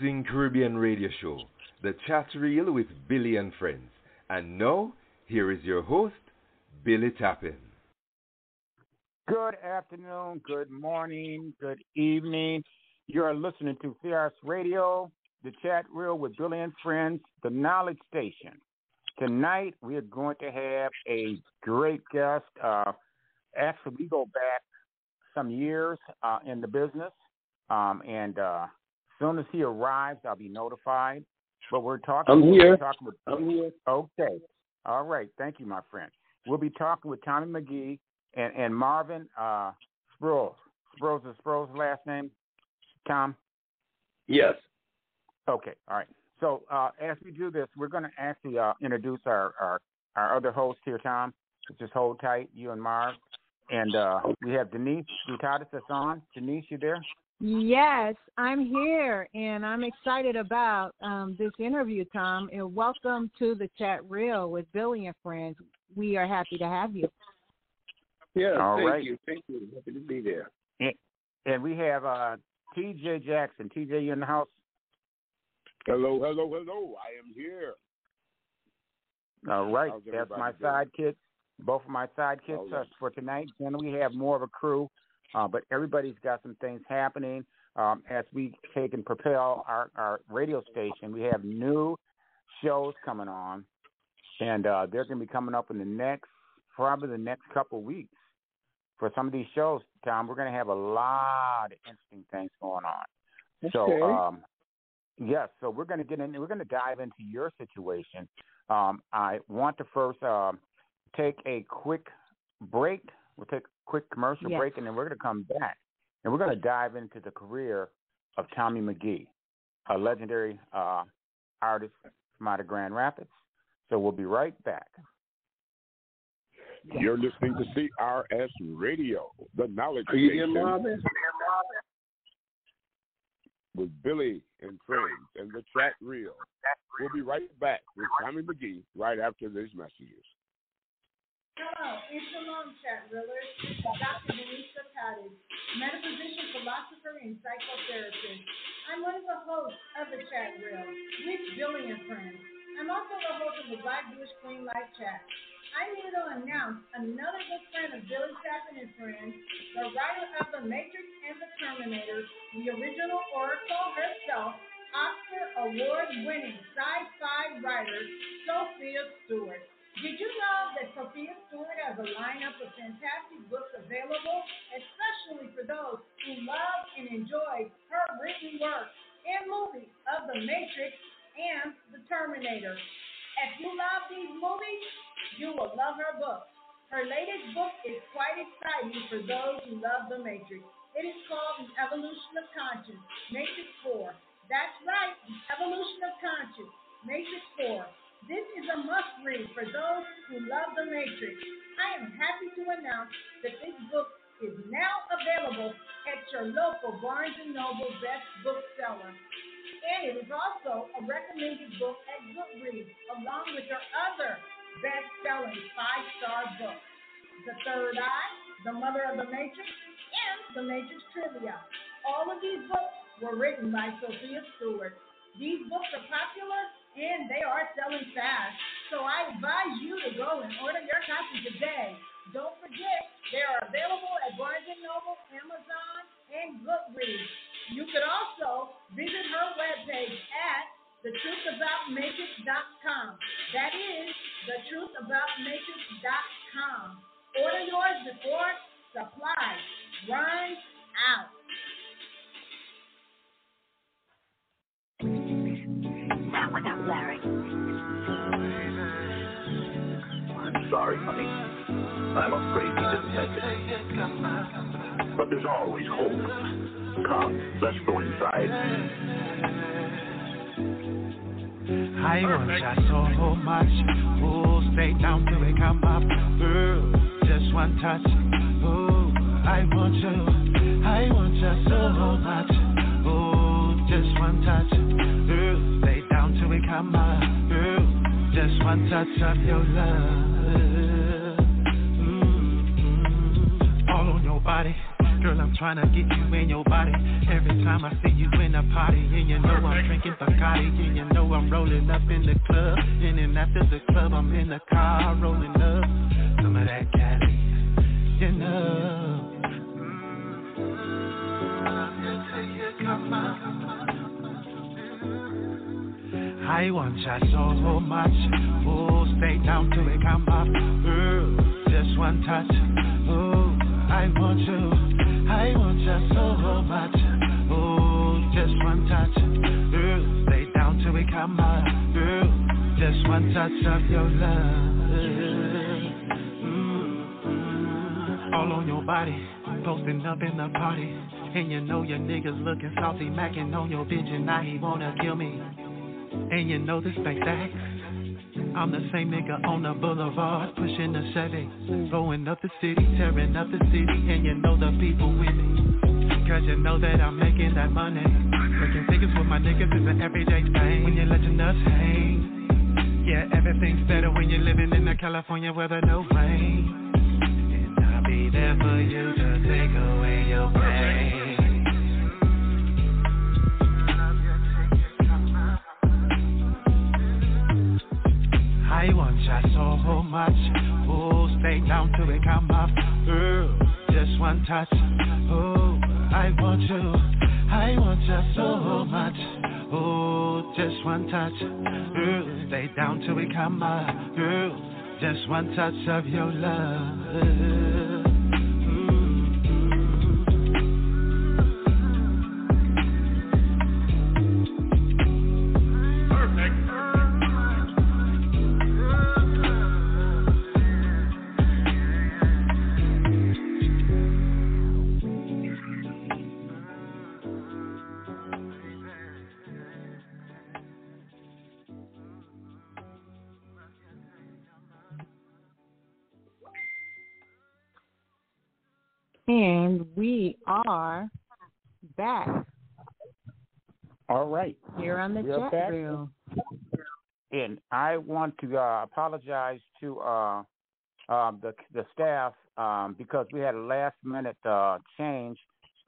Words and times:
Introducing 0.00 0.24
Caribbean 0.24 0.76
radio 0.76 1.08
show, 1.20 1.40
The 1.82 1.92
Chat 2.06 2.26
Reel 2.36 2.70
with 2.70 2.86
Billie 3.08 3.36
and 3.36 3.52
Friends. 3.58 3.90
And 4.30 4.56
now, 4.56 4.92
here 5.26 5.50
is 5.50 5.58
your 5.64 5.82
host, 5.82 6.14
Billie 6.84 7.10
Tappin. 7.10 7.56
Good 9.26 9.56
afternoon, 9.56 10.40
good 10.44 10.70
morning, 10.70 11.52
good 11.60 11.82
evening. 11.96 12.62
You 13.08 13.24
are 13.24 13.34
listening 13.34 13.76
to 13.82 13.96
CRS 14.04 14.30
Radio, 14.44 15.10
The 15.42 15.52
Chat 15.62 15.86
Reel 15.92 16.16
with 16.16 16.36
Billie 16.36 16.60
and 16.60 16.72
Friends, 16.80 17.20
the 17.42 17.50
Knowledge 17.50 17.98
Station. 18.08 18.60
Tonight, 19.18 19.74
we 19.82 19.96
are 19.96 20.02
going 20.02 20.36
to 20.40 20.52
have 20.52 20.92
a 21.08 21.40
great 21.62 22.02
guest. 22.12 22.44
Uh, 22.62 22.92
actually, 23.56 23.96
we 23.98 24.06
go 24.06 24.26
back 24.26 24.62
some 25.34 25.50
years 25.50 25.98
uh, 26.22 26.38
in 26.46 26.60
the 26.60 26.68
business, 26.68 27.12
um, 27.68 28.00
and 28.06 28.38
uh, 28.38 28.66
soon 29.18 29.38
as 29.38 29.44
he 29.52 29.62
arrives, 29.62 30.20
I'll 30.24 30.36
be 30.36 30.48
notified. 30.48 31.24
But 31.70 31.82
we're 31.82 31.98
talking. 31.98 32.32
I'm 32.32 32.42
here. 32.42 32.76
Talking 32.76 33.06
with, 33.06 33.16
I'm 33.26 33.48
here. 33.48 33.70
Okay. 33.86 34.38
All 34.86 35.04
right. 35.04 35.28
Thank 35.36 35.60
you, 35.60 35.66
my 35.66 35.80
friend. 35.90 36.10
We'll 36.46 36.58
be 36.58 36.70
talking 36.70 37.10
with 37.10 37.22
Tommy 37.24 37.46
McGee 37.46 37.98
and, 38.34 38.54
and 38.56 38.74
Marvin 38.74 39.28
uh, 39.38 39.72
Sproles. 40.20 40.54
Sproles 41.00 41.28
is 41.28 41.36
Sproles' 41.44 41.76
last 41.76 42.00
name, 42.06 42.30
Tom? 43.06 43.36
Yes. 44.26 44.54
Okay. 45.48 45.74
All 45.88 45.96
right. 45.96 46.06
So 46.40 46.62
uh, 46.70 46.90
as 47.00 47.16
we 47.24 47.32
do 47.32 47.50
this, 47.50 47.66
we're 47.76 47.88
going 47.88 48.04
to 48.04 48.10
actually 48.18 48.58
uh, 48.58 48.72
introduce 48.80 49.20
our, 49.26 49.54
our, 49.60 49.80
our 50.16 50.36
other 50.36 50.52
host 50.52 50.78
here, 50.84 50.98
Tom. 50.98 51.34
Just 51.78 51.92
hold 51.92 52.20
tight, 52.20 52.48
you 52.54 52.70
and 52.70 52.80
Marv. 52.80 53.14
And 53.70 53.94
uh, 53.94 54.20
we 54.42 54.52
have 54.52 54.70
Denise 54.70 55.04
Dutatis 55.28 55.66
that's 55.70 55.84
on. 55.90 56.22
Denise, 56.34 56.64
you 56.70 56.78
there? 56.78 56.98
Yes, 57.40 58.14
I'm 58.36 58.66
here, 58.66 59.28
and 59.32 59.64
I'm 59.64 59.84
excited 59.84 60.34
about 60.34 60.92
um, 61.00 61.36
this 61.38 61.52
interview, 61.60 62.04
Tom. 62.12 62.50
And 62.52 62.74
welcome 62.74 63.30
to 63.38 63.54
the 63.54 63.70
chat 63.78 64.00
reel 64.08 64.50
with 64.50 64.66
Billie 64.72 65.06
and 65.06 65.14
friends. 65.22 65.56
We 65.94 66.16
are 66.16 66.26
happy 66.26 66.58
to 66.58 66.66
have 66.66 66.96
you. 66.96 67.08
Yeah, 68.34 68.58
All 68.60 68.78
thank 68.78 68.90
right. 68.90 69.04
you, 69.04 69.18
thank 69.26 69.44
you. 69.48 69.68
Happy 69.74 69.92
to 69.92 70.04
be 70.04 70.20
there. 70.20 70.50
And, 70.80 70.92
and 71.46 71.62
we 71.62 71.76
have 71.76 72.04
uh, 72.04 72.36
T.J. 72.74 73.20
Jackson. 73.20 73.70
T.J., 73.72 74.00
you 74.00 74.12
in 74.12 74.20
the 74.20 74.26
house? 74.26 74.48
Hello, 75.86 76.20
hello, 76.20 76.50
hello. 76.52 76.96
I 76.96 77.18
am 77.18 77.32
here. 77.34 77.74
All 79.48 79.70
right. 79.70 79.90
How's 79.90 80.02
That's 80.12 80.30
my 80.30 80.50
everybody 80.50 80.90
sidekick. 80.98 81.14
Both 81.60 81.82
of 81.84 81.90
my 81.90 82.06
sidekicks 82.18 82.58
All 82.58 82.68
right. 82.68 82.86
for 82.98 83.10
tonight. 83.10 83.48
Then 83.58 83.76
we 83.78 83.92
have 83.92 84.12
more 84.12 84.36
of 84.36 84.42
a 84.42 84.48
crew, 84.48 84.90
uh, 85.34 85.48
but 85.48 85.64
everybody's 85.70 86.14
got 86.22 86.42
some 86.42 86.56
things 86.60 86.80
happening. 86.88 87.44
Um, 87.76 88.02
as 88.10 88.24
we 88.32 88.52
take 88.74 88.92
and 88.94 89.04
propel 89.04 89.64
our, 89.68 89.90
our 89.96 90.20
radio 90.28 90.62
station, 90.72 91.12
we 91.12 91.22
have 91.22 91.44
new 91.44 91.96
shows 92.64 92.94
coming 93.04 93.28
on, 93.28 93.64
and 94.40 94.66
uh, 94.66 94.86
they're 94.90 95.04
going 95.04 95.20
to 95.20 95.24
be 95.24 95.30
coming 95.30 95.54
up 95.54 95.70
in 95.70 95.78
the 95.78 95.84
next, 95.84 96.28
probably 96.74 97.08
the 97.08 97.18
next 97.18 97.42
couple 97.54 97.82
weeks. 97.82 98.14
For 98.98 99.12
some 99.14 99.26
of 99.26 99.32
these 99.32 99.46
shows, 99.54 99.80
Tom, 100.04 100.26
we're 100.26 100.34
going 100.34 100.50
to 100.50 100.58
have 100.58 100.68
a 100.68 100.74
lot 100.74 101.66
of 101.66 101.78
interesting 101.86 102.24
things 102.32 102.50
going 102.60 102.84
on. 102.84 103.72
So, 103.72 103.92
Okay. 103.92 104.12
um, 104.12 104.42
yes, 105.18 105.48
so 105.60 105.70
we're 105.70 105.84
going 105.84 105.98
to 105.98 106.04
get 106.04 106.18
in. 106.18 106.32
We're 106.32 106.48
going 106.48 106.58
to 106.58 106.64
dive 106.64 106.98
into 106.98 107.22
your 107.30 107.52
situation. 107.58 108.26
Um, 108.70 109.02
I 109.12 109.38
want 109.48 109.78
to 109.78 109.84
first 109.94 110.20
um, 110.24 110.58
take 111.16 111.36
a 111.46 111.64
quick 111.68 112.06
break. 112.60 113.02
We'll 113.36 113.46
take 113.46 113.62
quick 113.88 114.08
commercial 114.10 114.50
Yes. 114.50 114.58
break, 114.58 114.76
and 114.76 114.86
then 114.86 114.94
we're 114.94 115.06
going 115.08 115.16
to 115.18 115.22
come 115.22 115.44
back, 115.58 115.78
and 116.22 116.32
we're 116.32 116.38
going 116.38 116.50
to 116.50 116.56
dive 116.56 116.94
into 116.94 117.20
the 117.20 117.30
career 117.30 117.88
of 118.36 118.44
Tommy 118.54 118.80
McGee, 118.80 119.26
a 119.88 119.96
legendary 119.96 120.60
uh, 120.72 121.04
artist 121.62 121.94
from 122.36 122.48
out 122.48 122.60
of 122.60 122.66
Grand 122.66 122.94
Rapids. 122.94 123.30
So 123.88 123.98
we'll 123.98 124.12
be 124.12 124.26
right 124.26 124.54
back. 124.64 124.86
You're 127.00 127.16
listening 127.18 127.54
to 127.54 127.64
CRS 128.00 128.48
Radio, 128.60 129.32
the 129.56 129.66
knowledge 129.68 130.04
Are 130.08 130.16
you 130.16 130.30
here, 130.32 130.44
station 130.46 130.62
Marvin? 130.62 131.02
with 133.74 133.90
Billie 134.02 134.42
and 134.60 134.78
friends 134.86 135.28
and 135.36 135.50
the 135.52 135.62
chat 135.76 135.92
reel. 136.00 136.32
We'll 137.00 137.08
be 137.14 137.20
right 137.22 137.48
back 137.60 137.80
with 137.96 138.06
Tommy 138.22 138.42
McGee 138.42 138.82
right 138.96 139.18
after 139.18 139.48
these 139.48 139.68
messages. 139.74 140.24
Hello, 141.58 141.98
it's 142.14 142.22
Shalom 142.30 142.70
Chat 142.86 143.10
Reelers, 143.10 143.50
Dr. 143.82 144.30
Denise 144.30 144.78
Tatis, 144.94 145.34
metaphysician, 145.74 146.54
philosopher, 146.54 147.18
and 147.18 147.34
psychotherapist. 147.42 148.46
I'm 148.86 149.02
one 149.02 149.18
of 149.18 149.26
the 149.26 149.42
hosts 149.42 149.82
of 149.98 150.06
the 150.06 150.22
Chat 150.30 150.54
Reel 150.62 150.86
with 150.86 151.42
Billie 151.58 151.90
and 151.90 151.98
Friends. 152.06 152.38
I'm 152.78 152.86
also 152.86 153.10
the 153.10 153.34
host 153.42 153.58
of 153.58 153.66
the 153.74 153.82
Black 153.82 154.06
Jewish 154.14 154.30
Queen 154.38 154.70
Life 154.70 154.86
Chat. 155.02 155.18
I'm 155.74 155.98
here 155.98 156.14
to 156.14 156.22
announce 156.38 156.78
another 156.94 157.42
good 157.50 157.64
friend 157.74 157.90
of 157.90 158.06
Billy 158.06 158.38
Chapman 158.38 158.78
and 158.78 158.94
Friends, 158.94 159.34
the 159.74 159.90
writer 159.98 160.30
of 160.38 160.46
The 160.54 160.62
Matrix 160.62 161.10
and 161.26 161.42
the 161.42 161.50
Terminator, 161.58 162.22
the 162.54 162.70
original 162.70 163.18
Oracle 163.34 163.86
herself, 163.98 164.54
Oscar 164.94 165.44
Award 165.66 166.06
winning 166.22 166.54
sci 166.78 166.98
fi 167.18 167.42
writer, 167.66 168.02
Sophia 168.46 169.10
Stewart. 169.26 169.66
Did 169.96 170.20
you 170.20 170.28
know 170.28 170.60
that 170.76 170.92
Sophia 170.94 171.34
Stewart 171.48 171.74
has 171.80 171.98
a 171.98 172.06
lineup 172.14 172.60
of 172.60 172.68
fantastic 172.76 173.40
books 173.48 173.72
available, 173.74 174.40
especially 174.70 175.48
for 175.56 175.64
those 175.64 176.04
who 176.22 176.32
love 176.44 176.80
and 177.00 177.08
enjoy 177.10 177.66
her 177.90 178.04
written 178.20 178.60
work 178.60 178.92
and 179.24 179.48
movies 179.48 179.90
of 180.06 180.28
The 180.28 180.38
Matrix 180.44 180.92
and 181.34 181.74
The 181.90 182.04
Terminator? 182.06 182.76
If 182.76 183.50
you 183.58 183.74
love 183.74 184.06
these 184.12 184.30
movies, 184.38 184.84
you 185.40 185.50
will 185.56 185.74
love 185.74 185.98
her 185.98 186.14
books. 186.20 186.46
Her 186.94 187.02
latest 187.02 187.52
book 187.58 187.74
is 187.82 187.98
quite 188.14 188.38
exciting 188.38 189.02
for 189.10 189.20
those 189.24 189.60
who 189.66 189.82
love 189.82 190.10
The 190.10 190.22
Matrix. 190.22 190.62
It 190.94 191.04
is 191.06 191.18
called 191.26 191.62
The 191.62 191.70
Evolution 191.74 192.32
of 192.38 192.46
Conscience, 192.54 193.02
Matrix 193.34 193.70
4. 193.82 194.14
That's 194.46 194.76
right, 194.86 195.14
Evolution 195.52 196.00
of 196.06 196.14
Conscience, 196.22 196.72
Matrix 197.02 197.42
4. 197.60 197.82
This 198.26 198.42
is 198.58 198.66
a 198.66 198.78
must 198.82 199.14
read 199.22 199.46
for 199.54 199.62
those 199.62 200.06
who 200.26 200.42
love 200.50 200.74
The 200.74 200.90
Matrix. 200.90 201.38
I 201.78 202.02
am 202.02 202.10
happy 202.18 202.50
to 202.58 202.62
announce 202.66 203.14
that 203.46 203.54
this 203.62 203.78
book 203.94 204.10
is 204.42 204.54
now 204.66 205.06
available 205.14 205.70
at 206.10 206.20
your 206.34 206.50
local 206.50 206.98
Barnes 206.98 207.38
& 207.44 207.46
Noble 207.54 207.90
Best 208.02 208.26
Bookseller. 208.42 209.14
And 209.14 210.00
it 210.10 210.16
is 210.26 210.30
also 210.34 210.90
a 210.98 211.00
recommended 211.06 211.78
book 211.78 212.02
at 212.10 212.20
Goodreads, 212.34 212.90
along 213.14 213.54
with 213.54 213.70
your 213.70 213.82
other 214.10 214.34
best-selling 214.82 215.58
five-star 215.78 216.42
books. 216.58 216.86
The 217.46 217.54
Third 217.62 217.96
Eye, 218.02 218.30
The 218.66 218.74
Mother 218.74 219.06
of 219.08 219.16
the 219.22 219.30
Matrix, 219.30 219.70
and 219.70 220.38
The 220.58 220.64
Matrix 220.66 221.00
Trivia. 221.14 221.54
All 222.02 222.26
of 222.28 222.42
these 222.42 222.66
books 222.66 222.94
were 223.22 223.38
written 223.38 223.70
by 223.70 223.94
Sophia 224.02 224.42
Stewart. 224.58 224.98
These 225.38 225.70
books 225.70 225.86
are 225.94 226.02
popular 226.10 226.62
and 226.98 227.30
they 227.30 227.46
are 227.46 227.70
selling 227.78 228.10
fast. 228.10 228.58
So 228.90 229.06
I 229.06 229.30
advise 229.30 229.78
you 229.78 230.02
to 230.02 230.10
go 230.18 230.42
and 230.42 230.50
order 230.58 230.82
your 230.82 230.98
copy 231.06 231.46
today. 231.46 231.94
Don't 232.34 232.58
forget, 232.58 233.06
they 233.30 233.46
are 233.46 233.62
available 233.62 234.18
at 234.26 234.34
Barnes 234.36 234.66
& 234.74 234.82
Noble, 234.84 235.16
Amazon, 235.32 236.02
and 236.34 236.58
Goodreads. 236.66 237.30
You 237.72 237.86
could 237.88 238.02
also 238.02 238.74
visit 238.98 239.24
her 239.30 239.46
webpage 239.56 240.18
at 240.34 240.66
thetruthAboutMatrix.com. 241.06 243.06
That 243.54 243.70
is 243.72 244.10
thetruthAboutMatrix.com. 244.50 246.98
Order 247.38 247.62
yours 247.70 248.02
before 248.08 248.50
supply 248.92 249.54
runs 250.10 250.58
out. 251.14 251.37
Larry. 256.88 257.20
I'm 260.38 260.70
sorry, 260.70 260.96
honey. 260.96 261.28
I'm 262.16 262.32
afraid 262.32 262.72
he 262.72 262.84
didn't 262.88 263.12
make 263.14 263.28
it. 263.36 265.16
But 265.18 265.28
there's 265.28 265.44
always 265.46 265.86
hope. 265.86 266.12
Come, 267.06 267.32
let's 267.60 267.76
go 267.84 268.00
inside. 268.00 268.50
I 272.00 272.22
want 272.24 272.50
ya 272.58 272.74
so 272.88 273.34
much. 273.34 273.68
Oh, 274.24 274.62
stay 274.72 274.94
down 274.94 275.26
till 275.26 275.40
we 275.40 275.52
come 275.58 275.84
up. 275.84 276.02
Girl, 276.38 276.90
just 277.26 277.52
one 277.52 277.76
touch. 277.82 278.06
Oh, 278.64 279.12
I 279.46 279.64
want 279.74 279.94
you. 279.94 280.26
I 280.86 281.10
want 281.12 281.34
ya 281.36 281.54
so 281.68 282.16
much. 282.16 282.50
Oh, 283.06 283.76
just 283.90 284.18
one 284.18 284.40
touch. 284.42 285.17
We 286.48 286.60
come 286.66 286.94
up. 286.94 287.20
Girl, 287.50 287.86
just 288.32 288.64
one 288.64 288.88
touch 288.88 289.06
of 289.22 289.36
your 289.44 289.58
love. 289.58 291.38
Mm-hmm. 292.00 293.88
All 293.90 294.08
on 294.14 294.22
your 294.24 294.40
body. 294.40 294.74
Girl, 295.22 295.40
I'm 295.40 295.54
trying 295.56 295.76
to 295.76 295.86
get 295.86 296.06
you 296.16 296.34
in 296.34 296.48
your 296.48 296.64
body. 296.64 296.92
Every 297.30 297.62
time 297.64 297.84
I 297.84 297.92
see 298.02 298.12
you 298.14 298.30
in 298.40 298.54
a 298.54 298.62
party, 298.72 298.98
and 298.98 299.28
you 299.28 299.38
know 299.40 299.48
I'm 299.48 299.86
drinking 299.86 300.14
Bacardi, 300.20 300.86
and 300.86 300.96
you 300.96 301.04
know 301.06 301.34
I'm 301.34 301.50
rolling 301.50 301.90
up 301.90 302.02
in 302.02 302.24
the 302.24 302.34
club. 302.46 302.78
And 302.78 303.18
then 303.18 303.36
after 303.36 303.66
the 303.66 303.80
club, 303.92 304.14
I'm 304.14 304.34
in 304.34 304.48
the 304.48 304.60
car 304.70 305.14
rolling 305.16 305.54
up 305.56 305.84
some 306.42 306.56
of 306.56 306.66
that 306.66 306.90
Cali. 306.92 307.34
You 308.20 308.32
know. 308.32 309.07
I 316.48 316.70
want 316.70 316.96
you 316.96 317.04
so 317.30 317.78
much. 317.78 318.10
Oh, 318.66 319.04
stay 319.18 319.36
down 319.44 319.70
till 319.70 319.86
it 319.86 320.00
come 320.00 320.26
up. 320.28 320.48
Girl, 320.82 321.36
just 321.68 321.98
one 321.98 322.22
touch. 322.24 322.50
Oh, 323.06 323.52
I 323.92 324.08
want 324.16 324.40
you. 324.40 324.72
I 325.30 325.54
want 325.54 325.78
you 325.78 326.08
so 326.08 326.62
much. 326.64 326.96
Oh, 327.52 328.18
just 328.32 328.56
one 328.64 328.88
touch. 328.88 329.14
Girl, 329.70 330.24
stay 330.26 330.50
down 330.56 330.78
till 330.82 330.92
we 330.92 331.04
come 331.12 331.38
up. 331.38 331.64
Girl, 331.92 332.26
just 332.78 333.06
one 333.06 333.30
touch 333.34 333.52
of 333.68 333.84
your 333.90 334.08
love. 334.08 334.88
Mm-hmm. 336.48 338.34
All 338.34 338.52
on 338.54 338.66
your 338.66 338.82
body, 338.82 339.22
posting 339.66 340.06
up 340.06 340.22
in 340.22 340.38
the 340.38 340.48
party. 340.58 340.96
And 341.34 341.52
you 341.52 341.60
know 341.60 341.82
your 341.82 341.98
niggas 341.98 342.42
looking 342.42 342.72
salty, 342.80 343.10
macking 343.10 343.54
on 343.54 343.70
your 343.70 343.84
bitch, 343.84 344.08
and 344.10 344.24
now 344.24 344.40
he 344.40 344.56
wanna 344.56 344.94
kill 345.02 345.14
me. 345.14 345.42
And 346.12 346.48
you 346.48 346.58
know 346.58 346.80
this 346.80 346.94
ain't 346.96 347.24
that. 347.24 347.50
I'm 348.56 348.70
the 348.70 348.88
same 348.92 349.10
nigga 349.10 349.44
on 349.46 349.62
the 349.62 349.74
boulevard, 349.74 350.54
pushing 350.56 350.92
the 350.92 351.10
Chevy, 351.14 351.48
blowing 351.90 352.26
up 352.28 352.40
the 352.42 352.50
city, 352.60 352.84
tearing 352.96 353.36
up 353.36 353.50
the 353.50 353.58
city, 353.66 353.98
and 354.12 354.24
you 354.24 354.34
know 354.34 354.56
the 354.56 354.76
people 354.80 355.10
with 355.10 355.34
me. 355.34 355.78
Cause 356.28 356.42
you 356.44 356.56
know 356.56 356.78
that 356.78 357.00
I'm 357.00 357.18
making 357.18 357.54
that 357.54 357.70
money. 357.70 358.04
Making 358.04 358.86
figures 358.88 359.10
with 359.16 359.26
my 359.26 359.38
niggas 359.38 359.74
is 359.74 359.86
an 359.86 360.02
everyday 360.02 360.42
thing. 360.42 360.84
When 360.84 360.94
you're 360.94 361.06
letting 361.06 361.40
us 361.40 361.56
hang, 361.64 363.04
yeah, 363.06 363.24
everything's 363.36 363.88
better 363.88 364.10
when 364.10 364.28
you're 364.28 364.40
living 364.40 364.72
in 364.72 364.84
the 364.84 364.94
California 364.94 365.52
weather, 365.52 365.80
no 365.80 366.04
rain. 366.14 366.92
And 367.24 367.84
I'll 367.84 368.04
be 368.04 368.28
there 368.30 368.56
for 368.60 368.80
you 368.80 369.14
to 369.14 369.28
take 369.48 369.72
away 369.72 370.28
your 370.28 370.50
pain. 370.52 371.07
I 378.78 378.94
want 378.94 379.18
you 379.18 379.40
so 379.54 380.02
much. 380.04 380.38
Oh, 380.88 381.28
stay 381.40 381.58
down 381.66 381.90
till 381.96 382.08
it 382.10 382.22
come 382.22 382.48
up. 382.52 382.70
Girl, 383.06 383.58
just 383.90 384.20
one 384.20 384.44
touch. 384.46 384.68
Oh, 384.72 385.80
I 386.14 386.30
want 386.38 386.62
you. 386.62 386.94
I 387.50 387.74
want 387.76 388.00
you 388.02 388.20
so 388.36 388.84
much. 388.84 389.16
Oh, 389.72 390.54
just 390.56 390.84
one 390.84 391.08
touch. 391.08 391.32
Girl, 391.40 392.44
stay 392.46 392.70
down 392.76 393.00
till 393.00 393.16
we 393.16 393.28
come 393.34 393.64
up. 393.64 394.14
Girl, 394.14 394.56
just 395.00 395.28
one 395.28 395.56
touch 395.56 395.74
of 395.88 396.06
your 396.06 396.30
love. 396.30 398.07
Are 430.48 431.10
back 431.96 432.28
All 434.08 434.26
right. 434.26 434.56
here 434.78 434.98
on 434.98 435.14
the 435.14 435.22
chat 435.22 435.52
back. 435.52 435.70
reel. 435.70 436.08
and 437.32 437.58
I 437.70 437.98
want 437.98 438.36
to 438.38 438.56
uh, 438.56 438.84
apologize 438.84 439.60
to 439.80 440.00
uh, 440.00 440.42
um, 441.08 441.38
the 441.42 441.54
the 441.74 441.84
staff 441.92 442.32
um, 442.56 442.94
because 442.96 443.26
we 443.32 443.40
had 443.40 443.54
a 443.54 443.60
last 443.60 443.96
minute 444.02 444.38
uh, 444.44 444.78
change 444.96 445.38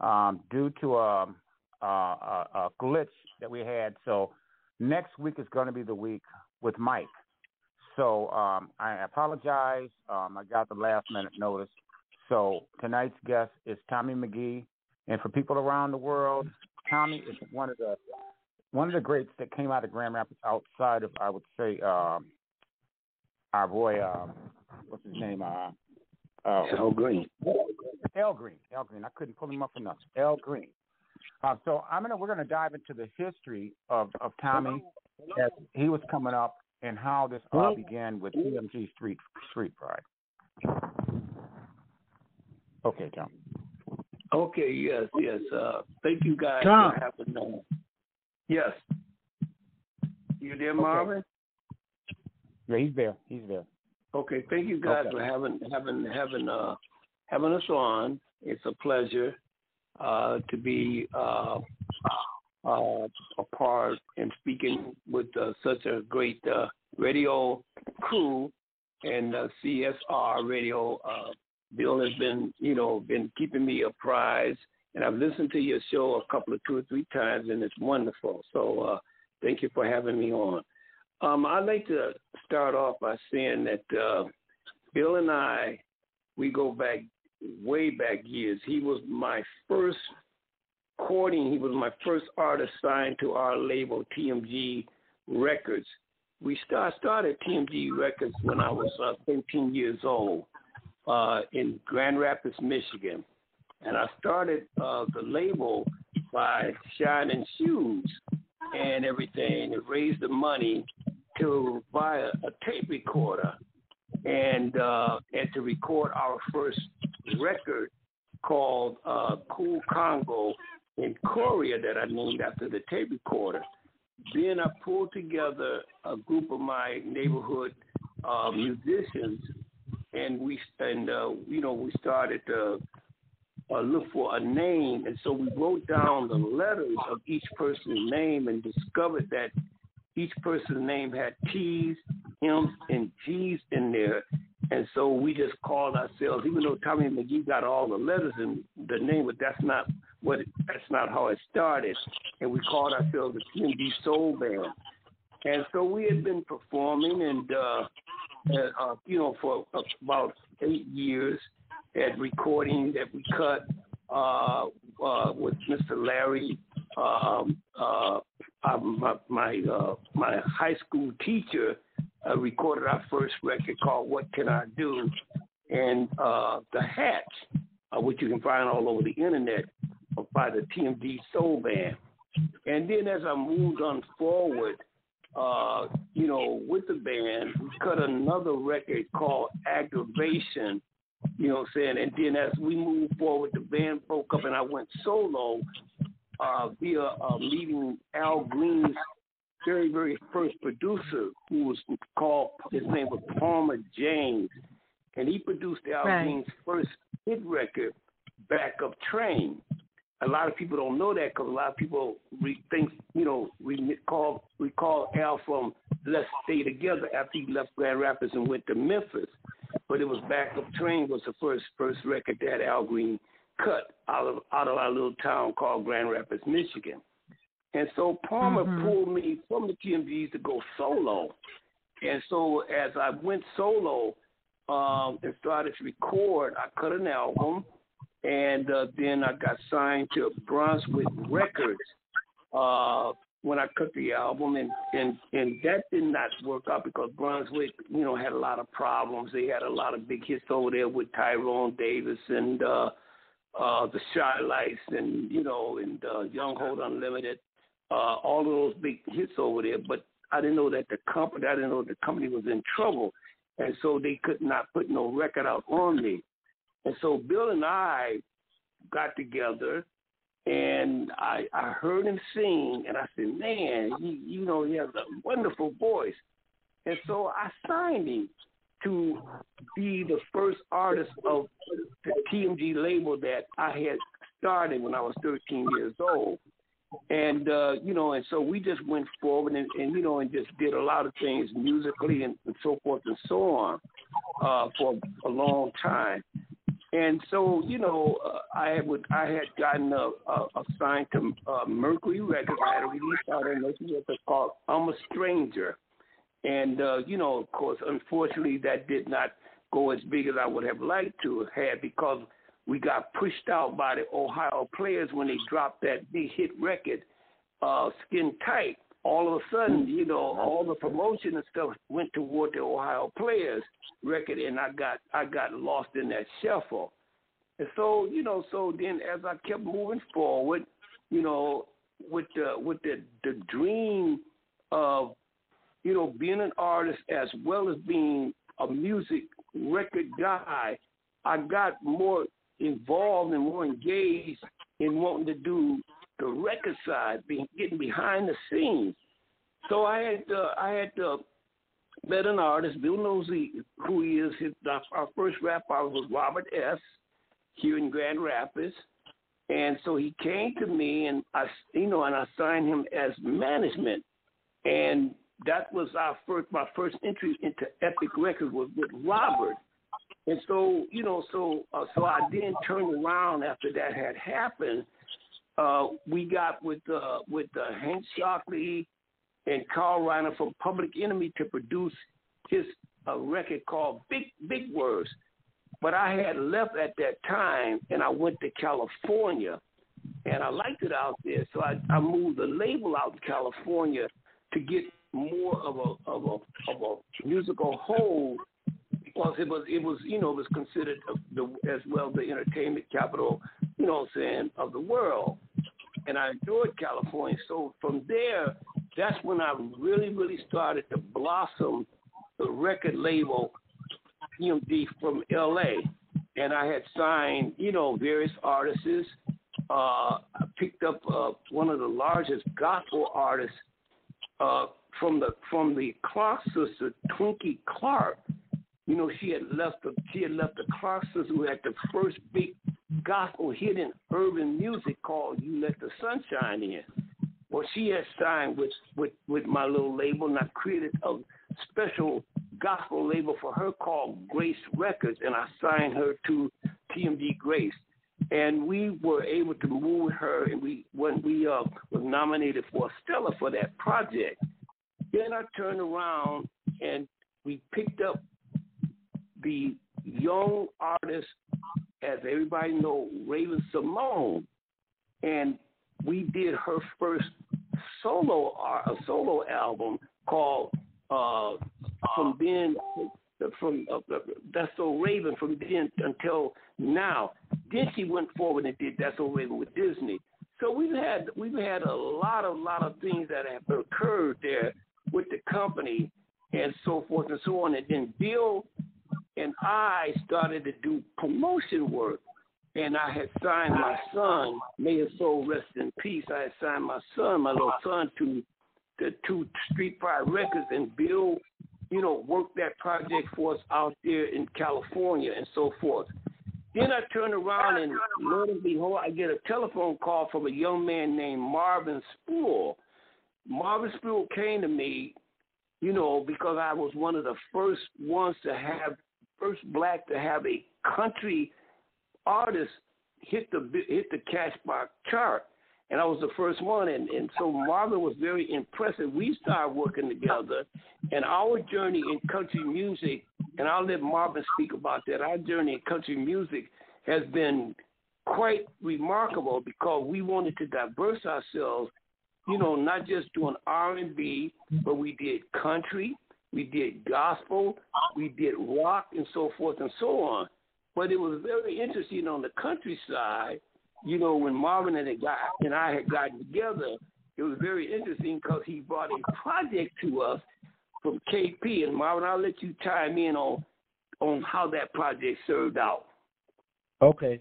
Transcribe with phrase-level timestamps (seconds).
[0.00, 1.34] um, due to a,
[1.82, 3.08] a, a, a glitch
[3.40, 3.96] that we had.
[4.04, 4.30] So
[4.78, 6.22] next week is going to be the week
[6.60, 7.06] with Mike.
[7.96, 9.88] So um, I apologize.
[10.08, 11.68] Um, I got the last minute notice.
[12.30, 14.64] So tonight's guest is Tommy McGee,
[15.08, 16.48] and for people around the world,
[16.88, 17.96] Tommy is one of the
[18.70, 21.80] one of the greats that came out of Grand Rapids outside of I would say
[21.80, 22.26] um,
[23.52, 24.32] our boy um,
[24.88, 25.70] what's his name uh,
[26.44, 27.26] uh, Al Green.
[28.16, 28.56] Al Green.
[28.74, 29.04] Al Green.
[29.04, 29.98] I couldn't pull him up enough.
[30.16, 30.68] Al Green.
[31.42, 34.84] Uh, so I'm gonna we're gonna dive into the history of of Tommy
[35.44, 39.18] as he was coming up and how this all began with TMG Street
[39.50, 40.00] Street Pride.
[42.84, 43.30] Okay, Tom.
[44.32, 45.40] Okay, yes, yes.
[45.52, 46.92] Uh, thank you guys Tom.
[46.92, 47.60] for having me.
[48.48, 48.70] Yes.
[50.40, 51.24] You there, Marvin?
[52.68, 53.16] Yeah, he's there.
[53.28, 53.64] He's there.
[54.14, 55.18] Okay, thank you guys Okay.
[55.18, 56.74] for having having having uh
[57.26, 58.20] having us on.
[58.42, 59.34] It's a pleasure
[60.00, 61.58] uh to be uh
[62.64, 63.06] uh
[63.38, 67.62] a part and speaking with uh, such a great uh radio
[68.00, 68.50] crew
[69.04, 71.30] and uh, CSR radio uh
[71.76, 74.58] Bill has been, you know, been keeping me apprised
[74.94, 77.78] and I've listened to your show a couple of two or three times and it's
[77.78, 78.42] wonderful.
[78.52, 78.98] So uh
[79.42, 80.62] thank you for having me on.
[81.22, 82.12] Um, I'd like to
[82.46, 84.24] start off by saying that uh,
[84.94, 85.78] Bill and I,
[86.36, 87.00] we go back
[87.62, 88.60] way back years.
[88.64, 89.98] He was my first
[90.98, 91.52] courting.
[91.52, 94.86] He was my first artist signed to our label, TMG
[95.28, 95.86] Records.
[96.42, 100.44] We start, started TMG Records when I was uh, 13 years old
[101.06, 103.24] uh, in Grand Rapids, Michigan.
[103.82, 105.86] And I started uh, the label
[106.32, 108.04] by shining shoes
[108.74, 110.84] and everything and raised the money
[111.40, 113.54] to buy a, a tape recorder
[114.24, 116.80] and uh, and to record our first
[117.40, 117.90] record
[118.42, 120.52] called uh, Cool Congo
[120.98, 123.62] in Korea that I named after the tape recorder.
[124.34, 127.74] Then I pulled together a group of my neighborhood
[128.22, 129.40] uh, musicians,
[130.12, 132.80] and we and uh, you know we started to
[133.70, 138.10] uh, look for a name, and so we wrote down the letters of each person's
[138.10, 139.50] name and discovered that
[140.16, 141.96] each person's name had T's,
[142.42, 144.24] M's, and G's in there.
[144.72, 148.62] And so we just called ourselves, even though Tommy McGee got all the letters in
[148.88, 149.86] the name, but that's not
[150.20, 150.40] what.
[150.40, 151.96] It, that's not how it started.
[152.40, 154.66] And we called ourselves the TMD Soul Band.
[155.44, 157.88] And so we had been performing, and uh,
[158.48, 159.66] uh, you know, for
[160.02, 161.38] about eight years,
[161.96, 163.66] at recording that we cut
[164.10, 164.66] uh,
[165.04, 166.06] uh, with Mr.
[166.06, 166.58] Larry,
[166.96, 168.20] um, uh,
[168.78, 171.76] my my, uh, my high school teacher
[172.28, 175.08] uh, recorded our first record called "What Can I Do,"
[175.70, 176.80] and uh, the
[177.92, 179.64] uh, which you can find all over the internet,
[180.32, 181.96] by the TMD Soul Band.
[182.66, 184.76] And then as I moved on forward,
[186.30, 190.80] know, with the band, we cut another record called Aggravation.
[191.36, 191.96] You know what I'm saying?
[191.98, 195.60] And then as we moved forward, the band broke up and I went solo
[196.38, 198.96] uh, via uh, meeting Al Green's
[199.66, 201.78] very, very first producer, who was
[202.16, 204.48] called, his name was Palmer James.
[205.16, 206.24] And he produced Al right.
[206.24, 206.88] Green's first
[207.26, 207.92] hit record,
[208.48, 209.60] Backup Train
[210.22, 213.24] a lot of people don't know that because a lot of people re- think, you
[213.24, 215.72] know, we recall recall Al from
[216.06, 219.28] Let's Stay Together after he left Grand Rapids and went to Memphis.
[219.88, 223.18] But it was Back Backup Train was the first first record that Al Green
[223.58, 227.00] cut out of out of our little town called Grand Rapids, Michigan.
[227.74, 228.84] And so Palmer mm-hmm.
[228.84, 231.34] pulled me from the TMDs to go solo.
[232.02, 234.14] And so as I went solo
[234.68, 237.64] um, and started to record, I cut an album
[238.24, 241.78] and uh, then I got signed to Brunswick Records
[242.52, 247.10] uh, when I cut the album, and and and that did not work out because
[247.16, 249.30] Brunswick, you know, had a lot of problems.
[249.32, 252.90] They had a lot of big hits over there with Tyrone Davis and uh,
[253.58, 257.38] uh, the Chi-Lites, and you know, and uh, Young-Holt Unlimited,
[257.90, 259.78] uh, all of those big hits over there.
[259.78, 263.12] But I didn't know that the company, I didn't know the company was in trouble,
[263.58, 266.22] and so they could not put no record out on me.
[266.84, 268.16] And so Bill and I
[268.90, 269.84] got together
[270.46, 274.88] and I I heard him sing and I said, Man, he you know, he has
[274.88, 276.14] a wonderful voice.
[276.86, 278.28] And so I signed him
[278.84, 279.18] to
[279.76, 281.46] be the first artist of
[282.04, 283.98] the TMG label that I had
[284.38, 286.38] started when I was 13 years old.
[287.10, 290.32] And uh, you know, and so we just went forward and, and you know, and
[290.32, 293.80] just did a lot of things musically and, and so forth and so on
[294.42, 294.94] uh, for
[295.24, 296.24] a long time.
[296.92, 301.32] And so, you know, uh, I would I had gotten a, a, a assigned to
[301.46, 302.58] uh, Mercury Records.
[302.66, 305.78] I had a release out this record called "I'm a Stranger,"
[306.42, 309.32] and uh, you know, of course, unfortunately, that did not
[309.72, 312.22] go as big as I would have liked to have had because
[312.66, 317.02] we got pushed out by the Ohio players when they dropped that big hit record,
[317.62, 319.88] uh, "Skin Tight." All of a sudden, mm.
[319.88, 323.62] you know, all the promotion and stuff went toward the Ohio players
[324.04, 326.92] record, and I got I got lost in that shuffle.
[327.58, 330.64] And so, you know, so then as I kept moving forward,
[331.10, 331.66] you know,
[332.10, 334.20] with the with the the dream
[334.72, 335.12] of,
[335.84, 340.78] you know, being an artist as well as being a music record guy,
[341.24, 342.24] I got more
[342.60, 344.42] involved and more engaged
[344.78, 345.80] in wanting to do
[346.20, 348.94] the record side, being getting behind the scenes.
[349.68, 351.16] So I had uh, I had uh,
[352.06, 352.80] met an artist.
[352.80, 354.32] Bill knows who he is.
[354.38, 356.78] His, our first rap artist was Robert S.
[357.54, 358.74] here in Grand Rapids.
[359.48, 363.10] And so he came to me, and I, you know, and I signed him as
[363.20, 364.04] management.
[364.64, 365.12] And
[365.44, 369.56] that was our first, my first entry into Epic Records was with Robert.
[370.26, 374.84] And so, you know, so uh, so I then turned around after that had happened.
[375.60, 378.86] Uh, we got with uh, with uh, Hank Shocklee
[379.46, 381.92] and Carl Ryder from Public Enemy to produce
[382.48, 382.64] his
[383.06, 385.10] a record called Big Big Words.
[385.82, 389.60] But I had left at that time and I went to California
[390.24, 391.46] and I liked it out there.
[391.52, 394.06] So I, I moved the label out to California
[394.54, 398.40] to get more of a of a of a musical hold
[399.04, 401.00] because it was it was you know it was considered
[401.34, 403.42] the, as well the entertainment capital
[403.76, 405.38] you know what I'm saying of the world
[406.06, 408.56] and I enjoyed California so from there
[408.96, 411.86] that's when I really, really started to blossom
[412.38, 413.52] the record label
[414.40, 415.80] TMD from LA.
[416.36, 418.86] And I had signed, you know, various artists.
[419.68, 423.56] Uh, I picked up uh, one of the largest gospel artists
[424.40, 424.66] uh,
[424.98, 428.18] from the from the Clark sister, Twinkie Clark.
[428.86, 431.74] You know, she had left the she had left the Clark sisters who had the
[431.92, 432.54] first big
[433.04, 436.82] gospel hit in urban music called "You Let the Sunshine In."
[437.50, 441.16] Well, she has signed with, with, with my little label, and I created a
[441.68, 442.22] special
[442.60, 446.50] gospel label for her called Grace Records, and I signed her to
[446.96, 447.72] TMD Grace.
[448.30, 450.44] and we were able to move her.
[450.44, 454.42] And we when we uh, was nominated for Stella for that project,
[455.12, 456.48] then I turned around
[456.80, 457.08] and
[457.44, 458.22] we picked up
[459.42, 461.28] the young artist,
[462.02, 464.46] as everybody know, Raven Simone,
[465.22, 465.58] and
[466.04, 467.26] we did her first
[468.02, 470.70] solo a solo album called
[471.10, 471.52] uh,
[472.14, 472.76] From Then
[473.58, 473.98] from uh,
[474.52, 477.32] That's So Raven from then until now.
[477.72, 480.18] Then she went forward and did That's So Raven with Disney.
[480.60, 484.72] So we've had we've had a lot of lot of things that have occurred there
[485.12, 486.10] with the company
[486.52, 487.74] and so forth and so on.
[487.74, 488.66] And then Bill
[489.40, 492.20] and I started to do promotion work.
[492.76, 496.24] And I had signed my son, may his soul rest in peace.
[496.32, 498.42] I had signed my son, my little son, to
[499.00, 501.38] the two Street Fight Records, and Bill,
[501.90, 506.06] you know, worked that project for us out there in California and so forth.
[506.74, 510.50] Then I turned around and lo and behold, I get a telephone call from a
[510.50, 512.76] young man named Marvin Spool.
[513.48, 515.14] Marvin Spool came to me,
[515.80, 518.96] you know, because I was one of the first ones to have,
[519.40, 520.64] first black to have a
[520.96, 521.50] country
[522.26, 522.70] artist
[523.18, 525.44] hit the hit the Cashbox chart
[525.90, 526.88] and I was the first one.
[526.88, 529.12] And, and so Marvin was very impressive.
[529.12, 530.64] We started working together,
[531.12, 533.24] and our journey in country music,
[533.58, 535.20] and I'll let Marvin speak about that.
[535.20, 536.70] Our journey in country music
[537.06, 537.74] has been
[538.26, 541.90] quite remarkable because we wanted to diverse ourselves.
[542.48, 544.52] You know, not just doing R and B,
[544.84, 546.16] but we did country,
[546.52, 547.76] we did gospel,
[548.16, 550.48] we did rock, and so forth and so on.
[550.96, 553.60] But it was very interesting on the countryside.
[554.04, 556.96] you know, when Marvin and, got, and I had gotten together,
[557.36, 560.40] it was very interesting because he brought a project to us
[561.02, 561.84] from KP.
[561.84, 563.64] And Marvin, I'll let you chime in on
[564.20, 566.04] on how that project served out.
[567.00, 567.40] Okay.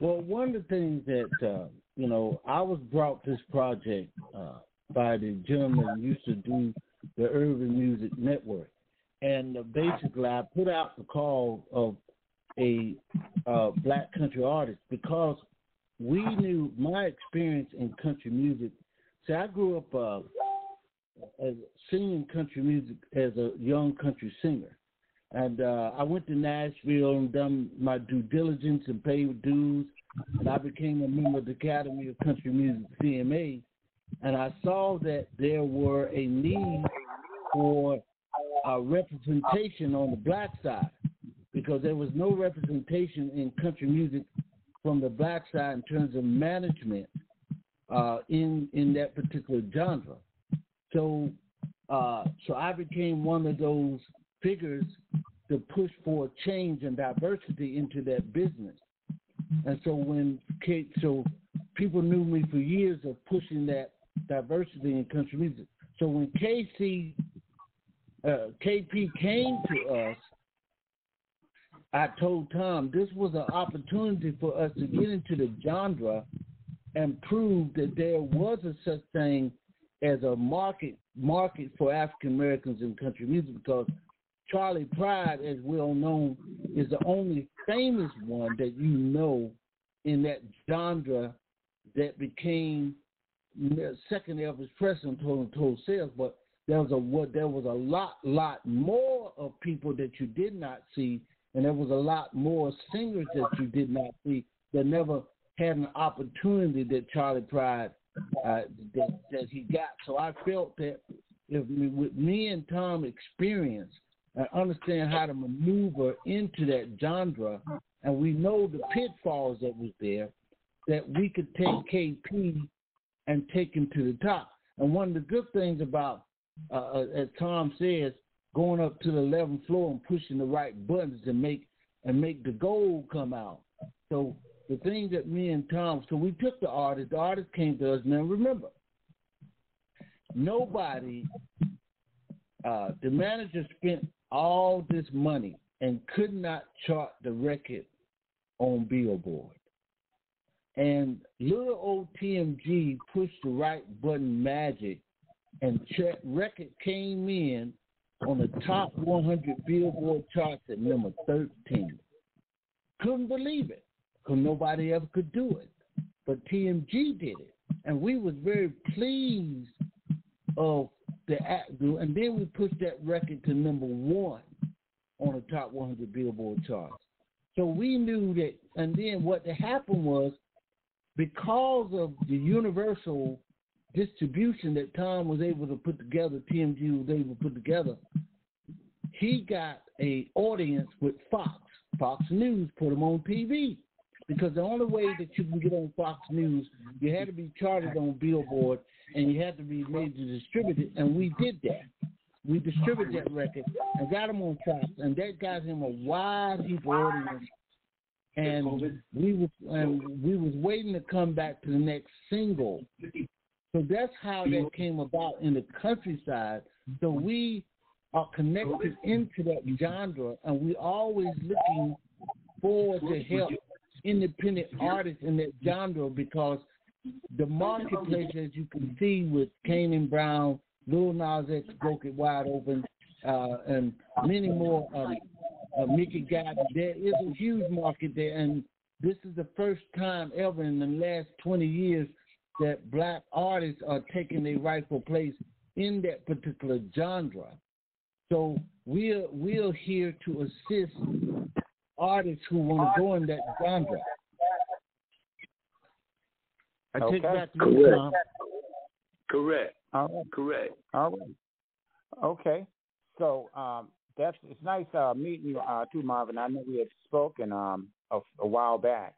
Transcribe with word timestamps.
Well, 0.00 0.20
one 0.20 0.54
of 0.54 0.54
the 0.54 0.68
things 0.68 1.02
that 1.06 1.30
uh, 1.42 1.66
you 1.98 2.06
know, 2.08 2.40
I 2.46 2.62
was 2.62 2.78
brought 2.92 3.24
this 3.24 3.40
project 3.50 4.08
uh, 4.34 4.60
by 4.94 5.16
the 5.16 5.32
gentleman 5.46 5.86
who 5.96 6.00
used 6.00 6.24
to 6.26 6.34
do 6.34 6.72
the 7.16 7.24
Urban 7.24 7.78
Music 7.78 8.16
Network, 8.18 8.70
and 9.22 9.56
uh, 9.56 9.62
basically 9.62 10.26
I 10.28 10.42
put 10.54 10.68
out 10.68 10.96
the 10.96 11.04
call 11.04 11.64
of 11.72 11.96
a 12.58 12.94
uh, 13.46 13.70
black 13.82 14.12
country 14.12 14.42
artist 14.42 14.78
because 14.90 15.36
we 16.00 16.22
knew 16.36 16.72
my 16.76 17.04
experience 17.04 17.68
in 17.78 17.92
country 18.02 18.30
music. 18.30 18.70
See, 19.26 19.32
I 19.32 19.46
grew 19.46 19.78
up 19.78 19.94
uh, 19.94 20.20
as 21.44 21.54
singing 21.90 22.26
country 22.32 22.62
music 22.62 22.96
as 23.14 23.36
a 23.36 23.50
young 23.60 23.94
country 23.96 24.32
singer, 24.42 24.76
and 25.32 25.60
uh, 25.60 25.92
I 25.96 26.02
went 26.02 26.26
to 26.28 26.34
Nashville 26.34 27.18
and 27.18 27.32
done 27.32 27.70
my 27.78 27.98
due 27.98 28.22
diligence 28.22 28.84
and 28.86 29.02
paid 29.02 29.42
dues, 29.42 29.86
and 30.38 30.48
I 30.48 30.58
became 30.58 31.02
a 31.02 31.08
member 31.08 31.38
of 31.38 31.44
the 31.44 31.52
Academy 31.52 32.08
of 32.08 32.18
Country 32.18 32.50
Music 32.52 32.86
(CMA), 33.02 33.60
and 34.22 34.36
I 34.36 34.52
saw 34.64 34.98
that 34.98 35.26
there 35.38 35.62
were 35.62 36.06
a 36.06 36.26
need 36.26 36.84
for 37.52 38.02
a 38.64 38.80
representation 38.80 39.94
on 39.94 40.10
the 40.10 40.16
black 40.16 40.50
side 40.62 40.90
because 41.52 41.82
there 41.82 41.96
was 41.96 42.10
no 42.14 42.34
representation 42.34 43.30
in 43.34 43.52
country 43.62 43.88
music 43.88 44.22
from 44.82 45.00
the 45.00 45.08
black 45.08 45.44
side 45.52 45.74
in 45.74 45.82
terms 45.82 46.14
of 46.16 46.24
management 46.24 47.08
uh, 47.90 48.18
in 48.28 48.68
in 48.72 48.92
that 48.94 49.14
particular 49.14 49.62
genre. 49.72 50.16
So 50.92 51.30
uh, 51.88 52.24
so 52.46 52.54
I 52.54 52.72
became 52.72 53.24
one 53.24 53.46
of 53.46 53.58
those 53.58 54.00
figures 54.42 54.84
to 55.48 55.58
push 55.58 55.90
for 56.04 56.30
change 56.44 56.82
and 56.82 56.96
diversity 56.96 57.78
into 57.78 58.02
that 58.02 58.32
business. 58.32 58.76
And 59.64 59.80
so 59.84 59.94
when 59.94 60.38
so 61.00 61.24
people 61.74 62.02
knew 62.02 62.24
me 62.24 62.44
for 62.50 62.58
years 62.58 62.98
of 63.06 63.16
pushing 63.24 63.64
that 63.66 63.92
diversity 64.28 64.92
in 64.92 65.04
country 65.06 65.38
music. 65.38 65.66
So 65.98 66.06
when 66.06 66.28
KC 66.28 67.12
uh, 68.24 68.48
KP 68.64 69.10
came 69.20 69.58
to 69.68 69.94
us 69.94 70.16
I 71.92 72.08
told 72.20 72.50
Tom 72.50 72.90
this 72.92 73.08
was 73.14 73.32
an 73.34 73.52
opportunity 73.52 74.34
for 74.38 74.58
us 74.58 74.70
to 74.78 74.86
get 74.86 75.08
into 75.08 75.36
the 75.36 75.50
genre 75.62 76.24
and 76.94 77.20
prove 77.22 77.72
that 77.74 77.94
there 77.96 78.20
was 78.20 78.58
a 78.64 78.74
such 78.84 79.00
thing 79.12 79.52
as 80.02 80.22
a 80.22 80.36
market 80.36 80.96
market 81.16 81.70
for 81.76 81.92
African 81.92 82.34
Americans 82.34 82.82
in 82.82 82.94
country 82.94 83.26
music 83.26 83.54
because 83.54 83.86
Charley 84.50 84.84
Pride, 84.96 85.40
as 85.44 85.58
well 85.62 85.94
known, 85.94 86.36
is 86.76 86.88
the 86.90 87.04
only 87.04 87.46
famous 87.66 88.10
one 88.24 88.56
that 88.58 88.74
you 88.76 88.88
know 88.88 89.50
in 90.04 90.22
that 90.22 90.42
genre 90.68 91.34
that 91.96 92.18
became 92.18 92.94
second 94.08 94.38
Elvis 94.38 94.68
Presley 94.76 95.16
total 95.16 95.48
total 95.54 95.78
sales. 95.86 96.10
But 96.16 96.36
there 96.66 96.80
was 96.80 96.92
a 96.92 96.96
what 96.96 97.32
there 97.32 97.48
was 97.48 97.64
a 97.64 97.68
lot 97.68 98.18
lot 98.22 98.64
more 98.64 99.32
of 99.36 99.58
people 99.60 99.94
that 99.94 100.12
you 100.18 100.26
did 100.26 100.54
not 100.54 100.82
see 100.94 101.20
and 101.54 101.64
there 101.64 101.72
was 101.72 101.90
a 101.90 101.94
lot 101.94 102.32
more 102.34 102.72
singers 102.92 103.26
that 103.34 103.48
you 103.58 103.66
did 103.66 103.90
not 103.90 104.14
see 104.24 104.44
that 104.72 104.86
never 104.86 105.22
had 105.58 105.76
an 105.76 105.88
opportunity 105.94 106.84
that 106.84 107.10
Charley 107.10 107.40
Pride 107.40 107.90
uh, 108.46 108.62
that, 108.94 109.18
that 109.32 109.48
he 109.50 109.62
got. 109.62 109.90
So 110.06 110.18
I 110.18 110.32
felt 110.44 110.76
that 110.76 111.00
if 111.48 111.66
with 111.68 112.14
me 112.14 112.48
and 112.48 112.68
Tom 112.68 113.04
experience 113.04 113.92
and 114.36 114.46
understand 114.54 115.10
how 115.10 115.26
to 115.26 115.34
maneuver 115.34 116.14
into 116.26 116.66
that 116.66 116.96
genre, 117.00 117.60
and 118.02 118.14
we 118.14 118.32
know 118.32 118.68
the 118.68 118.80
pitfalls 118.92 119.58
that 119.62 119.76
was 119.76 119.90
there, 120.00 120.28
that 120.86 121.08
we 121.08 121.28
could 121.28 121.52
take 121.56 121.66
KP 121.92 122.68
and 123.28 123.48
take 123.54 123.74
him 123.74 123.88
to 123.94 124.02
the 124.12 124.18
top. 124.24 124.50
And 124.78 124.92
one 124.92 125.08
of 125.08 125.14
the 125.14 125.20
good 125.20 125.52
things 125.52 125.80
about, 125.80 126.24
uh, 126.72 126.90
uh 126.94 127.06
as 127.14 127.28
Tom 127.38 127.72
says, 127.78 128.12
going 128.54 128.80
up 128.80 128.98
to 129.00 129.12
the 129.12 129.18
11th 129.18 129.64
floor 129.66 129.92
and 129.92 130.02
pushing 130.02 130.38
the 130.38 130.44
right 130.44 130.74
buttons 130.88 131.20
and 131.26 131.40
make 131.40 131.68
and 132.04 132.20
make 132.20 132.42
the 132.42 132.50
gold 132.50 133.04
come 133.12 133.32
out. 133.32 133.60
So 134.08 134.34
the 134.68 134.76
thing 134.78 135.10
that 135.12 135.28
me 135.28 135.50
and 135.50 135.68
Tom, 135.70 136.04
so 136.08 136.16
we 136.16 136.32
took 136.32 136.58
the 136.60 136.68
artist. 136.68 137.10
The 137.10 137.18
artist 137.18 137.52
came 137.52 137.78
to 137.78 137.94
us. 137.94 138.00
Now 138.04 138.22
remember, 138.22 138.68
nobody. 140.34 141.24
Uh, 142.64 142.90
the 143.02 143.10
manager 143.10 143.64
spent 143.76 144.06
all 144.32 144.84
this 144.90 145.06
money 145.12 145.58
and 145.80 146.00
could 146.14 146.32
not 146.32 146.64
chart 146.86 147.10
the 147.22 147.32
record 147.32 147.84
on 148.58 148.84
Billboard. 148.84 149.57
And 150.78 151.18
little 151.40 151.78
old 151.82 152.06
TMG 152.22 152.98
pushed 153.12 153.34
the 153.42 153.50
right 153.50 153.84
button 154.00 154.40
magic, 154.40 155.00
and 155.60 155.80
record 156.22 156.68
came 156.84 157.28
in 157.28 157.72
on 158.24 158.38
the 158.38 158.46
top 158.64 158.96
100 158.96 159.66
Billboard 159.66 160.22
charts 160.32 160.62
at 160.70 160.78
number 160.78 161.10
13. 161.26 161.98
Couldn't 163.00 163.26
believe 163.26 163.72
it 163.72 163.84
because 164.22 164.38
nobody 164.38 164.92
ever 164.92 165.06
could 165.12 165.32
do 165.32 165.58
it. 165.58 165.68
But 166.28 166.44
TMG 166.46 167.18
did 167.18 167.40
it. 167.40 167.54
And 167.84 168.00
we 168.00 168.16
was 168.16 168.34
very 168.44 168.70
pleased 168.94 169.70
of 170.56 170.90
the 171.26 171.42
act. 171.42 171.72
And 171.80 172.14
then 172.14 172.38
we 172.38 172.44
pushed 172.44 172.78
that 172.78 172.98
record 173.02 173.42
to 173.44 173.54
number 173.54 173.86
one 173.86 174.42
on 175.18 175.34
the 175.34 175.42
top 175.52 175.72
100 175.72 176.12
Billboard 176.12 176.64
charts. 176.64 177.02
So 177.56 177.66
we 177.66 177.98
knew 177.98 178.32
that, 178.34 178.54
and 178.76 178.94
then 178.94 179.24
what 179.24 179.44
happened 179.44 180.04
was 180.04 180.32
because 181.18 181.90
of 181.92 182.12
the 182.28 182.36
universal 182.36 183.40
distribution 183.92 184.72
that 184.74 184.94
Tom 184.94 185.26
was 185.26 185.42
able 185.42 185.66
to 185.66 185.74
put 185.74 185.98
together, 185.98 186.40
TMG 186.50 187.06
was 187.06 187.10
able 187.10 187.34
to 187.34 187.42
put 187.42 187.54
together, 187.54 187.96
he 189.12 189.40
got 189.40 189.82
a 190.00 190.30
audience 190.36 190.88
with 191.00 191.16
Fox. 191.28 191.60
Fox 191.98 192.24
News 192.30 192.70
put 192.78 192.92
him 192.92 193.02
on 193.02 193.18
TV 193.28 193.76
because 194.28 194.54
the 194.54 194.62
only 194.62 194.86
way 194.86 195.06
that 195.18 195.28
you 195.36 195.42
can 195.44 195.58
get 195.58 195.72
on 195.72 195.92
Fox 195.96 196.20
News, 196.30 196.68
you 197.00 197.12
had 197.12 197.26
to 197.26 197.32
be 197.32 197.50
charted 197.58 197.96
on 197.96 198.12
Billboard 198.12 198.78
and 199.16 199.32
you 199.32 199.42
had 199.42 199.56
to 199.56 199.64
be 199.64 199.82
made 199.84 200.14
to 200.16 200.24
distribute 200.24 200.78
it, 200.78 200.90
and 200.94 201.16
we 201.16 201.34
did 201.40 201.58
that. 201.64 201.82
We 202.46 202.60
distributed 202.60 203.14
that 203.14 203.32
record 203.32 203.64
and 203.98 204.08
got 204.08 204.30
him 204.30 204.40
on 204.40 204.56
Fox, 204.64 204.86
and 204.98 205.16
that 205.16 205.40
got 205.40 205.62
him 205.62 205.82
a 205.82 205.88
wide 205.88 206.64
people 206.64 206.92
audience. 206.92 207.44
And 208.38 209.00
we 209.12 209.32
was 209.32 209.50
and 209.68 210.22
we 210.22 210.36
was 210.36 210.52
waiting 210.54 210.92
to 210.92 211.00
come 211.00 211.32
back 211.32 211.60
to 211.62 211.70
the 211.70 211.78
next 211.78 212.08
single. 212.30 212.84
So 213.72 213.84
that's 213.88 214.12
how 214.22 214.44
that 214.44 214.70
came 214.74 215.00
about 215.00 215.34
in 215.42 215.54
the 215.54 215.64
countryside. 215.82 216.62
So 217.00 217.10
we 217.10 217.64
are 218.14 218.28
connected 218.34 218.96
into 219.02 219.42
that 219.42 219.62
genre, 219.78 220.36
and 220.44 220.60
we 220.60 220.76
always 220.76 221.34
looking 221.42 221.96
forward 222.62 223.00
to 223.00 223.22
help 223.24 223.50
independent 224.04 224.68
artists 224.80 225.22
in 225.22 225.36
that 225.38 225.52
genre 225.64 226.08
because 226.08 226.60
the 227.36 227.46
marketplace, 227.46 228.30
as 228.38 228.50
you 228.52 228.66
can 228.70 228.96
see 228.98 229.24
with 229.24 229.48
Kane 229.66 229.92
and 229.92 230.08
Brown, 230.08 230.58
Lil 230.86 231.12
Nas 231.12 231.46
X 231.50 231.66
broke 231.80 232.04
it 232.04 232.14
wide 232.14 232.46
open, 232.46 232.84
uh, 233.26 233.58
and 233.66 233.92
many 234.24 234.48
more. 234.48 234.88
Um, 234.94 235.16
uh, 235.76 235.86
Mickey 235.86 236.26
Guyton, 236.30 236.54
there 236.74 236.94
is 236.96 237.14
a 237.26 237.32
huge 237.34 237.68
market 237.70 238.12
there, 238.14 238.38
and 238.38 238.64
this 239.00 239.16
is 239.24 239.34
the 239.36 239.46
first 239.56 239.82
time 239.96 240.32
ever 240.36 240.62
in 240.62 240.78
the 240.78 240.86
last 240.86 241.28
20 241.42 241.66
years 241.66 242.08
that 242.60 242.90
black 242.90 243.22
artists 243.32 243.82
are 243.86 244.00
taking 244.12 244.42
their 244.42 244.58
rightful 244.58 245.00
place 245.00 245.34
in 245.76 246.02
that 246.02 246.26
particular 246.26 246.80
genre. 246.94 247.48
So 248.30 248.58
we're 248.84 249.26
we're 249.30 249.72
here 249.72 250.14
to 250.24 250.42
assist 250.42 250.92
artists 251.96 252.44
who 252.50 252.58
want 252.58 252.94
to 252.94 253.00
go 253.00 253.14
in 253.14 253.26
that 253.26 253.40
genre. 253.64 253.98
I 256.94 256.98
okay. 256.98 257.12
take 257.14 257.22
back 257.22 257.52
to 257.52 257.70
you, 257.70 257.90
Tom. 257.90 258.12
Correct. 259.30 259.74
All 259.92 260.08
right. 260.08 260.30
Correct. 260.32 260.72
All 260.94 261.10
right. 261.10 262.24
Okay. 262.24 262.66
So 263.18 263.48
um, 263.54 263.88
that's 264.18 264.36
it's 264.48 264.62
nice 264.62 264.86
uh, 264.94 265.14
meeting 265.16 265.48
you 265.48 265.60
uh, 265.60 265.84
too, 265.92 266.02
Marvin. 266.02 266.36
I 266.36 266.48
know 266.48 266.62
we 266.66 266.78
had 266.78 266.88
spoken 267.04 267.52
um, 267.52 267.88
a, 268.10 268.18
a 268.40 268.46
while 268.46 268.76
back 268.76 269.14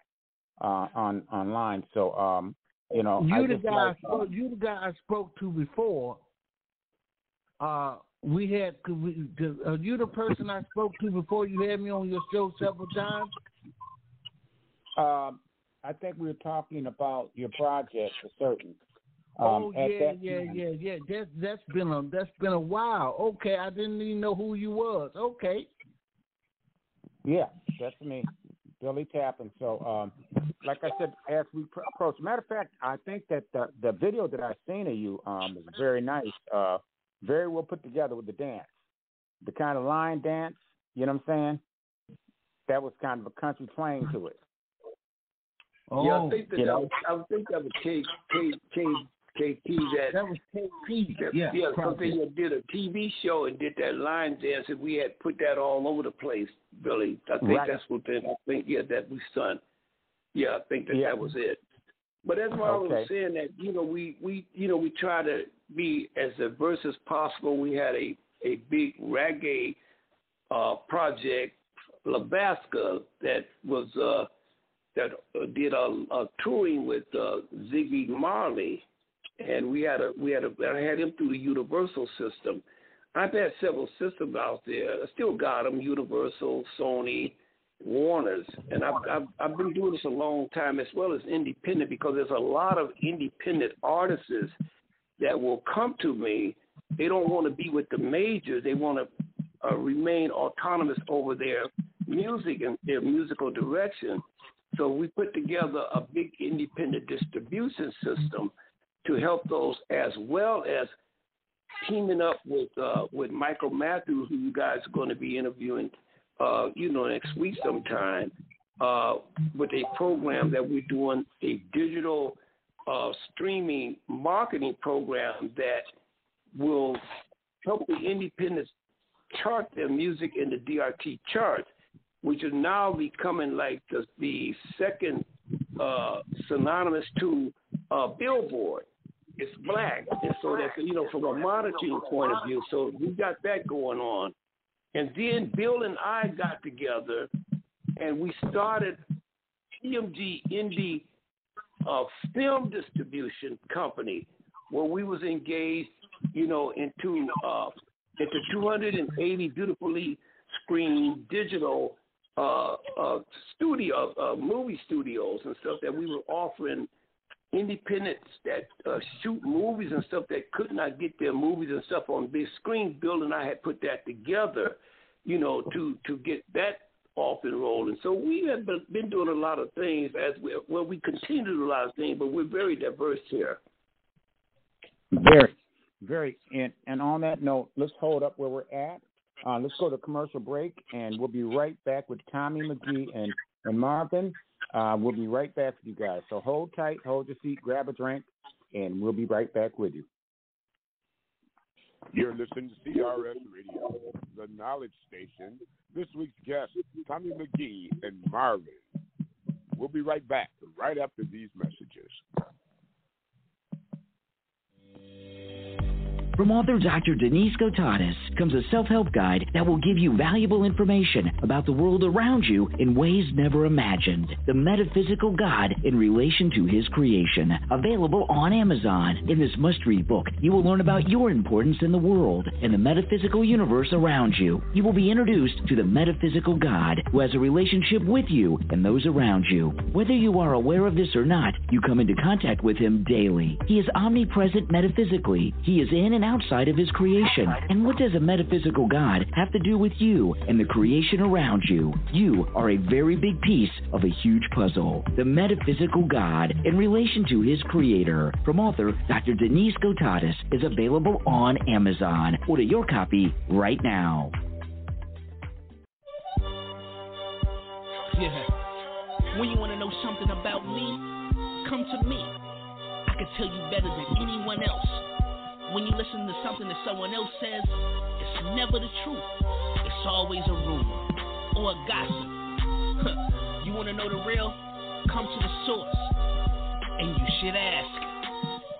uh, 0.60 0.86
on 0.94 1.22
online. 1.32 1.82
So 1.94 2.12
um, 2.14 2.54
you 2.92 3.02
know, 3.02 3.24
you 3.26 3.44
I 3.44 3.46
the 3.46 3.54
guy. 3.54 3.74
like, 3.74 3.96
I 3.96 3.98
spoke, 4.06 4.28
you 4.30 4.50
the 4.50 4.56
guy 4.56 4.74
I 4.74 4.92
spoke 5.04 5.36
to 5.40 5.50
before. 5.50 6.18
Uh, 7.58 7.96
we 8.22 8.50
had. 8.52 8.76
We, 8.88 9.26
are 9.66 9.76
you 9.76 9.96
the 9.96 10.06
person 10.06 10.50
I 10.50 10.62
spoke 10.70 10.92
to 11.00 11.10
before? 11.10 11.46
You 11.46 11.62
had 11.62 11.80
me 11.80 11.90
on 11.90 12.08
your 12.08 12.20
show 12.32 12.52
several 12.58 12.86
times. 12.88 13.30
Um, 14.98 15.40
I 15.82 15.94
think 15.94 16.16
we 16.18 16.26
were 16.26 16.34
talking 16.34 16.86
about 16.86 17.30
your 17.34 17.48
project 17.50 18.12
for 18.20 18.28
certain. 18.38 18.74
Um, 19.40 19.64
oh 19.64 19.72
at 19.74 19.90
yeah, 19.90 20.12
yeah, 20.20 20.44
time- 20.44 20.54
yeah, 20.54 20.68
yeah. 20.68 20.96
That's 21.08 21.30
that's 21.36 21.62
been 21.72 21.88
a 21.92 22.02
that's 22.02 22.30
been 22.40 22.52
a 22.52 22.60
while. 22.60 23.16
Okay, 23.18 23.56
I 23.56 23.70
didn't 23.70 24.00
even 24.02 24.20
know 24.20 24.34
who 24.34 24.54
you 24.54 24.70
was. 24.70 25.10
Okay. 25.16 25.66
Yeah, 27.24 27.46
that's 27.78 27.98
me, 28.02 28.24
Billy 28.80 29.06
Tappan. 29.06 29.50
So, 29.58 29.80
um, 29.80 30.12
like 30.66 30.78
I 30.82 30.90
said, 30.98 31.12
as 31.30 31.46
we 31.54 31.64
pr- 31.64 31.80
approach, 31.94 32.16
matter 32.20 32.40
of 32.40 32.46
fact, 32.46 32.74
I 32.82 32.96
think 33.04 33.24
that 33.28 33.44
the 33.52 33.68
the 33.82 33.92
video 33.92 34.26
that 34.28 34.40
I 34.40 34.52
seen 34.66 34.86
of 34.86 34.94
you 34.94 35.22
um 35.26 35.56
is 35.56 35.64
very 35.78 36.00
nice, 36.02 36.24
uh, 36.54 36.78
very 37.22 37.48
well 37.48 37.62
put 37.62 37.82
together 37.82 38.14
with 38.14 38.26
the 38.26 38.32
dance, 38.32 38.68
the 39.46 39.52
kind 39.52 39.78
of 39.78 39.84
line 39.84 40.20
dance. 40.20 40.56
You 40.94 41.06
know 41.06 41.12
what 41.12 41.22
I'm 41.28 41.34
saying? 41.34 41.60
That 42.68 42.82
was 42.82 42.92
kind 43.00 43.20
of 43.20 43.26
a 43.26 43.40
country 43.40 43.68
twang 43.74 44.06
to 44.12 44.26
it. 44.26 44.38
Oh, 45.92 46.04
yeah, 46.04 46.22
I 46.26 46.30
think 46.30 46.50
that, 46.50 46.58
you 46.58 46.66
that 46.66 46.72
know. 46.72 46.80
was, 46.80 46.90
I 47.08 47.34
think 47.34 47.48
that 47.50 47.62
was 47.64 47.72
K 47.82 48.02
K 48.32 48.52
K 48.74 48.84
KT 49.36 49.66
that 49.66 50.10
that 50.14 50.24
was 50.24 50.38
KP. 50.54 51.16
yeah, 51.32 51.50
Yeah, 51.52 51.70
something 51.82 52.18
that 52.18 52.34
did 52.34 52.52
a 52.52 52.62
TV 52.74 53.12
show 53.22 53.46
and 53.46 53.58
did 53.58 53.74
that 53.78 53.94
line 53.96 54.38
dance, 54.40 54.66
and 54.68 54.80
we 54.80 54.94
had 54.94 55.18
put 55.20 55.38
that 55.38 55.58
all 55.58 55.86
over 55.86 56.02
the 56.02 56.10
place, 56.10 56.48
Billy. 56.82 57.18
I 57.32 57.38
think 57.38 57.58
Right. 57.58 57.68
that's 57.68 57.88
what 57.88 58.04
they, 58.06 58.18
I 58.18 58.34
think, 58.46 58.64
yeah, 58.68 58.82
that 58.82 59.08
we 59.10 59.20
done. 59.34 59.60
Yeah, 60.34 60.56
I 60.56 60.60
think 60.68 60.86
that 60.88 60.96
Yeah. 60.96 61.08
that 61.08 61.18
was 61.18 61.32
it. 61.36 61.62
But 62.24 62.36
that's 62.36 62.52
why 62.54 62.68
I 62.68 62.76
was 62.76 63.08
saying 63.08 63.34
that 63.34 63.48
you 63.58 63.72
know 63.72 63.82
we 63.82 64.16
we 64.20 64.46
you 64.52 64.68
know 64.68 64.76
we 64.76 64.90
try 64.90 65.22
to 65.22 65.46
be 65.74 66.10
as 66.16 66.32
diverse 66.36 66.84
as 66.84 66.96
possible. 67.06 67.56
We 67.56 67.72
had 67.72 67.94
a 67.94 68.16
a 68.44 68.56
big 68.70 68.98
reggae 69.00 69.74
uh, 70.50 70.76
project, 70.88 71.56
Labasca, 72.06 73.02
that 73.22 73.46
was 73.66 73.86
uh, 73.96 74.26
that 74.96 75.12
uh, 75.40 75.46
did 75.54 75.72
a, 75.72 76.04
a 76.10 76.28
touring 76.42 76.86
with 76.86 77.04
uh, 77.14 77.38
Ziggy 77.72 78.08
Marley, 78.08 78.84
and 79.40 79.70
we 79.70 79.82
had 79.82 80.00
a 80.00 80.12
we 80.18 80.30
had 80.30 80.44
a 80.44 80.50
I 80.68 80.80
had 80.80 81.00
him 81.00 81.12
through 81.16 81.30
the 81.30 81.38
Universal 81.38 82.08
system. 82.18 82.62
I've 83.14 83.32
had 83.32 83.52
several 83.60 83.88
systems 83.98 84.36
out 84.36 84.62
there. 84.66 84.92
I 84.92 85.06
still 85.14 85.36
got 85.36 85.64
them: 85.64 85.80
Universal, 85.80 86.64
Sony, 86.78 87.32
Warner's, 87.84 88.46
and 88.70 88.84
I've, 88.84 88.94
I've 89.10 89.28
I've 89.40 89.56
been 89.56 89.72
doing 89.72 89.92
this 89.92 90.04
a 90.04 90.08
long 90.08 90.48
time 90.50 90.80
as 90.80 90.86
well 90.94 91.12
as 91.12 91.20
independent 91.28 91.90
because 91.90 92.14
there's 92.14 92.30
a 92.30 92.40
lot 92.40 92.78
of 92.78 92.90
independent 93.02 93.72
artists 93.82 94.32
that 95.20 95.38
will 95.38 95.62
come 95.72 95.94
to 96.02 96.14
me. 96.14 96.54
They 96.96 97.08
don't 97.08 97.28
want 97.28 97.46
to 97.46 97.52
be 97.52 97.70
with 97.70 97.88
the 97.90 97.98
majors. 97.98 98.64
They 98.64 98.74
want 98.74 98.98
to 98.98 99.68
uh, 99.68 99.76
remain 99.76 100.30
autonomous 100.30 100.98
over 101.08 101.34
their 101.34 101.64
music 102.06 102.62
and 102.62 102.78
their 102.84 103.00
musical 103.00 103.50
direction. 103.50 104.22
So 104.76 104.88
we 104.88 105.08
put 105.08 105.34
together 105.34 105.84
a 105.94 106.00
big 106.00 106.30
independent 106.40 107.06
distribution 107.06 107.92
system 108.04 108.50
to 109.06 109.14
help 109.14 109.48
those, 109.48 109.76
as 109.90 110.12
well 110.18 110.64
as 110.64 110.88
teaming 111.88 112.20
up 112.20 112.40
with 112.46 112.68
uh, 112.80 113.04
with 113.12 113.30
Michael 113.30 113.70
Matthews, 113.70 114.28
who 114.28 114.36
you 114.36 114.52
guys 114.52 114.78
are 114.86 114.92
going 114.92 115.08
to 115.08 115.14
be 115.14 115.38
interviewing, 115.38 115.90
uh, 116.38 116.68
you 116.74 116.92
know, 116.92 117.06
next 117.06 117.36
week 117.36 117.54
sometime, 117.64 118.30
uh, 118.80 119.14
with 119.56 119.70
a 119.72 119.84
program 119.96 120.50
that 120.50 120.68
we're 120.68 120.82
doing 120.88 121.24
a 121.42 121.62
digital 121.72 122.36
uh, 122.86 123.10
streaming 123.30 123.96
marketing 124.08 124.74
program 124.80 125.50
that 125.56 125.82
will 126.58 126.96
help 127.64 127.86
the 127.86 127.96
independents 127.96 128.70
chart 129.42 129.66
their 129.76 129.88
music 129.88 130.32
in 130.40 130.50
the 130.50 130.56
DRT 130.56 131.18
chart, 131.32 131.64
which 132.22 132.42
is 132.42 132.52
now 132.52 132.92
becoming 132.92 133.56
like 133.56 133.80
the, 133.90 134.04
the 134.18 134.54
second 134.78 135.24
uh, 135.78 136.20
synonymous 136.48 137.04
to 137.18 137.52
uh, 137.90 138.08
Billboard. 138.08 138.84
It's 139.36 139.56
black, 139.64 140.06
and 140.22 140.34
so 140.42 140.56
that's 140.56 140.72
you 140.76 140.92
know 140.92 141.08
from 141.10 141.24
a 141.24 141.34
monitoring 141.34 142.00
point 142.10 142.32
of 142.32 142.38
view. 142.46 142.62
So 142.70 142.92
we 143.00 143.08
got 143.08 143.42
that 143.42 143.66
going 143.66 143.98
on, 143.98 144.34
and 144.94 145.10
then 145.16 145.50
Bill 145.56 145.84
and 145.84 145.96
I 145.98 146.28
got 146.36 146.62
together, 146.62 147.28
and 147.98 148.18
we 148.18 148.34
started 148.50 148.98
TMG 149.82 150.42
Indie 150.52 151.04
uh, 151.88 152.04
Film 152.34 152.70
Distribution 152.70 153.58
Company, 153.72 154.26
where 154.70 154.84
we 154.84 155.04
was 155.04 155.22
engaged, 155.22 155.88
you 156.34 156.46
know, 156.46 156.72
into 156.76 157.26
uh, 157.46 157.70
into 158.18 158.38
280 158.52 159.48
beautifully 159.48 160.18
screened 160.62 161.26
digital 161.28 161.96
uh, 162.36 162.74
uh, 162.98 163.18
studio 163.54 164.12
uh, 164.20 164.36
movie 164.36 164.78
studios 164.86 165.40
and 165.44 165.54
stuff 165.60 165.78
that 165.82 165.94
we 165.94 166.06
were 166.06 166.22
offering 166.28 166.86
independents 167.52 168.28
that 168.44 168.68
uh, 168.90 168.98
shoot 169.22 169.40
movies 169.44 169.90
and 169.92 170.04
stuff 170.06 170.24
that 170.30 170.50
could 170.52 170.72
not 170.72 171.00
get 171.00 171.18
their 171.18 171.32
movies 171.32 171.70
and 171.70 171.82
stuff 171.86 172.04
on 172.08 172.28
big 172.28 172.46
screen. 172.56 172.96
Bill 173.00 173.22
and 173.22 173.34
I 173.34 173.44
had 173.44 173.62
put 173.62 173.80
that 173.82 174.06
together, 174.06 174.76
you 175.24 175.38
know, 175.38 175.62
to 175.72 175.96
to 176.06 176.16
get 176.18 176.44
that 176.54 176.78
off 177.16 177.40
and 177.42 177.60
rolling. 177.60 177.96
So 178.02 178.12
we 178.12 178.46
have 178.48 178.64
been, 178.64 179.10
doing 179.10 179.28
a 179.28 179.32
lot 179.32 179.58
of 179.58 179.72
things 179.74 180.12
as 180.16 180.40
we 180.40 180.58
well 180.68 180.84
we 180.84 181.00
continue 181.00 181.44
to 181.44 181.50
do 181.50 181.64
a 181.64 181.68
lot 181.68 181.88
of 181.88 181.94
things, 181.94 182.18
but 182.18 182.32
we're 182.32 182.44
very 182.44 182.76
diverse 182.76 183.18
here. 183.28 183.58
Very, 185.10 185.56
very. 186.02 186.36
And 186.54 186.72
and 186.86 187.02
on 187.02 187.20
that 187.22 187.42
note, 187.42 187.70
let's 187.76 187.92
hold 187.98 188.22
up 188.22 188.38
where 188.38 188.48
we're 188.48 188.72
at. 188.72 189.00
Uh, 189.44 189.58
let's 189.58 189.74
go 189.80 189.88
to 189.90 189.96
commercial 189.98 190.38
break, 190.38 190.74
and 190.92 191.18
we'll 191.18 191.28
be 191.28 191.42
right 191.42 191.82
back 191.84 192.08
with 192.08 192.20
Tommy 192.30 192.60
McGee 192.60 193.06
and 193.14 193.32
and 193.64 193.78
Marvin. 193.78 194.32
Uh, 194.72 194.96
we'll 194.98 195.12
be 195.12 195.26
right 195.26 195.54
back 195.54 195.74
with 195.78 195.98
you 195.98 196.06
guys. 196.06 196.22
So 196.30 196.40
hold 196.40 196.70
tight, 196.76 196.98
hold 197.04 197.28
your 197.28 197.36
seat, 197.42 197.60
grab 197.62 197.88
a 197.88 197.92
drink, 197.92 198.24
and 198.72 199.00
we'll 199.00 199.12
be 199.12 199.24
right 199.24 199.52
back 199.52 199.78
with 199.78 199.94
you. 199.94 200.04
You're 202.12 202.34
listening 202.34 202.70
to 202.70 202.90
CRS 202.90 203.34
Radio, 203.52 204.00
the 204.36 204.46
knowledge 204.56 204.92
station. 205.06 205.58
This 205.94 206.06
week's 206.16 206.32
guest, 206.46 206.72
Tommy 207.06 207.30
McGee 207.30 207.88
and 208.02 208.16
Marvin. 208.30 208.66
We'll 209.76 209.88
be 209.88 210.02
right 210.02 210.26
back 210.28 210.50
right 210.76 210.98
after 210.98 211.22
these 211.30 211.48
messages. 211.56 212.10
From 216.36 216.50
author 216.50 216.78
Dr. 216.78 217.14
Denise 217.16 217.54
Gotatis 217.56 218.14
comes 218.40 218.54
a 218.54 218.62
self 218.70 218.86
help 218.86 219.12
guide 219.12 219.44
that 219.52 219.66
will 219.66 219.76
give 219.76 219.98
you 219.98 220.16
valuable 220.16 220.64
information 220.64 221.30
about 221.42 221.66
the 221.66 221.72
world 221.72 222.02
around 222.02 222.42
you 222.44 222.70
in 222.78 222.94
ways 222.94 223.26
never 223.34 223.66
imagined. 223.66 224.34
The 224.46 224.54
Metaphysical 224.54 225.36
God 225.36 225.74
in 225.84 225.94
Relation 225.94 226.50
to 226.52 226.64
His 226.64 226.88
Creation. 226.88 227.52
Available 227.70 228.24
on 228.30 228.54
Amazon. 228.54 229.18
In 229.28 229.38
this 229.38 229.50
must 229.58 229.84
read 229.84 230.08
book, 230.08 230.28
you 230.40 230.52
will 230.52 230.64
learn 230.64 230.80
about 230.80 231.06
your 231.06 231.30
importance 231.30 231.76
in 231.82 231.92
the 231.92 231.98
world 231.98 232.48
and 232.62 232.72
the 232.72 232.78
metaphysical 232.78 233.44
universe 233.44 233.88
around 233.92 234.34
you. 234.38 234.62
You 234.72 234.84
will 234.84 234.94
be 234.94 235.10
introduced 235.10 235.66
to 235.68 235.76
the 235.76 235.84
metaphysical 235.84 236.56
God 236.56 237.02
who 237.12 237.20
has 237.20 237.34
a 237.34 237.38
relationship 237.38 238.02
with 238.06 238.24
you 238.28 238.58
and 238.70 238.82
those 238.82 239.04
around 239.04 239.44
you. 239.50 239.68
Whether 239.92 240.14
you 240.14 240.38
are 240.38 240.54
aware 240.54 240.86
of 240.86 240.94
this 240.94 241.14
or 241.14 241.26
not, 241.26 241.52
you 241.70 241.82
come 241.82 242.00
into 242.00 242.14
contact 242.14 242.64
with 242.64 242.78
Him 242.78 243.04
daily. 243.06 243.58
He 243.66 243.78
is 243.78 243.86
omnipresent 243.94 244.70
metaphysically. 244.70 245.54
He 245.62 245.82
is 245.82 245.88
in 245.92 246.14
and 246.14 246.24
outside 246.24 246.68
of 246.68 246.76
his 246.78 246.90
creation. 246.92 247.46
And 247.68 247.84
what 247.84 247.98
does 247.98 248.14
a 248.14 248.20
metaphysical 248.30 248.86
God 248.86 249.26
have 249.34 249.50
to 249.50 249.58
do 249.58 249.76
with 249.76 249.90
you 249.98 250.34
and 250.46 250.60
the 250.60 250.64
creation 250.64 251.20
around 251.20 251.64
you? 251.68 251.92
You 252.12 252.46
are 252.54 252.70
a 252.70 252.76
very 252.76 253.16
big 253.16 253.40
piece 253.40 253.72
of 253.92 254.04
a 254.04 254.08
huge 254.22 254.44
puzzle. 254.54 255.02
The 255.16 255.24
metaphysical 255.24 256.04
God 256.04 256.54
in 256.64 256.78
relation 256.78 257.26
to 257.28 257.40
his 257.42 257.60
creator. 257.62 258.32
From 258.44 258.60
author 258.60 258.92
Dr. 259.08 259.34
Denise 259.34 259.74
Gotatis 259.82 260.36
is 260.52 260.62
available 260.62 261.20
on 261.26 261.58
Amazon. 261.68 262.38
Order 262.48 262.62
your 262.62 262.86
copy 262.86 263.34
right 263.48 263.82
now. 263.82 264.30
Yeah. 268.14 269.40
When 269.40 269.48
you 269.48 269.58
want 269.58 269.72
to 269.72 269.78
know 269.78 269.90
something 270.04 270.30
about 270.30 270.64
me, 270.68 270.86
come 271.68 271.82
to 271.82 272.08
me. 272.08 272.22
I 272.22 273.14
can 273.18 273.26
tell 273.36 273.46
you 273.46 273.62
better 273.72 273.90
than 273.90 274.06
anyone 274.22 274.62
else. 274.62 274.86
When 275.74 275.82
you 275.82 275.90
listen 275.98 276.28
to 276.28 276.34
something 276.44 276.68
that 276.68 276.78
someone 276.86 277.12
else 277.12 277.30
says, 277.40 277.62
never 278.54 278.78
the 278.78 278.90
truth. 279.04 279.24
It's 279.84 280.06
always 280.06 280.42
a 280.46 280.52
rumor 280.52 281.00
or 281.56 281.72
a 281.72 281.76
gossip. 281.88 282.28
you 283.66 283.72
want 283.72 283.88
to 283.88 283.94
know 283.94 284.08
the 284.08 284.22
real? 284.26 284.52
Come 285.08 285.26
to 285.26 285.38
the 285.40 285.52
source. 285.66 285.96
And 287.00 287.08
you 287.16 287.26
should 287.40 287.56
ask. 287.56 288.10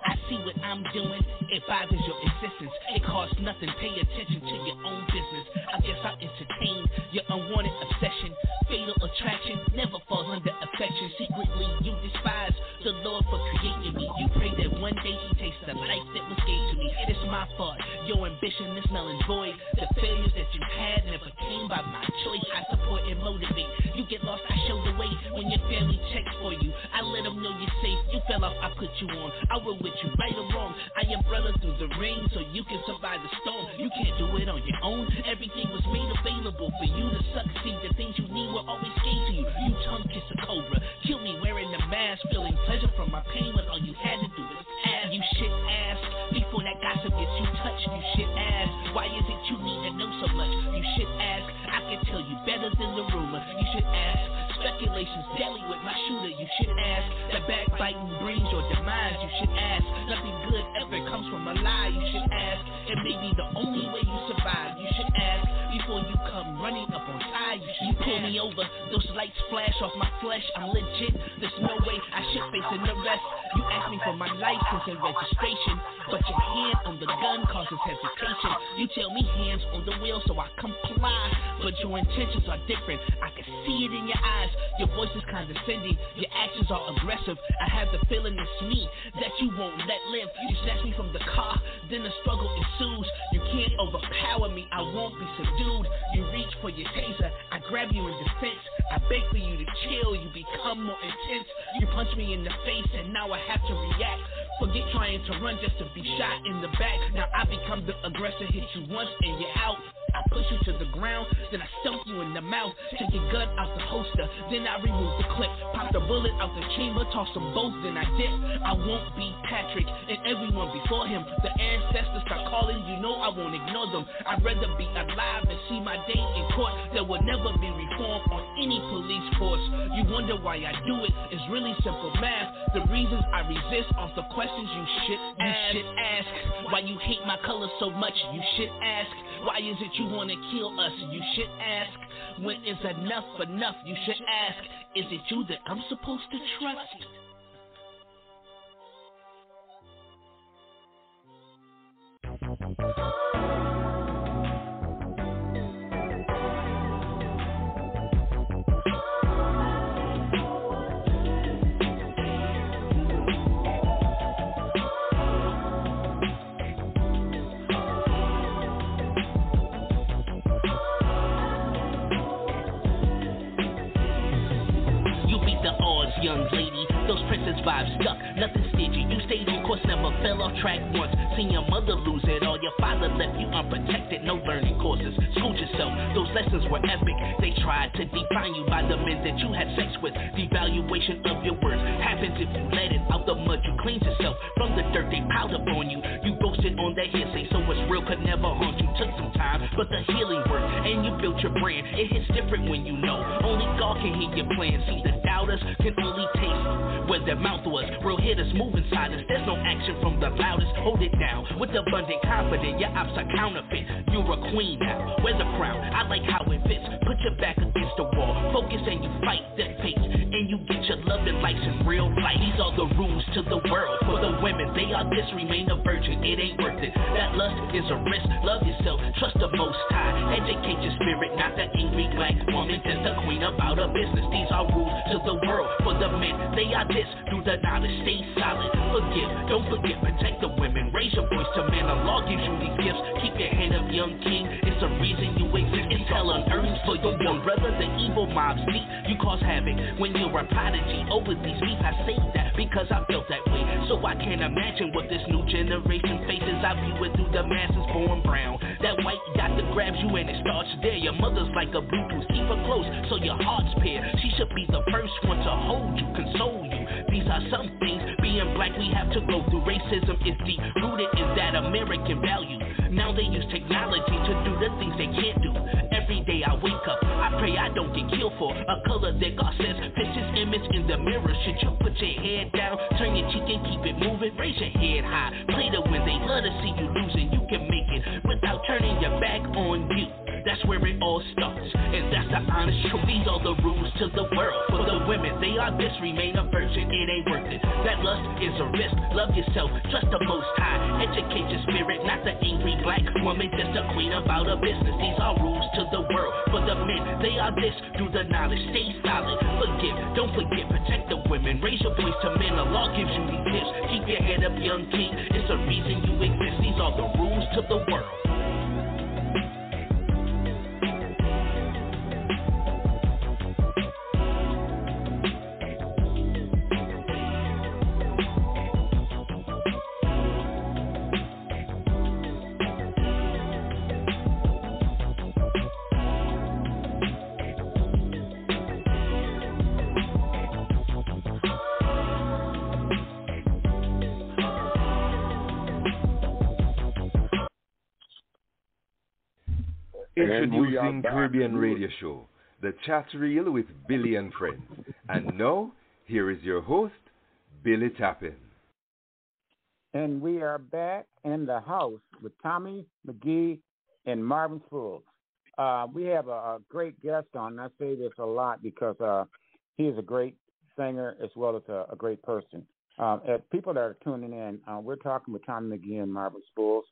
I 0.05 0.15
see 0.29 0.37
what 0.43 0.57
I'm 0.63 0.83
doing. 0.93 1.21
It 1.51 1.63
bothers 1.67 1.99
your 2.07 2.17
existence. 2.25 2.73
It 2.95 3.03
costs 3.05 3.35
nothing. 3.41 3.69
Pay 3.79 3.93
attention 4.01 4.41
to 4.41 4.55
your 4.65 4.77
own 4.85 5.05
business. 5.07 5.45
I 5.67 5.77
guess 5.81 5.99
I 6.03 6.13
entertain 6.17 6.89
your 7.11 7.23
unwanted 7.29 7.73
obsession. 7.85 8.33
Fatal 8.67 8.95
attraction 8.97 9.59
never 9.75 9.97
falls 10.09 10.27
under 10.29 10.51
affection. 10.51 11.11
Secretly, 11.19 11.67
you 11.85 11.93
despise 12.07 12.55
the 12.83 12.91
Lord 13.03 13.25
for 13.29 13.39
creating 13.55 13.93
me. 13.93 14.09
You 14.19 14.27
He 15.17 15.31
takes 15.41 15.57
the 15.65 15.73
life 15.73 16.05
that 16.13 16.23
was 16.29 16.39
gave 16.45 16.63
to 16.71 16.75
me. 16.77 16.87
It's 17.07 17.23
my 17.27 17.47
fault. 17.57 17.77
Your 18.07 18.25
ambition 18.27 18.77
is 18.77 18.85
null 18.91 19.09
and 19.09 19.21
void. 19.27 19.55
The 19.75 19.87
failures 19.99 20.33
that 20.35 20.49
you 20.53 20.61
had 20.77 21.05
never 21.05 21.29
came 21.41 21.67
by 21.67 21.81
my 21.81 22.05
choice. 22.23 22.45
I 22.53 22.61
support 22.71 23.03
and 23.07 23.19
motivate. 23.19 23.69
You 23.95 24.05
get 24.07 24.23
lost, 24.23 24.43
I 24.47 24.55
show 24.67 24.77
the 24.83 24.93
way. 24.97 25.11
When 25.33 25.49
your 25.49 25.61
family 25.67 25.99
checks 26.13 26.33
for 26.41 26.53
you, 26.53 26.71
I 26.93 27.01
let 27.01 27.23
them 27.23 27.41
know 27.41 27.51
you're 27.51 27.77
safe. 27.81 27.99
You 28.13 28.19
fell 28.27 28.45
off, 28.45 28.55
I 28.61 28.71
put 28.77 28.89
you 28.99 29.07
on. 29.09 29.31
I 29.49 29.57
will 29.57 29.77
with 29.79 29.95
you, 30.03 30.09
right 30.19 30.35
or 30.35 30.47
wrong. 30.55 30.75
I 30.95 31.01
brother 31.31 31.55
through 31.63 31.79
the 31.79 31.87
rain, 31.95 32.27
so 32.35 32.43
you 32.51 32.61
can 32.67 32.83
survive 32.83 33.23
the 33.23 33.31
storm. 33.39 33.65
You 33.79 33.89
can't 33.95 34.19
do 34.19 34.27
it 34.35 34.51
on 34.51 34.59
your 34.67 34.79
own. 34.83 35.07
Everything 35.23 35.71
was 35.71 35.79
made 35.95 36.11
available 36.19 36.67
for 36.75 36.87
you 36.91 37.07
to 37.07 37.21
succeed. 37.31 37.79
The 37.87 37.95
things 37.95 38.19
you 38.19 38.27
need 38.27 38.51
were 38.51 38.67
always 38.67 38.91
gave 38.99 39.21
to 39.31 39.33
you. 39.39 39.47
You 39.47 39.71
tongue 39.87 40.03
kiss 40.11 40.27
a 40.27 40.37
cobra. 40.45 40.75
Kill 41.07 41.23
me 41.23 41.39
wearing 41.41 41.71
the 41.71 41.79
mask, 41.87 42.19
feeling 42.29 42.51
pleasure 42.67 42.91
from 42.99 43.11
my 43.15 43.23
pain 43.31 43.55
when 43.55 43.63
all 43.71 43.79
you 43.79 43.95
had 43.95 44.19
to 44.19 44.27
do 44.35 44.43
was. 44.43 44.65
You 45.11 45.19
should 45.35 45.51
ask 45.67 45.99
before 46.31 46.63
that 46.63 46.79
gossip 46.79 47.11
gets 47.11 47.35
you 47.35 47.47
touched. 47.59 47.83
You 47.83 48.03
should 48.15 48.31
ask. 48.31 48.95
Why 48.95 49.11
is 49.11 49.27
it 49.27 49.41
you 49.51 49.59
need 49.59 49.83
to 49.83 49.91
know 49.99 50.07
so 50.23 50.27
much? 50.31 50.47
You 50.71 50.83
should 50.95 51.11
ask. 51.19 51.51
I 51.67 51.79
can 51.83 51.99
tell 52.07 52.23
you 52.23 52.35
better 52.47 52.71
than 52.71 52.95
the 52.95 53.03
rumor. 53.11 53.43
You 53.59 53.65
should 53.75 53.83
ask. 53.83 54.23
Speculations 54.55 55.27
daily 55.35 55.59
with 55.67 55.83
my 55.83 55.91
shooter. 56.07 56.31
You 56.31 56.47
should 56.55 56.71
ask. 56.79 57.05
That 57.35 57.43
backbiting 57.43 58.07
brings 58.23 58.47
your 58.55 58.63
demise. 58.71 59.19
You 59.19 59.31
should 59.43 59.51
ask. 59.51 59.83
Nothing 60.07 60.35
good 60.47 60.63
ever 60.79 60.99
comes 61.11 61.27
from 61.27 61.43
a 61.43 61.59
lie. 61.59 61.91
You 61.91 62.05
should 62.07 62.27
ask. 62.31 62.61
It 62.87 62.97
may 63.03 63.15
be 63.19 63.35
the 63.35 63.47
only 63.59 63.91
way 63.91 64.07
you 64.07 64.19
survive. 64.31 64.79
You 64.79 64.87
should 64.95 65.11
ask 65.11 65.43
before 65.71 66.03
you 66.03 66.15
come 66.27 66.59
running 66.59 66.85
up 66.91 67.07
on 67.07 67.19
time. 67.19 67.61
You 67.87 67.95
pull 68.03 68.19
me 68.21 68.39
over. 68.39 68.63
Those 68.91 69.07
lights 69.15 69.39
flash 69.49 69.73
off 69.81 69.95
my 69.97 70.11
flesh. 70.19 70.43
I'm 70.59 70.69
legit. 70.75 71.15
There's 71.39 71.59
no 71.63 71.79
way 71.87 71.97
I 72.11 72.21
should 72.35 72.45
face 72.51 72.69
an 72.75 72.83
arrest. 72.83 73.25
You 73.55 73.63
ask 73.71 73.87
me 73.89 73.99
for 74.03 74.15
my 74.15 74.27
license 74.35 74.83
and 74.91 74.99
registration, 74.99 75.75
but 76.11 76.21
your 76.27 76.39
hand 76.39 76.77
on 76.85 76.95
the 76.99 77.07
gun 77.07 77.47
causes 77.47 77.79
hesitation. 77.87 78.51
You 78.77 78.87
tell 78.95 79.11
me 79.15 79.23
hands 79.23 79.63
on 79.71 79.87
the 79.87 79.95
wheel, 80.03 80.21
so 80.27 80.35
I 80.39 80.51
comply. 80.59 81.31
But 81.63 81.79
your 81.79 81.95
intentions 81.97 82.43
are 82.51 82.59
different. 82.67 82.99
I 83.23 83.31
can 83.31 83.47
see 83.63 83.87
it 83.87 83.91
in 83.95 84.07
your 84.11 84.19
eyes. 84.19 84.51
Your 84.79 84.89
voice 84.95 85.13
is 85.15 85.23
condescending. 85.31 85.95
Your 86.19 86.31
actions 86.35 86.67
are 86.71 86.83
aggressive. 86.95 87.37
I 87.63 87.69
have 87.69 87.87
the 87.95 88.03
feeling 88.07 88.35
it's 88.35 88.61
me 88.67 88.87
that 89.15 89.31
you 89.39 89.51
won't 89.55 89.77
let 89.87 90.01
live. 90.11 90.27
You 90.49 90.55
snatch 90.63 90.83
me 90.83 90.93
from 90.97 91.13
the 91.13 91.23
car, 91.31 91.55
then 91.89 92.03
the 92.03 92.11
struggle 92.21 92.49
ensues. 92.49 93.07
You 93.31 93.39
can't 93.51 93.75
overpower 93.79 94.49
me. 94.51 94.67
I 94.71 94.81
won't 94.81 95.15
be 95.19 95.27
subdued. 95.37 95.60
You 95.61 96.25
reach 96.33 96.53
for 96.61 96.69
your 96.69 96.87
taser. 96.89 97.31
I 97.51 97.59
grab 97.69 97.89
you 97.91 98.07
in 98.07 98.15
defense. 98.23 98.61
I 98.91 98.97
beg 99.09 99.21
for 99.29 99.37
you 99.37 99.57
to 99.57 99.65
chill. 99.85 100.15
You 100.15 100.29
become 100.33 100.83
more 100.83 100.97
intense. 101.01 101.47
You 101.79 101.87
punch 101.87 102.09
me 102.17 102.33
in 102.33 102.43
the 102.43 102.51
face, 102.65 102.89
and 102.97 103.13
now 103.13 103.31
I 103.31 103.39
have 103.47 103.61
to 103.67 103.73
react. 103.73 104.21
Forget 104.59 104.83
trying 104.91 105.23
to 105.25 105.31
run 105.39 105.57
just 105.61 105.77
to 105.79 105.85
be 105.93 106.03
shot 106.17 106.45
in 106.45 106.61
the 106.61 106.67
back. 106.79 106.99
Now 107.13 107.27
I 107.33 107.45
become 107.45 107.85
the 107.85 107.93
aggressor. 108.05 108.45
Hit 108.45 108.63
you 108.75 108.85
once 108.89 109.09
and 109.21 109.39
you're 109.39 109.57
out. 109.57 109.77
I 110.13 110.21
push 110.27 110.43
you 110.51 110.59
to 110.67 110.77
the 110.77 110.91
ground, 110.91 111.27
then 111.51 111.61
I 111.61 111.67
stomp 111.81 112.03
you 112.05 112.19
in 112.21 112.33
the 112.33 112.41
mouth. 112.41 112.73
Take 112.91 113.13
your 113.15 113.23
gun 113.31 113.47
out 113.55 113.71
the 113.75 113.83
holster, 113.87 114.27
then 114.51 114.67
I 114.67 114.75
remove 114.83 115.23
the 115.23 115.27
clip. 115.35 115.49
Pop 115.71 115.93
the 115.93 116.03
bullet 116.03 116.35
out 116.35 116.51
the 116.51 116.67
chamber, 116.75 117.07
toss 117.15 117.31
them 117.33 117.53
both, 117.55 117.71
then 117.83 117.95
I 117.95 118.03
dip. 118.19 118.33
I 118.59 118.73
won't 118.75 119.07
be 119.15 119.31
Patrick 119.47 119.87
and 119.87 120.19
everyone 120.27 120.75
before 120.75 121.07
him. 121.07 121.23
The 121.43 121.51
ancestors 121.55 122.27
start 122.27 122.43
calling, 122.51 122.83
you 122.91 122.99
know 122.99 123.23
I 123.23 123.31
won't 123.31 123.55
ignore 123.55 123.87
them. 123.91 124.05
I'd 124.27 124.43
rather 124.43 124.67
be 124.75 124.83
alive 124.91 125.47
than 125.51 125.59
see 125.67 125.79
my 125.83 125.99
day 126.07 126.15
in 126.15 126.45
court. 126.55 126.71
There 126.93 127.03
will 127.03 127.21
never 127.23 127.51
be 127.59 127.67
reform 127.67 128.23
on 128.31 128.43
any 128.55 128.79
police 128.87 129.27
force. 129.35 129.61
You 129.99 130.07
wonder 130.07 130.39
why 130.39 130.63
I 130.63 130.71
do 130.87 130.95
it, 131.03 131.11
it's 131.31 131.43
really 131.51 131.75
simple 131.83 132.13
math. 132.23 132.73
The 132.73 132.81
reasons 132.87 133.23
I 133.33 133.43
resist 133.43 133.91
are 133.99 134.11
the 134.15 134.23
questions 134.31 134.69
you 134.71 134.85
should 135.07 135.21
ask. 135.43 135.75
You 135.75 135.83
should 135.83 135.89
ask 135.99 136.27
why 136.71 136.79
you 136.79 136.97
hate 137.03 137.23
my 137.27 137.37
color 137.43 137.67
so 137.79 137.89
much. 137.89 138.15
You 138.31 138.41
should 138.55 138.71
ask 138.79 139.11
why 139.43 139.57
is 139.59 139.75
it 139.81 139.91
you 139.99 140.05
wanna 140.07 140.35
kill 140.55 140.79
us? 140.79 140.93
You 141.11 141.21
should 141.35 141.51
ask 141.59 141.91
when 142.39 142.63
is 142.63 142.79
enough 142.79 143.27
enough? 143.41 143.75
You 143.85 143.95
should 144.05 144.21
ask 144.23 144.63
is 144.95 145.05
it 145.11 145.21
you 145.29 145.43
that 145.49 145.59
I'm 145.67 145.83
supposed 145.89 146.23
to 146.31 146.39
trust? 146.59 146.95
You 152.41 153.21
princess 177.81 178.20
stayed 179.31 179.47
course, 179.63 179.79
never 179.85 180.11
fell 180.21 180.41
off 180.41 180.51
track 180.59 180.79
once. 180.91 181.15
Seen 181.37 181.51
your 181.51 181.63
mother 181.71 181.95
lose 181.95 182.23
it 182.27 182.43
all, 182.43 182.59
your 182.61 182.75
father 182.79 183.07
left 183.07 183.39
you 183.39 183.47
unprotected. 183.47 184.23
No 184.23 184.35
learning 184.43 184.77
courses, 184.79 185.15
schooled 185.37 185.55
yourself. 185.55 185.91
Those 186.13 186.27
lessons 186.35 186.67
were 186.67 186.83
epic. 186.83 187.15
They 187.39 187.55
tried 187.63 187.93
to 187.95 188.03
define 188.03 188.55
you 188.55 188.65
by 188.67 188.83
the 188.83 188.97
men 188.97 189.23
that 189.23 189.39
you 189.39 189.53
had 189.53 189.71
sex 189.79 189.95
with. 190.03 190.13
Devaluation 190.13 191.23
of 191.31 191.43
your 191.45 191.55
worth 191.63 191.79
happens 192.03 192.35
if 192.35 192.49
you 192.51 192.63
let 192.75 192.91
it 192.91 193.01
out 193.11 193.25
the 193.25 193.35
mud. 193.35 193.63
You 193.63 193.73
cleaned 193.81 194.03
yourself 194.03 194.35
from 194.57 194.75
the 194.75 194.83
dirt 194.91 195.07
they 195.07 195.23
piled 195.31 195.55
up 195.55 195.63
on 195.63 195.89
you. 195.89 196.03
You 196.27 196.35
boasted 196.41 196.75
on 196.75 196.95
that 196.95 197.07
hearsay, 197.07 197.47
so 197.51 197.63
what's 197.63 197.79
real 197.87 198.03
could 198.03 198.19
never 198.19 198.51
haunt 198.51 198.79
you. 198.79 198.87
Took 198.99 199.11
some 199.15 199.31
time 199.39 199.63
but 199.77 199.87
the 199.87 200.03
healing 200.11 200.43
work, 200.49 200.63
and 200.63 201.05
you 201.05 201.11
built 201.21 201.39
your 201.39 201.53
brand. 201.63 201.87
It 201.95 202.11
hits 202.11 202.27
different 202.35 202.69
when 202.69 202.85
you 202.85 202.97
know. 202.97 203.23
Only 203.43 203.65
God 203.79 204.03
can 204.03 204.11
hear 204.19 204.35
your 204.35 204.49
plans. 204.55 204.83
See, 204.87 204.99
the 205.05 205.21
doubters 205.23 205.61
can 205.79 205.95
only 206.03 206.27
taste 206.35 207.07
where 207.07 207.23
their 207.23 207.39
mouth 207.39 207.65
was. 207.65 207.87
Real 208.03 208.17
hitters 208.17 208.51
move 208.53 208.75
inside 208.75 209.11
silence. 209.11 209.20
There's 209.27 209.45
no 209.45 209.57
action 209.57 209.97
from 210.01 210.19
the 210.19 210.29
loudest. 210.29 210.71
Hold 210.81 211.01
it 211.01 211.13
down 211.19 211.59
with 211.59 211.71
abundant 211.71 212.21
confidence. 212.23 212.79
Your 212.79 212.89
ops 212.89 213.13
are 213.17 213.27
counterfeit. 213.35 213.85
You're 214.11 214.31
a 214.31 214.51
queen 214.51 214.79
now. 214.79 215.17
Wear 215.23 215.37
the 215.37 215.49
crown. 215.57 215.81
I 215.93 216.07
like 216.07 216.23
how 216.23 216.43
it 216.49 216.61
fits. 216.67 216.85
Put 217.05 217.19
your 217.21 217.35
back 217.37 217.57
against 217.57 217.95
the 217.97 218.03
wall. 218.03 218.51
Focus 218.53 218.81
and 218.87 219.03
you 219.03 219.11
fight 219.21 219.43
the 219.57 219.65
pace. 219.81 220.20
And 220.31 220.47
you 220.47 220.63
get 220.63 220.79
your 220.87 220.95
loving 221.03 221.43
likes 221.43 221.59
in 221.59 221.83
real 221.83 222.07
life. 222.07 222.39
These 222.39 222.55
are 222.55 222.71
the 222.71 222.87
rules 222.95 223.19
to 223.35 223.43
the 223.51 223.59
world. 223.67 223.99
For 224.07 224.15
the 224.15 224.39
women, 224.39 224.71
they 224.71 224.87
are 224.95 225.03
this, 225.11 225.27
remain 225.35 225.67
a 225.67 225.75
virgin. 225.83 226.23
It 226.23 226.39
ain't 226.39 226.55
worth 226.55 226.79
it. 226.79 226.95
That 226.95 227.35
lust 227.35 227.59
is 227.75 227.83
a 227.91 227.99
risk. 227.99 228.23
Love 228.47 228.63
yourself. 228.63 229.03
Trust 229.19 229.35
the 229.43 229.51
most 229.51 229.75
high. 229.91 230.39
Educate 230.39 230.79
your 230.79 230.95
spirit, 230.95 231.35
not 231.35 231.59
the 231.59 231.67
angry 231.67 232.07
black 232.15 232.39
woman. 232.47 232.79
Just 232.79 233.03
a 233.11 233.19
queen 233.27 233.43
about 233.43 233.75
her 233.75 233.91
business. 233.91 234.23
These 234.31 234.47
are 234.55 234.63
rules 234.71 234.95
to 235.11 235.19
the 235.19 235.35
world. 235.43 235.67
For 235.83 235.99
the 235.99 236.07
men, 236.15 236.55
they 236.55 236.71
are 236.79 236.87
this. 236.87 237.11
Do 237.27 237.43
the 237.43 237.59
knowledge, 237.59 237.91
stay 238.07 238.23
solid. 238.39 238.71
Forgive, 238.71 239.31
don't 239.51 239.67
forget, 239.67 239.99
protect 239.99 240.39
the 240.39 240.51
women. 240.55 240.95
Raise 240.95 241.11
your 241.11 241.27
voice 241.27 241.51
to 241.59 241.67
men. 241.67 241.83
The 241.83 242.07
law 242.07 242.23
gives 242.23 242.39
you 242.39 242.55
these 242.55 242.77
gifts. 242.79 243.03
Keep 243.19 243.35
your 243.35 243.51
head 243.51 243.75
up, 243.75 243.83
young 243.91 244.15
king. 244.23 244.47
It's 244.63 244.79
a 244.79 244.89
reason 244.95 245.43
you 245.43 245.51
exist. 245.59 245.91
It's 245.91 246.07
hell 246.07 246.31
on 246.31 246.47
earth 246.47 246.71
for 246.87 246.95
your 246.95 247.19
young 247.19 247.43
brother. 247.43 247.67
The 247.75 247.87
evil 247.99 248.31
mobs 248.31 248.63
meet. 248.71 248.87
You 249.11 249.19
cause 249.19 249.43
havoc 249.43 249.75
when 249.99 250.15
you're 250.15 250.20
a 250.29 250.43
prodigy. 250.53 251.01
Over 251.09 251.33
these 251.33 251.57
beef, 251.57 251.79
I 251.81 251.93
say 252.05 252.17
that 252.35 252.53
because 252.55 252.85
I 252.91 253.01
felt 253.09 253.25
that 253.29 253.41
way. 253.49 253.63
So 253.89 253.97
I 254.05 254.13
can't 254.15 254.41
imagine 254.41 254.93
what 254.93 255.09
this 255.09 255.21
new 255.27 255.41
generation 255.49 256.25
faces. 256.29 256.59
I 256.61 256.77
view 256.77 257.09
it 257.09 257.15
through 257.17 257.31
the 257.33 257.43
masses 257.47 257.85
born 257.93 258.21
brown. 258.21 258.59
That 258.81 259.01
white 259.01 259.21
that 259.37 259.57
grabs 259.73 259.97
you 259.99 260.13
and 260.15 260.29
it 260.29 260.37
starts 260.41 260.69
there. 260.81 260.95
Your 260.95 261.13
mother's 261.13 261.49
like 261.55 261.69
a 261.69 261.81
Bluetooth. 261.81 262.27
Keep 262.29 262.45
her 262.45 262.61
close 262.65 262.85
so 263.09 263.15
your 263.17 263.37
heart's 263.41 263.73
pair. 263.81 264.03
She 264.21 264.29
should 264.37 264.53
be 264.53 264.65
the 264.69 264.83
first 264.91 265.13
one 265.25 265.37
to 265.37 265.53
hold 265.65 265.97
you, 265.97 266.07
console 266.13 266.65
you. 266.69 266.83
These 267.09 267.27
are 267.27 267.41
some 267.49 267.67
things 267.79 268.01
being 268.21 268.53
black 268.53 268.77
we 268.77 268.91
have 268.93 269.11
to 269.13 269.21
go 269.25 269.43
through. 269.49 269.65
Racism 269.65 270.17
is 270.27 270.37
deep 270.45 270.61
rooted 270.81 271.09
in 271.17 271.27
that 271.35 271.55
American 271.55 272.21
value. 272.21 272.59
Now 272.91 273.11
they 273.15 273.23
use 273.23 273.45
technology 273.51 274.17
to 274.27 274.33
do 274.45 274.51
the 274.59 274.69
things 274.77 274.93
they 274.97 275.09
can't 275.09 275.41
do. 275.41 275.90
Every 276.11 276.25
day 276.25 276.43
I 276.43 276.53
wake 276.55 276.73
up, 276.91 276.99
I 277.03 277.39
pray 277.39 277.55
I 277.55 277.69
don't 277.69 277.95
get 277.95 278.19
killed 278.19 278.33
for 278.37 278.51
a 278.51 278.83
color 278.85 279.17
that 279.17 279.37
God 279.37 279.53
says 279.55 279.79
fits 279.95 280.11
his 280.11 280.43
image 280.43 280.67
in 280.75 280.85
the 280.85 280.97
mirror. 280.97 281.33
Should 281.45 281.55
you 281.63 281.71
put 281.79 281.95
your 281.95 282.19
head 282.19 282.51
down, 282.51 282.77
turn 282.99 283.15
your 283.15 283.31
cheek 283.31 283.47
and 283.47 283.63
keep 283.63 283.79
it 283.87 283.95
moving? 283.97 284.35
Raise 284.35 284.59
your 284.59 284.71
head 284.71 285.05
high, 285.05 285.31
play 285.47 285.69
to 285.71 285.79
win. 285.79 286.03
They 286.03 286.19
love 286.27 286.43
to 286.43 286.51
see 286.59 286.75
you 286.75 286.91
losing. 286.91 287.31
You 287.31 287.47
can 287.47 287.63
make 287.63 287.87
it 287.95 288.27
without 288.27 288.59
turning 288.67 288.99
your 289.01 289.21
back 289.21 289.39
on 289.55 289.87
you. 289.97 290.30
That's 290.45 290.63
where 290.65 290.81
it 290.85 290.97
all 291.01 291.21
starts, 291.33 291.69
and 291.75 292.09
that's 292.09 292.29
the 292.33 292.41
honest 292.49 292.77
truth. 292.89 293.05
These 293.05 293.27
are 293.29 293.41
the 293.43 293.55
rules 293.61 293.89
to 293.99 294.09
the 294.09 294.25
world. 294.33 294.61
For 294.73 294.81
the 294.85 295.05
women, 295.05 295.37
they 295.39 295.57
are 295.61 295.69
this, 295.77 295.93
remain 296.01 296.37
a 296.37 296.49
virgin. 296.49 296.89
It 296.89 297.07
ain't 297.09 297.29
worth 297.29 297.45
it. 297.45 297.61
That 297.61 298.01
lust 298.01 298.25
is 298.41 298.55
a 298.57 298.67
risk. 298.73 298.95
Love 299.13 299.35
yourself, 299.37 299.69
trust 299.93 300.09
the 300.09 300.21
Most 300.25 300.49
High. 300.57 301.05
Educate 301.05 301.45
your 301.45 301.61
spirit, 301.69 302.01
not 302.05 302.25
the 302.25 302.33
angry 302.41 302.73
black 302.81 303.05
woman, 303.21 303.49
just 303.53 303.73
a 303.77 303.85
queen 303.93 304.13
about 304.13 304.49
a 304.49 304.57
business. 304.57 304.95
These 304.97 305.19
are 305.21 305.37
rules 305.37 305.65
to 305.77 305.81
the 305.93 306.01
world. 306.09 306.33
For 306.49 306.61
the 306.65 306.75
men, 306.75 307.21
they 307.21 307.37
are 307.37 307.53
this. 307.53 307.75
Through 307.97 308.11
the 308.11 308.25
knowledge, 308.25 308.61
stay 308.73 308.97
solid. 309.05 309.37
Forgive, 309.61 309.95
don't 310.17 310.33
forget, 310.33 310.65
protect 310.73 311.09
the 311.09 311.21
women. 311.29 311.61
Raise 311.61 311.81
your 311.81 311.93
voice 311.93 312.17
to 312.25 312.29
men. 312.41 312.57
The 312.57 312.65
law 312.65 312.89
gives 312.97 313.13
you 313.13 313.23
these 313.29 313.45
gifts. 313.53 313.71
Keep 313.93 314.03
your 314.09 314.23
head 314.25 314.41
up, 314.41 314.57
young 314.57 314.89
king. 314.89 315.13
It's 315.37 315.49
a 315.49 315.57
reason 315.69 316.01
you 316.01 316.13
exist. 316.17 316.55
These 316.65 316.79
are 316.81 316.93
the 316.97 317.07
rules 317.19 317.45
to 317.55 317.61
the 317.69 317.79
world. 317.89 318.60
Introducing. 350.21 351.01
Caribbean 351.01 351.55
Radio 351.55 351.89
Show, 351.99 352.27
the 352.61 352.73
chat 352.85 353.05
reel 353.15 353.51
with 353.51 353.65
Billie 353.87 354.15
and 354.15 354.31
friends. 354.33 354.61
And 355.09 355.37
now, 355.37 355.71
here 356.05 356.29
is 356.29 356.41
your 356.43 356.61
host, 356.61 356.93
Billie 357.63 357.89
Tappin. 357.89 358.35
And 359.93 360.21
we 360.21 360.41
are 360.41 360.57
back 360.57 361.07
in 361.23 361.45
the 361.45 361.59
house 361.59 361.99
with 362.21 362.33
Tommy 362.41 362.85
McGee 363.07 363.59
and 364.05 364.25
Marvin 364.25 364.61
Spools. 364.67 365.03
Uh, 365.57 365.87
we 365.93 366.03
have 366.05 366.27
a, 366.27 366.31
a 366.31 366.59
great 366.69 367.01
guest 367.01 367.27
on. 367.35 367.53
And 367.53 367.61
I 367.61 367.67
say 367.79 367.95
this 367.95 368.13
a 368.19 368.25
lot 368.25 368.63
because 368.63 368.99
uh, 369.01 369.25
he 369.77 369.83
is 369.85 369.97
a 369.97 370.03
great 370.03 370.35
singer 370.77 371.15
as 371.21 371.29
well 371.35 371.55
as 371.57 371.63
a, 371.67 371.85
a 371.91 371.95
great 371.95 372.21
person. 372.23 372.65
Uh, 372.99 373.17
as 373.27 373.41
people 373.51 373.73
that 373.73 373.81
are 373.81 373.97
tuning 374.03 374.33
in, 374.33 374.59
uh, 374.67 374.79
we're 374.79 374.95
talking 374.95 375.33
with 375.33 375.45
Tommy 375.45 375.77
McGee 375.77 376.01
and 376.01 376.13
Marvin 376.13 376.41
Spools 376.51 376.85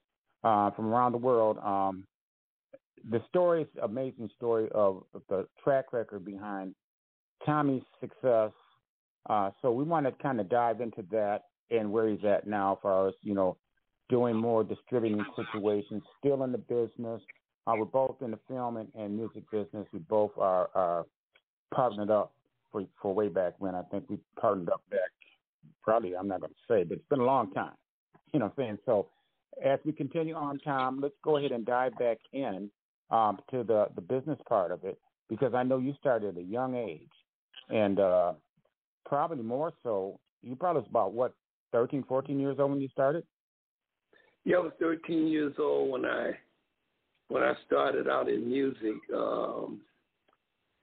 uh, 0.44 0.72
from 0.72 0.88
around 0.88 1.12
the 1.12 1.18
world. 1.18 1.58
Um, 1.64 2.06
the 3.10 3.22
story 3.30 3.64
is 3.64 3.68
amazing 3.82 4.30
story 4.36 4.70
of 4.74 5.04
the 5.30 5.48
track 5.64 5.94
record 5.94 6.26
behind 6.26 6.76
Tommy's 7.46 7.84
success. 8.00 8.52
Uh, 9.30 9.52
so 9.62 9.72
we 9.72 9.84
want 9.84 10.06
to 10.06 10.12
kind 10.24 10.40
of 10.40 10.50
dive 10.50 10.82
into 10.82 11.04
that 11.12 11.46
and 11.72 11.92
where 11.92 12.08
he's 12.08 12.24
at 12.26 12.48
now, 12.48 12.74
as 12.74 12.78
far 12.82 13.08
as 13.08 13.14
you 13.22 13.34
know, 13.34 13.58
doing 14.10 14.36
more 14.36 14.64
distributing 14.64 15.24
situations, 15.36 16.02
still 16.20 16.44
in 16.44 16.52
the 16.52 16.58
business. 16.58 17.22
Uh, 17.68 17.74
we're 17.78 17.86
both 17.86 18.16
in 18.22 18.32
the 18.32 18.40
film 18.48 18.78
and, 18.78 18.88
and 18.96 19.16
music 19.16 19.44
business. 19.52 19.86
We 19.94 20.00
both 20.00 20.32
are, 20.38 20.70
are 20.74 21.06
partnered 21.74 22.10
up 22.10 22.34
for 22.72 22.84
for 23.02 23.14
way 23.14 23.28
back 23.28 23.54
when. 23.60 23.76
I 23.76 23.84
think 23.84 24.06
we 24.10 24.18
partnered 24.40 24.70
up 24.70 24.82
back 24.90 25.12
probably 25.84 26.16
I'm 26.16 26.28
not 26.28 26.42
going 26.42 26.52
to 26.52 26.74
say, 26.74 26.84
but 26.84 26.98
it's 26.98 27.10
been 27.10 27.20
a 27.20 27.26
long 27.26 27.52
time. 27.54 27.74
You 28.34 28.40
know 28.40 28.46
what 28.46 28.64
I'm 28.64 28.66
saying? 28.66 28.78
So 28.86 29.08
as 29.64 29.80
we 29.86 29.92
continue 29.92 30.36
on, 30.36 30.60
Tom, 30.60 31.00
let's 31.02 31.16
go 31.24 31.38
ahead 31.38 31.52
and 31.52 31.66
dive 31.66 31.98
back 31.98 32.18
in 32.32 32.70
um, 33.12 33.40
to 33.52 33.64
the 33.64 33.88
the 33.96 34.02
business 34.02 34.40
part 34.48 34.72
of 34.72 34.84
it 34.84 35.00
because 35.30 35.54
I 35.54 35.64
know 35.64 35.78
you 35.78 35.94
started 36.00 36.38
at 36.38 36.42
a 36.42 36.46
young 36.46 36.76
age, 36.76 37.10
and 37.70 38.00
uh, 38.00 38.34
probably 39.06 39.44
more 39.44 39.74
so. 39.84 40.20
You 40.42 40.56
probably 40.56 40.82
was 40.82 40.90
about 40.90 41.14
what 41.14 41.34
13, 41.72 42.04
14 42.08 42.40
years 42.40 42.58
old 42.60 42.72
when 42.72 42.82
you 42.82 42.88
started. 42.90 43.24
Yeah, 44.46 44.58
I 44.58 44.60
was 44.60 44.72
13 44.80 45.28
years 45.28 45.54
old 45.60 45.92
when 45.92 46.06
I 46.06 46.32
when 47.28 47.44
I 47.44 47.54
started 47.66 48.08
out 48.08 48.30
in 48.30 48.50
music. 48.50 48.96
Um, 49.16 49.82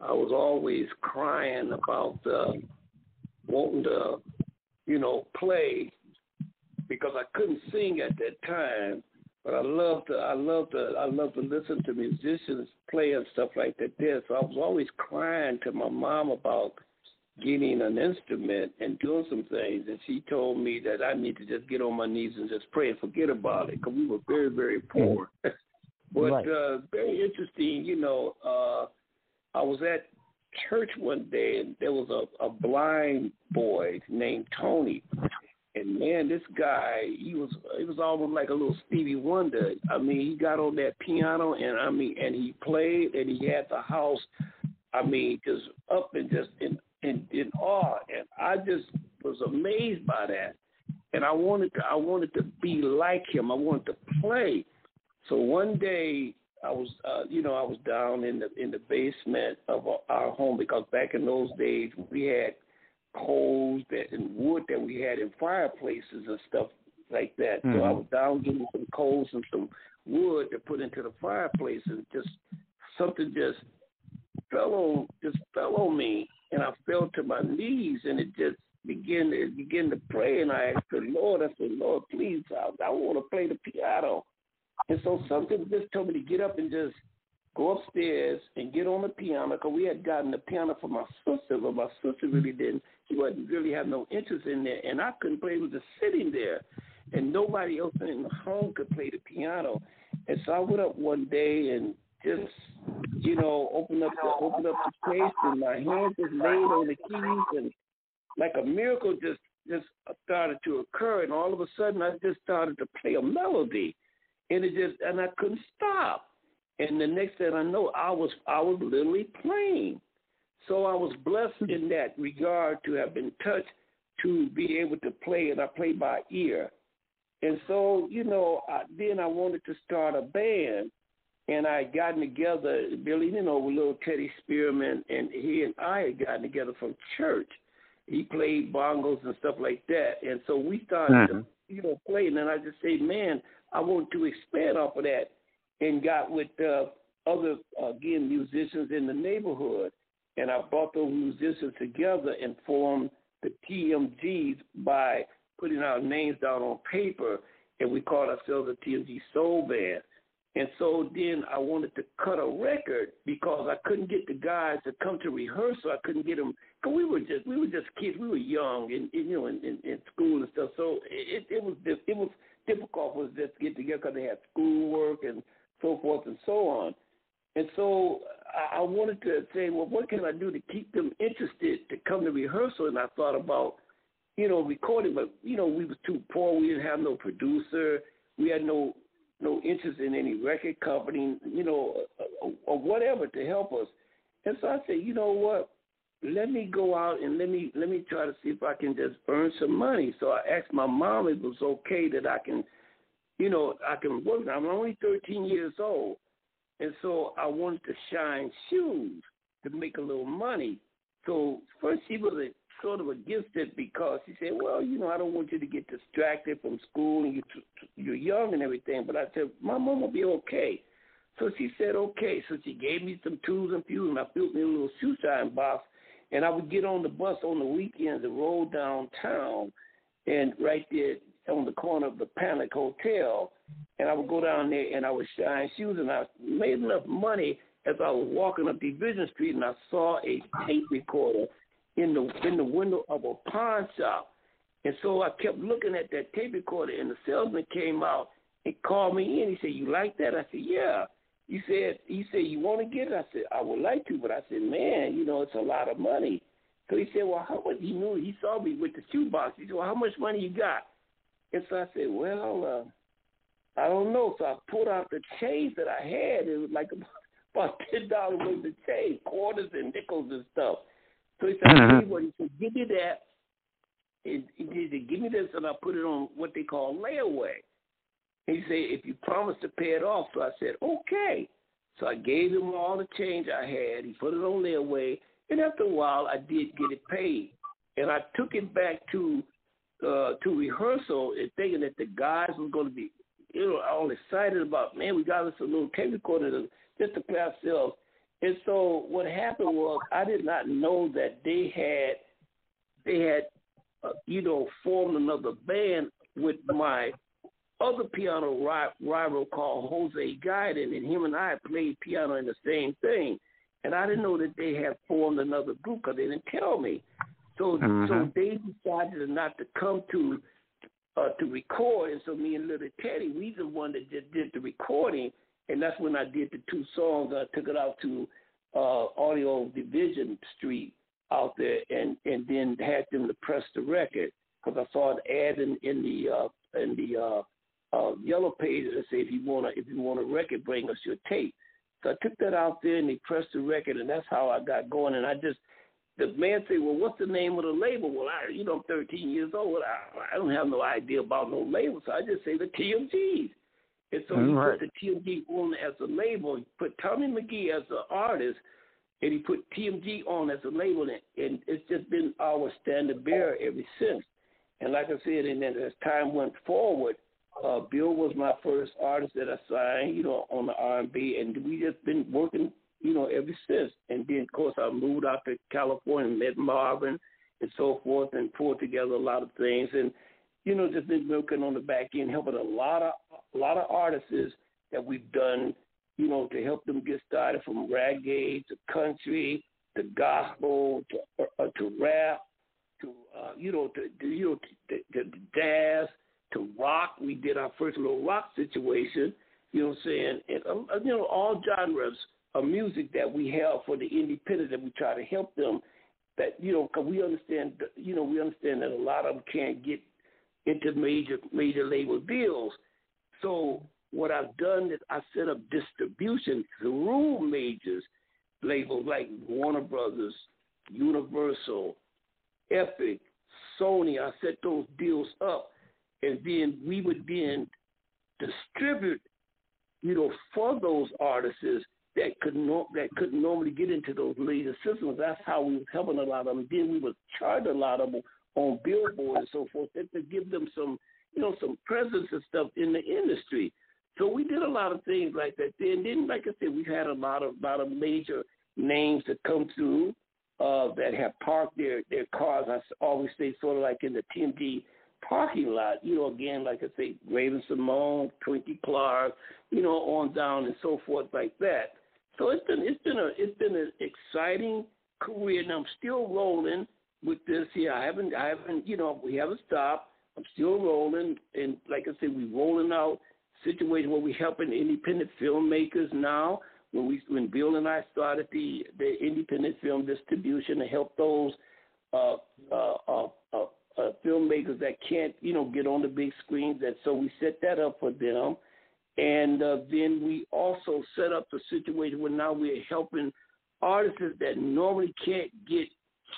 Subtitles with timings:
[0.00, 2.52] I was always crying about uh,
[3.46, 4.20] wanting to,
[4.86, 5.90] you know, play
[6.86, 9.02] because I couldn't sing at that time.
[9.46, 13.24] But I love to, I love to, I love to listen to musicians play and
[13.32, 13.92] stuff like that.
[13.96, 16.72] There, so I was always crying to my mom about
[17.40, 21.46] getting an instrument and doing some things, and she told me that I need to
[21.46, 24.18] just get on my knees and just pray and forget about it because we were
[24.26, 25.30] very, very poor.
[26.12, 26.48] but Right.
[26.48, 28.34] uh, very interesting, you know.
[28.44, 28.86] Uh,
[29.56, 30.08] I was at
[30.68, 35.04] church one day, and there was a, a blind boy named Tony,
[35.76, 39.72] and man, this guy, he was he was almost like a little Stevie Wonder.
[39.90, 43.46] I mean, he got on that piano, and I mean, and he played, and he
[43.46, 44.20] had the house.
[44.94, 48.86] I mean, just up and just in in in awe, and I just
[49.22, 50.54] was amazed by that.
[51.12, 53.52] And I wanted to I wanted to be like him.
[53.52, 54.64] I wanted to play.
[55.28, 58.78] So one day I was, uh, you know, I was down in the in the
[58.78, 62.54] basement of our- our home because back in those days we had
[63.16, 66.68] coals that and wood that we had in fireplaces and stuff
[67.10, 67.64] like that.
[67.64, 67.78] Mm-hmm.
[67.78, 69.68] So I was down getting some coals and some
[70.04, 72.28] wood to put into the fireplace, and just
[72.98, 73.58] something just
[74.50, 78.56] fell on just fell on me, and I fell to my knees, and it just
[78.86, 82.84] began to begin to pray, and I asked the Lord, I said, Lord, please, I,
[82.84, 84.24] I want to play the piano,
[84.88, 86.94] and so something just told me to get up and just
[87.56, 91.04] go upstairs and get on the piano because we had gotten the piano for my
[91.24, 92.82] sister, but my sister really didn't.
[93.08, 95.52] She wasn't really have no interest in there, and I couldn't play.
[95.52, 96.60] It was just sitting there,
[97.12, 99.80] and nobody else in the home could play the piano.
[100.28, 101.94] And so I went up one day and
[102.24, 102.52] just,
[103.20, 106.88] you know, opened up the opened up the case, and my hands just laid on
[106.88, 107.72] the keys, and
[108.36, 109.86] like a miracle just just
[110.24, 113.96] started to occur, and all of a sudden I just started to play a melody,
[114.50, 116.26] and it just and I couldn't stop.
[116.78, 120.00] And the next thing I know, I was I was literally playing.
[120.68, 121.88] So I was blessed in hmm.
[121.90, 123.68] that regard to have been touched
[124.22, 126.70] to be able to play, and I played by ear.
[127.42, 130.90] And so, you know, I, then I wanted to start a band,
[131.48, 135.74] and I had gotten together, Billie, you know, with little Teddy Spearman, and he and
[135.78, 137.50] I had gotten together from church.
[138.06, 141.40] He played bongos and stuff like that, and so we started, to, hmm.
[141.68, 142.38] you know, playing.
[142.38, 145.30] And I just say, man, I want to expand off of that,
[145.80, 146.84] and got with uh,
[147.26, 149.92] other again musicians in the neighborhood,
[150.36, 153.10] and I brought those musicians together and formed
[153.42, 155.24] the TMGs by
[155.58, 157.38] putting our names down on paper,
[157.80, 160.02] and we called ourselves the TMG Soul Band.
[160.54, 164.78] And so then I wanted to cut a record because I couldn't get the guys
[164.84, 165.90] to come to rehearsal.
[165.92, 168.16] I couldn't get them because we were just we were just kids.
[168.18, 170.70] We were young and, and you know in, in, in school and stuff.
[170.78, 172.30] So it it was it was
[172.66, 175.42] difficult for us just to get together because they had schoolwork and
[175.82, 176.94] so forth and so on.
[177.54, 178.20] And so
[178.74, 182.24] I, wanted to say, well, what can I do to keep them interested to come
[182.24, 182.86] to rehearsal?
[182.86, 183.76] And I thought about
[184.36, 186.58] you know, recording, but you know, we was too poor.
[186.58, 188.00] We didn't have no producer.
[188.38, 188.94] We had no
[189.40, 192.04] no interest in any record company, you know,
[192.40, 193.86] or, or whatever to help us.
[194.46, 195.70] And so I said, you know what?
[196.22, 198.94] Let me go out and let me let me try to see if I can
[198.94, 200.14] just earn some money.
[200.20, 202.64] So I asked my mom if it was okay that I can,
[203.38, 204.42] you know, I can work.
[204.52, 206.16] I'm only 13 years old,
[206.80, 209.22] and so I wanted to shine shoes
[209.64, 210.78] to make a little money.
[211.26, 212.48] So first she was a,
[212.82, 215.66] sort of against it because she said, "Well, you know, I don't want you to
[215.66, 217.42] get distracted from school and you
[217.96, 220.82] you're young and everything." But I said, "My mom will be okay."
[221.38, 224.54] So she said, "Okay." So she gave me some tools and fuel, and I built
[224.54, 225.84] me a little shoe shine box,
[226.32, 229.72] and I would get on the bus on the weekends and roll downtown,
[230.26, 231.16] and right there
[231.48, 233.52] on the corner of the Pantlind Hotel,
[233.98, 237.06] and I would go down there and I would shine shoes, and I made enough
[237.06, 241.46] money as I was walking up Division Street, and I saw a tape recorder
[241.96, 244.32] in the in the window of a pawn shop.
[244.84, 248.28] And so I kept looking at that tape recorder, and the salesman came out
[248.64, 249.50] and called me in.
[249.50, 251.06] He said, "You like that?" I said, "Yeah."
[251.48, 254.18] He said, "He said you want to get it?" I said, "I would like to,"
[254.18, 256.42] but I said, "Man, you know, it's a lot of money."
[256.90, 259.54] So he said, "Well, how much?" He knew he saw me with the shoebox.
[259.56, 260.86] He said, "Well, how much money you got?"
[261.52, 262.64] And so I said, "Well,
[263.76, 266.48] uh, I don't know." So I pulled out the change that I had.
[266.48, 266.88] It was like
[267.54, 270.78] about ten dollars worth of change, quarters and nickels and stuff.
[271.40, 271.80] So he said, Mhm.
[271.80, 273.26] "I'll tell you what," he said, "Give me that."
[274.24, 277.62] And he said, "Give me this," and I put it on what they call layaway.
[278.46, 281.48] He said, "If you promise to pay it off," so I said, "Okay."
[281.98, 284.04] So I gave him all the change I had.
[284.04, 285.18] He put it on layaway,
[285.48, 287.52] and after a while, I did get it paid.
[287.96, 289.42] And I took it back to
[290.02, 293.10] uh, to rehearsal, and thinking that the guys were going to be,
[293.52, 296.64] you know, all excited about, man, we got us a little tape recorder
[296.98, 297.94] just to play ourselves.
[298.42, 302.16] And so what happened was I did not know that they had
[303.04, 303.46] they had
[304.04, 307.12] uh, you know formed another band with my
[307.80, 312.54] other piano ri- rival called Jose Guiden, and him and I played piano in the
[312.64, 313.38] same thing.
[313.84, 317.02] And I didn't know that they had formed another group because they didn't tell me.
[317.58, 318.34] So so Mhm.
[318.34, 320.42] they decided not to come to
[321.16, 324.52] uh, to record, and so me and Little Teddy, we the one that just did
[324.52, 325.32] the recording,
[325.70, 327.32] and that's when I did the two songs.
[327.32, 328.28] I took it out to
[328.74, 330.92] uh, Audio Division Street
[331.30, 334.30] out there, and and then had them to press the record
[334.62, 336.48] because I saw an ad in in the uh,
[336.78, 337.42] in the uh,
[337.94, 340.98] uh, yellow page that said if you wanna if you want a record, bring us
[341.06, 341.54] your tape.
[342.02, 344.60] So I took that out there and they pressed the record, and that's how I
[344.60, 345.14] got going.
[345.14, 345.58] And I just
[346.18, 348.82] the man said, "Well, what's the name of the label?" Well, I, you know, I'm
[348.84, 349.78] 13 years old.
[349.82, 353.50] I, I don't have no idea about no label, so I just say the TMGs.
[354.12, 354.78] And so he Right.
[354.78, 356.56] put the TMG on as a label.
[356.56, 358.58] He put Tommy McGee as the artist,
[359.20, 363.24] and he put TMG on as a label, and, and it's just been our standard
[363.24, 364.24] bearer ever since.
[364.80, 367.16] And like I said, and then as time went forward,
[367.64, 371.56] uh, Bill was my first artist that I signed, you know, on the R&B, and
[371.64, 372.70] we just been working,
[373.06, 373.92] you know, ever since.
[374.08, 377.18] And then, of course, I moved out to California, met Marvin,
[377.60, 380.10] and so forth, and pulled together a lot of things, and
[380.64, 383.12] you know, just been working on the back end, helping a lot of
[383.54, 384.52] a lot of artists
[384.90, 385.74] that we've done,
[386.16, 389.64] you know, to help them get started from reggae to country
[389.96, 392.40] to gospel to uh, to rap
[393.00, 396.08] to uh, you know to, to you know to, to, to jazz
[396.52, 397.16] to rock.
[397.20, 399.32] We did our first little rock situation.
[399.72, 400.40] You know what I'm saying?
[400.48, 402.16] And uh, you know all genres
[402.56, 405.80] of music that we have for the independent that we try to help them.
[406.38, 409.44] That you know, cause we understand, you know, we understand that a lot of them
[409.50, 410.00] can't get
[410.66, 412.72] into major major label deals.
[413.42, 418.04] So what I've done is I set up distribution through majors
[418.62, 420.34] labels like Warner Brothers,
[420.90, 421.96] Universal,
[422.70, 423.20] Epic,
[423.80, 424.20] Sony.
[424.20, 425.70] I set those deals up,
[426.22, 427.66] and then we would then
[428.38, 429.20] distribute,
[430.02, 431.84] you know, for those artists
[432.16, 435.18] that could no, that couldn't normally get into those later systems.
[435.18, 436.66] That's how we was helping a lot of them.
[436.70, 438.22] Then we would charge a lot of them
[438.56, 440.98] on billboards and so forth, and to give them some,
[441.34, 443.72] you know, some presence and stuff in the industry.
[444.18, 445.74] So we did a lot of things like that.
[445.78, 448.42] Then, then like I said, we had a lot of lot of major
[448.76, 450.14] names that come through
[450.58, 452.66] uh, that have parked their their cars.
[452.68, 454.82] I always say sort of like in the TMG
[455.28, 455.96] parking lot.
[456.02, 459.34] You know, again, like I say, Raven-Symoné, Twinkie Clark,
[459.70, 461.92] you know, on down and so forth like that.
[462.38, 464.84] So it's been it's been a it's been an exciting
[465.20, 466.86] career, and I'm still rolling
[467.24, 467.92] with this here.
[467.92, 470.10] I haven't I haven't you know we haven't stopped.
[470.36, 473.18] I'm still rolling, and like I said, we're rolling out
[473.64, 476.60] situations where we're helping independent filmmakers now.
[476.92, 481.52] When we when Bill and I started the the independent film distribution to help those
[482.12, 482.36] uh,
[482.70, 483.64] uh, uh, uh,
[483.98, 486.80] uh, filmmakers that can't you know get on the big screens.
[486.80, 488.56] That so we set that up for them,
[489.18, 493.32] and uh, then we also set up the situation where now we're helping
[493.82, 495.88] artists that normally can't get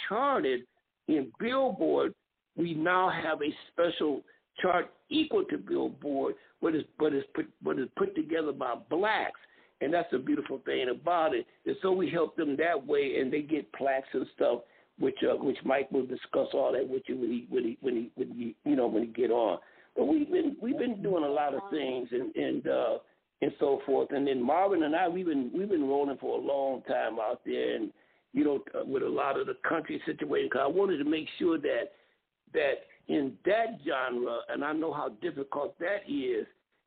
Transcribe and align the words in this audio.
charted 0.09 0.63
in 1.09 1.33
Billboard. 1.41 2.15
We 2.57 2.75
now 2.75 3.11
have 3.11 3.41
a 3.43 3.55
special 3.73 4.23
chart 4.61 4.91
equal 5.09 5.45
to 5.45 5.59
Billboard, 5.59 6.35
but 6.61 6.75
it's 6.75 6.89
but 6.99 7.13
it's 7.15 7.27
put 7.35 7.47
but 7.63 7.79
it's 7.79 7.91
put 7.97 8.15
together 8.15 8.53
by 8.53 8.75
blacks, 8.91 9.41
and 9.81 9.93
that's 9.93 10.11
the 10.11 10.19
beautiful 10.19 10.61
thing 10.65 10.89
about 10.91 11.35
it. 11.35 11.47
And 11.67 11.77
so 11.83 11.93
we 11.93 12.11
help 12.11 12.37
them 12.37 12.57
that 12.59 12.87
way, 12.87 13.19
and 13.21 13.33
they 13.33 13.43
get 13.43 13.73
plaques 13.73 14.09
and 14.13 14.27
stuff, 14.35 14.61
which 14.99 15.19
uh, 15.29 15.37
which 15.37 15.59
Mike 15.65 15.91
will 15.91 16.07
discuss 16.07 16.49
all 16.53 16.73
that 16.73 16.89
with 16.89 17.03
you 17.07 17.17
when 17.17 17.31
he 17.31 17.47
when 17.49 17.65
he 17.65 17.79
when 17.81 17.95
he 17.95 18.11
when 18.15 18.33
he 18.33 18.57
you 18.69 18.77
know 18.77 18.87
when 18.87 19.05
he 19.05 19.09
get 19.09 19.31
on. 19.31 19.59
But 19.99 20.07
we've 20.07 20.31
been 20.31 20.57
we've 20.63 20.79
been 20.79 21.03
doing 21.03 21.25
a 21.25 21.29
lot 21.29 21.55
of 21.55 21.61
things 21.71 22.09
and 22.13 22.35
and 22.37 22.69
uh, 22.69 22.99
and 23.43 23.53
so 23.59 23.81
forth. 23.85 24.09
And 24.13 24.27
then 24.29 24.41
Marvin 24.41 24.85
and 24.85 24.95
I 24.95 25.09
we've 25.09 25.27
been 25.27 25.51
we've 25.53 25.69
been 25.69 25.89
rolling 25.89 26.17
for 26.19 26.39
a 26.39 26.41
long 26.41 26.83
time 26.83 27.19
out 27.21 27.41
there, 27.45 27.75
and 27.75 27.93
you 28.33 28.45
know 28.45 28.63
uh, 28.75 28.85
with 28.85 29.03
a 29.03 29.09
lot 29.09 29.39
of 29.39 29.49
the 29.49 29.57
country 29.69 30.01
situation. 30.07 30.51
Cause 30.51 30.63
I 30.63 30.69
wanted 30.69 30.99
to 30.99 31.05
make 31.05 31.27
sure 31.41 31.59
that 31.59 31.91
that 32.55 32.75
in 33.09 33.33
that 33.45 33.81
genre, 33.85 34.39
and 34.49 34.65
I 34.65 34.73
know 34.73 34.93
how 34.93 35.09
difficult 35.21 35.77
that 35.81 36.03
is, 36.09 36.47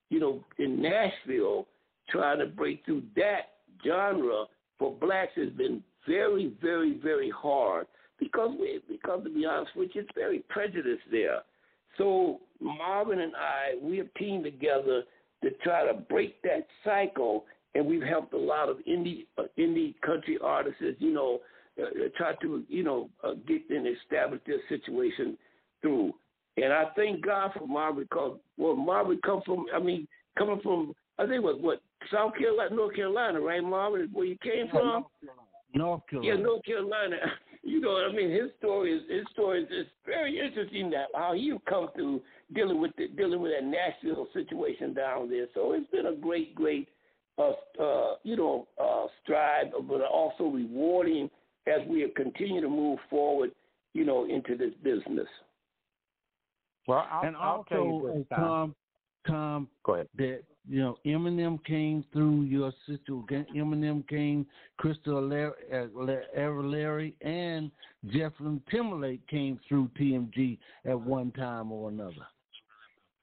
you 0.09 0.19
know, 0.19 0.45
in 0.57 0.81
Nashville, 0.81 1.67
trying 2.09 2.39
to 2.39 2.45
break 2.45 2.85
through 2.85 3.03
that 3.17 3.41
genre 3.85 4.45
for 4.79 4.93
blacks 4.93 5.33
has 5.35 5.49
been 5.49 5.83
very, 6.07 6.53
very, 6.61 6.99
very 7.03 7.29
hard 7.29 7.87
because 8.19 8.51
we, 8.59 8.79
because 8.87 9.23
to 9.23 9.29
be 9.29 9.45
honest 9.45 9.75
with 9.75 9.89
you, 9.93 10.01
it's 10.01 10.11
very 10.15 10.43
prejudiced 10.49 11.01
there. 11.11 11.39
So 12.01 12.39
Marvin 12.59 13.19
and 13.19 13.33
I, 13.35 13.75
we 13.79 13.97
have 13.97 14.11
teamed 14.17 14.43
together 14.43 15.03
to 15.43 15.51
try 15.63 15.85
to 15.85 15.93
break 15.93 16.41
that 16.41 16.65
cycle, 16.83 17.45
and 17.75 17.85
we've 17.85 18.01
helped 18.01 18.33
a 18.33 18.37
lot 18.37 18.69
of 18.69 18.77
indie 18.89 19.27
uh, 19.37 19.43
indie 19.57 19.93
country 20.01 20.39
artists, 20.43 20.81
you 20.97 21.13
know, 21.13 21.41
uh, 21.79 21.85
try 22.17 22.33
to 22.41 22.63
you 22.67 22.83
know 22.83 23.07
uh, 23.23 23.33
get 23.47 23.69
and 23.69 23.87
establish 23.87 24.41
their 24.47 24.57
situation 24.67 25.37
through. 25.81 26.11
And 26.57 26.73
I 26.73 26.85
thank 26.95 27.23
God 27.23 27.51
for 27.57 27.67
Marvin 27.67 28.03
because 28.09 28.39
well, 28.57 28.75
Marvin 28.75 29.19
come 29.23 29.41
from 29.45 29.65
I 29.73 29.79
mean 29.79 30.07
coming 30.39 30.59
from 30.63 30.95
I 31.19 31.23
think 31.23 31.35
it 31.35 31.43
was 31.43 31.59
what 31.61 31.81
South 32.11 32.33
Carolina, 32.35 32.75
North 32.75 32.95
Carolina, 32.95 33.39
right, 33.39 33.63
Marvin, 33.63 34.09
where 34.11 34.25
you 34.25 34.37
came 34.41 34.69
from. 34.71 35.05
North 35.75 36.01
Carolina. 36.09 36.35
Yeah, 36.35 36.43
North 36.43 36.65
Carolina. 36.65 37.17
You 37.63 37.79
know 37.79 37.91
what 37.91 38.05
I 38.05 38.11
mean? 38.11 38.31
His 38.31 38.49
story 38.57 38.93
is 38.93 39.03
his 39.09 39.25
story 39.33 39.63
is, 39.63 39.69
is 39.69 39.85
very 40.05 40.39
interesting 40.39 40.89
that 40.91 41.07
how 41.13 41.33
he 41.33 41.53
come 41.69 41.89
through 41.95 42.21
dealing 42.53 42.81
with 42.81 42.91
the, 42.97 43.07
dealing 43.09 43.39
with 43.41 43.51
that 43.51 43.65
Nashville 43.65 44.27
situation 44.33 44.93
down 44.93 45.29
there. 45.29 45.45
So 45.53 45.73
it's 45.73 45.89
been 45.91 46.07
a 46.07 46.15
great, 46.15 46.55
great 46.55 46.89
uh, 47.37 47.51
uh, 47.81 48.15
you 48.23 48.35
know, 48.35 48.67
uh, 48.81 49.05
stride, 49.23 49.71
but 49.87 50.01
also 50.01 50.45
rewarding 50.45 51.29
as 51.67 51.87
we 51.87 52.07
continue 52.15 52.61
to 52.61 52.69
move 52.69 52.99
forward, 53.09 53.51
you 53.93 54.05
know, 54.05 54.25
into 54.25 54.57
this 54.57 54.73
business. 54.83 55.27
Well, 56.87 57.07
I'll, 57.11 57.27
and 57.27 57.37
I'll 57.37 57.63
tell 57.65 57.85
you 57.85 57.91
also, 57.91 58.17
this, 58.17 58.25
uh, 58.31 58.35
Tom. 58.35 58.75
Tom, 59.27 59.33
Tom, 59.33 59.67
Go 59.83 59.93
ahead. 59.95 60.09
that 60.17 60.41
you 60.67 60.79
know 60.79 60.97
Eminem 61.05 61.63
came 61.65 62.03
through 62.13 62.43
your 62.43 62.71
sister. 62.87 63.13
Eminem 63.55 64.07
came, 64.07 64.45
Crystal 64.77 65.21
Larry, 65.21 67.15
and 67.21 67.71
Jeffrey 68.07 68.61
Timberlake 68.69 69.25
came 69.27 69.59
through 69.67 69.89
TMG 69.99 70.57
at 70.85 70.99
one 70.99 71.31
time 71.31 71.71
or 71.71 71.89
another. 71.89 72.27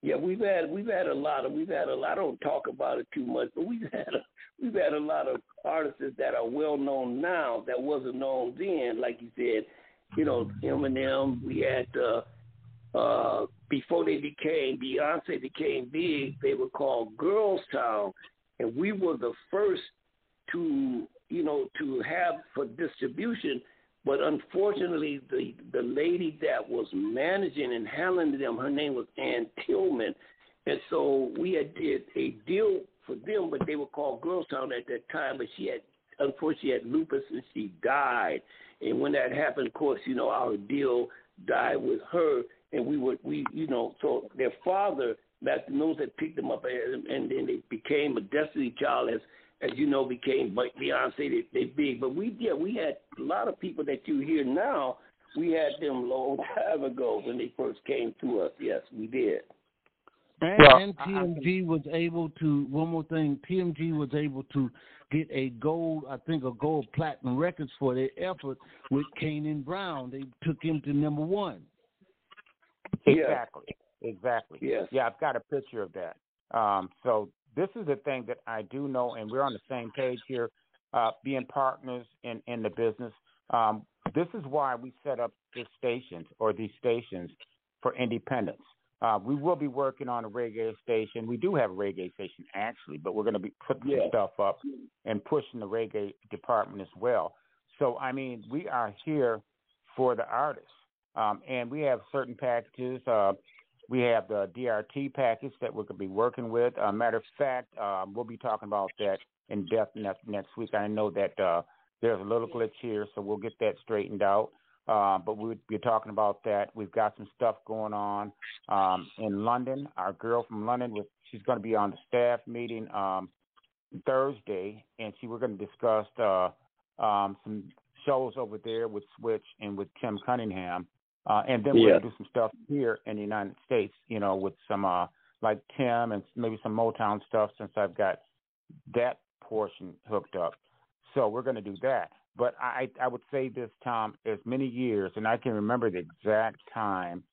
Yeah, 0.02 0.16
we've 0.16 0.40
had 0.40 0.70
we've 0.70 0.86
had 0.86 1.06
a 1.06 1.14
lot 1.14 1.44
of 1.44 1.52
we've 1.52 1.68
had 1.68 1.88
a 1.88 1.94
lot. 1.94 2.12
I 2.12 2.14
don't 2.16 2.40
talk 2.40 2.68
about 2.68 2.98
it 2.98 3.08
too 3.12 3.26
much, 3.26 3.48
but 3.54 3.66
we've 3.66 3.90
had 3.92 4.08
a, 4.08 4.24
we've 4.62 4.74
had 4.74 4.92
a 4.92 4.98
lot 4.98 5.26
of 5.26 5.40
artists 5.64 6.02
that 6.18 6.34
are 6.34 6.46
well 6.48 6.76
known 6.76 7.20
now 7.20 7.64
that 7.66 7.80
wasn't 7.80 8.14
known 8.14 8.54
then. 8.56 9.00
Like 9.00 9.18
you 9.20 9.30
said, 9.36 9.66
you 10.16 10.24
know 10.24 10.50
Eminem. 10.62 11.44
We 11.44 11.60
had 11.60 11.88
uh, 12.00 12.20
uh, 12.94 13.46
before 13.68 14.04
they 14.04 14.16
became 14.16 14.78
Beyonce 14.78 15.40
became 15.40 15.88
big, 15.92 16.40
they 16.40 16.54
were 16.54 16.68
called 16.70 17.16
Girls 17.16 17.60
Town, 17.70 18.12
and 18.58 18.74
we 18.74 18.92
were 18.92 19.16
the 19.16 19.32
first 19.50 19.82
to 20.52 21.06
you 21.28 21.42
know 21.42 21.68
to 21.78 22.00
have 22.00 22.36
for 22.54 22.64
distribution. 22.66 23.60
But 24.04 24.20
unfortunately, 24.22 25.20
the 25.30 25.54
the 25.72 25.82
lady 25.82 26.38
that 26.40 26.66
was 26.66 26.86
managing 26.92 27.74
and 27.74 27.86
handling 27.86 28.38
them, 28.38 28.56
her 28.56 28.70
name 28.70 28.94
was 28.94 29.06
Ann 29.18 29.46
Tillman, 29.66 30.14
and 30.66 30.80
so 30.88 31.30
we 31.38 31.52
had 31.52 31.74
did 31.74 32.02
a 32.16 32.30
deal 32.46 32.80
for 33.06 33.16
them, 33.16 33.50
but 33.50 33.66
they 33.66 33.76
were 33.76 33.86
called 33.86 34.22
Girls 34.22 34.46
Town 34.50 34.72
at 34.72 34.86
that 34.86 35.08
time. 35.10 35.36
But 35.38 35.48
she 35.56 35.66
had 35.66 35.82
unfortunately 36.20 36.72
had 36.72 36.86
lupus 36.86 37.22
and 37.30 37.42
she 37.52 37.72
died. 37.82 38.40
And 38.80 39.00
when 39.00 39.12
that 39.12 39.32
happened, 39.32 39.66
of 39.68 39.72
course, 39.74 40.00
you 40.06 40.14
know 40.14 40.30
our 40.30 40.56
deal 40.56 41.08
died 41.46 41.76
with 41.76 42.00
her 42.10 42.42
and 42.72 42.84
we 42.84 42.96
were 42.96 43.16
we 43.22 43.44
you 43.52 43.66
know 43.66 43.94
so 44.00 44.28
their 44.36 44.52
father 44.64 45.16
Mathew 45.40 45.74
Knowles 45.74 45.98
had 45.98 46.16
picked 46.16 46.36
them 46.36 46.50
up 46.50 46.64
uh, 46.64 46.68
and, 46.68 47.06
and 47.06 47.30
then 47.30 47.46
they 47.46 47.62
became 47.70 48.16
a 48.16 48.20
Destiny 48.20 48.74
Child 48.80 49.10
as 49.14 49.20
as 49.60 49.70
you 49.76 49.86
know 49.86 50.04
became 50.04 50.56
Beyonce 50.80 51.16
they, 51.16 51.44
they 51.52 51.64
big 51.64 52.00
but 52.00 52.14
we 52.14 52.36
yeah 52.38 52.54
we 52.54 52.74
had 52.74 52.98
a 53.18 53.22
lot 53.22 53.48
of 53.48 53.58
people 53.58 53.84
that 53.84 54.06
you 54.06 54.20
hear 54.20 54.44
now 54.44 54.98
we 55.36 55.52
had 55.52 55.72
them 55.80 56.08
long 56.08 56.36
time 56.54 56.84
ago 56.84 57.22
when 57.24 57.38
they 57.38 57.52
first 57.56 57.80
came 57.86 58.14
to 58.20 58.40
us. 58.40 58.52
Yes, 58.60 58.80
we 58.96 59.06
did. 59.06 59.40
And, 60.40 60.58
Well, 60.58 60.76
and 60.76 60.96
TMG 60.98 61.66
was 61.66 61.80
able 61.92 62.30
to 62.40 62.64
one 62.70 62.88
more 62.88 63.04
thing. 63.04 63.38
TMG 63.50 63.96
was 63.96 64.10
able 64.14 64.44
to 64.52 64.70
get 65.10 65.26
a 65.32 65.50
gold, 65.50 66.04
I 66.08 66.16
think, 66.18 66.44
a 66.44 66.52
gold 66.52 66.86
platinum 66.94 67.36
records 67.36 67.72
for 67.78 67.94
their 67.94 68.10
effort 68.16 68.58
with 68.90 69.04
Kanan 69.20 69.64
Brown. 69.64 70.10
They 70.10 70.24
took 70.46 70.62
him 70.62 70.80
to 70.84 70.92
number 70.92 71.22
one. 71.22 71.62
Exactly. 73.08 73.64
Exactly. 74.02 74.58
Yes. 74.62 74.86
Yeah, 74.92 75.06
I've 75.06 75.18
got 75.20 75.36
a 75.36 75.40
picture 75.40 75.82
of 75.82 75.92
that. 75.94 76.16
Um, 76.56 76.88
so 77.02 77.28
this 77.56 77.68
is 77.74 77.86
the 77.86 77.96
thing 77.96 78.24
that 78.28 78.38
I 78.46 78.62
do 78.62 78.88
know, 78.88 79.14
and 79.14 79.30
we're 79.30 79.42
on 79.42 79.52
the 79.52 79.60
same 79.68 79.90
page 79.92 80.18
here, 80.28 80.50
uh, 80.92 81.10
being 81.24 81.44
partners 81.46 82.06
in, 82.22 82.40
in 82.46 82.62
the 82.62 82.70
business. 82.70 83.12
Um, 83.50 83.82
this 84.14 84.28
is 84.34 84.44
why 84.48 84.74
we 84.74 84.92
set 85.04 85.20
up 85.20 85.32
the 85.54 85.64
stations 85.76 86.26
or 86.38 86.52
these 86.52 86.70
stations 86.78 87.30
for 87.82 87.94
independence. 87.96 88.62
Uh, 89.00 89.18
we 89.22 89.34
will 89.34 89.56
be 89.56 89.68
working 89.68 90.08
on 90.08 90.24
a 90.24 90.30
reggae 90.30 90.72
station. 90.82 91.26
We 91.26 91.36
do 91.36 91.54
have 91.54 91.70
a 91.70 91.74
reggae 91.74 92.12
station 92.14 92.44
actually, 92.54 92.98
but 92.98 93.14
we're 93.14 93.22
going 93.22 93.34
to 93.34 93.38
be 93.40 93.52
putting 93.64 93.90
Yeah. 93.90 94.08
stuff 94.08 94.40
up 94.40 94.58
and 95.04 95.24
pushing 95.24 95.60
the 95.60 95.68
reggae 95.68 96.14
department 96.30 96.80
as 96.80 96.88
well. 96.96 97.34
So 97.78 97.96
I 97.98 98.10
mean, 98.12 98.44
we 98.50 98.68
are 98.68 98.92
here 99.04 99.40
for 99.96 100.16
the 100.16 100.26
artists, 100.28 100.70
um, 101.16 101.40
and 101.48 101.70
we 101.70 101.80
have 101.82 102.00
certain 102.12 102.34
packages. 102.34 103.00
Uh, 103.06 103.32
we 103.88 104.00
have 104.00 104.28
the 104.28 104.50
DRT 104.56 105.14
package 105.14 105.52
that 105.60 105.74
we're 105.74 105.82
going 105.82 105.98
to 105.98 106.04
be 106.04 106.08
working 106.08 106.50
with. 106.50 106.74
Uh, 106.78 106.92
matter 106.92 107.16
of 107.16 107.22
fact, 107.38 107.76
um, 107.78 108.12
we'll 108.12 108.24
be 108.24 108.36
talking 108.36 108.66
about 108.66 108.90
that 108.98 109.18
in 109.48 109.64
depth 109.66 109.96
next 109.96 110.20
next 110.26 110.56
week. 110.56 110.74
I 110.74 110.86
know 110.86 111.10
that 111.10 111.38
uh, 111.40 111.62
there's 112.02 112.20
a 112.20 112.24
little 112.24 112.48
glitch 112.48 112.72
here, 112.80 113.06
so 113.14 113.20
we'll 113.22 113.38
get 113.38 113.58
that 113.60 113.74
straightened 113.82 114.22
out. 114.22 114.50
Uh, 114.86 115.18
but 115.18 115.36
we'll 115.36 115.54
be 115.68 115.78
talking 115.78 116.10
about 116.10 116.42
that. 116.44 116.70
We've 116.74 116.92
got 116.92 117.14
some 117.18 117.28
stuff 117.36 117.56
going 117.66 117.92
on 117.92 118.32
um, 118.70 119.06
in 119.18 119.44
London. 119.44 119.86
Our 119.98 120.14
girl 120.14 120.46
from 120.48 120.64
London, 120.64 120.92
was, 120.92 121.04
she's 121.30 121.42
going 121.42 121.58
to 121.58 121.62
be 121.62 121.74
on 121.74 121.90
the 121.90 121.98
staff 122.08 122.40
meeting 122.46 122.88
um, 122.94 123.28
Thursday, 124.06 124.82
and 124.98 125.12
she 125.20 125.26
we're 125.26 125.38
going 125.38 125.58
to 125.58 125.66
discuss 125.66 126.06
uh, 126.18 126.48
um, 127.02 127.36
some 127.44 127.64
shows 128.06 128.32
over 128.38 128.56
there 128.58 128.88
with 128.88 129.04
Switch 129.18 129.44
and 129.60 129.76
with 129.76 129.88
Tim 130.00 130.18
Cunningham, 130.24 130.86
uh, 131.28 131.42
and 131.46 131.62
then 131.64 131.74
we're 131.74 131.80
Yeah. 131.80 131.90
going 131.90 132.02
to 132.02 132.08
do 132.10 132.14
some 132.16 132.26
stuff 132.30 132.52
here 132.68 133.00
in 133.06 133.16
the 133.16 133.22
United 133.22 133.54
States. 133.64 133.94
You 134.08 134.20
know, 134.20 134.36
with 134.36 134.54
some 134.66 134.84
uh, 134.84 135.06
like 135.42 135.60
Tim 135.76 136.12
and 136.12 136.22
maybe 136.36 136.58
some 136.62 136.74
Motown 136.74 137.20
stuff, 137.28 137.50
since 137.58 137.70
I've 137.76 137.94
got 137.94 138.22
that 138.94 139.20
portion 139.40 139.94
hooked 140.08 140.36
up. 140.36 140.54
So 141.14 141.28
we're 141.28 141.42
going 141.42 141.56
to 141.56 141.62
do 141.62 141.76
that. 141.82 142.10
But 142.36 142.54
I, 142.60 142.88
I 143.00 143.08
would 143.08 143.22
say 143.30 143.48
this, 143.48 143.70
Tom, 143.82 144.14
as 144.24 144.38
many 144.44 144.66
years, 144.66 145.10
and 145.16 145.26
I 145.26 145.36
can 145.36 145.52
remember 145.52 145.90
the 145.90 145.98
exact 145.98 146.58
time 146.72 147.24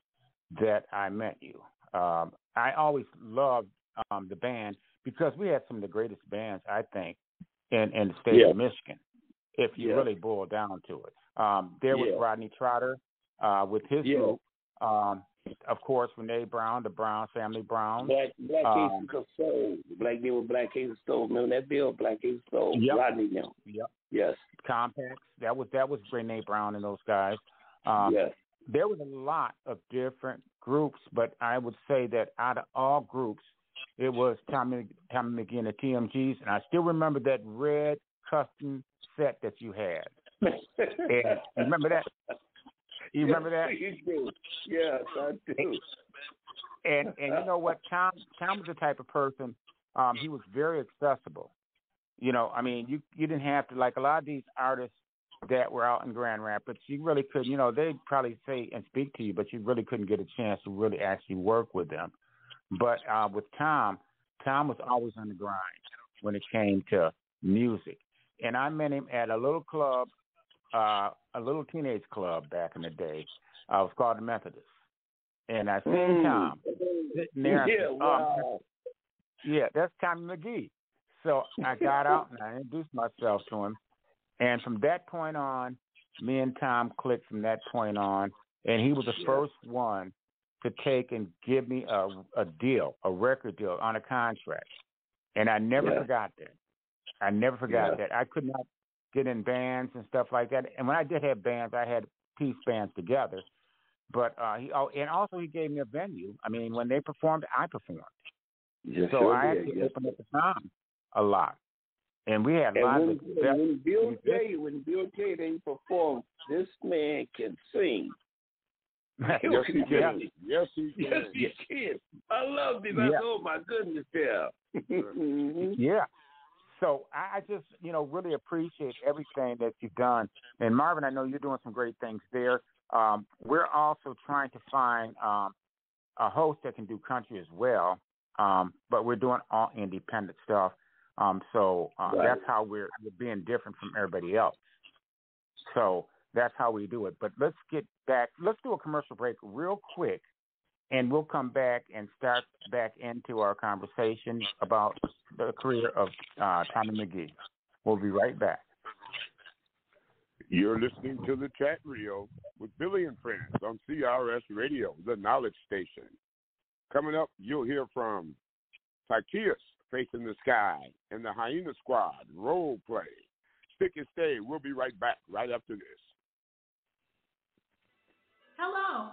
that 0.60 0.86
I 0.92 1.10
met 1.10 1.38
you. 1.42 1.62
Um, 1.94 2.32
I 2.56 2.72
always 2.74 3.06
loved 3.22 3.68
um, 4.10 4.28
the 4.30 4.36
band 4.36 4.78
because 5.04 5.34
we 5.38 5.48
had 5.50 5.62
some 5.68 5.78
of 5.78 5.82
the 5.82 5.88
greatest 5.88 6.28
bands, 6.30 6.64
I 6.70 6.82
think, 6.94 7.18
in, 7.72 7.92
in 7.94 8.08
the 8.10 8.14
state 8.22 8.40
Yeah. 8.40 8.48
of 8.48 8.58
Michigan, 8.58 9.00
if 9.56 9.72
you 9.78 9.90
Yeah. 9.90 9.96
really 9.96 10.16
boil 10.16 10.46
down 10.46 10.82
to 10.88 11.04
it. 11.04 11.14
Um, 11.38 11.76
there 11.82 11.98
was 11.98 12.10
Yeah. 12.12 12.18
Rodney 12.18 12.50
Trotter 12.58 12.98
uh, 13.40 13.66
with 13.70 13.84
his 13.88 14.06
Yeah. 14.06 14.18
group. 14.18 14.42
Um, 14.82 15.24
of 15.68 15.80
course, 15.82 16.10
Renee 16.18 16.46
Brown, 16.46 16.82
the 16.84 16.90
Brown 16.90 17.28
family 17.34 17.62
Brown. 17.62 18.08
Black 18.08 18.30
Black 18.40 18.66
Um, 18.66 18.80
Aces 19.06 19.16
of 19.16 19.26
Soul. 19.38 19.78
Black 20.00 20.22
they 20.22 20.32
were 20.32 20.42
Black 20.42 20.76
Aces 20.76 20.92
of 20.94 20.98
Soul. 21.06 21.28
Remember 21.28 21.56
that 21.56 21.70
bill? 21.70 21.92
Black 21.94 22.18
Aces 22.24 22.42
of 22.48 22.52
Soul. 22.52 22.76
Yep. 22.80 22.98
Rodney 22.98 23.28
now. 23.32 23.54
Yep. 23.66 23.86
Yes. 24.12 24.36
Compacts. 24.66 25.22
That 25.40 25.56
was 25.56 25.68
that 25.72 25.88
was 25.88 26.00
Renee 26.12 26.42
Brown 26.48 26.76
and 26.76 26.84
those 26.84 26.98
guys. 27.06 27.38
Um, 27.86 28.14
yes. 28.14 28.32
there 28.68 28.88
was 28.88 29.00
a 29.00 29.04
lot 29.04 29.54
of 29.68 29.78
different 29.92 30.42
groups, 30.60 31.00
but 31.14 31.36
I 31.42 31.60
would 31.60 31.76
say 31.88 32.08
that 32.08 32.30
out 32.40 32.58
of 32.58 32.66
all 32.74 33.02
groups, 33.02 33.44
it 34.00 34.10
was 34.10 34.38
Tommy 34.50 34.88
Tommy 35.12 35.44
McGee 35.44 35.60
and 35.60 35.68
the 35.68 35.74
TMGs, 35.74 36.42
and 36.42 36.50
I 36.50 36.60
still 36.68 36.82
remember 36.82 37.20
that 37.20 37.42
red 37.46 38.00
custom 38.28 38.84
set 39.16 39.38
that 39.44 39.54
you 39.62 39.72
had. 39.72 40.08
Remember 41.58 41.90
that? 41.90 42.04
You 43.16 43.26
remember 43.28 43.50
that? 43.50 43.70
Yes, 43.80 43.94
you 44.06 44.18
do. 44.18 44.32
Yes, 44.68 45.02
I 45.18 45.32
do. 45.48 45.80
And 46.84 47.08
and 47.18 47.40
you 47.40 47.46
know 47.46 47.58
what? 47.58 47.80
Tom 47.90 48.12
Tom 48.38 48.58
was 48.58 48.68
the 48.68 48.74
type 48.74 49.00
of 49.00 49.08
person. 49.08 49.56
Um, 49.96 50.16
he 50.22 50.28
was 50.28 50.42
very 50.54 50.82
accessible. 50.82 51.52
You 52.20 52.34
know, 52.34 52.52
I 52.54 52.62
mean, 52.62 52.88
you 52.90 53.02
you 53.16 53.26
didn't 53.26 53.44
have 53.44 53.70
to 53.70 53.76
like 53.76 53.96
a 53.96 54.02
lot 54.02 54.20
of 54.20 54.26
these 54.26 54.44
artists 54.58 54.98
that 55.50 55.72
were 55.72 55.86
out 55.86 56.06
in 56.06 56.12
Grand 56.12 56.44
Rapids. 56.44 56.80
You 56.88 57.04
really 57.04 57.24
couldn't. 57.24 57.50
You 57.50 57.56
know, 57.56 57.72
they'd 57.72 58.04
probably 58.06 58.38
say 58.46 58.70
and 58.74 58.84
speak 58.88 59.14
to 59.14 59.24
you, 59.24 59.34
but 59.34 59.54
you 59.54 59.60
really 59.62 59.84
couldn't 59.84 60.08
get 60.08 60.20
a 60.20 60.28
chance 60.36 60.60
to 60.66 60.70
really 60.70 61.00
actually 61.00 61.38
work 61.38 61.74
with 61.74 61.90
them. 61.90 62.12
But 62.80 63.00
uh, 63.10 63.30
with 63.32 63.46
Tom, 63.58 63.98
Tom 64.44 64.68
was 64.68 64.78
always 64.86 65.14
on 65.18 65.30
the 65.30 65.36
grind 65.36 65.56
when 66.22 66.36
it 66.36 66.44
came 66.52 66.84
to 66.90 67.14
music. 67.42 67.98
And 68.44 68.58
I 68.58 68.68
met 68.68 68.92
him 68.92 69.08
at 69.14 69.30
a 69.30 69.38
little 69.38 69.62
club, 69.62 70.10
uh, 70.74 71.12
a 71.36 71.40
little 71.40 71.64
teenage 71.66 72.04
club 72.12 72.50
back 72.50 72.72
in 72.76 72.82
the 72.82 72.90
day. 72.90 73.26
I 73.70 73.82
was 73.82 73.92
called 73.98 74.18
the 74.18 74.22
Methodist. 74.22 74.66
And 75.50 75.70
I 75.70 75.82
seen 75.82 75.94
Mm. 75.94 76.24
Tom 76.24 76.62
sitting 77.16 77.44
there. 77.44 77.68
Yeah, 77.68 77.78
said, 77.78 77.88
"Oh, 77.88 77.96
wow. 77.96 78.62
yeah, 79.44 79.68
that's 79.74 79.94
Tommy 80.02 80.22
McGee. 80.22 80.70
So 81.24 81.44
I 81.64 81.76
got 81.76 82.08
out 82.08 82.30
and 82.32 82.42
I 82.42 82.56
introduced 82.58 82.94
myself 82.94 83.44
to 83.50 83.66
him. 83.66 83.78
And 84.40 84.62
from 84.62 84.80
that 84.80 85.08
point 85.08 85.38
on, 85.38 85.78
me 86.22 86.40
and 86.40 86.56
Tom 86.60 86.94
clicked 86.98 87.26
from 87.28 87.42
that 87.44 87.60
point 87.72 87.98
on. 87.98 88.32
And 88.66 88.82
he 88.82 88.94
was 88.94 89.06
the 89.06 89.14
first 89.26 89.54
one 89.64 90.12
to 90.64 90.72
take 90.84 91.12
and 91.12 91.28
give 91.46 91.68
me 91.68 91.86
a, 91.88 92.08
a 92.36 92.46
deal, 92.60 92.98
a 93.04 93.12
record 93.12 93.56
deal 93.58 93.78
on 93.80 93.96
a 93.96 94.02
contract. 94.02 94.68
And 95.36 95.50
I 95.50 95.60
never 95.60 95.92
Yeah. 95.92 96.00
forgot 96.00 96.32
that. 96.40 96.54
I 97.22 97.30
never 97.30 97.58
forgot 97.58 97.92
Yeah. 97.92 98.08
that. 98.08 98.16
I 98.16 98.26
could 98.26 98.46
not 98.46 98.66
get 99.16 99.26
in 99.28 99.42
bands 99.42 99.92
and 99.96 100.04
stuff 100.10 100.28
like 100.32 100.50
that. 100.52 100.66
And 100.78 100.88
when 100.88 100.96
I 100.96 101.04
did 101.04 101.24
have 101.24 101.42
bands, 101.42 101.74
I 101.74 101.86
had 101.86 102.06
piece 102.38 102.56
bands 102.68 102.92
together. 102.96 103.42
But 104.14 104.36
uh, 104.40 104.58
he 104.58 104.72
oh, 104.72 104.90
and 104.96 105.10
also 105.10 105.40
he 105.40 105.48
gave 105.48 105.72
me 105.72 105.80
a 105.80 105.86
venue. 105.86 106.34
I 106.44 106.50
mean, 106.50 106.76
when 106.76 106.88
they 106.88 107.00
performed, 107.00 107.46
I 107.58 107.66
performed. 107.66 108.02
Yes, 108.84 109.10
so 109.12 109.20
sure 109.20 109.36
I 109.36 109.56
did, 109.56 109.62
actually 109.64 109.78
yes. 109.82 109.90
opened 109.90 110.08
up 110.08 110.18
the 110.18 110.40
time 110.40 110.70
a 111.16 111.22
lot, 111.24 111.56
and 112.28 112.46
we 112.46 112.54
had 112.54 112.76
And 112.78 112.86
lots 112.86 113.00
when, 113.00 113.10
of 113.10 113.20
and 113.24 113.36
best 113.36 113.58
when 113.58 113.82
Bill 113.84 114.02
musicians. 114.12 114.20
tell 114.26 114.46
you, 114.46 114.62
when 114.62 114.80
Bill 114.82 115.06
tell 115.16 115.28
you 115.28 115.36
that 115.38 115.48
he 115.48 115.60
performed, 115.66 116.24
this 116.50 116.68
man 116.84 117.28
can 117.36 117.58
sing. 117.74 118.10
yes, 119.20 119.40
Yes, 119.44 119.64
he 119.68 119.84
can. 119.84 120.22
Yes, 120.46 120.68
he 120.76 120.94
can. 121.00 121.24
Yes, 121.34 121.52
he 121.68 121.76
can. 121.76 122.00
I 122.30 122.44
love 122.48 122.86
him. 122.86 123.00
I 123.00 123.10
Yeah. 123.10 123.20
oh 123.24 123.40
my 123.42 123.58
goodness, 123.68 124.06
yeah. 124.14 124.48
Mhm. 124.92 125.74
Yeah. 125.78 126.06
So 126.80 127.06
I 127.14 127.40
just, 127.42 127.66
you 127.82 127.92
know, 127.92 128.04
really 128.04 128.34
appreciate 128.34 128.96
everything 129.06 129.56
that 129.60 129.74
you've 129.80 129.96
done. 129.96 130.30
And 130.60 130.76
Marvin, 130.76 131.04
I 131.04 131.10
know 131.10 131.24
you're 131.24 131.40
doing 131.40 131.58
some 131.64 131.74
great 131.74 131.96
things 132.02 132.22
there. 132.34 132.62
Um, 132.92 133.26
we're 133.44 133.68
also 133.68 134.16
trying 134.26 134.50
to 134.52 134.60
find 134.70 135.16
um, 135.24 135.54
a 136.18 136.30
host 136.30 136.60
that 136.64 136.76
can 136.76 136.86
do 136.86 136.98
country 136.98 137.40
as 137.40 137.48
well, 137.52 138.00
um, 138.40 138.74
but 138.90 139.06
we're 139.06 139.16
doing 139.16 139.40
all 139.52 139.72
independent 139.76 140.38
stuff. 140.44 140.74
Um, 141.18 141.42
so 141.54 141.92
uh, 141.98 142.12
Right. 142.14 142.26
that's 142.26 142.42
how 142.46 142.64
we're, 142.64 142.90
we're 143.04 143.12
being 143.18 143.42
different 143.46 143.78
from 143.78 143.94
everybody 143.96 144.36
else. 144.36 144.56
So 145.74 146.08
that's 146.34 146.54
how 146.58 146.72
we 146.72 146.88
do 146.88 147.06
it. 147.08 147.16
But 147.20 147.32
let's 147.40 147.56
get 147.72 147.86
back. 148.06 148.30
Let's 148.40 148.60
do 148.64 148.74
a 148.74 148.78
commercial 148.78 149.16
break 149.16 149.38
real 149.42 149.80
quick, 149.96 150.22
and 150.92 151.12
we'll 151.12 151.24
come 151.24 151.50
back 151.50 151.86
and 151.94 152.08
start 152.18 152.44
back 152.70 152.94
into 153.00 153.40
our 153.40 153.56
conversation 153.56 154.42
about 154.62 155.00
the 155.38 155.54
career 155.60 155.90
of 155.90 156.10
uh, 156.42 156.64
Tommy 156.74 157.06
McGee. 157.06 157.32
We'll 157.84 157.98
be 157.98 158.10
right 158.10 158.38
back. 158.38 158.60
You're 160.50 160.80
listening 160.80 161.18
to 161.26 161.36
the 161.36 161.50
chat 161.58 161.80
reel 161.84 162.30
with 162.60 162.70
Billie 162.78 163.06
and 163.06 163.18
Friends 163.22 163.42
on 163.64 163.80
CRS 163.90 164.42
Radio, 164.50 164.96
the 165.06 165.16
knowledge 165.16 165.56
station. 165.66 166.08
Coming 166.94 167.16
up, 167.16 167.30
you'll 167.40 167.66
hear 167.66 167.86
from 167.94 168.36
Tycheus, 169.12 169.56
Faith 169.92 170.08
in 170.14 170.24
the 170.24 170.36
Sky, 170.42 170.78
and 171.12 171.26
the 171.26 171.34
Hyena 171.34 171.72
Squad, 171.80 172.26
role 172.36 172.80
play. 172.86 173.02
Stick 173.76 173.94
and 173.98 174.08
stay. 174.14 174.38
We'll 174.40 174.60
be 174.60 174.72
right 174.72 174.98
back 175.00 175.18
right 175.30 175.50
after 175.52 175.74
this. 175.74 176.02
Hello, 178.58 179.10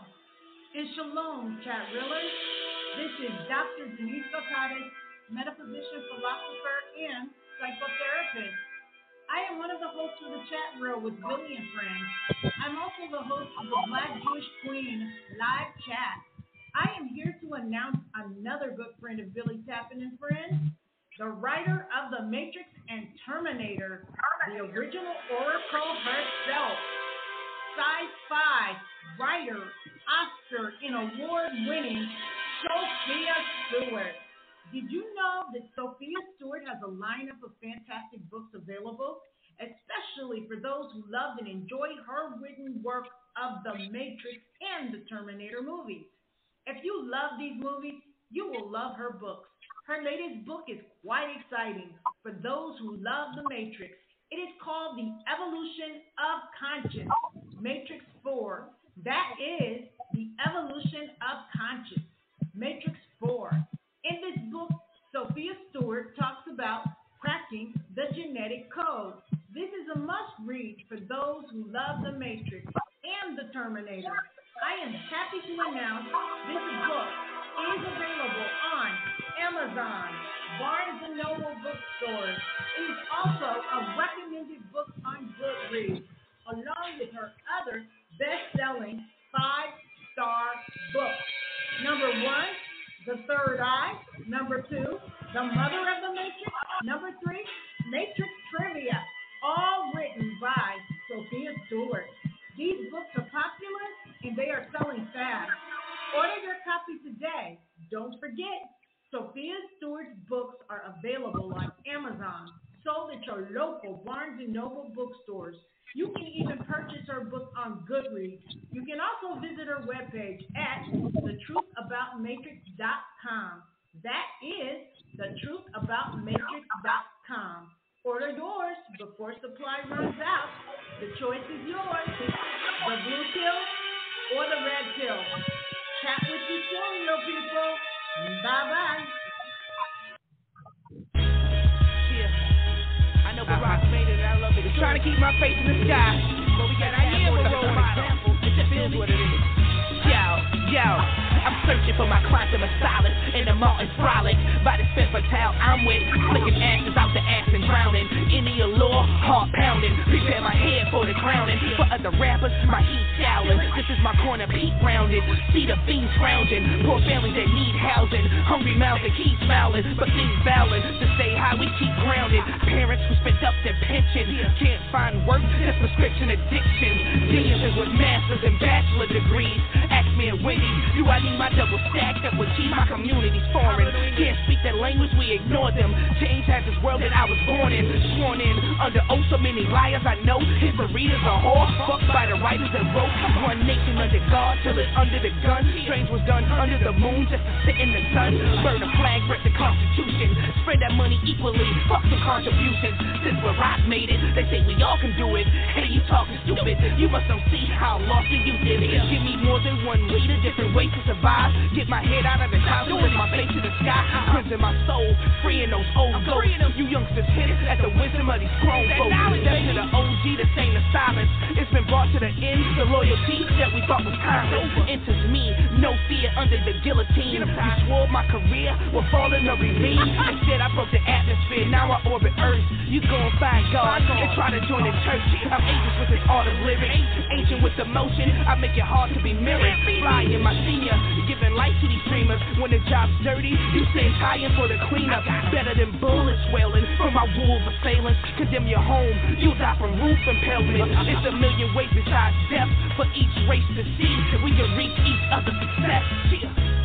and 0.76 0.88
shalom, 0.94 1.60
chat 1.64 1.90
reelers. 1.90 2.62
This 2.94 3.26
is 3.26 3.34
Dr. 3.48 3.96
Denise 3.96 4.28
Gotautis, 4.30 4.88
metaphysician, 5.30 6.00
philosopher, 6.10 6.78
and 6.98 7.30
psychotherapist. 7.60 8.58
I 9.30 9.52
am 9.52 9.58
one 9.58 9.70
of 9.70 9.80
the 9.80 9.88
hosts 9.88 10.18
of 10.26 10.32
the 10.34 10.42
chat 10.50 10.82
reel 10.82 11.00
with 11.00 11.14
Billie 11.20 11.56
and 11.56 11.68
Friends. 11.76 12.08
I'm 12.64 12.76
also 12.78 13.06
the 13.10 13.24
host 13.24 13.50
of 13.60 13.66
the 13.70 13.80
Black 13.88 14.10
Jewish 14.24 14.48
Queen 14.66 15.12
live 15.38 15.72
chat. 15.86 16.16
I 16.74 16.92
am 16.98 17.08
here 17.14 17.36
to 17.42 17.54
announce 17.54 17.98
another 18.16 18.74
good 18.76 18.96
friend 19.00 19.20
of 19.20 19.34
Billie 19.34 19.62
Tappan 19.68 20.02
and 20.02 20.18
Friends, 20.18 20.72
the 21.18 21.28
writer 21.28 21.86
of 21.92 22.10
The 22.10 22.26
Matrix 22.26 22.68
and 22.88 23.08
Terminator, 23.26 24.04
the 24.50 24.60
original 24.64 25.14
Oracle 25.32 25.92
herself. 26.04 26.78
sci-fi 27.76 28.76
writer, 29.20 29.62
Oscar 30.08 30.72
and 30.84 30.94
award-winning 30.96 32.08
Sophia 32.62 33.36
Stewart. 33.68 34.16
Did 34.72 34.88
you 34.90 35.04
know 35.12 35.52
that 35.52 35.68
Sophia 35.76 36.16
Stewart 36.34 36.64
has 36.64 36.80
a 36.80 36.88
lineup 36.88 37.44
of 37.44 37.52
fantastic 37.60 38.24
books 38.32 38.56
available, 38.56 39.20
especially 39.60 40.48
for 40.48 40.56
those 40.56 40.88
who 40.96 41.04
love 41.12 41.36
and 41.36 41.46
enjoy 41.46 41.92
her 42.08 42.40
written 42.40 42.80
work 42.82 43.04
of 43.36 43.60
The 43.68 43.76
Matrix 43.92 44.40
and 44.64 44.88
the 44.88 45.04
Terminator 45.12 45.60
movies? 45.60 46.08
If 46.64 46.82
you 46.82 47.04
love 47.04 47.36
these 47.38 47.60
movies, 47.60 48.00
you 48.30 48.48
will 48.48 48.70
love 48.72 48.96
her 48.96 49.12
books. 49.12 49.50
Her 49.86 50.00
latest 50.00 50.46
book 50.46 50.64
is 50.72 50.80
quite 51.04 51.28
exciting 51.36 51.92
for 52.22 52.32
those 52.32 52.80
who 52.80 52.96
love 52.96 53.36
The 53.36 53.44
Matrix. 53.52 53.92
It 54.30 54.40
is 54.40 54.56
called 54.64 54.96
The 54.96 55.12
Evolution 55.28 56.00
of 56.16 56.48
Conscience, 56.56 57.12
Matrix 57.60 58.00
4. 58.24 58.68
That 59.04 59.36
is 59.36 59.84
The 60.16 60.32
Evolution 60.48 61.12
of 61.20 61.44
Conscience, 61.52 62.08
Matrix 62.56 62.96
4. 63.20 63.52
In 64.04 64.18
this 64.18 64.38
book, 64.50 64.70
Sophia 65.14 65.52
Stewart 65.70 66.16
talks 66.18 66.42
about 66.52 66.82
cracking 67.20 67.72
the 67.94 68.10
genetic 68.14 68.66
code. 68.74 69.14
This 69.54 69.70
is 69.70 69.86
a 69.94 69.98
must 69.98 70.34
read 70.42 70.82
for 70.88 70.98
those 70.98 71.46
who 71.52 71.70
love 71.70 72.02
The 72.02 72.10
Matrix 72.18 72.66
and 72.66 73.38
The 73.38 73.52
Terminator. 73.52 74.10
I 74.58 74.74
am 74.82 74.90
happy 74.90 75.38
to 75.46 75.54
announce 75.54 76.10
this 76.50 76.66
book 76.82 77.10
is 77.62 77.82
available 77.94 78.48
on 78.74 78.88
Amazon, 79.38 80.08
Barnes 80.58 81.00
and 81.06 81.16
Noble 81.22 81.54
bookstores. 81.62 82.38
It 82.78 82.84
is 82.90 83.00
also 83.14 83.48
a 83.54 83.78
recommended 83.94 84.66
book 84.72 84.90
on 85.06 85.30
Goodreads, 85.38 86.02
along 86.50 86.90
with 86.98 87.14
her 87.14 87.30
other 87.54 87.86
best-selling 88.18 89.04
five-star 89.30 90.44
books. 90.92 91.26
Number 91.84 92.10
one, 92.26 92.50
The 93.06 93.18
Third 93.26 93.58
Eye. 93.58 93.98
Number 94.28 94.62
two, 94.62 94.98
The 95.34 95.42
Mother 95.42 95.82
of 95.90 95.98
the 96.06 96.12
Matrix. 96.14 96.54
Number 96.84 97.10
three, 97.24 97.42
Matrix 97.90 98.30
Trivia, 98.54 98.98
all 99.42 99.90
written 99.94 100.38
by 100.40 100.78
Sophia 101.10 101.50
Stewart. 101.66 102.06
These 102.56 102.90
books 102.90 103.10
are 103.18 103.26
popular 103.26 103.86
and 104.22 104.36
they 104.38 104.50
are 104.54 104.68
selling 104.70 105.08
fast. 105.12 105.50
Order 106.14 106.38
your 106.46 106.58
copy 106.62 107.02
today. 107.02 107.58
Don't 107.90 108.14
forget, 108.20 108.70
Sophia 109.10 109.58
Stewart's 109.76 110.14
books 110.28 110.56
are 110.70 110.94
available 110.94 111.52
on 111.56 111.72
Amazon, 111.90 112.54
sold 112.84 113.10
at 113.10 113.24
your 113.26 113.48
local 113.52 114.02
Barnes 114.04 114.40
& 114.46 114.48
Noble 114.48 114.92
bookstores. 114.94 115.56
You 115.94 116.12
can 116.16 116.26
even 116.26 116.58
purchase 116.64 117.06
her 117.08 117.24
book 117.24 117.52
on 117.56 117.84
Goodreads. 117.90 118.42
You 118.72 118.84
can 118.84 118.98
also 119.00 119.38
visit 119.40 119.66
her 119.68 119.80
webpage 119.84 120.42
at 120.56 120.84
thetruthaboutmatrix.com. 120.92 123.62
That 124.02 124.26
is 124.40 124.86
thetruthaboutmatrix.com. 125.20 127.70
Order 128.04 128.30
yours 128.30 128.76
before 128.98 129.34
supply 129.40 129.80
runs 129.90 130.18
out. 130.24 130.48
The 131.00 131.08
choice 131.20 131.44
is 131.44 131.66
yours. 131.68 132.08
The 132.18 132.26
blue 133.04 133.24
pill 133.34 133.60
or 134.38 134.44
the 134.48 134.56
red 134.64 134.86
pill. 134.96 135.22
Chat 136.02 136.20
with 136.24 136.42
you 136.50 136.60
soon, 136.72 136.92
real 137.06 137.20
people. 137.26 137.70
Bye 138.42 138.64
bye 138.70 139.21
rock 143.48 143.82
made 143.90 144.08
it, 144.08 144.20
I 144.20 144.38
love 144.38 144.52
it. 144.56 144.64
Trying 144.78 144.98
to 144.98 145.04
keep 145.04 145.18
my 145.18 145.32
face 145.40 145.56
in 145.58 145.66
the 145.66 145.84
sky. 145.86 146.20
But 146.58 146.68
we 146.68 146.74
got 146.78 146.94
I 146.94 147.04
am 147.04 147.34
a 147.34 147.42
role 147.50 147.74
model. 147.74 148.36
It 148.42 148.54
just 148.54 148.72
is 148.72 148.98
what 148.98 149.10
it 149.10 149.18
is. 149.18 149.61
Yo. 150.72 150.80
I'm 150.80 151.58
searching 151.66 151.92
for 151.98 152.06
my 152.06 152.22
quantum 152.30 152.62
of 152.62 152.70
solace 152.78 153.18
in 153.34 153.44
the 153.44 153.52
Martin 153.52 153.90
frolic. 153.98 154.38
By 154.62 154.78
the 154.78 154.86
fifth 154.94 155.10
fatal 155.10 155.52
I'm 155.58 155.82
with, 155.84 156.00
flicking 156.30 156.54
ashes 156.54 156.94
out 156.94 157.10
the 157.12 157.20
ass 157.20 157.50
and 157.50 157.66
drowning. 157.66 158.06
In 158.30 158.46
the 158.46 158.56
allure, 158.62 159.04
heart 159.26 159.50
pounding. 159.52 159.90
Prepare 160.06 160.40
my 160.40 160.54
head 160.54 160.88
for 160.94 161.04
the 161.04 161.12
crowning. 161.18 161.58
For 161.76 161.84
other 161.90 162.14
rappers, 162.16 162.54
my 162.70 162.80
heat 162.80 163.06
showering. 163.18 163.58
This 163.74 163.84
is 163.90 163.98
my 164.06 164.14
corner, 164.22 164.46
peak 164.48 164.72
rounded. 164.80 165.20
See 165.50 165.66
the 165.66 165.76
fiends 165.84 166.08
scrounging. 166.16 166.86
Poor 166.86 167.02
families 167.04 167.34
that 167.34 167.50
need 167.50 167.74
housing. 167.76 168.24
Hungry 168.46 168.78
mouths 168.78 169.02
that 169.02 169.12
keep 169.18 169.34
smiling, 169.42 169.82
but 169.98 170.08
things 170.14 170.38
balance. 170.46 170.86
To 170.88 171.06
stay 171.18 171.34
high, 171.34 171.58
we 171.58 171.66
keep 171.82 171.92
grounded. 172.06 172.46
Parents 172.70 173.02
who 173.10 173.18
spent 173.20 173.42
up 173.42 173.52
their 173.66 173.76
pension 173.82 174.24
can't 174.62 174.82
find 174.94 175.26
work. 175.26 175.42
That's 175.42 175.76
prescription 175.82 176.38
addiction. 176.38 177.28
Geniuses 177.34 177.74
with 177.76 177.90
masters 177.98 178.46
and 178.46 178.56
bachelor 178.62 179.10
degrees. 179.10 179.60
Ask 180.44 180.71
do 180.92 181.08
I 181.08 181.18
need 181.24 181.36
my 181.40 181.48
double 181.56 181.80
stacked 181.88 182.24
up 182.28 182.36
with 182.36 182.48
cheese. 182.56 182.68
My 182.68 182.84
community's 182.84 183.44
foreign. 183.52 183.88
Can't 184.16 184.36
speak 184.44 184.60
that 184.64 184.76
language, 184.76 185.08
we 185.16 185.32
ignore 185.32 185.72
them. 185.72 185.90
Change 186.20 186.44
has 186.46 186.64
this 186.68 186.76
world 186.84 187.00
that 187.00 187.16
I 187.16 187.24
was 187.24 187.40
born 187.48 187.72
in. 187.72 187.88
Sworn 188.16 188.40
in 188.44 188.56
under 188.76 189.00
oath, 189.08 189.24
so 189.32 189.40
many 189.40 189.64
liars 189.64 190.04
I 190.04 190.20
know. 190.20 190.36
History 190.60 191.08
is 191.08 191.22
a 191.24 191.34
whore. 191.40 191.64
Fucked 191.88 192.08
by 192.12 192.28
the 192.28 192.36
writers 192.36 192.68
that 192.76 192.84
wrote. 192.92 193.12
One 193.40 193.64
nation 193.64 193.96
under 193.96 194.20
God 194.28 194.60
till 194.60 194.76
it's 194.76 194.92
under 194.92 195.16
the 195.16 195.32
gun. 195.40 195.64
Strange 195.88 196.12
was 196.12 196.20
done 196.28 196.44
under 196.52 196.76
the 196.76 196.92
moon 196.92 197.24
just 197.32 197.40
to 197.40 197.52
sit 197.64 197.76
in 197.80 197.88
the 197.88 198.02
sun. 198.12 198.36
Burn 198.60 198.84
a 198.84 198.90
flag, 199.00 199.24
break 199.26 199.40
the 199.48 199.54
Constitution. 199.56 200.36
Spread 200.60 200.84
that 200.84 200.92
money 200.92 201.16
equally. 201.24 201.64
Fuck 201.88 202.04
some 202.04 202.20
contributions. 202.20 203.00
Since 203.24 203.40
where 203.40 203.56
I 203.56 203.80
made 203.88 204.12
it, 204.12 204.20
they 204.36 204.44
say 204.52 204.60
we 204.68 204.76
all 204.84 205.00
can 205.00 205.16
do 205.16 205.28
it. 205.40 205.48
Hey, 205.72 205.88
you 205.88 206.04
talking 206.06 206.36
stupid. 206.44 206.76
You 207.00 207.08
must 207.08 207.26
don't 207.32 207.42
see 207.48 207.64
how 207.72 207.96
lost 208.04 208.28
you 208.28 208.44
youth 208.44 208.60
it. 208.60 208.80
Give 209.08 209.22
me 209.24 209.40
more 209.40 209.56
than 209.62 209.88
one 209.88 210.04
leader, 210.12 210.36
different 210.42 210.74
ways 210.74 210.81
to 210.90 211.00
survive. 211.06 211.54
Get 211.76 211.86
my 211.86 212.02
head 212.02 212.26
out 212.26 212.42
of 212.42 212.50
the 212.50 212.58
clouds, 212.58 212.90
lift 212.90 213.14
my 213.14 213.30
face 213.30 213.50
to 213.54 213.60
the 213.62 213.72
sky. 213.78 214.02
Cleansing 214.34 214.58
my 214.58 214.74
soul, 214.88 215.06
freeing 215.44 215.70
those 215.70 215.86
old 215.94 216.18
ghosts. 216.26 216.74
You 216.74 216.88
youngsters 216.88 217.28
hit 217.36 217.52
it 217.52 217.60
at 217.68 217.78
the 217.78 217.92
wisdom 217.94 218.26
of 218.26 218.40
these 218.40 218.52
grown 218.64 218.88
folks. 218.98 219.14
Step 219.44 219.60
to 219.68 219.72
the 219.76 219.86
OG, 219.92 220.24
the 220.40 220.48
same 220.56 220.72
the 220.72 220.82
silence. 220.90 221.30
It's 221.54 221.70
been 221.70 221.86
brought 221.86 222.08
to 222.16 222.18
the 222.18 222.32
end. 222.32 222.60
The 222.80 222.88
loyalty 222.88 223.44
that 223.60 223.70
we 223.70 223.84
thought 223.86 224.02
was 224.02 224.16
timeless 224.24 224.88
enters 224.88 225.22
me. 225.30 225.52
No 225.78 225.92
fear 226.08 226.32
under 226.34 226.58
the 226.64 226.74
guillotine. 226.80 227.44
You 227.44 227.46
swore 227.86 228.08
my 228.08 228.24
career 228.28 228.72
will 228.92 229.04
fall 229.10 229.32
in 229.32 229.44
the 229.44 229.52
ravine. 229.52 230.08
Instead, 230.32 230.60
I 230.60 230.68
broke 230.74 230.90
the 230.90 231.02
atmosphere. 231.04 231.68
Now 231.68 231.92
I 231.92 232.00
orbit 232.08 232.32
Earth. 232.40 232.64
You 232.88 233.00
gon' 233.00 233.32
find 233.40 233.64
God 233.72 234.00
and 234.00 234.32
try 234.34 234.50
to 234.50 234.60
join 234.68 234.84
the 234.84 234.94
church. 235.04 235.24
I'm 235.48 235.60
ancient 235.60 235.96
with 236.00 236.10
this 236.16 236.24
art 236.28 236.48
of 236.48 236.56
living. 236.64 236.92
Ancient 237.36 237.62
with 237.62 237.76
emotion. 237.78 238.32
I 238.48 238.54
make 238.56 238.76
it 238.76 238.84
hard 238.84 239.12
to 239.14 239.20
be 239.22 239.32
mirrored. 239.32 239.76
Fly 240.00 240.24
in 240.28 240.40
my 240.40 240.56
senior. 240.72 240.96
Giving 241.28 241.52
life 241.52 241.76
to 241.84 241.86
these 241.88 242.00
dreamers. 242.08 242.40
When 242.56 242.72
the 242.72 242.80
job's 242.88 243.12
dirty, 243.20 243.52
you 243.52 243.82
stay 243.92 244.08
tired 244.16 244.56
for 244.56 244.68
the 244.68 244.80
cleanup. 244.88 245.24
Better 245.52 245.76
than 245.76 246.00
bullets 246.00 246.40
wailing 246.52 246.88
from 246.96 247.12
my 247.12 247.28
wolves 247.36 247.68
assailants. 247.76 248.18
Condemn 248.40 248.66
your 248.66 248.80
home. 248.80 249.12
You'll 249.36 249.58
die 249.60 249.76
from 249.76 250.00
roof 250.00 250.18
impalement. 250.24 250.96
It's 251.04 251.26
a 251.28 251.32
million 251.36 251.76
ways 251.76 251.92
besides 251.92 252.36
death 252.48 252.72
for 252.96 253.04
each 253.12 253.36
race 253.48 253.68
to 253.76 253.84
see. 254.00 254.12
We 254.40 254.56
can 254.56 254.72
reach 254.80 254.96
each 255.04 255.24
other's 255.28 255.56
success. 255.60 256.81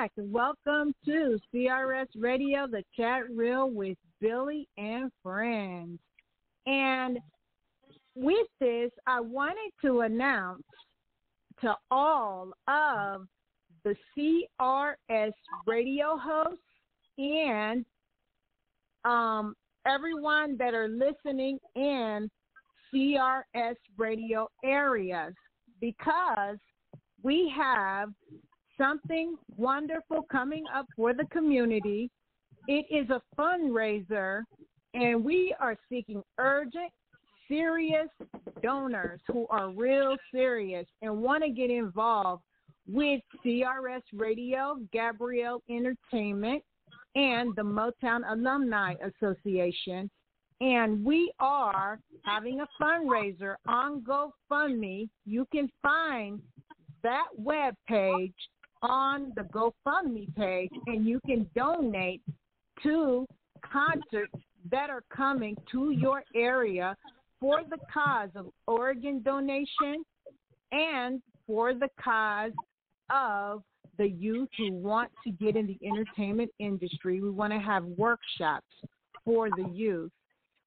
Back. 0.00 0.12
Welcome 0.16 0.94
to 1.04 1.38
CRS 1.52 2.06
Radio, 2.16 2.66
the 2.66 2.82
chat 2.96 3.24
reel 3.30 3.68
with 3.68 3.98
Billie 4.18 4.66
and 4.78 5.10
friends. 5.22 5.98
And 6.64 7.18
with 8.14 8.46
this, 8.60 8.90
I 9.06 9.20
wanted 9.20 9.70
to 9.82 10.00
announce 10.00 10.62
to 11.60 11.74
all 11.90 12.52
of 12.66 13.26
the 13.84 13.94
CRS 14.16 15.32
radio 15.66 16.16
hosts 16.16 16.62
and 17.18 17.84
um, 19.04 19.54
everyone 19.86 20.56
that 20.56 20.72
are 20.72 20.88
listening 20.88 21.58
in 21.74 22.30
CRS 22.94 23.76
radio 23.98 24.48
areas 24.64 25.34
because 25.78 26.56
we 27.22 27.52
have 27.54 28.08
something 28.80 29.36
wonderful 29.56 30.24
coming 30.30 30.64
up 30.74 30.86
for 30.96 31.12
the 31.12 31.26
community. 31.26 32.10
It 32.66 32.86
is 32.90 33.10
a 33.10 33.20
fundraiser, 33.38 34.42
and 34.94 35.22
we 35.24 35.54
are 35.60 35.76
seeking 35.88 36.22
urgent, 36.38 36.90
serious 37.48 38.08
donors 38.62 39.20
who 39.26 39.46
are 39.50 39.70
real 39.70 40.16
serious 40.32 40.86
and 41.02 41.20
want 41.20 41.42
to 41.42 41.50
get 41.50 41.70
involved 41.70 42.42
with 42.88 43.20
CRS 43.44 44.02
Radio, 44.14 44.78
Gabrielle 44.92 45.62
Entertainment, 45.68 46.62
and 47.14 47.54
the 47.56 47.62
Motown 47.62 48.20
Alumni 48.30 48.94
Association. 49.02 50.10
And 50.60 51.04
we 51.04 51.32
are 51.40 51.98
having 52.24 52.60
a 52.60 52.66
fundraiser 52.82 53.56
on 53.66 54.02
GoFundMe. 54.02 55.08
You 55.24 55.46
can 55.52 55.68
find 55.82 56.40
that 57.02 57.26
web 57.36 57.74
page 57.88 58.34
on 58.82 59.32
the 59.36 59.42
GoFundMe 59.42 60.34
page, 60.36 60.70
and 60.86 61.06
you 61.06 61.20
can 61.26 61.48
donate 61.54 62.22
to 62.82 63.26
concerts 63.70 64.32
that 64.70 64.90
are 64.90 65.04
coming 65.14 65.56
to 65.72 65.90
your 65.90 66.22
area 66.34 66.96
for 67.40 67.60
the 67.68 67.78
cause 67.92 68.30
of 68.34 68.46
organ 68.66 69.22
donation 69.22 70.04
and 70.72 71.22
for 71.46 71.74
the 71.74 71.88
cause 72.02 72.52
of 73.10 73.62
the 73.98 74.08
youth 74.08 74.48
who 74.56 74.72
want 74.72 75.10
to 75.24 75.30
get 75.30 75.56
in 75.56 75.66
the 75.66 75.78
entertainment 75.86 76.50
industry. 76.58 77.20
We 77.20 77.30
want 77.30 77.52
to 77.52 77.58
have 77.58 77.84
workshops 77.84 78.66
for 79.24 79.50
the 79.50 79.68
youth. 79.72 80.12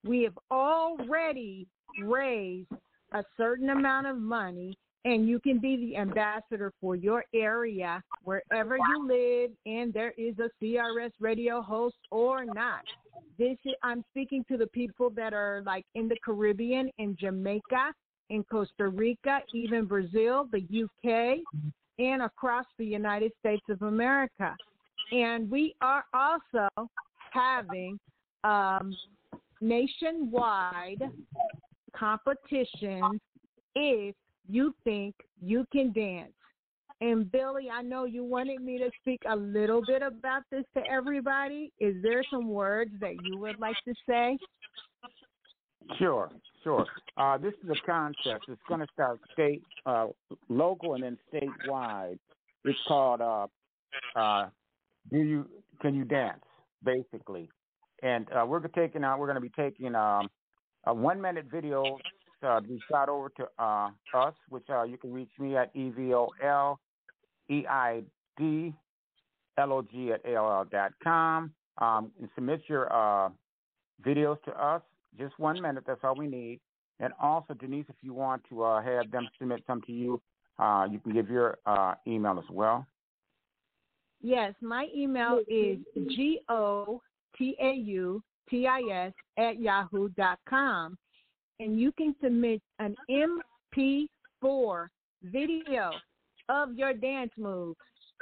We 0.03 0.23
have 0.23 0.37
already 0.51 1.67
raised 2.01 2.69
a 3.13 3.23
certain 3.37 3.69
amount 3.69 4.07
of 4.07 4.17
money 4.17 4.77
and 5.05 5.27
you 5.27 5.39
can 5.39 5.59
be 5.59 5.75
the 5.77 5.97
ambassador 5.97 6.71
for 6.79 6.95
your 6.95 7.25
area 7.33 8.01
wherever 8.23 8.77
you 8.77 9.07
live 9.07 9.51
and 9.65 9.93
there 9.93 10.13
is 10.17 10.35
a 10.39 10.49
CRS 10.63 11.11
radio 11.19 11.61
host 11.61 11.97
or 12.11 12.45
not. 12.45 12.81
This 13.37 13.57
is, 13.65 13.73
I'm 13.83 14.03
speaking 14.11 14.45
to 14.49 14.57
the 14.57 14.67
people 14.67 15.09
that 15.11 15.33
are 15.33 15.61
like 15.65 15.85
in 15.95 16.07
the 16.07 16.17
Caribbean, 16.23 16.89
in 16.97 17.17
Jamaica, 17.19 17.93
in 18.29 18.43
Costa 18.45 18.87
Rica, 18.87 19.41
even 19.53 19.85
Brazil, 19.85 20.47
the 20.51 20.61
UK, 20.83 21.39
and 21.99 22.21
across 22.21 22.65
the 22.77 22.85
United 22.85 23.31
States 23.39 23.63
of 23.69 23.81
America. 23.81 24.55
And 25.11 25.49
we 25.49 25.75
are 25.81 26.05
also 26.13 26.69
having 27.31 27.99
um, 28.43 28.95
nationwide 29.61 31.01
competitions 31.95 33.19
if 33.75 34.15
you 34.47 34.73
think 34.83 35.15
you 35.41 35.65
can 35.71 35.91
dance. 35.91 36.33
And 37.01 37.29
Billie, 37.31 37.69
I 37.69 37.81
know 37.81 38.05
you 38.05 38.23
wanted 38.23 38.61
me 38.61 38.77
to 38.77 38.89
speak 39.01 39.21
a 39.29 39.35
little 39.35 39.81
bit 39.85 40.01
about 40.01 40.43
this 40.51 40.63
to 40.75 40.81
everybody. 40.89 41.71
Is 41.79 41.95
there 42.01 42.23
some 42.31 42.49
words 42.49 42.91
that 43.01 43.15
you 43.23 43.37
would 43.39 43.59
like 43.59 43.75
to 43.85 43.93
say? 44.07 44.37
Sure, 45.97 46.29
sure. 46.63 46.85
Uh, 47.17 47.37
this 47.37 47.53
is 47.63 47.69
a 47.69 47.85
concept. 47.85 48.45
It's 48.47 48.61
going 48.69 48.79
to 48.79 48.87
start 48.93 49.19
state, 49.33 49.63
uh, 49.85 50.07
local, 50.47 50.93
and 50.93 51.03
then 51.03 51.17
statewide. 51.33 52.19
It's 52.63 52.79
called 52.87 53.19
uh, 53.19 53.47
uh, 54.15 54.47
"Do 55.11 55.17
You 55.17 55.45
Can 55.81 55.95
You 55.95 56.05
Dance?" 56.05 56.39
Basically, 56.85 57.49
and 58.01 58.27
uh, 58.31 58.45
we're 58.45 58.65
taking 58.67 59.03
out. 59.03 59.19
We're 59.19 59.27
going 59.27 59.35
to 59.35 59.41
be 59.41 59.49
taking 59.49 59.93
um, 59.93 60.29
a 60.85 60.93
one-minute 60.93 61.47
video 61.51 61.97
uh, 62.43 62.59
be 62.59 62.79
shot 62.89 63.09
over 63.09 63.29
to 63.37 63.47
uh, 63.59 63.89
us, 64.13 64.33
which 64.49 64.67
uh, 64.69 64.83
you 64.83 64.97
can 64.97 65.11
reach 65.13 65.31
me 65.39 65.55
at 65.55 65.73
evol 65.75 66.77
e 67.49 67.65
i 67.67 68.03
d 68.37 68.73
l 69.57 69.73
o 69.73 69.81
g 69.81 70.11
at 70.11 70.23
aol 70.25 70.69
dot 70.69 70.91
com. 71.03 71.51
Um, 71.79 72.11
and 72.19 72.29
submit 72.35 72.61
your 72.67 72.85
uh, 72.93 73.29
videos 74.05 74.41
to 74.43 74.51
us. 74.51 74.81
Just 75.17 75.37
one 75.39 75.59
minute. 75.61 75.83
That's 75.87 76.03
all 76.03 76.15
we 76.15 76.27
need. 76.27 76.59
And 76.99 77.11
also, 77.19 77.53
Denise, 77.55 77.85
if 77.89 77.95
you 78.01 78.13
want 78.13 78.43
to 78.49 78.63
uh, 78.63 78.81
have 78.81 79.09
them 79.11 79.27
submit 79.39 79.63
some 79.65 79.81
to 79.87 79.91
you, 79.91 80.21
uh, 80.59 80.87
you 80.89 80.99
can 80.99 81.13
give 81.13 81.29
your 81.29 81.57
email 82.07 82.37
as 82.37 82.49
well. 82.51 82.85
Yes, 84.21 84.53
my 84.61 84.87
email 84.95 85.39
is 85.47 85.79
g 85.95 86.39
o 86.47 87.01
t 87.37 87.55
a 87.59 87.73
u 87.73 88.21
t 88.49 88.67
i 88.67 88.81
s 88.91 89.13
at 89.37 89.59
yahoo 89.59 90.09
dot 90.09 90.39
com 90.47 90.97
and 91.59 91.79
you 91.79 91.91
can 91.93 92.15
submit 92.21 92.61
an 92.79 92.95
MP4 93.09 94.87
video 95.23 95.91
of 96.49 96.75
your 96.75 96.93
dance 96.93 97.31
moves. 97.37 97.77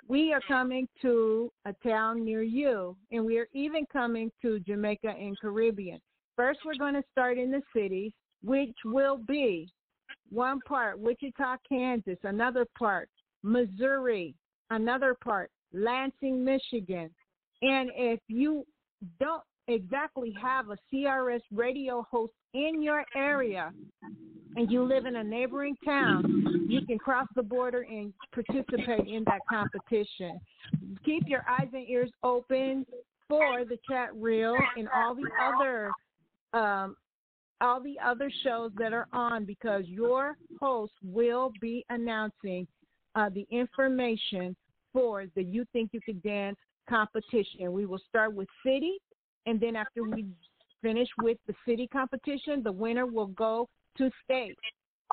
We 0.08 0.34
are 0.34 0.42
coming 0.48 0.88
to 1.02 1.52
a 1.66 1.74
town 1.88 2.26
near 2.26 2.42
you, 2.42 2.96
and 3.12 3.26
we 3.26 3.38
are 3.38 3.48
even 3.54 3.86
coming 3.92 4.32
to 4.42 4.60
Jamaica 4.60 5.10
and 5.10 5.38
Caribbean. 5.40 6.00
First, 6.36 6.60
we're 6.66 6.76
going 6.76 6.96
to 6.96 7.04
start 7.12 7.38
in 7.38 7.52
the 7.52 7.62
cities, 7.76 8.12
which 8.44 8.76
will 8.86 9.18
be 9.18 9.72
one 10.30 10.60
part 10.68 11.00
Wichita, 11.00 11.58
Kansas, 11.68 12.18
another 12.24 12.66
part 12.78 13.10
Missouri, 13.44 14.34
another 14.70 15.16
part 15.24 15.50
Lansing, 15.74 16.44
Michigan. 16.44 17.10
And 17.62 17.92
if 17.96 18.20
you 18.28 18.66
don't 19.20 19.44
exactly 19.68 20.34
have 20.42 20.70
a 20.70 20.78
CRS 20.92 21.42
radio 21.52 22.06
host 22.10 22.34
in 22.54 22.82
your 22.82 23.06
area 23.16 23.72
and 24.56 24.70
you 24.70 24.84
live 24.84 25.06
in 25.06 25.18
a 25.18 25.24
neighboring 25.24 25.76
town, 25.86 26.66
you 26.68 26.86
can 26.86 26.98
cross 26.98 27.28
the 27.36 27.44
border 27.44 27.86
and 27.90 28.14
participate 28.34 29.08
in 29.08 29.24
that 29.26 29.40
competition. 29.50 30.40
Keep 31.06 31.24
your 31.28 31.46
eyes 31.50 31.70
and 31.74 31.88
ears 31.88 32.12
open 32.24 32.86
for 33.30 33.64
the 33.64 33.78
chat 33.90 34.10
reel 34.16 34.56
and 34.76 34.90
all 34.94 35.16
the 35.16 35.30
other 35.42 35.92
um, 36.54 36.96
all 37.62 37.82
the 37.82 37.96
other 38.04 38.32
shows 38.44 38.72
that 38.78 38.92
are 38.92 39.08
on 39.14 39.46
because 39.46 39.84
your 39.86 40.36
host 40.60 40.94
will 41.04 41.52
be 41.62 41.86
announcing 41.90 42.68
uh, 43.16 43.30
the 43.30 43.46
information 43.52 44.56
for 44.92 45.26
the 45.36 45.44
You 45.44 45.64
Think 45.72 45.92
You 45.94 46.02
Can 46.02 46.20
Dance 46.26 46.58
competition. 46.90 47.72
We 47.72 47.86
will 47.86 48.02
start 48.10 48.34
with 48.34 48.48
city, 48.66 48.94
and 49.46 49.60
then 49.60 49.76
after 49.76 50.04
we 50.04 50.26
finish 50.82 51.08
with 51.22 51.38
the 51.48 51.54
city 51.68 51.88
competition, 51.88 52.64
the 52.64 52.72
winner 52.72 53.06
will 53.06 53.28
go 53.28 53.68
to 53.98 54.10
state, 54.24 54.58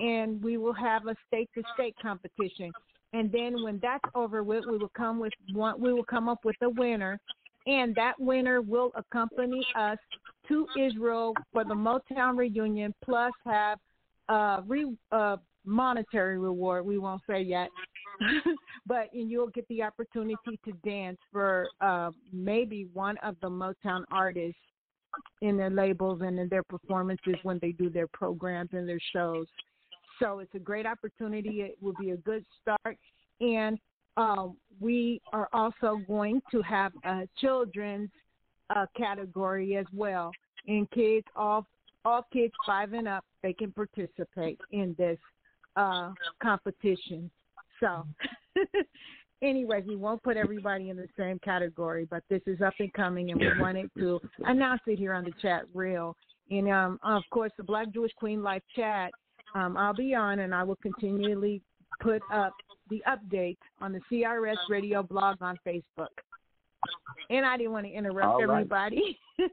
and 0.01 0.43
we 0.43 0.57
will 0.57 0.73
have 0.73 1.07
a 1.07 1.15
state 1.27 1.49
to 1.55 1.63
state 1.75 1.95
competition. 2.01 2.73
and 3.13 3.33
then 3.33 3.63
when 3.63 3.79
that's 3.81 4.05
over 4.15 4.43
with, 4.43 4.65
we 4.71 4.77
will 4.77 4.93
come 4.97 5.19
with 5.19 5.33
one. 5.53 5.81
We 5.81 5.93
will 5.93 6.05
come 6.05 6.29
up 6.29 6.45
with 6.45 6.57
a 6.63 6.69
winner, 6.69 7.19
and 7.67 7.95
that 7.95 8.15
winner 8.19 8.61
will 8.61 8.91
accompany 8.95 9.67
us 9.77 9.99
to 10.49 10.67
Israel 10.79 11.35
for 11.53 11.65
the 11.65 11.75
Motown 11.75 12.37
reunion, 12.37 12.95
plus 13.05 13.33
have 13.45 13.79
a 14.29 14.63
re, 14.67 14.95
uh, 15.11 15.37
monetary 15.65 16.39
reward. 16.39 16.85
We 16.85 16.99
won't 16.99 17.23
say 17.29 17.43
yet, 17.43 17.69
but 18.87 19.09
and 19.13 19.31
you'll 19.31 19.49
get 19.49 19.67
the 19.69 19.83
opportunity 19.83 20.59
to 20.65 20.73
dance 20.85 21.19
for 21.33 21.69
uh, 21.81 22.11
maybe 22.33 22.89
one 22.93 23.17
of 23.19 23.37
the 23.41 23.49
Motown 23.49 24.05
artists 24.11 24.61
in 25.41 25.57
their 25.57 25.71
labels 25.71 26.21
and 26.23 26.39
in 26.39 26.49
their 26.49 26.63
performances 26.63 27.35
when 27.43 27.59
they 27.61 27.73
do 27.73 27.91
their 27.91 28.09
programs 28.09 28.71
and 28.73 28.89
their 28.89 29.01
shows. 29.13 29.47
So 30.21 30.41
it's 30.41 30.55
a 30.55 30.59
great 30.59 30.87
opportunity. 30.87 31.63
It 31.63 31.79
will 31.81 31.95
be 31.99 32.11
a 32.11 32.17
good 32.17 32.45
start. 32.61 32.99
And 33.41 33.79
um, 34.17 34.57
we 34.81 35.21
are 35.33 35.49
also 35.53 36.01
going 36.09 36.43
to 36.51 36.61
have 36.63 36.93
a 37.05 37.29
children's 37.41 38.11
uh, 38.75 38.87
category 38.97 39.77
as 39.77 39.87
well. 39.95 40.33
And 40.67 40.91
kids, 40.91 41.27
all 41.37 41.67
all 42.05 42.27
kids 42.33 42.53
five 42.67 42.93
and 42.93 43.09
up, 43.09 43.25
they 43.43 43.53
can 43.53 43.73
participate 43.73 44.59
in 44.71 44.95
this 44.99 45.19
uh, 45.77 46.13
competition. 46.43 47.31
So, 47.81 48.07
anyways, 49.43 49.85
we 49.87 49.97
won't 49.97 50.23
put 50.23 50.37
everybody 50.37 50.91
in 50.91 50.97
the 50.97 51.09
same 51.17 51.39
category, 51.41 52.07
but 52.11 52.23
this 52.29 52.43
is 52.47 52.61
up 52.61 52.75
and 52.79 52.93
coming, 52.93 53.31
and 53.31 53.41
we 53.41 53.49
wanted 53.61 53.91
to 53.99 54.21
announce 54.45 54.81
it 54.87 54.99
here 54.99 55.15
on 55.15 55.25
the 55.25 55.33
chat 55.41 55.63
reel. 55.75 56.17
And 56.51 56.69
um, 56.71 56.99
of 57.03 57.23
course, 57.31 57.53
the 57.57 57.65
Black 57.65 57.93
Jewish 57.93 58.13
Queen 58.17 58.43
Life 58.43 58.63
chat, 58.75 59.13
um, 59.55 59.77
I'll 59.77 59.95
be 59.95 60.15
on, 60.15 60.41
and 60.41 60.55
I 60.55 60.63
will 60.63 60.77
continually 60.77 61.63
put 62.01 62.23
up 62.33 62.53
the 62.91 63.03
update 63.07 63.59
on 63.81 63.93
the 63.93 64.01
CRS 64.11 64.57
Radio 64.69 65.03
blog 65.03 65.37
on 65.41 65.59
Facebook. 65.67 66.09
And 67.31 67.45
I 67.45 67.57
didn't 67.57 67.73
want 67.73 67.87
to 67.87 67.93
interrupt 67.93 68.27
All 68.27 68.47
right. 68.47 68.61
everybody. 68.61 69.19
okay. 69.41 69.51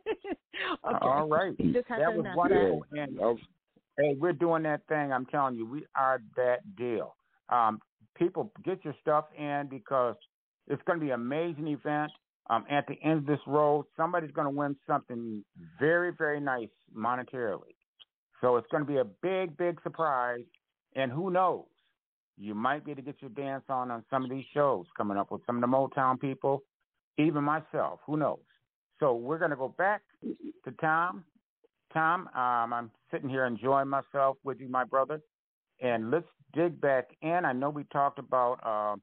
All 1.02 1.28
right. 1.28 1.58
That 1.58 2.16
was 2.16 2.26
wonderful. 2.36 2.86
that. 2.92 3.10
And 3.10 3.40
hey, 3.98 4.16
we're 4.18 4.34
doing 4.34 4.64
that 4.64 4.82
thing. 4.88 5.12
I'm 5.12 5.26
telling 5.26 5.56
you, 5.56 5.66
we 5.66 5.86
are 5.96 6.22
that 6.38 6.76
deal. 6.78 7.16
Um, 7.50 7.80
people, 8.16 8.51
get 8.63 8.84
your 8.84 8.95
stuff 9.01 9.26
in 9.38 9.68
because 9.70 10.16
it's 10.68 10.82
going 10.86 10.99
to 10.99 11.05
be 11.05 11.11
an 11.11 11.20
amazing 11.20 11.68
event. 11.68 12.11
Um, 12.49 12.63
at 12.70 12.86
the 12.88 12.95
end 13.03 13.20
of 13.20 13.26
this 13.26 13.39
road, 13.47 13.86
somebody's 13.97 14.32
going 14.32 14.45
to 14.45 14.55
win 14.55 14.76
something 14.86 15.43
very, 15.80 16.11
very 16.16 16.39
nice 16.39 16.70
monetarily. 16.95 17.74
So 18.41 18.57
it's 18.57 18.68
going 18.70 18.86
to 18.86 18.88
be 18.88 18.97
a 18.97 19.05
big, 19.05 19.57
big 19.57 19.82
surprise. 19.82 20.43
And 20.95 21.11
who 21.11 21.32
knows? 21.32 21.66
You 22.38 22.53
might 22.53 22.86
be 22.86 22.91
able 22.91 23.01
to 23.01 23.05
get 23.05 23.22
your 23.22 23.32
dance 23.32 23.63
on 23.70 23.89
on 23.91 24.03
some 24.09 24.24
of 24.24 24.30
these 24.30 24.45
shows 24.53 24.86
coming 24.97 25.18
up 25.18 25.32
with 25.32 25.41
some 25.47 25.55
of 25.55 25.61
the 25.61 25.68
Motown 25.68 26.20
people, 26.20 26.63
even 27.18 27.43
myself. 27.43 27.99
Who 28.05 28.18
knows? 28.18 28.39
So 28.99 29.16
we're 29.16 29.39
going 29.39 29.51
to 29.51 29.57
go 29.57 29.70
back 29.70 30.01
to 30.24 30.72
Tom. 30.80 31.24
Tom, 31.93 32.28
um, 32.36 32.74
I'm 32.74 32.91
sitting 33.11 33.30
here 33.30 33.45
enjoying 33.45 33.88
myself 33.88 34.38
with 34.43 34.59
you, 34.59 34.68
my 34.68 34.84
brother. 34.84 35.22
And 35.82 36.11
let's 36.11 36.28
dig 36.53 36.80
back 36.80 37.09
in. 37.21 37.45
I 37.45 37.53
know 37.53 37.69
we 37.69 37.84
talked 37.86 38.19
about 38.19 38.59
uh, 38.63 38.95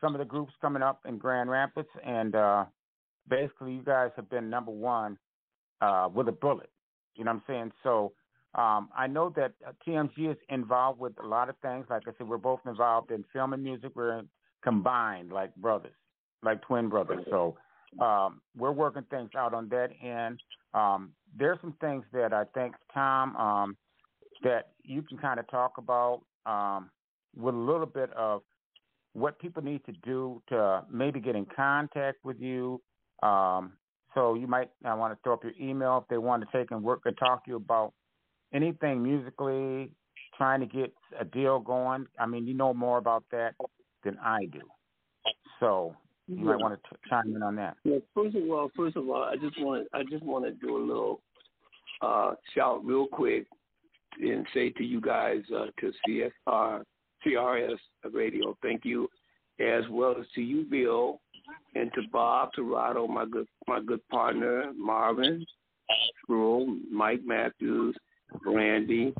some 0.00 0.14
of 0.14 0.18
the 0.18 0.24
groups 0.24 0.52
coming 0.60 0.82
up 0.82 1.00
in 1.06 1.18
Grand 1.18 1.50
Rapids, 1.50 1.88
and 2.04 2.34
uh, 2.34 2.64
basically, 3.28 3.72
you 3.72 3.82
guys 3.82 4.10
have 4.16 4.28
been 4.28 4.50
number 4.50 4.72
one 4.72 5.18
uh, 5.80 6.08
with 6.12 6.28
a 6.28 6.32
bullet. 6.32 6.70
You 7.14 7.24
know 7.24 7.32
what 7.32 7.42
I'm 7.48 7.54
saying? 7.54 7.72
So 7.82 8.12
um, 8.54 8.88
I 8.96 9.06
know 9.06 9.32
that 9.36 9.52
uh, 9.66 9.72
TMG 9.86 10.30
is 10.32 10.36
involved 10.48 11.00
with 11.00 11.12
a 11.22 11.26
lot 11.26 11.48
of 11.48 11.56
things. 11.62 11.86
Like 11.90 12.02
I 12.06 12.12
said, 12.16 12.28
we're 12.28 12.38
both 12.38 12.60
involved 12.66 13.10
in 13.10 13.24
film 13.32 13.52
and 13.52 13.62
music. 13.62 13.92
We're 13.94 14.22
combined 14.62 15.32
like 15.32 15.54
brothers, 15.56 15.94
like 16.42 16.62
twin 16.62 16.88
brothers. 16.88 17.24
So 17.30 17.56
um, 18.00 18.40
we're 18.56 18.72
working 18.72 19.04
things 19.10 19.30
out 19.36 19.54
on 19.54 19.68
that 19.68 19.90
end. 20.02 20.40
Um, 20.74 21.10
there's 21.36 21.58
some 21.60 21.74
things 21.80 22.04
that 22.12 22.32
I 22.32 22.44
think, 22.54 22.74
Tom, 22.92 23.36
um, 23.36 23.76
that 24.42 24.70
you 24.88 25.02
can 25.02 25.18
kind 25.18 25.38
of 25.38 25.48
talk 25.48 25.78
about 25.78 26.22
um, 26.46 26.90
with 27.36 27.54
a 27.54 27.58
little 27.58 27.86
bit 27.86 28.10
of 28.14 28.42
what 29.12 29.38
people 29.38 29.62
need 29.62 29.84
to 29.84 29.92
do 30.04 30.42
to 30.48 30.82
maybe 30.90 31.20
get 31.20 31.36
in 31.36 31.46
contact 31.54 32.18
with 32.24 32.40
you. 32.40 32.80
Um, 33.22 33.72
so 34.14 34.34
you 34.34 34.46
might 34.46 34.70
I 34.84 34.94
want 34.94 35.12
to 35.12 35.18
throw 35.22 35.34
up 35.34 35.44
your 35.44 35.52
email 35.60 35.98
if 36.02 36.08
they 36.08 36.18
want 36.18 36.42
to 36.42 36.58
take 36.58 36.70
and 36.70 36.82
work 36.82 37.02
and 37.04 37.16
talk 37.18 37.44
to 37.44 37.50
you 37.50 37.56
about 37.56 37.92
anything 38.54 39.02
musically, 39.02 39.90
trying 40.36 40.60
to 40.60 40.66
get 40.66 40.92
a 41.20 41.24
deal 41.24 41.60
going. 41.60 42.06
I 42.18 42.26
mean, 42.26 42.46
you 42.46 42.54
know 42.54 42.72
more 42.72 42.98
about 42.98 43.24
that 43.32 43.54
than 44.04 44.16
I 44.24 44.46
do. 44.46 44.60
So 45.60 45.94
you 46.26 46.44
might 46.44 46.58
want 46.58 46.80
to 46.82 46.90
t- 46.90 46.96
chime 47.10 47.34
in 47.34 47.42
on 47.42 47.56
that. 47.56 47.76
Yeah, 47.84 47.98
first 48.14 48.36
of 48.36 48.48
all, 48.50 48.70
first 48.76 48.96
of 48.96 49.08
all, 49.08 49.24
I 49.24 49.36
just 49.36 49.60
want 49.60 49.86
I 49.92 50.02
just 50.10 50.24
want 50.24 50.44
to 50.46 50.52
do 50.52 50.76
a 50.76 50.82
little 50.82 51.20
uh, 52.00 52.32
shout 52.54 52.84
real 52.84 53.06
quick 53.06 53.46
and 54.20 54.46
say 54.54 54.70
to 54.70 54.84
you 54.84 55.00
guys 55.00 55.42
uh, 55.54 55.66
to 55.80 55.92
CSR 56.06 56.82
CRS 57.26 57.78
Radio, 58.12 58.56
thank 58.62 58.84
you, 58.84 59.08
as 59.60 59.84
well 59.90 60.14
as 60.18 60.26
to 60.34 60.40
you, 60.40 60.64
Bill, 60.64 61.20
and 61.74 61.92
to 61.94 62.02
Bob 62.12 62.50
Torado, 62.54 63.06
my 63.06 63.24
good 63.24 63.46
my 63.66 63.80
good 63.80 64.06
partner, 64.08 64.72
Marvin, 64.76 65.44
Rule, 66.28 66.78
Mike 66.90 67.22
Matthews, 67.24 67.96
Randy, 68.44 69.14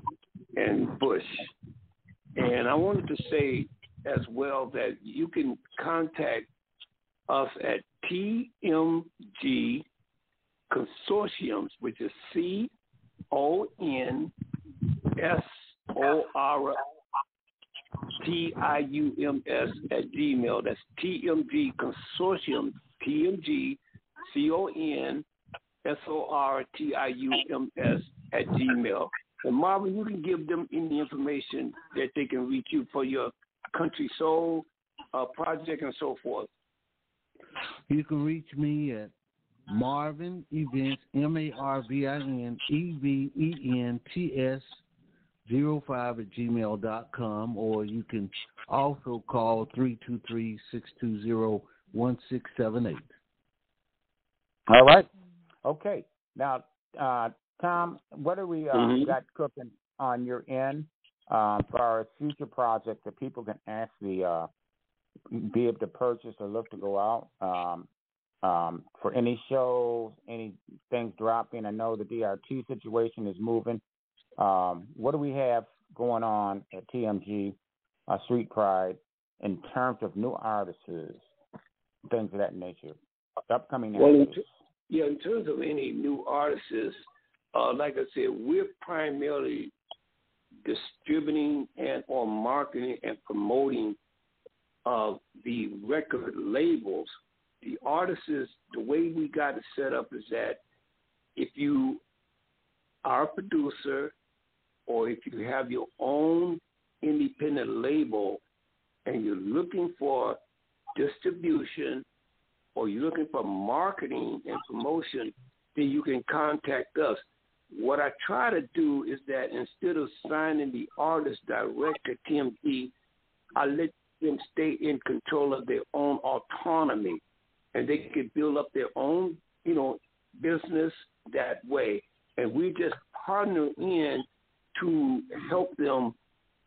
and 0.56 0.98
Bush. 0.98 1.22
And 2.36 2.68
I 2.68 2.74
wanted 2.74 3.08
to 3.08 3.16
say 3.30 3.66
as 4.06 4.20
well 4.30 4.66
that 4.74 4.96
you 5.02 5.28
can 5.28 5.58
contact 5.80 6.46
us 7.28 7.48
at 7.62 7.80
TMG 8.10 9.84
Consortiums, 10.72 11.70
which 11.80 12.00
is 12.00 12.10
C 12.32 12.70
O 13.32 13.66
N 13.80 14.30
S 15.22 15.42
O 15.96 16.24
R 16.34 16.74
T 18.24 18.52
I 18.56 18.78
U 18.78 19.12
M 19.18 19.42
S 19.46 19.68
at 19.90 20.10
Gmail. 20.12 20.64
That's 20.64 20.78
TMG 21.02 21.72
Consortium, 21.76 22.72
TMG 23.06 23.78
C 24.34 24.50
O 24.50 24.66
N 24.66 25.24
S 25.86 25.96
O 26.08 26.28
R 26.30 26.64
T 26.76 26.94
I 26.94 27.08
U 27.08 27.32
M 27.50 27.70
S 27.78 28.00
at 28.32 28.46
Gmail. 28.48 29.08
And 29.44 29.54
Marvin, 29.54 29.96
you 29.96 30.04
can 30.04 30.22
give 30.22 30.46
them 30.46 30.68
any 30.72 30.98
information 30.98 31.72
that 31.94 32.08
they 32.16 32.26
can 32.26 32.48
reach 32.48 32.66
you 32.70 32.86
for 32.92 33.04
your 33.04 33.30
country 33.76 34.10
soul 34.18 34.64
uh, 35.14 35.26
project 35.26 35.82
and 35.82 35.94
so 35.98 36.16
forth. 36.22 36.48
You 37.88 38.04
can 38.04 38.24
reach 38.24 38.48
me 38.56 38.92
at 38.92 39.10
Marvin 39.70 40.44
Events, 40.50 41.02
M 41.14 41.36
A 41.36 41.52
R 41.58 41.82
V 41.88 42.06
I 42.06 42.16
N 42.16 42.58
E 42.70 42.98
V 43.00 43.30
E 43.36 43.80
N 43.80 44.00
T 44.12 44.32
S 44.38 44.60
zero 45.48 45.82
five 45.86 46.20
at 46.20 46.30
gmail 46.30 46.80
dot 46.80 47.10
com, 47.12 47.56
or 47.56 47.84
you 47.84 48.04
can 48.04 48.30
also 48.68 49.22
call 49.28 49.68
three 49.74 49.98
two 50.06 50.20
three 50.28 50.58
six 50.70 50.88
two 51.00 51.20
zero 51.22 51.62
one 51.92 52.18
six 52.28 52.50
seven 52.56 52.86
eight. 52.86 52.96
All 54.68 54.84
right. 54.84 55.08
Okay. 55.64 56.04
Now, 56.36 56.64
uh, 56.98 57.30
Tom, 57.60 57.98
what 58.10 58.36
do 58.36 58.46
we 58.46 58.68
uh, 58.68 58.74
Mhm. 58.74 59.06
got 59.06 59.24
cooking 59.34 59.70
on 59.98 60.24
your 60.24 60.44
end 60.48 60.86
uh, 61.30 61.62
for 61.70 61.80
our 61.80 62.08
future 62.18 62.46
project 62.46 63.04
that 63.04 63.18
people 63.18 63.44
can 63.44 63.58
actually 63.66 64.24
uh, 64.24 64.46
be 65.52 65.66
able 65.66 65.78
to 65.80 65.86
purchase 65.86 66.34
or 66.38 66.46
look 66.46 66.70
to 66.70 66.76
go 66.76 66.98
out 66.98 67.28
um, 67.40 67.88
um, 68.42 68.84
for 69.02 69.12
any 69.14 69.40
shows, 69.48 70.12
any 70.28 70.54
things 70.90 71.12
dropping? 71.18 71.66
I 71.66 71.70
know 71.70 71.96
the 71.96 72.04
DRT 72.04 72.66
situation 72.66 73.26
is 73.26 73.36
moving. 73.40 73.80
Um, 74.38 74.86
what 74.94 75.12
do 75.12 75.18
we 75.18 75.30
have 75.32 75.64
going 75.94 76.22
on 76.22 76.64
at 76.72 76.88
TMG 76.90 77.54
uh, 78.06 78.18
Street 78.24 78.48
Pride 78.50 78.96
in 79.40 79.58
terms 79.74 79.98
of 80.02 80.16
new 80.16 80.32
artists, 80.32 80.80
things 82.10 82.30
of 82.32 82.38
that 82.38 82.54
nature, 82.54 82.94
upcoming 83.50 83.94
Well, 83.94 84.10
in 84.14 84.20
artists? 84.20 84.36
t- 84.36 84.96
yeah, 84.98 85.04
in 85.06 85.18
terms 85.18 85.48
of 85.48 85.60
any 85.60 85.92
new 85.92 86.24
artists, 86.26 86.64
uh, 87.54 87.72
like 87.74 87.94
I 87.96 88.04
said, 88.14 88.28
we're 88.30 88.68
primarily 88.80 89.72
distributing 90.64 91.68
and 91.76 92.04
or 92.08 92.26
marketing 92.26 92.96
and 93.02 93.16
promoting 93.24 93.96
uh, 94.86 95.14
the 95.44 95.72
record 95.84 96.34
labels. 96.36 97.08
The 97.62 97.76
artists, 97.84 98.24
the 98.72 98.80
way 98.80 99.12
we 99.14 99.28
got 99.28 99.56
it 99.58 99.64
set 99.76 99.92
up 99.92 100.12
is 100.12 100.24
that 100.30 100.60
if 101.36 101.48
you 101.54 102.00
are 103.04 103.24
a 103.24 103.26
producer 103.26 104.12
or 104.88 105.08
if 105.08 105.18
you 105.26 105.44
have 105.44 105.70
your 105.70 105.86
own 106.00 106.58
independent 107.02 107.68
label 107.76 108.40
and 109.06 109.24
you're 109.24 109.36
looking 109.36 109.94
for 109.98 110.36
distribution 110.96 112.04
or 112.74 112.88
you're 112.88 113.04
looking 113.04 113.28
for 113.30 113.44
marketing 113.44 114.40
and 114.46 114.58
promotion, 114.68 115.32
then 115.76 115.88
you 115.88 116.02
can 116.02 116.24
contact 116.30 116.96
us. 116.98 117.16
What 117.78 118.00
I 118.00 118.10
try 118.26 118.50
to 118.50 118.62
do 118.74 119.04
is 119.04 119.20
that 119.28 119.50
instead 119.50 119.96
of 119.96 120.08
signing 120.28 120.72
the 120.72 120.88
artist 120.96 121.40
direct 121.46 121.98
to 122.06 122.16
TMG, 122.28 122.90
I 123.54 123.66
let 123.66 123.90
them 124.22 124.38
stay 124.52 124.78
in 124.80 124.98
control 125.06 125.54
of 125.54 125.66
their 125.66 125.82
own 125.94 126.18
autonomy, 126.18 127.20
and 127.74 127.88
they 127.88 128.10
can 128.12 128.30
build 128.34 128.56
up 128.56 128.68
their 128.72 128.88
own, 128.96 129.36
you 129.64 129.74
know, 129.74 129.98
business 130.40 130.92
that 131.32 131.64
way. 131.68 132.02
And 132.36 132.52
we 132.52 132.70
just 132.70 132.94
partner 133.26 133.68
in 133.76 134.24
to 134.80 135.22
help 135.48 135.76
them 135.76 136.14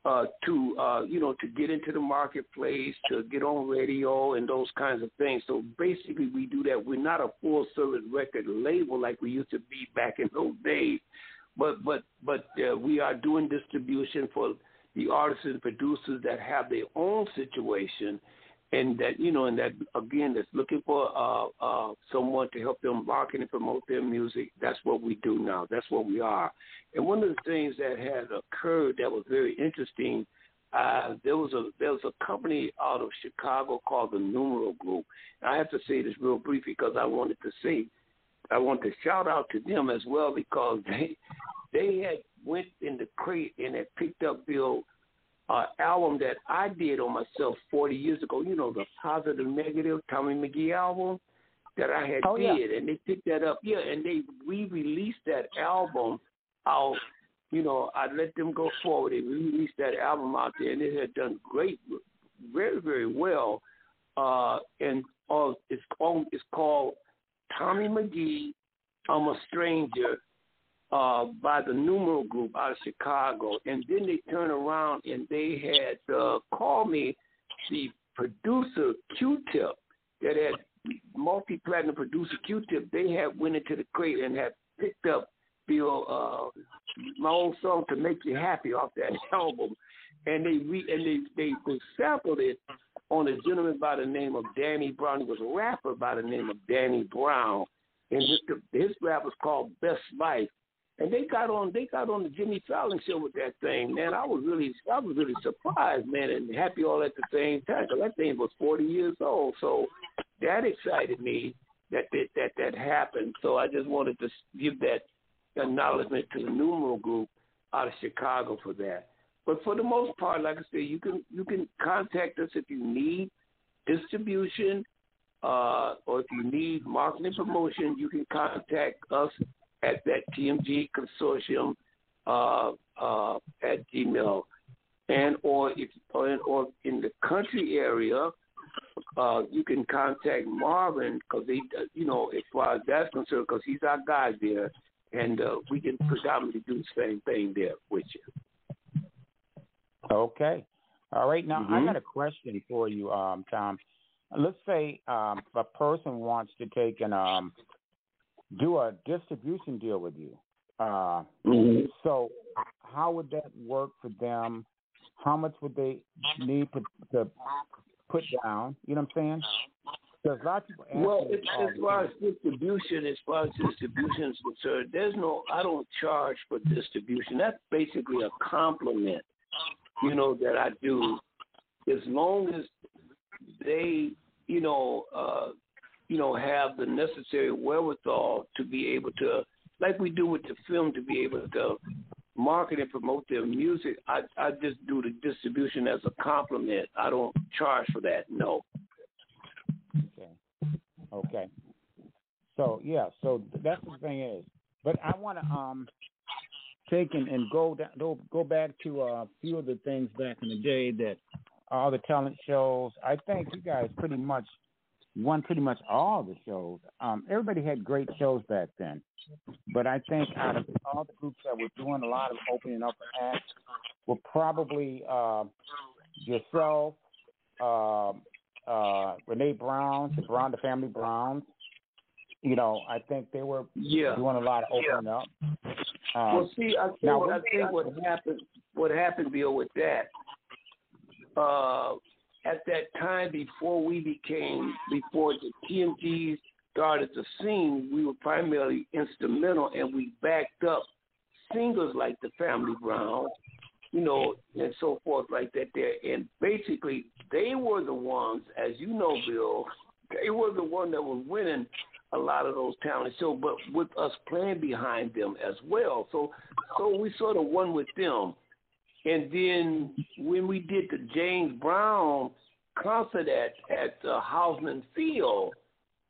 uh, 0.04 0.26
to 0.46 0.76
uh, 0.80 1.02
you 1.04 1.20
know 1.20 1.34
to 1.40 1.48
get 1.48 1.70
into 1.70 1.92
the 1.92 2.00
marketplace, 2.00 2.96
to 3.10 3.24
get 3.24 3.44
on 3.44 3.68
radio 3.68 4.34
and 4.34 4.50
those 4.50 4.68
kinds 4.78 5.04
of 5.04 5.12
things. 5.18 5.44
So 5.46 5.64
basically, 5.78 6.28
we 6.28 6.48
do 6.48 6.64
that. 6.64 6.84
We're 6.84 7.00
not 7.00 7.22
a 7.22 7.30
full 7.42 7.68
service 7.76 8.02
record 8.12 8.46
label 8.48 9.00
like 9.00 9.22
we 9.22 9.30
used 9.30 9.52
to 9.52 9.60
be 9.60 9.88
back 9.96 10.16
in 10.18 10.30
those 10.34 10.54
days, 10.64 11.00
but 11.56 11.84
but 11.84 12.04
but 12.24 12.46
uh, 12.60 12.76
we 12.76 13.00
are 13.00 13.14
doing 13.14 13.48
distribution 13.48 14.28
for 14.34 14.54
the 14.96 15.08
artists 15.10 15.46
and 15.46 15.62
producers 15.62 16.22
that 16.24 16.40
have 16.40 16.70
their 16.70 16.86
own 16.96 17.26
situation 17.36 18.20
and 18.74 18.98
that 19.00 19.20
you 19.20 19.32
know, 19.32 19.46
and 19.46 19.58
that 19.60 19.72
again, 19.96 20.34
that's 20.34 20.48
looking 20.54 20.82
for 20.86 21.10
uh, 21.16 21.48
uh, 21.62 21.94
someone 22.12 22.48
to 22.54 22.60
help 22.62 22.80
them 22.82 23.06
market 23.06 23.42
and 23.42 23.50
promote 23.50 23.84
their 23.88 24.02
music. 24.02 24.52
That's 24.62 24.80
what 24.84 25.02
we 25.02 25.16
do 25.16 25.40
now. 25.40 25.68
That's 25.70 25.90
what 25.90 26.06
we 26.06 26.22
are. 26.22 26.52
And 26.96 27.06
one 27.06 27.24
of 27.24 27.30
the 27.30 27.36
things 27.46 27.76
that 27.78 27.98
had 28.00 28.28
occurred 28.32 28.96
that 29.00 29.12
was 29.12 29.24
very 29.30 29.54
interesting, 29.56 30.26
uh, 30.74 31.16
there 31.24 31.38
was 31.38 31.54
a 31.54 31.70
there 31.80 31.92
was 31.92 32.02
a 32.06 32.26
company 32.26 32.72
out 32.82 33.02
of 33.02 33.10
Chicago 33.22 33.82
called 33.86 34.12
the 34.14 34.20
Numero 34.20 34.74
Group. 34.80 35.06
And 35.42 35.52
I 35.52 35.58
have 35.58 35.70
to 35.72 35.80
say 35.88 36.02
this 36.02 36.16
real 36.20 36.38
briefly 36.38 36.74
because 36.78 36.96
I 36.98 37.06
wanted 37.06 37.38
to 37.44 37.52
say, 37.62 37.86
I 38.52 38.58
want 38.58 38.82
to 38.84 38.92
shout 39.04 39.28
out 39.28 39.50
to 39.52 39.60
them 39.60 39.90
as 39.90 40.02
well 40.08 40.34
because 40.34 40.80
they 40.88 41.18
they 41.74 41.98
had 41.98 42.20
went 42.46 42.68
in 42.82 42.98
the 42.98 43.08
crate 43.18 43.54
and 43.58 43.76
had 43.76 43.94
picked 43.98 44.24
up 44.24 44.46
Bill 44.48 44.84
uh, 45.52 45.66
album 45.80 46.18
that 46.20 46.38
I 46.48 46.70
did 46.70 47.00
on 47.00 47.14
myself 47.14 47.56
40 47.70 47.96
years 47.96 48.24
ago. 48.24 48.42
You 48.42 48.56
know, 48.56 48.72
the 48.72 48.86
Positive 49.02 49.46
Negative 49.46 50.00
Tommy 50.10 50.34
McGee 50.34 50.74
album 50.74 51.20
that 51.78 51.90
I 51.90 52.06
had 52.08 52.22
oh, 52.26 52.38
did, 52.38 52.72
yeah. 52.72 52.78
and 52.78 52.88
they 52.88 53.00
picked 53.06 53.26
that 53.26 53.44
up. 53.44 53.60
Yeah, 53.64 53.80
and 53.80 54.04
they 54.04 54.22
re-released 54.48 55.20
that 55.26 55.48
album 55.60 56.20
out. 56.68 56.96
You 57.52 57.64
know, 57.64 57.92
I 57.96 58.08
let 58.14 58.34
them 58.36 58.54
go 58.54 58.70
forward. 58.82 59.12
They 59.12 59.20
re-released 59.20 59.74
that 59.78 59.96
album 60.02 60.36
out 60.36 60.54
there, 60.58 60.72
and 60.72 60.82
it 60.82 61.00
had 61.00 61.14
done 61.16 61.40
great, 61.44 61.80
very, 62.54 62.80
very 62.80 63.08
well. 63.08 63.62
Uh, 64.16 64.60
and 64.80 65.04
uh, 65.30 65.52
it's 65.70 65.84
called 65.98 66.28
it's 66.32 66.44
called 66.54 66.94
Tommy 67.58 67.88
McGee. 67.88 68.52
I'm 69.10 69.28
a 69.28 69.36
stranger 69.48 70.22
uh, 70.92 71.26
by 71.42 71.62
the 71.62 71.74
Numero 71.74 72.24
Group 72.24 72.56
out 72.56 72.72
of 72.72 72.78
Chicago, 72.84 73.58
and 73.66 73.84
then 73.88 74.06
they 74.06 74.20
turned 74.30 74.52
around 74.52 75.04
and 75.06 75.28
they 75.30 75.62
had 75.64 76.14
uh, 76.14 76.40
called 76.54 76.90
me 76.90 77.16
the 77.70 77.90
producer 78.16 78.94
Q-Tip 79.18 79.72
that 80.22 80.36
had 80.36 80.94
multi-platinum 81.16 81.96
producer 81.96 82.36
Q-Tip. 82.46 82.92
They 82.92 83.12
had 83.12 83.40
went 83.40 83.56
into 83.56 83.76
the 83.76 83.86
crate 83.94 84.20
and 84.20 84.36
had 84.36 84.52
picked 84.80 85.06
up 85.06 85.30
Bill 85.68 86.06
uh, 86.10 86.60
my 87.18 87.30
old 87.30 87.56
song 87.62 87.86
to 87.88 87.96
make 87.96 88.20
you 88.26 88.36
happy 88.36 88.74
off 88.74 88.92
that 88.98 89.12
album, 89.34 89.76
and 90.26 90.46
they 90.46 90.58
re- 90.66 90.86
and 90.90 91.06
they 91.06 91.20
they, 91.38 91.52
they 91.66 91.80
sampled 91.96 92.40
it 92.40 92.60
on 93.10 93.28
a 93.28 93.38
gentleman 93.48 93.78
by 93.80 93.96
the 93.96 94.06
name 94.06 94.36
of 94.36 94.44
Danny 94.58 94.92
Brown. 94.92 95.20
He 95.20 95.26
was 95.26 95.40
a 95.42 95.56
rapper 95.56 95.94
by 95.94 96.16
the 96.16 96.22
name 96.22 96.50
of 96.50 96.58
Danny 96.68 97.04
Brown, 97.04 97.66
and 98.10 98.22
his, 98.22 98.40
his 98.74 98.92
rap 99.02 99.24
was 99.24 99.34
called 99.42 99.72
Best 99.82 100.02
Life 100.20 100.50
and 101.02 101.12
they 101.12 101.24
got 101.24 101.50
on 101.50 101.72
they 101.74 101.88
got 101.92 102.10
on 102.10 102.24
the 102.24 102.30
Jimmy 102.30 102.62
Fallon 102.68 103.00
show 103.08 103.18
with 103.18 103.34
that 103.34 103.54
thing, 103.60 103.96
man. 103.96 104.14
I 104.14 104.26
was 104.26 104.44
really 104.46 104.74
I 104.92 105.00
was 105.00 105.18
really 105.18 105.34
surprised, 105.42 106.08
man, 106.08 106.30
and 106.30 106.54
happy 106.54 106.84
all 106.84 107.02
at 107.02 107.16
the 107.16 107.24
same 107.34 107.62
time. 107.62 107.88
Cause 107.88 107.98
that 108.00 108.16
thing 108.16 108.38
was 108.38 108.52
40 108.60 108.84
years 108.84 109.16
old, 109.20 109.56
so 109.60 109.88
that 110.42 110.64
excited 110.64 111.20
me 111.20 111.56
that 111.92 112.06
that 112.12 112.28
that, 112.36 112.52
that 112.58 112.78
happened. 112.78 113.34
So 113.42 113.58
I 113.58 113.68
just 113.68 113.88
wanted 113.88 114.20
to 114.20 114.30
give 114.60 114.80
that 114.82 115.02
acknowledgement 115.56 116.26
to 116.34 116.44
the 116.44 116.52
Numero 116.52 116.98
group 116.98 117.30
out 117.74 117.88
of 117.88 117.94
Chicago 118.00 118.58
for 118.62 118.74
that. 118.74 119.08
But 119.46 119.64
for 119.64 119.76
the 119.76 119.84
most 119.84 120.16
part, 120.20 120.44
like 120.44 120.58
I 120.58 120.62
said, 120.72 120.82
you 120.82 121.00
can 121.00 121.26
you 121.34 121.46
can 121.46 121.68
contact 121.82 122.38
us 122.38 122.50
if 122.54 122.66
you 122.70 122.86
need 122.86 123.32
distribution 123.88 124.86
uh, 125.42 125.96
or 126.06 126.20
if 126.20 126.28
you 126.32 126.44
need 126.44 126.86
marketing 126.86 127.34
promotion. 127.34 127.96
You 127.98 128.08
can 128.08 128.28
contact 128.32 129.04
us 129.12 129.32
at 129.84 130.04
that 130.06 130.24
TMG 130.38 130.90
consortium 130.92 131.76
uh, 132.28 132.72
uh, 133.02 133.36
at 133.64 133.80
Gmail, 133.94 134.44
and 135.10 135.36
or 135.44 135.72
if 135.76 135.90
or, 136.14 136.38
or 136.46 136.68
in 136.84 137.02
the 137.02 137.12
country 137.28 137.78
area, 137.78 138.30
uh, 139.18 139.42
you 139.52 139.64
can 139.64 139.86
contact 139.86 140.46
Marvin 140.48 141.20
because 141.20 141.46
he, 141.48 141.62
you 141.94 142.06
know, 142.06 142.30
as 142.30 142.44
far 142.54 142.76
as 142.76 142.82
that's 142.88 143.10
concerned, 143.12 143.46
because 143.48 143.62
he's 143.66 143.80
our 143.88 144.00
guy 144.08 144.32
there, 144.42 144.72
and 145.14 145.42
uh, 145.42 145.56
we 145.70 145.82
can 145.82 145.98
predominantly 146.08 146.64
do 146.68 146.80
the 146.80 147.02
same 147.02 147.22
thing 147.22 147.54
there 147.56 147.76
with 147.90 148.06
you. 148.14 149.02
Okay. 150.12 150.66
All 151.14 151.28
right. 151.28 151.46
Now 151.46 151.62
mm-hmm. 151.62 151.74
I 151.74 151.86
got 151.86 151.96
a 151.96 152.02
question 152.02 152.62
for 152.70 152.88
you, 152.88 153.12
um, 153.12 153.46
Tom. 153.50 153.78
Let's 154.38 154.58
say 154.66 155.02
um, 155.08 155.42
a 155.56 155.64
person 155.64 156.20
wants 156.20 156.54
to 156.58 156.66
take 156.68 157.02
an 157.02 157.12
um, 157.12 157.52
do 158.60 158.78
a 158.78 158.94
distribution 159.06 159.78
deal 159.78 160.00
with 160.00 160.16
you. 160.18 160.38
Uh, 160.80 161.24
mm-hmm. 161.46 161.86
So, 162.04 162.30
how 162.84 163.12
would 163.12 163.30
that 163.32 163.52
work 163.66 163.92
for 164.02 164.10
them? 164.20 164.66
How 165.24 165.38
much 165.38 165.54
would 165.62 165.76
they 165.76 165.98
need 166.40 166.68
to, 166.74 166.82
to 167.12 167.28
put 168.10 168.24
down? 168.44 168.76
You 168.88 168.96
know 168.96 169.02
what 169.02 169.12
I'm 169.22 169.42
saying? 169.42 169.42
There's 170.24 170.40
lots 170.44 170.66
of 170.70 171.02
well, 171.02 171.26
it's, 171.30 171.48
as 171.62 171.82
far 171.82 172.06
as 172.06 172.12
distribution, 172.22 173.08
as 173.08 173.18
far 173.26 173.46
as 173.46 173.50
distribution 173.68 174.32
is 174.32 174.38
concerned, 174.44 174.90
there's 174.94 175.16
no. 175.16 175.42
I 175.52 175.64
don't 175.64 175.88
charge 176.00 176.38
for 176.48 176.60
distribution. 176.60 177.40
That's 177.40 177.58
basically 177.72 178.24
a 178.24 178.30
compliment, 178.44 179.24
you 180.04 180.14
know, 180.14 180.36
that 180.36 180.58
I 180.58 180.70
do. 180.82 181.18
As 181.92 182.00
long 182.06 182.54
as 182.54 182.66
they, 183.66 184.12
you 184.46 184.62
know, 184.62 185.06
uh, 185.16 185.48
you 186.12 186.18
know, 186.18 186.36
have 186.36 186.76
the 186.76 186.86
necessary 186.86 187.54
wherewithal 187.54 188.46
to 188.58 188.66
be 188.66 188.90
able 188.90 189.12
to, 189.14 189.44
like 189.80 189.98
we 189.98 190.10
do 190.10 190.26
with 190.26 190.42
the 190.44 190.56
film, 190.68 190.92
to 190.92 191.02
be 191.02 191.22
able 191.22 191.48
to 191.48 191.78
market 192.36 192.82
and 192.82 192.92
promote 192.92 193.24
their 193.30 193.46
music. 193.46 193.98
I 194.10 194.24
I 194.36 194.52
just 194.62 194.86
do 194.88 195.02
the 195.02 195.12
distribution 195.26 195.88
as 195.88 196.02
a 196.04 196.12
compliment. 196.22 196.90
I 196.98 197.10
don't 197.10 197.34
charge 197.58 197.86
for 197.94 198.02
that. 198.02 198.26
No. 198.30 198.66
Okay. 199.96 200.68
Okay. 201.14 201.48
So 202.58 202.82
yeah, 202.84 203.06
so 203.22 203.42
that's 203.64 203.82
the 203.86 203.98
thing 204.02 204.20
is, 204.20 204.44
but 204.84 204.98
I 205.02 205.16
want 205.18 205.40
to 205.40 205.46
um 205.46 205.88
take 206.90 207.14
and, 207.14 207.30
and 207.30 207.50
go 207.54 207.74
down, 207.74 208.18
go 208.34 208.44
back 208.44 208.72
to 208.84 209.02
a 209.04 209.28
few 209.40 209.60
of 209.60 209.66
the 209.66 209.80
things 209.86 210.10
back 210.20 210.36
in 210.42 210.50
the 210.50 210.58
day 210.58 210.92
that 210.92 211.16
all 211.70 211.90
the 211.90 212.00
talent 212.00 212.36
shows. 212.46 212.92
I 213.02 213.16
think 213.16 213.48
you 213.54 213.62
guys 213.62 213.90
pretty 213.98 214.18
much 214.18 214.44
won 215.16 215.42
pretty 215.42 215.62
much 215.62 215.80
all 215.90 216.24
the 216.24 216.36
shows. 216.46 216.80
Um, 217.00 217.24
everybody 217.30 217.62
had 217.64 217.84
great 217.84 218.10
shows 218.18 218.42
back 218.48 218.70
then, 218.80 219.02
but 219.74 219.86
I 219.88 220.00
think 220.10 220.30
out 220.38 220.58
of 220.58 220.66
all 220.86 221.04
the 221.04 221.14
groups 221.20 221.38
that 221.46 221.58
were 221.58 221.70
doing 221.78 222.02
a 222.04 222.08
lot 222.08 222.32
of 222.32 222.38
opening 222.52 222.84
up 222.84 222.96
acts 223.22 223.44
were 224.08 224.16
probably 224.30 225.04
uh, 225.10 225.44
yourself, 226.26 226.96
uh, 227.62 228.12
uh, 228.68 229.16
Renee 229.28 229.54
Brown, 229.54 230.14
the 230.16 230.22
Brown, 230.24 230.52
the 230.52 230.58
Family 230.58 230.88
Browns. 230.88 231.44
You 232.42 232.56
know, 232.56 232.82
I 232.90 232.98
think 233.00 233.28
they 233.32 233.44
were 233.44 233.66
yeah. 233.76 234.16
doing 234.16 234.36
a 234.36 234.40
lot 234.40 234.64
of 234.64 234.70
opening 234.72 235.06
yeah. 235.06 235.18
up. 235.18 235.28
Um, 236.16 236.36
well, 236.36 236.52
see, 236.58 236.76
I 236.80 236.88
think, 236.88 237.04
now, 237.04 237.30
I 237.30 237.40
think 237.52 237.72
what 237.72 237.86
happened, 238.04 238.42
what 238.74 238.92
happened, 238.92 239.32
Bill, 239.32 239.54
with 239.54 239.70
that, 239.76 240.10
uh, 241.40 241.94
at 242.46 242.66
that 242.66 243.00
time 243.00 243.32
before 243.32 243.84
we 243.84 244.00
became 244.00 244.74
before 244.92 245.34
the 245.34 245.52
TMGs 245.70 246.38
started 246.72 247.10
to 247.14 247.24
sing, 247.42 247.90
we 247.94 248.06
were 248.06 248.14
primarily 248.22 248.88
instrumental 248.94 249.72
and 249.76 249.94
we 249.94 250.14
backed 250.22 250.64
up 250.64 250.84
singers 251.54 251.94
like 251.96 252.16
the 252.22 252.30
Family 252.38 252.74
Brown, 252.82 253.28
you 253.92 254.02
know, 254.02 254.36
and 254.56 254.74
so 254.80 255.02
forth 255.04 255.28
like 255.30 255.52
that 255.54 255.68
there. 255.76 255.94
And 256.04 256.28
basically 256.40 257.06
they 257.32 257.56
were 257.56 257.84
the 257.84 257.94
ones, 257.94 258.44
as 258.58 258.72
you 258.78 258.88
know, 258.88 259.18
Bill, 259.28 259.66
they 260.22 260.30
were 260.30 260.54
the 260.54 260.64
one 260.64 260.92
that 260.92 261.02
was 261.02 261.24
winning 261.28 261.66
a 262.14 262.18
lot 262.18 262.46
of 262.46 262.56
those 262.56 262.74
talent 262.84 263.14
shows, 263.20 263.40
but 263.42 263.56
with 263.74 263.88
us 263.98 264.12
playing 264.28 264.60
behind 264.60 265.14
them 265.14 265.36
as 265.46 265.56
well. 265.68 266.08
So 266.12 266.32
so 266.78 266.98
we 266.98 267.14
sort 267.18 267.38
of 267.38 267.46
won 267.46 267.74
with 267.74 267.88
them. 267.96 268.34
And 269.06 269.32
then 269.32 270.06
when 270.18 270.48
we 270.48 270.60
did 270.60 270.86
the 270.92 271.08
James 271.16 271.60
Brown 271.60 272.32
concert 272.82 273.28
at 273.28 273.54
at 273.76 273.98
uh, 274.08 274.22
Houseman 274.22 274.84
Field, 274.96 275.54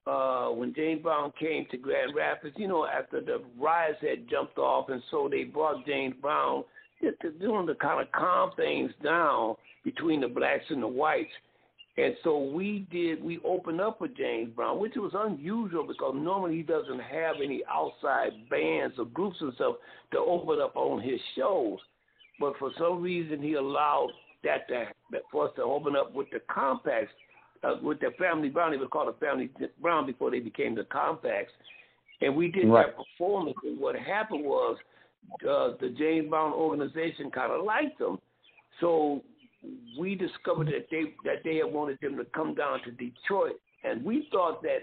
uh, 0.08 0.48
when 0.50 0.74
James 0.74 1.02
Brown 1.02 1.32
came 1.40 1.66
to 1.72 1.78
Grand 1.78 2.16
Rapids, 2.16 2.56
you 2.58 2.68
know, 2.68 2.86
after 2.86 3.22
the 3.22 3.42
riots 3.60 4.00
had 4.02 4.30
jumped 4.30 4.58
off, 4.58 4.90
and 4.90 5.02
so 5.12 5.30
they 5.30 5.44
brought 5.44 5.86
James 5.86 6.16
Brown 6.22 6.64
to 7.02 7.32
doing 7.40 7.68
to 7.68 7.76
kind 7.76 8.02
of 8.02 8.12
calm 8.12 8.52
things 8.56 8.92
down 9.04 9.56
between 9.84 10.22
the 10.22 10.28
blacks 10.28 10.66
and 10.70 10.84
the 10.84 10.88
whites. 10.88 11.32
And 11.98 12.16
so 12.24 12.40
we 12.40 12.88
did, 12.92 13.22
we 13.22 13.40
opened 13.44 13.82
up 13.82 14.00
with 14.00 14.16
James 14.16 14.52
Brown, 14.56 14.80
which 14.80 14.94
was 14.96 15.12
unusual 15.14 15.86
because 15.86 16.14
normally 16.16 16.56
he 16.56 16.64
doesn't 16.64 17.00
have 17.00 17.36
any 17.44 17.62
outside 17.70 18.50
bands 18.50 18.96
or 18.98 19.06
groups 19.06 19.38
and 19.42 19.54
stuff 19.56 19.76
to 20.14 20.20
open 20.20 20.62
up 20.62 20.76
on 20.76 21.02
his 21.02 21.20
shows. 21.36 21.80
But 22.42 22.58
for 22.58 22.72
some 22.78 23.02
reason, 23.02 23.42
he 23.42 23.54
allowed 23.54 24.10
that 24.44 24.68
to, 24.68 24.88
for 25.32 25.48
us 25.48 25.52
to 25.56 25.62
open 25.62 25.96
up 25.96 26.14
with 26.14 26.28
the 26.32 26.40
Compacts, 26.54 27.14
uh, 27.64 27.76
with 27.82 28.00
the 28.00 28.10
Family 28.18 28.50
Brown. 28.50 28.74
It 28.74 28.80
was 28.80 28.90
called 28.92 29.10
the 29.10 29.26
Family 29.26 29.52
Brown 29.80 30.08
before 30.08 30.32
they 30.32 30.40
became 30.40 30.74
the 30.74 30.86
Compacts. 30.86 31.54
And 32.22 32.36
we 32.36 32.48
did 32.48 32.68
Right. 32.68 32.88
that 32.88 32.98
performance. 32.98 33.56
And 33.64 33.80
what 33.80 33.96
happened 33.96 34.44
was 34.44 34.78
uh, 35.48 35.74
the 35.80 35.94
James 35.98 36.30
Brown 36.30 36.52
organization 36.52 37.30
kind 37.30 37.52
of 37.52 37.64
liked 37.64 38.00
them. 38.00 38.20
So 38.80 39.24
we 40.00 40.16
discovered 40.16 40.68
that 40.68 40.88
they 40.90 41.14
that 41.24 41.44
they 41.44 41.58
had 41.58 41.72
wanted 41.72 42.00
them 42.02 42.18
to 42.18 42.26
come 42.26 42.56
down 42.56 42.82
to 42.84 42.92
Detroit, 42.92 43.60
and 43.84 44.04
we 44.04 44.28
thought 44.32 44.64
that 44.64 44.80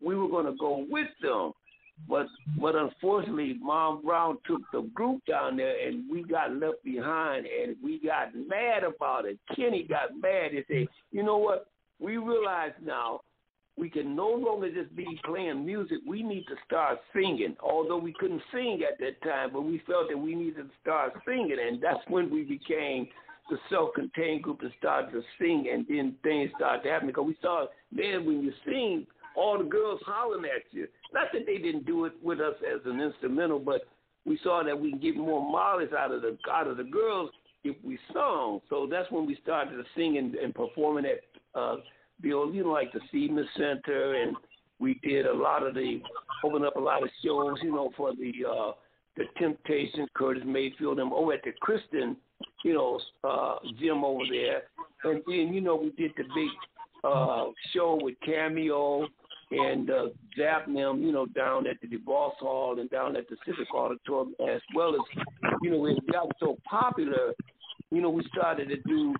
we 0.00 0.14
were 0.14 0.28
going 0.28 0.46
to 0.46 0.56
go 0.58 0.86
with 0.88 1.08
them, 1.20 1.52
but 2.06 2.26
but 2.60 2.74
unfortunately, 2.74 3.58
Mom 3.60 4.02
Brown 4.02 4.38
took 4.46 4.62
the 4.72 4.82
group 4.94 5.24
down 5.26 5.56
there, 5.56 5.86
and 5.86 6.10
we 6.10 6.22
got 6.22 6.54
left 6.54 6.84
behind, 6.84 7.46
and 7.46 7.76
we 7.82 7.98
got 7.98 8.34
mad 8.34 8.84
about 8.84 9.24
it. 9.24 9.38
Kenny 9.54 9.84
got 9.88 10.18
mad 10.20 10.52
and 10.52 10.64
said, 10.68 10.88
"You 11.10 11.22
know 11.22 11.38
what? 11.38 11.68
We 11.98 12.16
realize 12.16 12.72
now." 12.84 13.22
We 13.76 13.88
can 13.88 14.16
no 14.16 14.28
longer 14.30 14.72
just 14.72 14.94
be 14.96 15.20
playing 15.24 15.64
music. 15.64 15.98
We 16.04 16.24
need 16.24 16.48
to 16.48 16.56
start 16.66 16.98
singing. 17.12 17.56
Although 17.62 17.98
we 17.98 18.12
couldn't 18.12 18.42
sing 18.52 18.82
at 18.82 18.98
that 18.98 19.22
time, 19.22 19.50
but 19.52 19.60
we 19.60 19.78
felt 19.86 20.08
that 20.08 20.18
we 20.18 20.34
needed 20.34 20.68
to 20.68 20.70
start 20.82 21.12
singing, 21.24 21.56
and 21.64 21.80
that's 21.80 22.00
when 22.08 22.28
we 22.28 22.42
became 22.42 23.06
the 23.48 23.56
self-contained 23.70 24.42
group 24.42 24.62
and 24.62 24.72
started 24.78 25.12
to 25.12 25.22
sing, 25.38 25.68
and 25.72 25.86
then 25.88 26.16
things 26.24 26.50
started 26.56 26.82
to 26.82 26.90
happen 26.90 27.06
because 27.06 27.24
we 27.24 27.36
saw, 27.40 27.66
man, 27.92 28.26
when 28.26 28.42
you 28.42 28.52
sing, 28.64 29.06
all 29.36 29.58
the 29.58 29.64
girls 29.64 30.00
hollering 30.04 30.44
at 30.44 30.64
you. 30.72 30.88
Not 31.12 31.28
that 31.32 31.46
they 31.46 31.58
didn't 31.58 31.86
do 31.86 32.04
it 32.04 32.12
with 32.22 32.40
us 32.40 32.54
as 32.62 32.80
an 32.84 33.00
instrumental, 33.00 33.58
but 33.58 33.82
we 34.26 34.38
saw 34.42 34.62
that 34.62 34.78
we 34.78 34.90
can 34.90 35.00
get 35.00 35.16
more 35.16 35.50
mileage 35.50 35.92
out 35.92 36.12
of 36.12 36.22
the 36.22 36.36
out 36.50 36.66
of 36.66 36.76
the 36.76 36.84
girls 36.84 37.30
if 37.64 37.76
we 37.82 37.98
sung. 38.12 38.60
So 38.68 38.86
that's 38.90 39.10
when 39.10 39.26
we 39.26 39.38
started 39.42 39.76
to 39.76 39.84
sing 39.96 40.18
and, 40.18 40.54
performing 40.54 41.06
at 41.06 41.20
uh, 41.58 41.76
the 42.22 42.28
you 42.28 42.62
know, 42.64 42.70
like 42.70 42.92
the 42.92 43.00
Seaman 43.10 43.48
Center, 43.56 44.14
and 44.14 44.36
we 44.78 45.00
did 45.02 45.26
a 45.26 45.34
lot 45.34 45.66
of 45.66 45.74
the 45.74 46.00
opened 46.44 46.64
up 46.64 46.76
a 46.76 46.80
lot 46.80 47.02
of 47.02 47.08
shows, 47.24 47.56
you 47.62 47.72
know, 47.72 47.90
for 47.96 48.12
the 48.14 48.32
uh, 48.48 48.72
the 49.16 49.24
Temptations, 49.38 50.08
Curtis 50.14 50.44
Mayfield, 50.46 51.00
and 51.00 51.12
over 51.12 51.32
at 51.32 51.42
the 51.42 51.52
Kristen, 51.60 52.16
you 52.64 52.74
know, 52.74 53.00
uh, 53.24 53.56
gym 53.80 54.04
over 54.04 54.22
there. 54.30 54.62
And 55.04 55.22
then, 55.26 55.52
you 55.52 55.60
know, 55.60 55.76
we 55.76 55.90
did 55.90 56.12
the 56.16 56.22
big 56.22 56.50
uh, 57.04 57.46
show 57.72 57.98
with 58.00 58.14
Cameo 58.24 59.08
and 59.50 59.90
uh, 59.90 60.06
Zap 60.36 60.66
them, 60.66 61.02
you 61.02 61.12
know, 61.12 61.26
down 61.26 61.66
at 61.66 61.76
the 61.80 61.86
DeVos 61.86 62.34
Hall 62.40 62.78
and 62.78 62.90
down 62.90 63.16
at 63.16 63.28
the 63.28 63.36
Civic 63.46 63.72
Auditorium, 63.74 64.34
as 64.48 64.60
well 64.74 64.94
as, 64.94 65.00
you 65.62 65.70
know, 65.70 65.86
it 65.86 65.98
got 66.12 66.28
so 66.38 66.56
popular, 66.68 67.32
you 67.90 68.02
know, 68.02 68.10
we 68.10 68.24
started 68.32 68.68
to 68.68 68.76
do, 68.86 69.14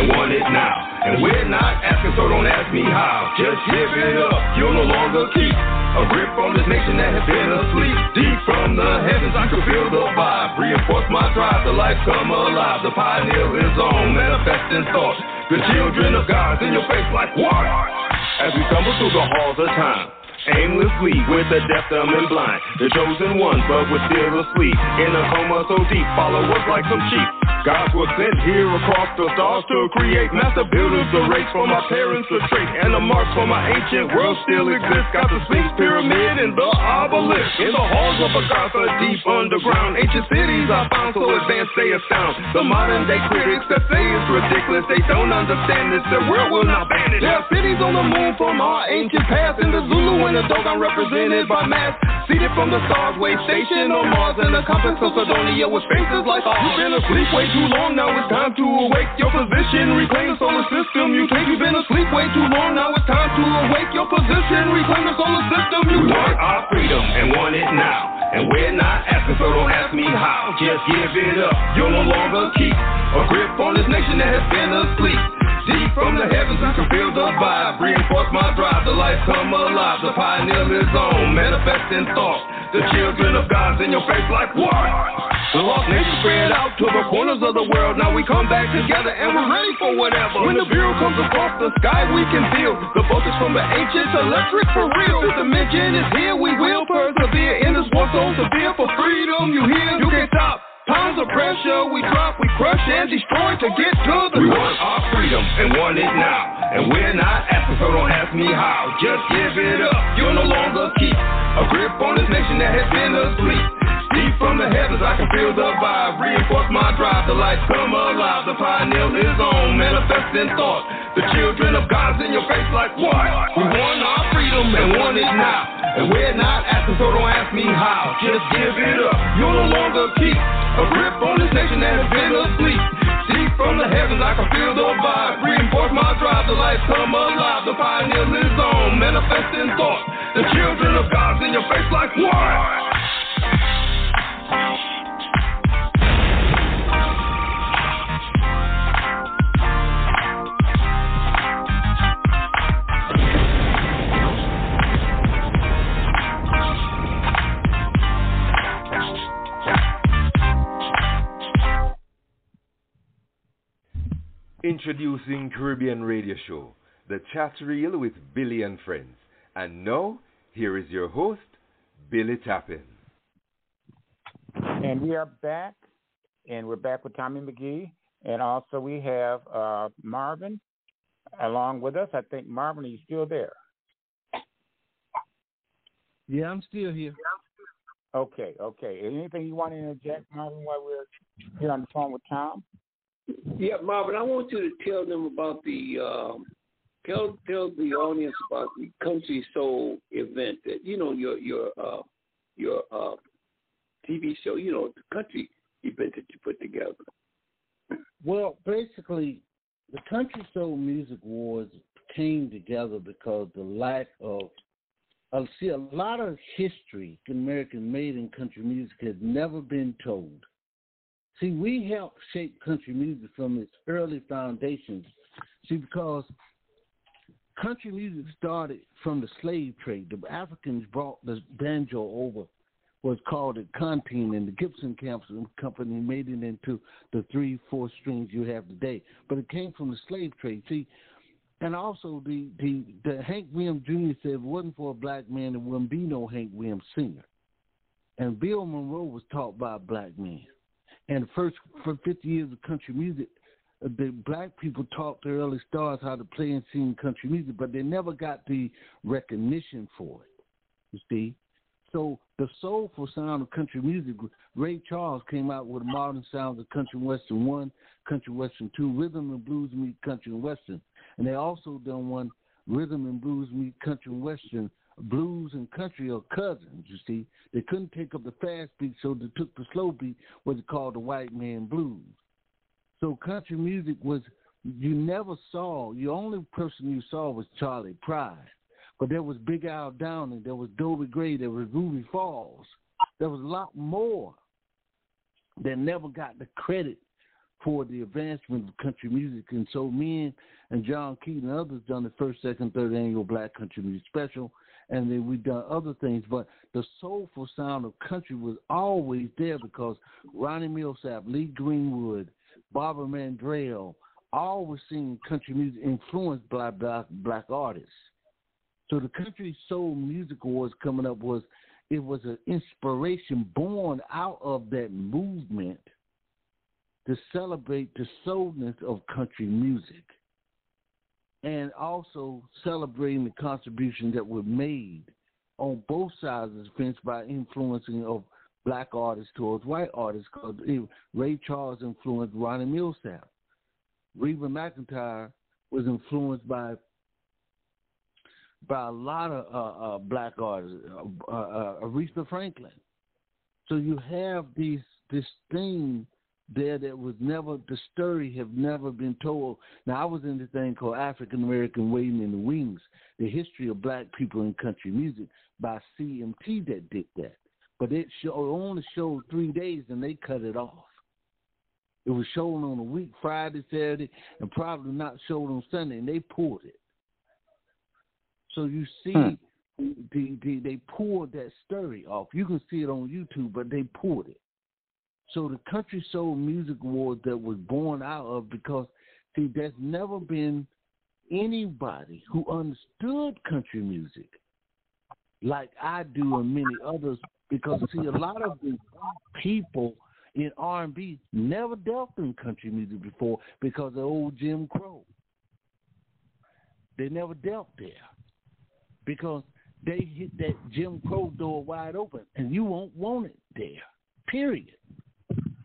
and 0.00 0.08
want 0.08 0.32
it 0.32 0.44
now. 0.48 0.80
And 1.04 1.20
we're 1.20 1.44
not 1.52 1.84
asking, 1.84 2.16
so 2.16 2.24
don't 2.24 2.48
ask 2.48 2.72
me 2.72 2.80
how. 2.88 3.36
Just 3.36 3.60
give 3.68 3.90
it 4.00 4.16
up, 4.16 4.40
you'll 4.56 4.72
no 4.72 4.88
longer 4.88 5.28
keep 5.36 5.52
a 5.52 6.02
grip 6.08 6.32
on 6.40 6.56
this 6.56 6.64
nation 6.64 6.96
that 6.96 7.12
has 7.20 7.24
been 7.28 7.50
asleep. 7.52 7.96
Deep 8.16 8.38
from 8.48 8.80
the 8.80 8.90
heavens, 9.04 9.36
I 9.36 9.44
can 9.52 9.60
feel 9.68 9.92
the 9.92 10.04
vibe. 10.16 10.56
Reinforce 10.56 11.08
my 11.12 11.28
drive, 11.36 11.68
the 11.68 11.76
life 11.76 12.00
come 12.08 12.32
alive. 12.32 12.80
The 12.80 12.96
pioneer 12.96 13.48
is 13.60 13.76
on, 13.76 14.16
manifesting 14.16 14.88
thought. 14.96 15.18
The 15.52 15.60
children 15.76 16.16
of 16.16 16.24
God's 16.24 16.64
in 16.64 16.72
your 16.72 16.86
face 16.88 17.08
like 17.12 17.36
what? 17.36 17.66
As 18.40 18.56
we 18.56 18.64
stumble 18.72 18.96
through 18.96 19.12
the 19.12 19.24
halls 19.36 19.60
of 19.60 19.68
time 19.76 20.16
aimlessly 20.56 21.12
with 21.28 21.52
a 21.52 21.60
deaf, 21.68 21.84
dumb, 21.92 22.08
and 22.08 22.24
blind. 22.32 22.60
The 22.80 22.88
chosen 22.96 23.36
one, 23.36 23.60
but 23.68 23.92
we're 23.92 24.00
still 24.08 24.40
asleep. 24.40 24.78
In 25.04 25.12
a 25.12 25.22
coma 25.36 25.68
so 25.68 25.76
deep, 25.92 26.08
follow 26.16 26.40
us 26.48 26.64
like 26.64 26.88
some 26.88 27.02
sheep. 27.12 27.39
Gods 27.60 27.92
were 27.92 28.08
sent 28.16 28.40
here 28.48 28.64
across 28.64 29.12
the 29.20 29.28
stars 29.36 29.60
to 29.68 29.78
create 29.92 30.32
master 30.32 30.64
builders, 30.64 31.04
the 31.12 31.28
race 31.28 31.44
for 31.52 31.68
my 31.68 31.84
parents 31.92 32.24
to 32.32 32.40
trace. 32.48 32.72
And 32.80 32.96
the 32.96 33.04
marks 33.04 33.28
for 33.36 33.44
my 33.44 33.60
ancient 33.68 34.16
world 34.16 34.32
still 34.48 34.72
exist. 34.72 35.06
Got 35.12 35.28
the 35.28 35.44
Sphinx 35.44 35.68
pyramid 35.76 36.40
and 36.40 36.56
the 36.56 36.70
obelisk. 36.80 37.60
In 37.60 37.76
the 37.76 37.84
halls 37.84 38.16
of 38.24 38.32
Agartha, 38.32 38.80
deep 39.04 39.20
underground. 39.28 40.00
Ancient 40.00 40.24
cities 40.32 40.72
I 40.72 40.88
found 40.88 41.12
so 41.12 41.20
advanced 41.28 41.76
they 41.76 41.92
astound. 41.92 42.32
The 42.56 42.64
modern 42.64 43.04
day 43.04 43.20
critics 43.28 43.68
that 43.68 43.84
say 43.92 44.00
it's 44.08 44.28
ridiculous, 44.32 44.88
they 44.88 45.04
don't 45.04 45.28
understand 45.28 45.92
this. 45.92 46.04
The 46.08 46.32
world 46.32 46.56
will 46.56 46.64
not 46.64 46.88
vanish. 46.88 47.20
There 47.20 47.44
are 47.44 47.44
cities 47.52 47.76
on 47.84 47.92
the 47.92 48.06
moon 48.08 48.40
from 48.40 48.64
our 48.64 48.88
ancient 48.88 49.28
past. 49.28 49.60
In 49.60 49.68
the 49.68 49.84
Zulu 49.84 50.32
and 50.32 50.40
the 50.40 50.48
Dogon 50.48 50.80
represented 50.80 51.44
by 51.44 51.68
mass. 51.68 51.92
Seated 52.24 52.56
from 52.56 52.72
the 52.72 52.80
stars, 52.88 53.20
way 53.20 53.36
station 53.44 53.92
on 53.92 54.08
Mars. 54.08 54.40
And 54.40 54.56
the 54.56 54.64
complex 54.64 54.96
of 55.04 55.12
Cydonia 55.12 55.68
with 55.68 55.84
faces 55.92 56.24
like 56.24 56.48
ours. 56.48 56.56
You've 56.56 56.80
been 56.88 56.96
asleep 56.96 57.28
way 57.36 57.49
too 57.50 57.66
long, 57.66 57.98
now 57.98 58.10
it's 58.14 58.30
time 58.30 58.54
to 58.54 58.64
awake 58.86 59.10
your 59.18 59.30
position. 59.34 59.94
Reclaim 59.98 60.34
the 60.34 60.38
solar 60.38 60.62
system. 60.70 61.14
You 61.14 61.26
think 61.26 61.50
you've 61.50 61.62
been 61.62 61.74
asleep 61.74 62.08
way 62.14 62.26
too 62.30 62.46
long, 62.46 62.78
now 62.78 62.94
it's 62.94 63.06
time 63.06 63.30
to 63.34 63.44
awake 63.66 63.90
your 63.90 64.06
position. 64.06 64.70
Reclaim 64.70 65.04
the 65.10 65.16
solar 65.18 65.44
system. 65.50 65.80
You 65.90 65.98
we 66.06 66.14
want 66.14 66.36
our 66.38 66.66
freedom 66.70 67.02
and 67.02 67.34
want 67.34 67.58
it 67.58 67.66
now. 67.74 68.10
And 68.30 68.46
we're 68.46 68.74
not 68.74 69.02
asking, 69.10 69.36
so 69.42 69.50
don't 69.50 69.70
ask 69.70 69.90
me 69.90 70.06
how. 70.06 70.54
Just 70.62 70.82
give 70.86 71.10
it 71.10 71.38
up. 71.42 71.54
You'll 71.74 71.90
no 71.90 72.06
longer 72.06 72.54
keep 72.54 72.74
a 72.74 73.22
grip 73.26 73.58
on 73.58 73.74
this 73.74 73.88
nation 73.90 74.22
that 74.22 74.30
has 74.30 74.46
been 74.54 74.70
asleep. 74.70 75.20
Deep 75.66 75.90
from 75.92 76.16
the 76.16 76.26
heavens, 76.30 76.62
I 76.62 76.72
can 76.72 76.86
feel 76.88 77.10
the 77.12 77.26
vibe. 77.36 77.82
Reinforce 77.82 78.30
my 78.32 78.54
drive, 78.54 78.86
the 78.86 78.94
lights 78.94 79.26
come 79.26 79.50
alive. 79.52 79.98
The 80.02 80.14
pioneer 80.14 80.64
lives 80.66 80.94
on, 80.94 81.34
manifesting 81.34 82.06
thought. 82.14 82.59
The 82.70 82.86
children 82.94 83.34
of 83.34 83.50
God's 83.50 83.82
in 83.82 83.90
your 83.90 84.06
face 84.06 84.22
like 84.30 84.54
what? 84.54 84.70
The 84.70 85.58
lost 85.58 85.90
nation 85.90 86.14
spread 86.22 86.54
out 86.54 86.78
to 86.78 86.86
the 86.86 87.02
corners 87.10 87.42
of 87.42 87.58
the 87.58 87.66
world. 87.66 87.98
Now 87.98 88.14
we 88.14 88.22
come 88.22 88.46
back 88.46 88.70
together 88.70 89.10
and 89.10 89.34
we're 89.34 89.50
ready 89.50 89.74
for 89.74 89.98
whatever. 89.98 90.46
When 90.46 90.54
the 90.54 90.70
bureau 90.70 90.94
comes 91.02 91.18
across 91.18 91.58
the 91.58 91.74
sky, 91.82 92.06
we 92.14 92.22
can 92.30 92.46
feel 92.54 92.78
the 92.94 93.02
voltage 93.10 93.34
from 93.42 93.58
the 93.58 93.64
ancients, 93.66 94.14
electric 94.14 94.70
for 94.70 94.86
real. 94.86 95.18
This 95.18 95.34
dimension 95.34 95.98
is 95.98 96.06
here, 96.14 96.38
we 96.38 96.54
will 96.54 96.86
persevere 96.86 97.58
in 97.66 97.74
this 97.74 97.90
war 97.90 98.06
so 98.14 98.22
severe 98.38 98.70
for 98.78 98.86
freedom. 98.94 99.50
You 99.50 99.66
hear? 99.66 99.90
You 99.98 100.06
can't 100.06 100.30
stop. 100.30 100.69
Pounds 100.90 101.22
of 101.22 101.28
pressure, 101.30 101.86
we 101.94 102.02
drop, 102.02 102.34
we 102.40 102.50
crush 102.58 102.82
and 102.82 103.06
destroy 103.08 103.54
to 103.62 103.68
get 103.78 103.94
to 103.94 104.16
the 104.34 104.40
We 104.42 104.50
want 104.50 104.74
our 104.82 105.00
freedom 105.14 105.38
and 105.38 105.78
want 105.78 105.98
it 105.98 106.02
now. 106.02 106.42
And 106.74 106.90
we're 106.90 107.14
not 107.14 107.46
asking, 107.46 107.78
so 107.78 107.94
don't 107.94 108.10
ask 108.10 108.34
me 108.34 108.50
how. 108.50 108.90
Just 108.98 109.22
give 109.30 109.54
it 109.54 109.80
up. 109.86 110.18
You'll 110.18 110.34
no 110.34 110.42
longer 110.42 110.90
keep 110.98 111.14
a 111.14 111.64
grip 111.70 111.94
on 111.94 112.18
this 112.18 112.26
nation 112.26 112.58
that 112.58 112.74
has 112.74 112.90
been 112.90 113.14
asleep. 113.14 113.79
Deep 114.10 114.34
from 114.42 114.58
the 114.58 114.66
heavens, 114.66 114.98
I 114.98 115.14
can 115.22 115.30
feel 115.30 115.54
the 115.54 115.70
vibe. 115.78 116.18
Reinforce 116.18 116.66
my 116.74 116.90
drive, 116.98 117.30
the 117.30 117.36
lights 117.38 117.62
come 117.70 117.94
alive. 117.94 118.42
The 118.42 118.58
pioneer 118.58 119.06
is 119.06 119.38
on, 119.38 119.78
manifesting 119.78 120.50
thought. 120.58 120.82
The 121.14 121.22
children 121.30 121.78
of 121.78 121.86
God's 121.86 122.18
in 122.26 122.34
your 122.34 122.42
face 122.50 122.66
like 122.74 122.90
what? 122.98 123.14
We 123.54 123.70
want 123.70 124.02
our 124.02 124.24
freedom 124.34 124.66
and 124.66 124.98
want 124.98 125.14
it 125.14 125.30
now. 125.30 125.62
And 125.94 126.10
we're 126.10 126.34
not 126.34 126.66
asking, 126.66 126.98
so 126.98 127.06
don't 127.06 127.30
ask 127.30 127.54
me 127.54 127.62
how. 127.62 128.18
Just 128.18 128.42
give 128.50 128.74
it 128.82 128.98
up. 128.98 129.14
You'll 129.38 129.54
no 129.54 129.66
longer 129.78 130.10
keep 130.18 130.34
a 130.34 130.84
grip 130.90 131.14
on 131.22 131.38
this 131.38 131.52
nation 131.54 131.78
that 131.78 132.02
has 132.02 132.08
been 132.10 132.34
asleep. 132.34 132.82
Deep 133.30 133.50
from 133.54 133.78
the 133.78 133.86
heavens, 133.94 134.18
I 134.18 134.34
can 134.34 134.50
feel 134.50 134.74
the 134.74 134.90
vibe. 135.06 135.38
Reinforce 135.46 135.94
my 135.94 136.18
drive, 136.18 136.50
the 136.50 136.58
lights 136.58 136.82
come 136.90 137.14
alive. 137.14 137.62
The 137.62 137.78
pioneer 137.78 138.26
lives 138.26 138.58
on, 138.58 138.98
manifesting 138.98 139.70
thought. 139.78 140.02
The 140.34 140.42
children 140.50 140.98
of 140.98 141.06
God's 141.14 141.46
in 141.46 141.54
your 141.54 141.66
face 141.70 141.86
like 141.94 142.10
what? 142.18 142.90
Introducing 164.62 165.50
Caribbean 165.56 166.02
Radio 166.02 166.34
Show, 166.46 166.72
the 167.08 167.20
chat 167.32 167.52
reel 167.60 167.98
with 167.98 168.12
Billie 168.34 168.62
and 168.62 168.78
friends. 168.84 169.16
And 169.54 169.84
now, 169.84 170.18
here 170.52 170.78
is 170.78 170.88
your 170.90 171.08
host, 171.08 171.40
Billie 172.10 172.38
Tappin. 172.46 172.89
And 174.54 175.00
we 175.00 175.16
are 175.16 175.26
back, 175.42 175.74
and 176.48 176.66
we're 176.66 176.76
back 176.76 177.04
with 177.04 177.16
Tommy 177.16 177.40
McGee. 177.40 177.90
And 178.24 178.42
also 178.42 178.80
we 178.80 179.00
have 179.00 179.40
uh, 179.52 179.88
Marvin 180.02 180.60
along 181.42 181.80
with 181.80 181.96
us. 181.96 182.08
I 182.12 182.20
think, 182.22 182.46
Marvin, 182.46 182.84
are 182.84 182.88
you 182.88 182.98
still 183.04 183.26
there? 183.26 183.52
Yeah, 186.28 186.50
I'm 186.50 186.62
still 186.68 186.92
here. 186.92 187.14
Okay, 188.14 188.54
okay. 188.60 189.00
Anything 189.04 189.46
you 189.46 189.54
want 189.54 189.72
to 189.72 189.78
interject, 189.78 190.24
Marvin, 190.34 190.64
while 190.64 190.82
we're 190.84 191.04
here 191.60 191.70
on 191.70 191.82
the 191.82 191.86
phone 191.92 192.12
with 192.12 192.22
Tom? 192.28 192.62
Yeah, 193.58 193.76
Marvin, 193.82 194.16
I 194.16 194.22
want 194.22 194.50
you 194.50 194.60
to 194.60 194.90
tell 194.90 195.06
them 195.06 195.26
about 195.26 195.62
the 195.64 195.98
um, 196.00 196.44
tell 197.06 197.38
tell 197.46 197.70
the 197.70 197.92
audience 197.94 198.34
about 198.50 198.68
the 198.78 198.90
country 199.02 199.46
soul 199.54 199.98
event 200.10 200.58
that 200.64 200.84
you 200.84 200.96
know 200.96 201.12
your 201.12 201.38
your 201.38 201.70
uh, 201.80 202.02
your 202.56 202.82
uh, 202.90 203.14
TV 204.10 204.34
show, 204.42 204.56
you 204.56 204.72
know, 204.72 204.88
the 204.88 205.02
country 205.14 205.48
event 205.84 206.14
that 206.16 206.24
you 206.28 206.38
put 206.42 206.60
together. 206.60 206.94
Well, 208.24 208.58
basically, 208.66 209.40
the 209.92 210.00
country 210.08 210.46
soul 210.52 210.76
music 210.76 211.18
wars 211.22 211.68
came 212.14 212.50
together 212.50 212.98
because 212.98 213.48
the 213.54 213.62
lack 213.62 214.08
of 214.20 214.50
I 215.32 215.48
see 215.60 215.68
a 215.68 215.76
lot 215.76 216.18
of 216.18 216.36
history 216.56 217.18
American 217.28 217.90
made 217.90 218.16
in 218.16 218.28
country 218.30 218.64
music 218.64 218.96
has 219.02 219.14
never 219.20 219.60
been 219.60 219.94
told. 220.02 220.44
See, 221.38 221.52
we 221.52 221.88
helped 221.88 222.18
shape 222.32 222.60
country 222.60 222.92
music 222.92 223.30
from 223.36 223.58
its 223.58 223.70
early 223.86 224.22
foundations. 224.28 225.06
See, 225.68 225.76
because 225.76 226.24
country 227.62 227.92
music 227.92 228.24
started 228.36 228.80
from 229.04 229.20
the 229.20 229.28
slave 229.40 229.74
trade. 229.82 230.10
The 230.10 230.30
Africans 230.30 230.84
brought 230.92 231.24
the 231.24 231.40
banjo 231.58 232.00
over, 232.00 232.46
was 233.02 233.18
called 233.26 233.58
a 233.58 233.64
canteen, 233.78 234.34
and 234.34 234.46
the 234.46 234.52
Gibson 234.52 234.96
Company 235.58 236.00
made 236.00 236.28
it 236.28 236.42
into 236.42 236.80
the 237.12 237.24
three, 237.32 237.58
four 237.70 237.90
strings 238.00 238.28
you 238.30 238.42
have 238.44 238.68
today. 238.68 239.02
But 239.28 239.38
it 239.38 239.48
came 239.48 239.72
from 239.72 239.90
the 239.90 239.96
slave 240.06 240.32
trade. 240.38 240.62
See, 240.68 240.86
and 241.60 241.74
also 241.74 242.22
the 242.26 242.50
the, 242.58 242.84
the 243.04 243.22
Hank 243.22 243.48
Williams 243.52 243.84
Jr. 243.86 244.18
said 244.22 244.32
if 244.32 244.34
it 244.34 244.40
wasn't 244.40 244.76
for 244.76 244.90
a 244.90 244.94
black 244.94 245.30
man, 245.30 245.52
there 245.52 245.60
wouldn't 245.60 245.90
be 245.90 245.98
no 245.98 246.26
Hank 246.26 246.50
Williams 246.52 246.84
singer. 246.94 247.24
And 248.18 248.38
Bill 248.38 248.66
Monroe 248.66 249.04
was 249.04 249.22
taught 249.32 249.58
by 249.58 249.76
a 249.76 249.78
black 249.78 250.18
man. 250.18 250.44
And 251.08 251.26
first 251.34 251.56
for 251.82 251.98
50 252.04 252.28
years 252.28 252.52
of 252.52 252.60
country 252.62 252.92
music, 252.92 253.28
the 253.80 254.12
black 254.26 254.50
people 254.58 254.84
taught 254.94 255.22
the 255.22 255.30
early 255.30 255.58
stars 255.68 255.98
how 256.02 256.16
to 256.16 256.24
play 256.24 256.50
and 256.50 256.62
sing 256.70 256.94
country 257.00 257.30
music, 257.30 257.56
but 257.56 257.72
they 257.72 257.82
never 257.82 258.12
got 258.12 258.44
the 258.46 258.70
recognition 259.04 259.88
for 259.96 260.20
it. 260.22 260.44
You 260.92 260.98
see, 261.08 261.34
so 261.92 262.18
the 262.38 262.48
soulful 262.60 263.08
sound 263.14 263.42
of 263.42 263.50
country 263.50 263.80
music, 263.80 264.16
Ray 264.54 264.80
Charles 264.88 265.22
came 265.30 265.50
out 265.50 265.66
with 265.66 265.82
modern 265.84 266.24
sounds 266.32 266.58
of 266.60 266.68
country 266.70 266.98
western 266.98 267.44
one, 267.44 267.70
country 268.08 268.32
western 268.32 268.70
two, 268.76 268.92
rhythm 268.92 269.30
and 269.30 269.44
blues 269.44 269.70
meet 269.72 270.00
country 270.02 270.32
and 270.32 270.42
western, 270.42 270.80
and 271.18 271.26
they 271.26 271.34
also 271.34 271.80
done 271.84 272.08
one 272.08 272.30
rhythm 272.66 273.06
and 273.06 273.20
blues 273.20 273.48
meet 273.52 273.78
country 273.80 274.12
and 274.12 274.22
western 274.22 274.70
blues 275.04 275.52
and 275.54 275.70
country 275.70 276.10
are 276.10 276.20
cousins, 276.34 276.84
you 276.86 276.96
see. 277.06 277.26
They 277.52 277.62
couldn't 277.62 277.92
take 277.92 278.14
up 278.14 278.24
the 278.24 278.34
fast 278.40 278.70
beat, 278.78 278.94
so 279.02 279.14
they 279.14 279.28
took 279.36 279.54
the 279.56 279.64
slow 279.72 279.92
beat, 279.92 280.16
what 280.44 280.56
they 280.56 280.62
called 280.62 280.94
the 280.94 281.00
white 281.00 281.32
man 281.32 281.66
blues. 281.66 282.02
So 283.00 283.16
country 283.16 283.56
music 283.56 283.96
was, 284.02 284.20
you 284.62 284.94
never 284.94 285.34
saw, 285.50 285.92
the 285.94 286.08
only 286.08 286.44
person 286.52 286.90
you 286.90 287.02
saw 287.10 287.30
was 287.30 287.46
Charley 287.58 287.94
Pride. 288.02 288.36
But 289.00 289.08
there 289.08 289.22
was 289.22 289.38
Big 289.38 289.64
Al 289.64 289.90
Downing, 289.90 290.42
there 290.44 290.54
was 290.54 290.68
Dobie 290.76 291.06
Gray, 291.06 291.36
there 291.36 291.50
was 291.50 291.66
Ruby 291.72 292.04
Falls. 292.12 292.66
There 293.18 293.30
was 293.30 293.40
a 293.40 293.46
lot 293.46 293.74
more 293.74 294.34
that 295.64 295.78
never 295.78 296.08
got 296.08 296.38
the 296.38 296.46
credit 296.54 296.98
for 297.64 297.84
the 297.84 298.02
advancement 298.02 298.68
of 298.68 298.76
country 298.76 299.08
music. 299.08 299.46
And 299.50 299.66
so 299.72 299.90
me 299.90 300.32
and 300.70 300.84
John 300.84 301.16
Keaton 301.24 301.50
and 301.50 301.58
others 301.58 301.82
done 301.88 302.04
the 302.04 302.12
first, 302.18 302.42
second, 302.42 302.74
third 302.74 302.94
annual 302.94 303.24
Black 303.24 303.54
Country 303.54 303.82
Music 303.82 304.06
Special 304.06 304.52
and 304.90 305.10
then 305.10 305.26
we've 305.26 305.42
done 305.42 305.64
other 305.70 305.94
things. 306.00 306.24
But 306.28 306.48
the 306.74 306.84
soulful 307.00 307.48
sound 307.56 307.84
of 307.84 307.98
country 308.00 308.36
was 308.36 308.56
always 308.68 309.28
there 309.38 309.58
because 309.58 309.96
Ronnie 310.34 310.68
Milsap, 310.68 311.22
Lee 311.26 311.46
Greenwood, 311.46 312.30
Barbara 312.72 313.06
Mandrell, 313.06 313.94
all 314.32 314.66
were 314.66 314.80
singing 314.88 315.18
country 315.28 315.54
music 315.54 315.80
influenced 315.82 316.48
by 316.50 316.70
black, 316.70 317.06
black 317.10 317.44
artists. 317.48 317.88
So 318.90 318.98
the 318.98 319.08
Country 319.08 319.56
Soul 319.68 319.94
Music 319.94 320.38
Awards 320.42 320.74
coming 320.82 321.06
up 321.06 321.18
was 321.18 321.42
it 321.90 322.02
was 322.02 322.20
an 322.24 322.38
inspiration 322.46 323.48
born 323.54 324.00
out 324.12 324.38
of 324.42 324.68
that 324.70 324.90
movement 324.92 325.80
to 327.06 327.16
celebrate 327.32 327.94
the 327.94 328.06
soulness 328.24 328.74
of 328.86 329.00
country 329.06 329.46
music 329.46 330.04
and 331.42 331.72
also 331.72 332.42
celebrating 332.62 333.24
the 333.24 333.32
contributions 333.40 334.14
that 334.14 334.26
were 334.26 334.42
made 334.42 335.04
on 335.58 335.82
both 335.88 336.10
sides 336.20 336.50
of 336.56 336.64
the 336.64 336.70
fence 336.76 336.96
by 337.04 337.24
influencing 337.24 338.04
of 338.04 338.24
black 338.64 338.88
artists 338.92 339.30
towards 339.36 339.64
white 339.64 339.88
artists. 339.94 340.28
Because 340.32 340.56
Ray 341.14 341.38
Charles 341.46 341.78
influenced 341.82 342.34
Ronnie 342.34 342.66
Milsap. 342.66 343.22
Reba 344.18 344.48
McEntire 344.48 345.30
was 345.70 345.86
influenced 345.86 346.46
by 346.46 346.74
by 348.68 348.86
a 348.86 348.90
lot 348.90 349.30
of 349.30 349.46
uh, 349.54 349.84
uh, 349.94 349.98
black 349.98 350.34
artists, 350.38 350.78
uh, 351.28 351.32
uh, 351.32 351.80
Aretha 351.80 352.28
Franklin. 352.28 352.72
So 353.68 353.76
you 353.76 353.98
have 354.10 354.46
these 354.56 354.80
this 355.10 355.24
thing 355.50 356.06
there 356.54 356.78
that 356.78 356.98
was 356.98 357.14
never 357.20 357.58
the 357.68 357.78
story 357.92 358.32
have 358.36 358.52
never 358.52 358.90
been 358.90 359.16
told. 359.22 359.58
Now 359.86 360.02
I 360.02 360.04
was 360.04 360.24
in 360.24 360.38
this 360.38 360.48
thing 360.52 360.74
called 360.74 360.96
African 360.96 361.44
American 361.44 361.90
Waiting 361.90 362.22
in 362.22 362.32
the 362.32 362.38
Wings, 362.38 362.80
the 363.18 363.28
history 363.28 363.68
of 363.68 363.80
black 363.80 364.06
people 364.16 364.42
in 364.42 364.54
country 364.54 364.90
music 364.90 365.26
by 365.60 365.78
CMT 365.98 366.66
that 366.66 366.90
did 366.90 367.06
that. 367.16 367.36
But 367.78 367.92
it 367.92 368.08
show, 368.22 368.34
only 368.34 368.84
showed 368.94 369.22
three 369.30 369.52
days 369.52 369.84
and 369.88 370.02
they 370.02 370.14
cut 370.14 370.42
it 370.42 370.56
off. 370.56 370.84
It 372.06 372.10
was 372.10 372.26
shown 372.34 372.64
on 372.64 372.78
a 372.78 372.82
week, 372.82 373.10
Friday, 373.20 373.62
Saturday, 373.70 374.10
and 374.40 374.50
probably 374.50 374.92
not 374.92 375.16
showed 375.28 375.50
on 375.50 375.62
Sunday, 375.70 375.98
and 375.98 376.08
they 376.08 376.18
pulled 376.18 376.60
it. 376.64 376.79
So 378.54 378.64
you 378.64 378.84
see, 379.04 379.12
hmm. 379.12 379.92
the, 380.12 380.36
the, 380.42 380.58
they 380.58 380.78
pulled 380.96 381.32
that 381.32 381.50
story 381.66 382.04
off. 382.06 382.28
You 382.32 382.46
can 382.46 382.60
see 382.70 382.82
it 382.82 382.90
on 382.90 383.08
YouTube, 383.08 383.52
but 383.52 383.70
they 383.70 383.82
pulled 383.82 384.28
it. 384.28 384.40
So 385.32 385.48
the 385.48 385.60
Country 385.70 386.04
Soul 386.10 386.34
Music 386.34 386.76
Award 386.82 387.20
that 387.24 387.36
was 387.36 387.56
born 387.56 388.02
out 388.02 388.26
of 388.26 388.50
because 388.50 388.86
see, 389.36 389.48
there's 389.54 389.72
never 389.78 390.18
been 390.18 390.66
anybody 391.30 392.24
who 392.30 392.44
understood 392.50 393.40
country 393.44 393.80
music 393.80 394.28
like 395.42 395.70
I 395.80 396.02
do 396.02 396.38
and 396.38 396.52
many 396.52 396.66
others 396.84 397.18
because 397.48 397.80
see 397.92 398.06
a 398.06 398.10
lot 398.10 398.42
of 398.42 398.58
the 398.62 398.76
people 399.40 399.94
in 400.34 400.50
R 400.56 400.84
and 400.84 400.94
B 400.94 401.18
never 401.32 401.76
dealt 401.76 402.10
in 402.18 402.34
country 402.34 402.70
music 402.70 403.00
before 403.00 403.38
because 403.60 403.92
of 403.92 403.98
old 403.98 404.36
Jim 404.36 404.66
Crow. 404.66 405.02
They 406.98 407.08
never 407.08 407.34
dealt 407.34 407.68
there 407.78 407.88
because 409.10 409.42
they 409.84 410.08
hit 410.16 410.38
that 410.38 410.54
Jim 410.70 411.02
Crow 411.04 411.32
door 411.36 411.64
wide 411.64 411.96
open 411.96 412.20
and 412.36 412.54
you 412.54 412.62
won't 412.62 412.94
want 412.96 413.26
it 413.26 413.36
there. 413.56 413.82
Period. 414.28 414.70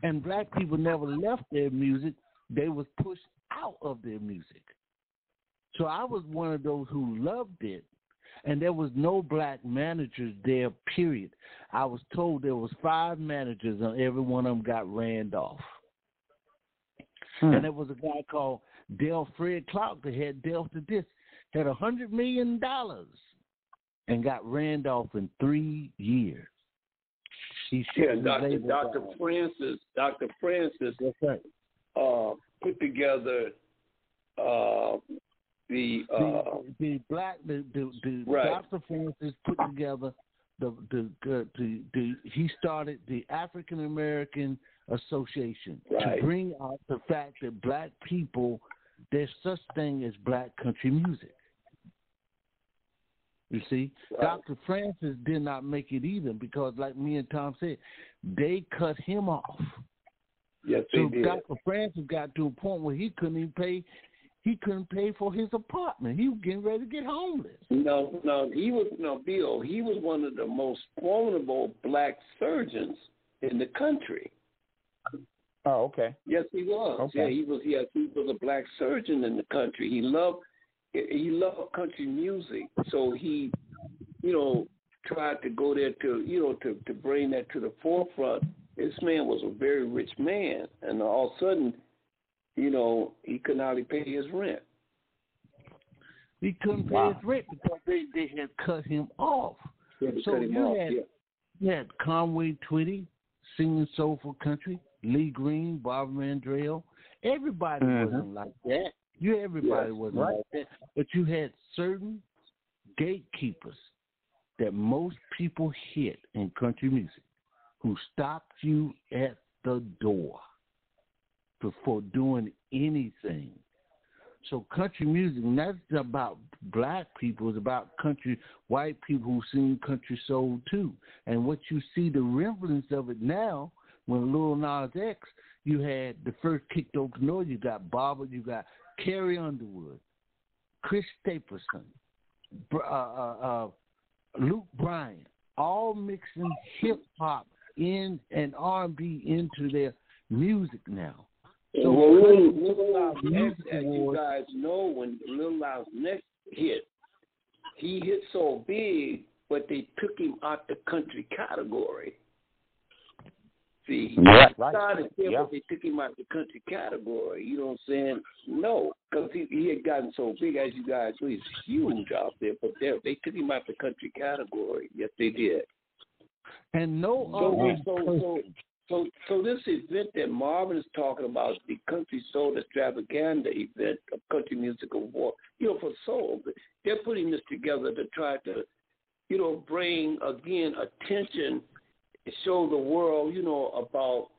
And 0.02 0.24
black 0.24 0.52
people 0.58 0.80
never 0.80 1.06
left 1.06 1.44
their 1.52 1.70
music. 1.70 2.16
They 2.50 2.70
was 2.70 2.88
pushed 3.04 3.22
out 3.52 3.76
of 3.84 4.00
their 4.04 4.20
music. 4.20 4.64
So 5.76 5.86
I 5.86 6.04
was 6.04 6.24
one 6.26 6.54
of 6.54 6.64
those 6.64 6.88
who 6.90 7.18
loved 7.18 7.62
it 7.62 7.84
and 8.46 8.60
there 8.60 8.74
was 8.74 8.90
no 8.96 9.22
black 9.22 9.64
managers 9.64 10.34
there. 10.44 10.72
Period. 10.96 11.30
I 11.72 11.86
was 11.86 12.02
told 12.16 12.42
there 12.42 12.56
was 12.56 12.72
five 12.82 13.20
managers, 13.20 13.80
and 13.82 14.00
every 14.00 14.22
one 14.22 14.46
of 14.46 14.56
them 14.56 14.64
got 14.64 14.92
ran 14.94 15.34
off. 15.34 15.60
Hmm. 17.40 17.54
And 17.54 17.64
there 17.64 17.72
was 17.72 17.90
a 17.90 17.96
guy 17.96 18.24
called 18.30 18.60
Del 18.98 19.28
Fred 19.36 19.66
Clark 19.68 20.04
that 20.04 20.14
had 20.14 20.44
Delta 20.44 20.80
Disc, 20.82 21.08
had 21.54 21.66
a 21.66 21.74
hundred 21.74 22.14
million 22.14 22.60
dollars, 22.60 23.08
and 24.08 24.24
got 24.24 24.50
Randolph 24.50 25.10
in 25.16 25.30
three 25.40 25.92
years. 25.98 26.48
He 27.72 27.86
yeah, 27.98 28.16
Doctor 28.24 28.60
Doctor 28.60 29.02
Francis, 29.18 29.80
Doctor 29.96 30.28
Francis, 30.40 30.96
That's 31.00 31.16
right. 31.22 31.42
uh, 31.96 32.36
put 32.62 32.80
together 32.80 33.52
uh, 34.38 34.98
the, 35.70 36.04
uh, 36.14 36.18
the 36.18 36.74
the 36.80 37.02
black 37.10 37.38
the 37.46 37.66
the, 37.74 37.92
the 38.04 38.24
right. 38.28 38.46
Dr. 38.46 38.84
Francis 38.88 39.36
put 39.46 39.58
together 39.68 40.14
the 40.60 40.74
the, 40.92 41.10
the 41.24 41.48
the, 41.58 41.82
the 41.94 42.16
he 42.24 42.50
started 42.60 43.00
the 43.08 43.26
African 43.30 43.86
American 43.86 44.60
Association 44.90 45.82
right. 45.90 46.18
to 46.18 46.22
bring 46.22 46.54
out 46.62 46.80
the 46.88 47.00
fact 47.08 47.34
that 47.42 47.60
black 47.62 47.92
people 48.08 48.62
there's 49.12 49.30
such 49.44 49.60
thing 49.74 50.04
as 50.04 50.14
black 50.24 50.56
country 50.58 50.92
music. 50.92 51.34
You 53.56 53.62
see, 53.70 53.92
right. 54.12 54.22
Dr. 54.22 54.58
Francis 54.66 55.16
did 55.26 55.42
not 55.42 55.64
make 55.64 55.92
it 55.92 56.04
either 56.04 56.34
because, 56.34 56.74
like 56.78 56.98
me 56.98 57.18
and 57.18 57.30
Tom 57.30 57.56
said, 57.60 57.78
they 58.24 58.66
cut 58.78 58.98
him 59.00 59.30
off. 59.30 59.60
Yes, 60.68 60.84
so 60.94 61.10
did. 61.10 61.24
Dr. 61.24 61.56
Francis 61.64 62.04
got 62.10 62.34
to 62.36 62.48
a 62.48 62.50
point 62.50 62.82
where 62.82 62.96
he 62.96 63.12
couldn't 63.12 63.38
even 63.38 63.54
pay 63.54 63.84
he 64.46 64.58
couldn't 64.58 64.90
pay 64.92 65.12
for 65.18 65.34
his 65.34 65.50
apartment. 65.54 66.20
He 66.20 66.30
was 66.30 66.38
getting 66.44 66.62
ready 66.62 66.80
to 66.80 66.86
get 66.86 67.04
homeless. 67.04 67.58
No, 67.72 68.20
no, 68.24 68.52
he 68.54 68.72
was 68.72 68.86
no 69.00 69.20
Bill. 69.26 69.60
He 69.60 69.82
was 69.82 69.98
one 70.02 70.24
of 70.24 70.36
the 70.36 70.46
most 70.46 70.82
formidable 71.00 71.72
black 71.84 72.20
surgeons 72.40 72.96
in 73.42 73.58
the 73.58 73.66
country. 73.66 74.32
Oh, 75.66 75.86
okay. 75.86 76.16
Yes, 76.28 76.44
he 76.52 76.62
was. 76.62 77.00
Okay. 77.10 77.24
Yeah, 77.24 77.30
he 77.30 77.44
was. 77.44 77.62
Yes, 77.66 77.86
he 77.96 78.08
was 78.16 78.30
a 78.30 78.46
black 78.46 78.66
surgeon 78.78 79.24
in 79.24 79.36
the 79.36 79.46
country. 79.52 79.90
He 79.90 80.02
loved 80.02 80.44
he 81.10 81.30
loved 81.32 81.72
country 81.74 82.06
music, 82.06 82.70
so 82.90 83.12
he, 83.12 83.52
you 84.22 84.34
know, 84.34 84.68
tried 85.06 85.42
to 85.44 85.50
go 85.50 85.74
there 85.76 85.92
to 86.02 86.24
you 86.26 86.42
know 86.42 86.54
to 86.54 86.78
to 86.86 86.94
bring 86.94 87.32
that 87.32 87.50
to 87.52 87.60
the 87.60 87.72
forefront. 87.82 88.44
This 88.78 88.94
man 89.02 89.26
was 89.26 89.42
a 89.44 89.58
very 89.58 89.88
rich 89.88 90.12
man, 90.18 90.68
and 90.82 91.02
all 91.02 91.28
of 91.28 91.34
a 91.38 91.40
sudden 91.40 91.74
you 92.56 92.70
know, 92.70 93.14
he 93.24 93.38
couldn't 93.40 93.62
hardly 93.62 93.84
pay 93.84 94.04
his 94.04 94.26
rent. 94.32 94.60
He 96.42 96.54
couldn't 96.62 96.90
wow. 96.90 97.10
pay 97.10 97.16
his 97.16 97.26
rent 97.26 97.46
because 97.52 97.80
they, 97.86 98.04
they 98.14 98.32
had 98.38 98.50
cut 98.66 98.86
him 98.86 99.08
off. 99.18 99.58
so 100.00 100.08
cut 100.26 100.44
him 100.44 100.54
you 100.54 100.60
off, 100.60 100.78
had 100.78 100.94
yeah. 100.94 101.02
you 101.60 101.72
had 101.72 101.98
Conway 101.98 102.58
Twitty 102.70 103.06
singing 103.58 103.88
soulful 103.96 104.36
country, 104.44 104.80
Lee 105.04 105.30
Green, 105.30 105.78
Barbara 105.78 106.26
Mandrell. 106.26 106.84
Everybody 107.24 107.86
mm-hmm. 107.86 108.14
wasn't 108.14 108.34
like 108.34 108.54
that. 108.66 108.92
You 109.20 109.40
everybody 109.40 109.90
yes, 109.90 109.98
wasn't 109.98 110.22
right. 110.22 110.36
like 110.36 110.46
that. 110.54 110.68
But 110.96 111.08
you 111.14 111.26
had 111.26 111.52
certain 111.76 112.22
gatekeepers 112.98 113.76
that 114.60 114.74
most 114.74 115.18
people 115.38 115.72
hit 115.94 116.20
in 116.34 116.52
country 116.58 116.90
music 116.90 117.24
who 117.80 117.96
stopped 118.14 118.52
you 118.62 118.94
at 119.12 119.38
the 119.64 119.84
door 120.00 120.40
before 121.62 122.02
doing 122.02 122.52
anything. 122.72 123.52
So 124.50 124.66
country 124.74 125.08
music, 125.08 125.44
that's 125.56 126.00
about 126.00 126.38
black 126.62 127.08
people. 127.20 127.50
It's 127.50 127.58
about 127.58 127.98
country 127.98 128.40
white 128.68 128.98
people 129.02 129.32
who 129.32 129.42
sing 129.52 129.80
country 129.86 130.20
soul 130.28 130.62
too. 130.70 130.94
And 131.26 131.46
what 131.46 131.60
you 131.70 131.82
see 131.96 132.10
the 132.10 132.22
remnants 132.22 132.88
of 132.92 133.10
it 133.10 133.22
now, 133.22 133.72
when 134.06 134.32
Lil 134.32 134.56
Nas 134.56 134.92
X, 134.96 135.20
you 135.64 135.80
had 135.80 136.16
the 136.24 136.34
first 136.44 136.64
kicked 136.74 136.96
open 136.96 137.26
door. 137.26 137.44
You 137.44 137.58
got 137.58 137.90
Barbara, 137.90 138.28
you 138.30 138.42
got 138.42 138.66
Carrie 139.04 139.38
Underwood, 139.38 140.00
Chris 140.82 141.06
Stapleton, 141.22 141.86
uh, 142.74 142.78
uh, 142.78 143.36
uh, 143.42 143.68
Luke 144.40 144.66
Bryan, 144.78 145.26
all 145.58 145.94
mixing 145.94 146.50
hip 146.80 147.02
hop 147.18 147.48
in 147.78 148.20
and 148.32 148.54
R 148.58 148.86
and 148.86 148.96
B 148.96 149.24
into 149.26 149.72
their 149.72 149.94
music 150.30 150.80
now. 150.88 151.26
So 151.82 151.92
well, 151.92 152.14
Lil, 152.14 152.54
Lil 152.54 153.14
Nas 153.24 153.54
as 153.72 153.84
you 153.84 154.14
guys 154.16 154.44
know, 154.54 154.94
when 154.96 155.20
Lil 155.28 155.52
Nas 155.52 155.86
X 156.08 156.22
hit, 156.52 156.88
he 157.78 158.02
hit 158.04 158.22
so 158.32 158.64
big, 158.66 159.24
but 159.50 159.68
they 159.68 159.88
took 160.00 160.18
him 160.18 160.36
out 160.44 160.68
the 160.68 160.78
country 160.90 161.28
category. 161.36 162.14
See, 163.88 164.16
right, 164.18 164.50
he 164.50 164.54
started 164.56 165.10
there, 165.16 165.32
yeah. 165.32 165.46
they 165.52 165.62
took 165.70 165.84
him 165.84 166.00
out 166.00 166.18
the 166.18 166.26
country 166.34 166.62
category. 166.68 167.46
You 167.46 167.60
know 167.60 167.66
what 167.68 167.72
I'm 167.74 167.78
saying? 167.88 168.22
No, 168.48 168.94
because 169.10 169.30
he, 169.32 169.46
he 169.50 169.70
had 169.70 169.84
gotten 169.84 170.12
so 170.16 170.34
big, 170.40 170.56
as 170.56 170.74
you 170.74 170.86
guys 170.88 171.14
know, 171.22 171.28
he's 171.28 171.40
huge 171.68 172.12
out 172.12 172.34
there. 172.42 172.54
But 172.62 172.72
they 172.82 172.92
they 173.04 173.16
took 173.24 173.36
him 173.36 173.52
out 173.52 173.68
the 173.68 173.74
country 173.74 174.12
category. 174.18 174.90
Yes, 174.96 175.10
they 175.20 175.30
did. 175.30 175.62
And 176.74 177.00
no 177.00 177.30
so, 177.32 177.38
um, 177.38 177.60
other 177.62 177.78
so, 177.86 177.98
so, 178.06 178.42
so, 178.90 179.08
so 179.28 179.42
this 179.42 179.60
event 179.66 180.10
that 180.16 180.30
Marvin 180.30 180.78
is 180.78 180.86
talking 180.96 181.26
about, 181.26 181.56
the 181.68 181.80
Country 181.90 182.24
Soul 182.32 182.58
Extravaganza 182.58 183.50
event, 183.50 184.00
of 184.14 184.20
country 184.32 184.58
music 184.58 184.94
award, 184.94 185.34
you 185.60 185.68
know, 185.68 185.80
for 185.80 185.92
soul, 186.06 186.42
they're 186.84 187.04
putting 187.04 187.32
this 187.32 187.42
together 187.50 187.94
to 187.94 188.06
try 188.14 188.38
to, 188.46 188.64
you 189.30 189.38
know, 189.38 189.64
bring 189.68 190.18
again 190.22 190.74
attention, 190.76 191.62
show 192.44 192.68
the 192.70 192.78
world, 192.78 193.34
you 193.34 193.44
know, 193.44 193.68
about 193.70 194.30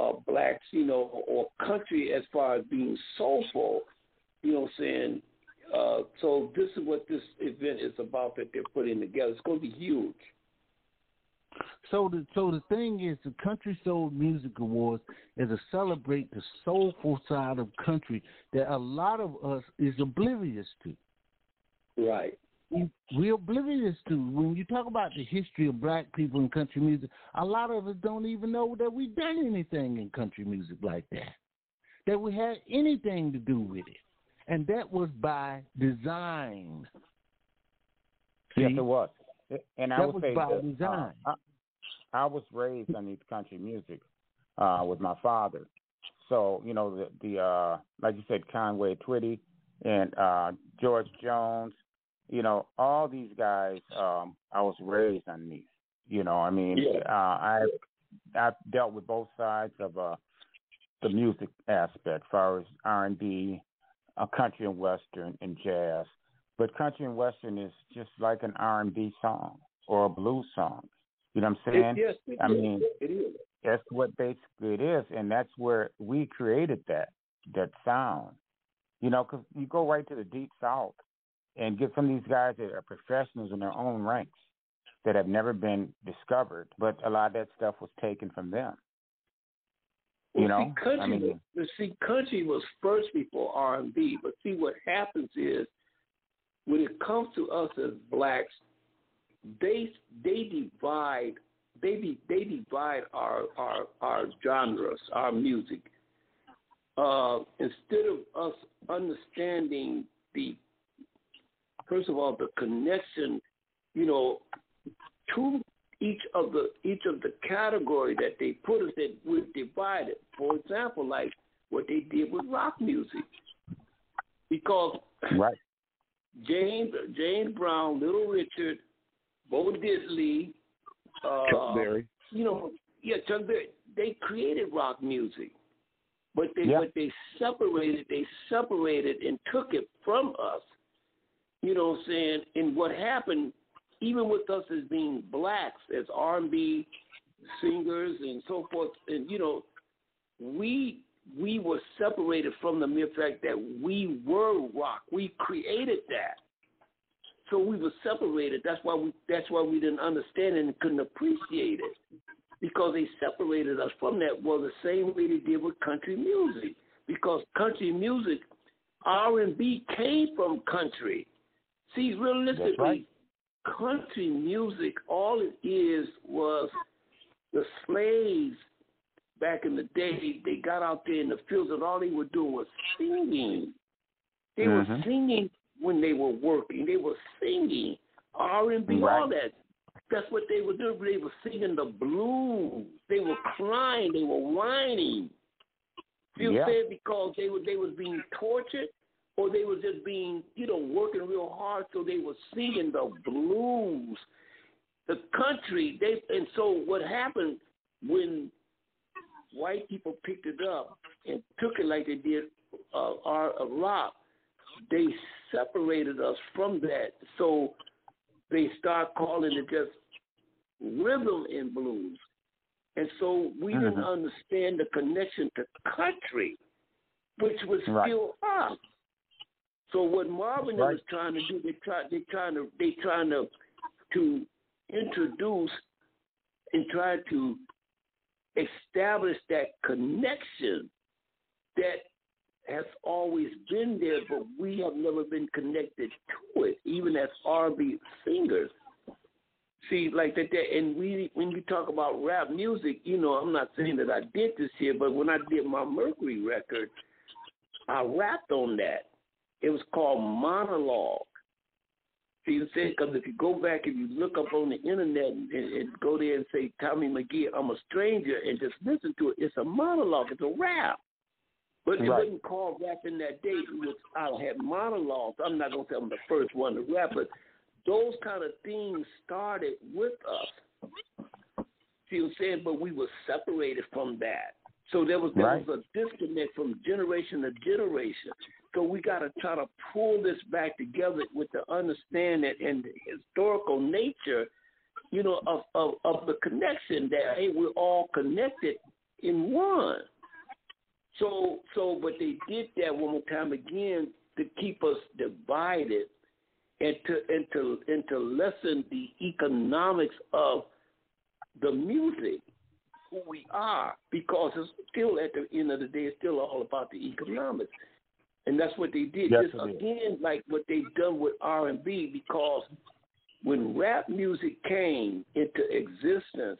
uh, 0.00 0.18
blacks, 0.26 0.64
you 0.70 0.84
know, 0.84 1.24
or 1.26 1.48
country 1.66 2.12
as 2.14 2.22
far 2.32 2.56
as 2.56 2.64
being 2.70 2.96
soulful, 3.18 3.82
you 4.42 4.52
know, 4.52 4.60
what 4.60 4.70
I'm 4.78 4.84
saying 4.84 5.22
uh, 5.72 6.00
so 6.20 6.52
this 6.54 6.68
is 6.76 6.84
what 6.84 7.06
this 7.08 7.22
event 7.40 7.80
is 7.80 7.92
about 7.98 8.36
that 8.36 8.50
they're 8.52 8.62
putting 8.74 9.00
together. 9.00 9.30
It's 9.30 9.40
going 9.40 9.58
to 9.58 9.62
be 9.62 9.74
huge. 9.74 10.14
So 11.90 12.08
the 12.10 12.26
so 12.34 12.50
the 12.50 12.62
thing 12.74 13.00
is, 13.00 13.18
the 13.24 13.34
Country 13.42 13.78
Soul 13.84 14.10
Music 14.10 14.52
Awards 14.58 15.02
is 15.36 15.48
to 15.48 15.58
celebrate 15.70 16.30
the 16.30 16.42
soulful 16.64 17.20
side 17.28 17.58
of 17.58 17.68
country 17.84 18.22
that 18.54 18.72
a 18.72 18.76
lot 18.76 19.20
of 19.20 19.36
us 19.44 19.62
is 19.78 19.94
oblivious 20.00 20.66
to. 20.84 20.94
Right. 21.98 22.38
We're 23.12 23.34
oblivious 23.34 23.96
to 24.08 24.14
when 24.30 24.56
you 24.56 24.64
talk 24.64 24.86
about 24.86 25.10
the 25.14 25.24
history 25.24 25.68
of 25.68 25.80
black 25.80 26.10
people 26.14 26.40
in 26.40 26.48
country 26.48 26.80
music. 26.80 27.10
A 27.34 27.44
lot 27.44 27.70
of 27.70 27.86
us 27.86 27.96
don't 28.02 28.24
even 28.26 28.50
know 28.50 28.74
that 28.78 28.92
we've 28.92 29.14
done 29.14 29.44
anything 29.44 29.98
in 29.98 30.08
country 30.10 30.44
music 30.44 30.76
like 30.82 31.04
that, 31.12 31.34
that 32.06 32.18
we 32.18 32.34
had 32.34 32.56
anything 32.70 33.32
to 33.32 33.38
do 33.38 33.60
with 33.60 33.86
it, 33.86 33.98
and 34.48 34.66
that 34.68 34.90
was 34.90 35.10
by 35.20 35.62
design. 35.78 36.86
Yes, 38.56 38.70
See? 38.70 38.76
it 38.78 38.84
was. 38.84 39.10
And 39.76 39.92
I 39.92 39.98
That 39.98 40.06
would 40.06 40.14
was 40.14 40.22
say 40.22 40.34
by 40.34 40.46
that, 40.48 40.62
design. 40.62 41.12
uh, 41.26 41.34
I, 42.14 42.22
I 42.22 42.26
was 42.26 42.42
raised 42.52 42.94
on 42.94 43.06
these 43.06 43.18
country 43.28 43.58
music 43.58 44.00
uh, 44.56 44.82
with 44.86 45.00
my 45.00 45.14
father. 45.22 45.66
So 46.28 46.62
you 46.64 46.72
know 46.72 46.94
the 46.96 47.08
the 47.20 47.38
uh, 47.38 47.78
like 48.00 48.16
you 48.16 48.22
said 48.28 48.48
Conway 48.50 48.94
Twitty 48.96 49.38
and 49.84 50.16
uh, 50.16 50.52
George 50.80 51.08
Jones. 51.22 51.74
You 52.28 52.42
know 52.42 52.66
all 52.78 53.08
these 53.08 53.30
guys. 53.36 53.80
Um, 53.96 54.36
I 54.52 54.62
was 54.62 54.74
raised 54.80 55.28
on 55.28 55.48
these. 55.48 55.64
You 56.08 56.24
know 56.24 56.36
I 56.38 56.50
mean 56.50 56.78
Yeah. 56.78 57.00
uh, 57.08 57.12
I 57.12 57.60
I've 58.34 58.54
dealt 58.70 58.92
with 58.92 59.06
both 59.06 59.28
sides 59.36 59.72
of 59.80 59.96
uh, 59.96 60.16
the 61.02 61.08
music 61.08 61.48
aspect, 61.68 62.06
as 62.24 62.30
far 62.30 62.58
as 62.58 62.64
R 62.84 63.06
and 63.06 63.18
B, 63.18 63.60
uh, 64.16 64.26
country 64.26 64.66
and 64.66 64.78
western, 64.78 65.36
and 65.40 65.56
jazz. 65.64 66.06
But 66.58 66.74
country 66.76 67.06
and 67.06 67.16
western 67.16 67.58
is 67.58 67.72
just 67.94 68.10
like 68.18 68.42
an 68.42 68.52
R 68.56 68.80
and 68.82 68.94
B 68.94 69.12
song 69.20 69.58
or 69.88 70.04
a 70.04 70.08
blues 70.08 70.46
song. 70.54 70.86
You 71.34 71.40
know 71.40 71.48
what 71.48 71.58
I'm 71.66 71.72
saying? 71.72 71.96
It, 71.96 71.98
yes, 71.98 72.14
it 72.28 72.38
I 72.40 72.46
is. 72.46 72.52
mean, 72.52 72.82
it 73.00 73.10
is. 73.10 73.34
that's 73.64 73.82
what 73.90 74.14
basically 74.16 74.74
it 74.74 74.80
is, 74.80 75.04
and 75.16 75.30
that's 75.30 75.48
where 75.56 75.90
we 75.98 76.26
created 76.26 76.84
that 76.88 77.08
that 77.54 77.70
sound. 77.84 78.36
You 79.00 79.10
know, 79.10 79.24
'cause 79.24 79.42
you 79.56 79.66
go 79.66 79.88
right 79.90 80.06
to 80.08 80.14
the 80.14 80.24
deep 80.24 80.50
south 80.60 80.94
and 81.56 81.78
get 81.78 81.92
some 81.94 82.06
of 82.06 82.10
these 82.10 82.30
guys 82.30 82.54
that 82.58 82.72
are 82.72 82.82
professionals 82.82 83.52
in 83.52 83.58
their 83.58 83.72
own 83.72 84.02
ranks 84.02 84.38
that 85.04 85.14
have 85.14 85.28
never 85.28 85.52
been 85.52 85.92
discovered, 86.06 86.68
but 86.78 86.96
a 87.04 87.10
lot 87.10 87.26
of 87.26 87.32
that 87.32 87.48
stuff 87.56 87.74
was 87.80 87.90
taken 88.00 88.30
from 88.30 88.50
them. 88.50 88.74
You 90.34 90.42
Well, 90.42 90.48
know, 90.48 90.64
see, 90.64 90.84
country, 90.84 91.00
I 91.00 91.06
mean, 91.06 91.40
but 91.54 91.66
see, 91.76 91.94
country 92.06 92.46
was 92.46 92.62
first 92.82 93.08
before 93.12 93.54
R 93.54 93.80
and 93.80 93.92
B. 93.94 94.16
But 94.22 94.32
see, 94.42 94.54
what 94.54 94.74
happens 94.86 95.28
is 95.36 95.66
when 96.64 96.80
it 96.80 96.98
comes 97.00 97.28
to 97.34 97.50
us 97.50 97.70
as 97.76 97.90
blacks, 98.10 98.52
they 99.60 99.92
they 100.24 100.44
divide 100.44 101.34
they 101.82 101.96
be, 101.96 102.18
they 102.28 102.44
divide 102.44 103.02
our 103.12 103.42
our 103.58 103.88
our 104.00 104.24
genres, 104.42 105.00
our 105.12 105.32
music. 105.32 105.80
Uh, 106.96 107.40
instead 107.58 108.06
of 108.06 108.18
us 108.36 108.54
understanding 108.88 110.04
the 110.34 110.56
first 111.92 112.08
of 112.08 112.16
all 112.16 112.34
the 112.36 112.48
connection, 112.56 113.40
you 113.94 114.06
know, 114.06 114.38
to 115.34 115.60
each 116.00 116.20
of 116.34 116.52
the 116.52 116.70
each 116.84 117.02
of 117.06 117.20
the 117.20 117.32
category 117.46 118.14
that 118.14 118.36
they 118.40 118.52
put 118.52 118.82
us 118.82 118.92
in, 118.96 119.12
we're 119.26 119.44
divided. 119.54 120.16
For 120.38 120.56
example, 120.56 121.06
like 121.06 121.32
what 121.70 121.84
they 121.88 122.00
did 122.00 122.32
with 122.32 122.46
rock 122.48 122.80
music, 122.80 123.24
because 124.48 124.98
right. 125.38 125.56
James 126.48 126.92
James 127.14 127.54
Brown, 127.54 128.00
Little 128.00 128.26
Richard, 128.26 128.78
Bo 129.50 129.72
Diddley, 129.72 130.50
uh, 131.24 131.44
Chuck 131.50 131.74
Berry. 131.74 132.06
you 132.30 132.44
know, 132.44 132.70
yeah, 133.02 133.16
Chuck 133.28 133.46
Berry. 133.46 133.68
They 133.94 134.16
created 134.22 134.68
rock 134.72 135.02
music, 135.02 135.50
but 136.34 136.46
they 136.56 136.62
Yeah. 136.62 136.80
but 136.80 136.92
they 136.94 137.12
separated 137.38 138.06
they 138.08 138.26
separated 138.48 139.16
and 139.22 139.38
took 139.52 139.74
it 139.74 139.88
from 140.02 140.34
us. 140.40 140.62
You 141.62 141.74
know 141.74 141.90
what 141.90 141.98
I'm 142.00 142.04
saying? 142.08 142.40
And 142.56 142.76
what 142.76 142.90
happened, 142.90 143.52
even 144.00 144.28
with 144.28 144.50
us 144.50 144.64
as 144.70 144.84
being 144.90 145.22
blacks, 145.30 145.80
as 145.96 146.04
R 146.12 146.38
and 146.38 146.50
B 146.50 146.86
singers 147.60 148.16
and 148.20 148.42
so 148.48 148.68
forth, 148.72 148.90
and 149.08 149.30
you 149.30 149.38
know, 149.38 149.64
we 150.40 150.98
we 151.38 151.60
were 151.60 151.80
separated 151.98 152.52
from 152.60 152.80
the 152.80 152.86
mere 152.86 153.08
fact 153.16 153.42
that 153.42 153.56
we 153.80 154.20
were 154.26 154.66
rock. 154.74 155.02
We 155.12 155.32
created 155.38 156.00
that. 156.08 156.38
So 157.48 157.58
we 157.58 157.76
were 157.76 157.92
separated. 158.02 158.62
That's 158.64 158.80
why 158.82 158.94
we 158.94 159.12
that's 159.28 159.48
why 159.50 159.62
we 159.62 159.78
didn't 159.78 160.00
understand 160.00 160.56
and 160.56 160.78
couldn't 160.80 161.00
appreciate 161.00 161.80
it. 161.80 161.96
Because 162.60 162.94
they 162.94 163.08
separated 163.20 163.78
us 163.78 163.90
from 164.00 164.18
that. 164.20 164.42
Well 164.42 164.60
the 164.60 164.70
same 164.82 165.14
way 165.14 165.28
they 165.28 165.38
did 165.38 165.62
with 165.62 165.78
country 165.80 166.16
music. 166.16 166.74
Because 167.06 167.42
country 167.56 167.92
music, 167.92 168.40
R 169.04 169.40
and 169.40 169.56
B 169.56 169.84
came 169.96 170.34
from 170.34 170.60
country. 170.70 171.26
See, 171.94 172.14
realistically, 172.14 172.74
right. 172.78 173.06
country 173.78 174.28
music, 174.28 174.94
all 175.08 175.40
it 175.40 175.66
is 175.66 176.08
was 176.26 176.70
the 177.52 177.64
slaves 177.86 178.56
back 179.40 179.64
in 179.64 179.76
the 179.76 179.88
day, 179.94 180.40
they 180.44 180.56
got 180.56 180.82
out 180.82 181.02
there 181.04 181.20
in 181.20 181.28
the 181.28 181.38
fields 181.48 181.70
and 181.70 181.82
all 181.82 181.98
they 182.00 182.10
were 182.10 182.24
doing 182.26 182.52
was 182.52 182.66
singing. 182.96 183.74
They 184.56 184.68
were 184.68 184.84
Mhm. 184.84 185.04
singing 185.04 185.50
when 185.80 186.00
they 186.00 186.12
were 186.12 186.30
working. 186.30 186.86
They 186.86 186.96
were 186.96 187.18
singing 187.40 187.98
R 188.34 188.70
and 188.70 188.86
B, 188.86 189.02
all 189.02 189.28
that. 189.28 189.52
That's 190.10 190.30
what 190.30 190.46
they 190.48 190.60
were 190.60 190.74
doing. 190.74 190.98
They 191.00 191.16
were 191.18 191.32
singing 191.42 191.74
the 191.74 191.86
blues. 191.86 192.86
They 193.08 193.20
were 193.20 193.36
crying. 193.36 194.12
They 194.12 194.24
were 194.24 194.38
whining. 194.38 195.28
You 196.36 196.52
Yeah. 196.52 196.64
said 196.66 196.88
because 196.88 197.34
they 197.36 197.50
were 197.50 197.60
they 197.60 197.76
was 197.76 197.92
being 197.94 198.22
tortured, 198.32 198.88
or 199.36 199.50
they 199.50 199.64
were 199.64 199.76
just 199.76 200.04
being 200.04 200.42
you 200.54 200.66
know 200.66 200.78
working 200.78 201.26
real 201.26 201.50
hard, 201.56 201.86
so 201.92 202.04
they 202.04 202.18
were 202.18 202.34
singing 202.54 202.92
the 202.92 203.12
blues. 203.24 204.18
The 205.08 205.20
country 205.36 205.98
they 206.00 206.22
and 206.34 206.46
so 206.54 206.82
what 206.84 207.02
happened 207.02 207.58
when 208.06 208.50
white 209.52 209.88
people 209.88 210.16
picked 210.24 210.46
it 210.46 210.60
up 210.66 210.98
and 211.26 211.42
took 211.60 211.78
it 211.78 211.86
like 211.86 212.06
they 212.06 212.16
did 212.16 212.44
uh, 212.94 213.14
our 213.24 213.60
uh, 213.60 213.66
rock, 213.66 214.14
they 214.90 215.06
separated 215.50 216.20
us 216.20 216.36
from 216.54 216.80
that. 216.80 217.12
So 217.38 217.74
they 218.50 218.70
start 218.78 219.14
calling 219.14 219.52
it 219.52 219.68
just 219.68 219.96
rhythm 220.80 221.46
and 221.50 221.72
blues. 221.72 222.18
And 222.96 223.08
so 223.20 223.52
we 223.60 223.72
didn't 223.74 223.94
Mhm. 223.96 224.06
understand 224.06 224.78
the 224.80 224.86
connection 224.92 225.50
to 225.56 225.66
country, 225.84 226.58
which 227.38 227.62
was 227.64 227.80
Right. 227.88 228.08
still 228.08 228.36
us. 228.42 228.78
So 229.92 230.02
what 230.02 230.28
Marvin 230.28 230.76
Right. 230.76 230.92
was 230.94 231.02
trying 231.08 231.34
to 231.34 231.46
do, 231.46 231.60
they 231.60 231.72
try 231.72 232.02
they 232.08 232.20
trying 232.30 232.54
to 232.54 232.70
they 232.78 232.92
trying 232.92 233.30
to 233.30 233.48
to 234.14 234.46
introduce 234.88 235.70
and 236.72 236.86
try 236.88 237.18
to 237.28 237.58
establish 238.56 239.36
that 239.48 239.80
connection 239.82 240.90
that 241.76 242.06
has 242.68 242.84
always 243.02 243.48
been 243.68 243.98
there, 243.98 244.20
but 244.28 244.46
we 244.58 244.78
have 244.78 244.94
never 244.94 245.24
been 245.24 245.48
connected 245.48 246.10
to 246.54 246.64
it, 246.64 246.78
even 246.84 247.16
as 247.16 247.28
R&B 247.44 247.98
singers. 248.24 248.70
See, 249.90 250.10
like 250.14 250.36
that, 250.36 250.50
that, 250.52 250.76
and 250.76 250.96
we 250.96 251.30
when 251.34 251.50
you 251.50 251.60
talk 251.62 251.88
about 251.88 252.22
rap 252.22 252.50
music, 252.50 253.00
you 253.04 253.18
know, 253.18 253.32
I'm 253.34 253.52
not 253.52 253.70
saying 253.76 253.96
that 253.96 254.10
I 254.10 254.20
did 254.32 254.52
this 254.56 254.70
here, 254.78 254.94
but 254.96 255.12
when 255.12 255.28
I 255.28 255.38
did 255.50 255.66
my 255.66 255.84
Mercury 255.84 256.40
record, 256.40 256.88
I 257.88 258.02
rapped 258.02 258.52
on 258.52 258.76
that. 258.76 259.11
It 259.62 259.70
was 259.70 259.80
called 259.92 260.20
Monologue. 260.22 261.26
See, 262.44 262.52
you 262.52 262.66
say 262.74 262.90
because 262.90 263.14
if 263.14 263.24
you 263.26 263.34
go 263.34 263.54
back 263.54 263.86
and 263.86 263.96
you 263.96 264.18
look 264.18 264.36
up 264.36 264.52
on 264.52 264.68
the 264.68 264.82
internet 264.82 265.26
and, 265.26 265.50
and 265.52 266.00
go 266.00 266.18
there 266.18 266.36
and 266.36 266.44
say 266.52 266.72
Tommy 266.80 267.06
McGee, 267.06 267.46
I'm 267.56 267.70
a 267.70 267.76
stranger, 267.88 268.36
and 268.44 268.58
just 268.58 268.74
listen 268.84 269.14
to 269.18 269.28
it, 269.30 269.36
it's 269.38 269.56
a 269.58 269.64
monologue. 269.64 270.26
It's 270.32 270.40
a 270.40 270.52
rap. 270.58 270.98
But 271.84 272.00
it 272.00 272.00
Right. 272.02 272.24
wasn't 272.24 272.42
called 272.42 272.80
rap 272.84 272.98
in 273.04 273.18
that 273.18 273.42
day. 273.42 273.50
It 273.50 273.78
was 273.78 273.94
I 274.16 274.30
had 274.44 274.58
monologues. 274.58 275.38
I'm 275.44 275.56
not 275.58 275.70
gonna 275.70 275.84
say 275.88 275.96
I'm 275.96 276.08
the 276.08 276.16
first 276.28 276.52
one 276.54 276.74
to 276.74 276.80
rap, 276.82 277.12
but 277.14 277.28
those 277.86 278.14
kind 278.22 278.42
of 278.42 278.50
things 278.64 279.06
started 279.24 279.74
with 279.94 280.14
us. 280.26 280.86
See 282.10 282.20
what 282.20 282.28
I'm 282.28 282.34
saying? 282.38 282.60
But 282.64 282.80
we 282.80 282.90
were 282.90 283.08
separated 283.26 283.84
from 283.92 284.18
that. 284.18 284.54
So 284.90 285.04
there 285.04 285.18
was 285.20 285.32
there 285.34 285.46
Right. 285.46 285.66
was 285.66 285.80
a 285.80 285.98
disconnect 285.98 286.54
from 286.54 286.80
generation 286.84 287.42
to 287.42 287.52
generation. 287.52 288.32
So 288.74 288.82
we 288.82 289.00
got 289.00 289.18
to 289.18 289.30
try 289.40 289.54
to 289.54 289.66
pull 289.92 290.22
this 290.22 290.38
back 290.50 290.78
together 290.78 291.22
with 291.34 291.48
the 291.52 291.70
understanding 291.70 292.54
and 292.64 292.84
the 292.84 292.92
historical 293.06 293.80
nature, 293.80 294.46
you 295.10 295.22
know, 295.22 295.40
of, 295.46 295.62
of, 295.74 295.94
of 296.04 296.26
the 296.26 296.38
connection 296.42 297.08
that 297.10 297.36
hey, 297.36 297.48
we're 297.54 297.68
all 297.68 298.08
connected 298.14 298.76
in 299.22 299.52
one. 299.52 300.00
So 301.18 301.58
so 301.74 301.98
but 302.00 302.14
they 302.18 302.36
did 302.48 302.68
that 302.78 302.94
one 302.94 303.12
more 303.12 303.22
time 303.30 303.52
again 303.52 304.08
to 304.38 304.44
keep 304.58 304.82
us 304.82 304.96
divided 305.18 306.06
and 306.80 306.96
to 307.06 307.18
and 307.28 307.46
to 307.52 307.78
and 307.88 308.04
to 308.08 308.18
lessen 308.18 308.84
the 308.90 309.10
economics 309.20 310.14
of 310.32 310.64
the 311.60 311.70
music 311.70 312.40
who 313.10 313.20
we 313.28 313.44
are 313.50 313.94
because 314.10 314.52
it's 314.56 314.70
still 314.88 315.20
at 315.20 315.32
the 315.34 315.46
end 315.56 315.70
of 315.70 315.80
the 315.80 315.86
day 315.86 316.04
it's 316.04 316.16
still 316.18 316.40
all 316.40 316.62
about 316.62 316.90
the 316.90 316.96
economics 316.96 317.70
and 318.46 318.58
that's 318.58 318.76
what 318.76 318.92
they 318.92 319.04
did. 319.04 319.30
Yes, 319.30 319.44
just 319.52 319.64
again 319.64 320.18
like 320.20 320.42
what 320.48 320.62
they've 320.68 320.92
done 320.94 321.18
with 321.18 321.34
r&b 321.40 322.10
because 322.12 322.62
when 323.42 323.76
rap 323.76 324.08
music 324.08 324.62
came 324.64 325.24
into 325.34 325.62
existence 325.70 326.58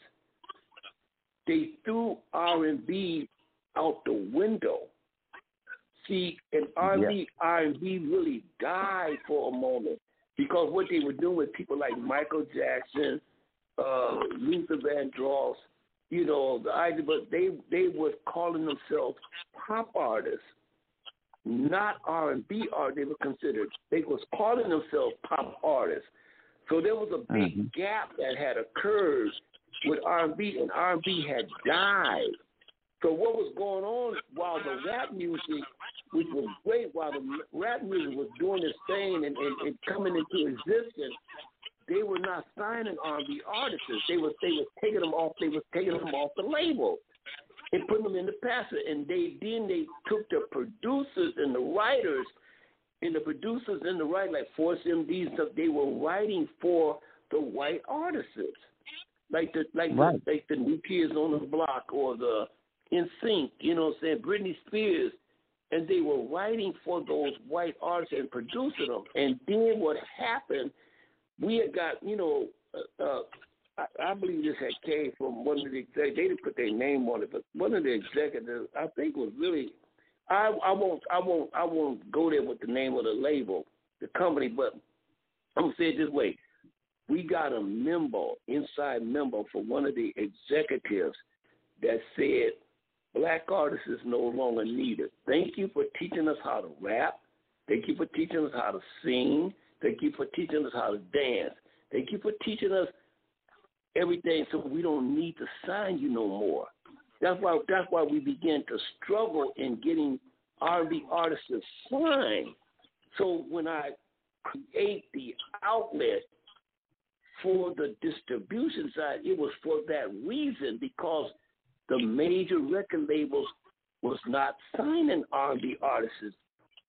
they 1.46 1.70
threw 1.84 2.16
r&b 2.32 3.28
out 3.76 4.04
the 4.04 4.30
window. 4.32 4.80
See 6.08 6.36
and 6.52 6.66
r&b 6.76 7.28
r&b 7.40 7.98
really 7.98 8.42
died 8.60 9.16
for 9.26 9.52
a 9.52 9.56
moment 9.56 10.00
because 10.36 10.72
what 10.72 10.86
they 10.90 11.00
were 11.00 11.12
doing 11.12 11.36
with 11.36 11.52
people 11.52 11.78
like 11.78 11.96
michael 11.98 12.44
jackson 12.54 13.20
uh, 13.78 14.20
Luther 14.38 14.76
Vandross, 14.76 15.54
you 16.10 16.26
know, 16.26 16.60
the 16.62 16.72
idea, 16.72 17.04
but 17.04 17.30
they 17.30 17.48
they 17.70 17.88
were 17.88 18.12
calling 18.26 18.66
themselves 18.66 19.16
pop 19.66 19.90
artists, 19.96 20.40
not 21.44 21.96
R 22.04 22.32
and 22.32 22.46
B 22.48 22.68
art. 22.74 22.94
They 22.96 23.04
were 23.04 23.16
considered. 23.22 23.68
They 23.90 24.00
was 24.00 24.20
calling 24.34 24.68
themselves 24.68 25.14
pop 25.28 25.58
artists. 25.62 26.06
So 26.68 26.80
there 26.80 26.94
was 26.94 27.08
a 27.12 27.32
big 27.32 27.52
mm-hmm. 27.52 27.80
gap 27.80 28.10
that 28.18 28.36
had 28.38 28.56
occurred 28.56 29.30
with 29.86 29.98
R 30.06 30.26
and 30.26 30.36
B, 30.36 30.58
and 30.60 30.70
R 30.70 30.94
and 30.94 31.02
B 31.02 31.24
had 31.28 31.46
died. 31.66 32.30
So 33.02 33.10
what 33.10 33.34
was 33.34 33.52
going 33.56 33.84
on 33.84 34.16
while 34.34 34.58
the 34.62 34.78
rap 34.88 35.12
music, 35.12 35.64
which 36.12 36.26
was 36.32 36.46
great, 36.64 36.90
while 36.92 37.10
the 37.10 37.20
rap 37.52 37.82
music 37.82 38.16
was 38.16 38.28
doing 38.38 38.62
its 38.62 38.78
thing 38.86 39.24
and, 39.26 39.36
and, 39.36 39.60
and 39.66 39.78
coming 39.88 40.14
into 40.14 40.46
existence, 40.46 41.14
they 41.88 42.04
were 42.04 42.20
not 42.20 42.44
signing 42.56 42.96
R&B 43.04 43.42
artists. 43.44 43.84
They 44.08 44.18
were 44.18 44.30
they 44.40 44.52
were 44.52 44.70
taking 44.80 45.00
them 45.00 45.14
off. 45.14 45.32
They 45.40 45.48
were 45.48 45.64
taking 45.74 45.94
them 45.98 46.14
off 46.14 46.30
the 46.36 46.44
label 46.44 46.98
and 47.72 47.86
putting 47.88 48.04
them 48.04 48.16
in 48.16 48.26
the 48.26 48.34
passer. 48.42 48.78
And 48.88 49.06
they 49.06 49.36
then 49.40 49.68
they 49.68 49.86
took 50.08 50.28
the 50.30 50.46
producers 50.50 51.34
and 51.36 51.54
the 51.54 51.60
writers 51.60 52.26
and 53.02 53.14
the 53.14 53.20
producers 53.20 53.82
and 53.84 53.98
the 53.98 54.04
writers 54.04 54.34
like 54.34 54.54
Force 54.56 54.78
MD 54.86 55.26
and 55.26 55.30
stuff. 55.34 55.48
They 55.56 55.68
were 55.68 55.90
writing 55.90 56.48
for 56.60 56.98
the 57.30 57.40
white 57.40 57.82
artists, 57.88 58.30
like 59.30 59.52
the 59.52 59.64
like 59.74 59.90
Right. 59.94 60.24
the, 60.24 60.32
like 60.32 60.46
the 60.48 60.56
New 60.56 60.80
Kids 60.86 61.12
on 61.12 61.32
the 61.32 61.46
Block 61.46 61.86
or 61.92 62.16
the 62.16 62.46
In 62.90 63.08
Sync. 63.22 63.52
You 63.60 63.74
know 63.74 63.86
what 63.86 63.96
I'm 63.96 64.00
saying? 64.02 64.18
Britney 64.18 64.56
Spears. 64.66 65.12
And 65.70 65.88
they 65.88 66.02
were 66.02 66.22
writing 66.24 66.74
for 66.84 67.00
those 67.00 67.32
white 67.48 67.76
artists 67.80 68.14
and 68.14 68.30
producing 68.30 68.88
them. 68.88 69.04
And 69.14 69.40
then 69.48 69.80
what 69.80 69.96
happened? 70.18 70.70
we 71.40 71.56
had 71.56 71.74
got, 71.74 72.02
you 72.02 72.16
know, 72.16 72.46
uh, 72.74 73.02
uh, 73.02 73.22
I, 73.78 73.86
I 74.02 74.14
believe 74.14 74.44
this 74.44 74.54
had 74.60 74.72
came 74.84 75.12
from 75.16 75.44
one 75.44 75.58
of 75.58 75.72
the. 75.72 75.86
They 75.94 76.10
didn't 76.10 76.42
put 76.42 76.56
their 76.56 76.70
name 76.72 77.08
on 77.08 77.22
it, 77.22 77.30
but 77.32 77.42
one 77.54 77.74
of 77.74 77.84
the 77.84 77.92
executives, 77.92 78.68
I 78.78 78.86
think, 78.96 79.16
was 79.16 79.32
really. 79.38 79.72
I 80.28 80.52
I 80.64 80.72
won't 80.72 81.02
I 81.10 81.18
won't 81.18 81.50
I 81.54 81.64
won't 81.64 82.10
go 82.12 82.30
there 82.30 82.42
with 82.42 82.60
the 82.60 82.72
name 82.72 82.94
of 82.94 83.04
the 83.04 83.10
label, 83.10 83.64
the 84.00 84.08
company, 84.08 84.48
but 84.48 84.74
I'm 85.56 85.64
gonna 85.64 85.74
say 85.78 85.86
it 85.86 85.98
this 85.98 86.10
way: 86.10 86.38
we 87.08 87.22
got 87.22 87.52
a 87.52 87.60
member, 87.60 88.28
inside 88.48 89.02
member, 89.02 89.42
for 89.50 89.62
one 89.62 89.84
of 89.84 89.94
the 89.94 90.14
executives 90.16 91.16
that 91.82 91.98
said 92.16 92.52
black 93.14 93.42
artists 93.50 93.86
is 93.88 94.00
no 94.04 94.18
longer 94.18 94.64
needed. 94.64 95.10
Thank 95.26 95.58
you 95.58 95.68
for 95.74 95.84
teaching 95.98 96.28
us 96.28 96.36
how 96.44 96.60
to 96.60 96.70
rap. 96.80 97.18
Thank 97.68 97.88
you 97.88 97.96
for 97.96 98.06
teaching 98.06 98.46
us 98.46 98.52
how 98.54 98.70
to 98.70 98.80
sing. 99.04 99.52
Thank 99.82 100.02
you 100.02 100.12
for 100.16 100.26
teaching 100.26 100.64
us 100.64 100.72
how 100.72 100.92
to 100.92 100.98
dance. 100.98 101.54
Thank 101.90 102.12
you 102.12 102.18
for 102.18 102.32
teaching 102.44 102.72
us 102.72 102.88
everything 103.96 104.44
so 104.50 104.66
we 104.66 104.82
don't 104.82 105.14
need 105.14 105.36
to 105.38 105.46
sign 105.66 105.98
you 105.98 106.10
no 106.10 106.26
more. 106.26 106.66
That's 107.20 107.40
why 107.40 107.58
that's 107.68 107.86
why 107.90 108.02
we 108.02 108.18
began 108.18 108.64
to 108.68 108.78
struggle 108.96 109.52
in 109.56 109.76
getting 109.76 110.18
R&B 110.60 111.04
artists 111.10 111.44
to 111.48 111.60
sign. 111.90 112.54
So 113.18 113.44
when 113.48 113.68
I 113.68 113.90
create 114.44 115.04
the 115.12 115.34
outlet 115.62 116.22
for 117.42 117.74
the 117.76 117.94
distribution 118.00 118.92
side, 118.96 119.20
it 119.24 119.38
was 119.38 119.52
for 119.62 119.78
that 119.88 120.06
reason 120.26 120.78
because 120.80 121.30
the 121.88 121.98
major 121.98 122.58
record 122.58 123.06
labels 123.08 123.46
was 124.02 124.18
not 124.26 124.56
signing 124.76 125.24
R&B 125.32 125.76
artists 125.82 126.36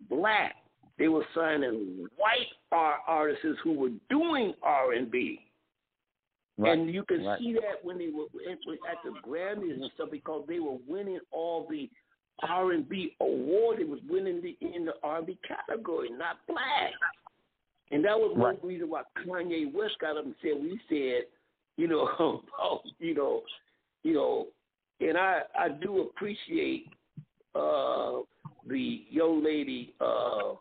black. 0.10 0.56
They 0.98 1.08
were 1.08 1.26
signing 1.36 2.08
white 2.18 2.48
art 2.72 3.02
artists 3.08 3.60
who 3.64 3.74
were 3.74 3.90
doing 4.10 4.54
R 4.62 4.94
and 4.94 5.10
B. 5.10 5.40
Right. 6.58 6.78
And 6.78 6.94
you 6.94 7.04
can 7.04 7.26
Right. 7.26 7.40
see 7.40 7.54
that 7.54 7.84
when 7.84 7.98
they 7.98 8.10
were 8.10 8.26
at 8.88 9.04
the 9.04 9.12
Grammys 9.28 9.74
and 9.82 9.92
stuff 9.96 10.12
because 10.12 10.46
they 10.48 10.60
were 10.60 10.78
winning 10.88 11.20
all 11.32 11.66
the 11.68 11.90
R 12.42 12.72
and 12.72 12.88
B 12.88 13.16
award. 13.20 13.80
They 13.80 13.84
was 13.86 14.00
winning 14.08 14.42
the 14.42 14.58
in 14.62 14.86
the 14.86 14.94
R 15.04 15.18
and 15.18 15.28
B 15.28 15.38
category, 15.48 16.10
not 16.10 16.46
black. 16.48 16.94
And 17.92 18.04
that 18.06 18.20
was 18.20 18.36
one 18.36 18.58
reason 18.64 18.90
why 18.90 19.04
Kanye 19.18 19.72
West 19.74 20.00
got 20.00 20.18
up 20.18 20.26
and 20.26 20.36
said 20.42 20.54
we 20.62 20.80
said, 20.90 21.26
you 21.78 21.88
know, 21.88 22.10
oh, 22.60 22.82
you 23.00 23.14
know, 23.14 23.44
you 24.04 24.14
know, 24.14 24.48
and 25.00 25.18
I 25.18 25.42
I 25.58 25.70
do 25.70 26.02
appreciate 26.02 26.88
uh 27.56 28.20
the 28.68 29.06
young 29.10 29.44
lady 29.44 29.94
uh 30.00 30.54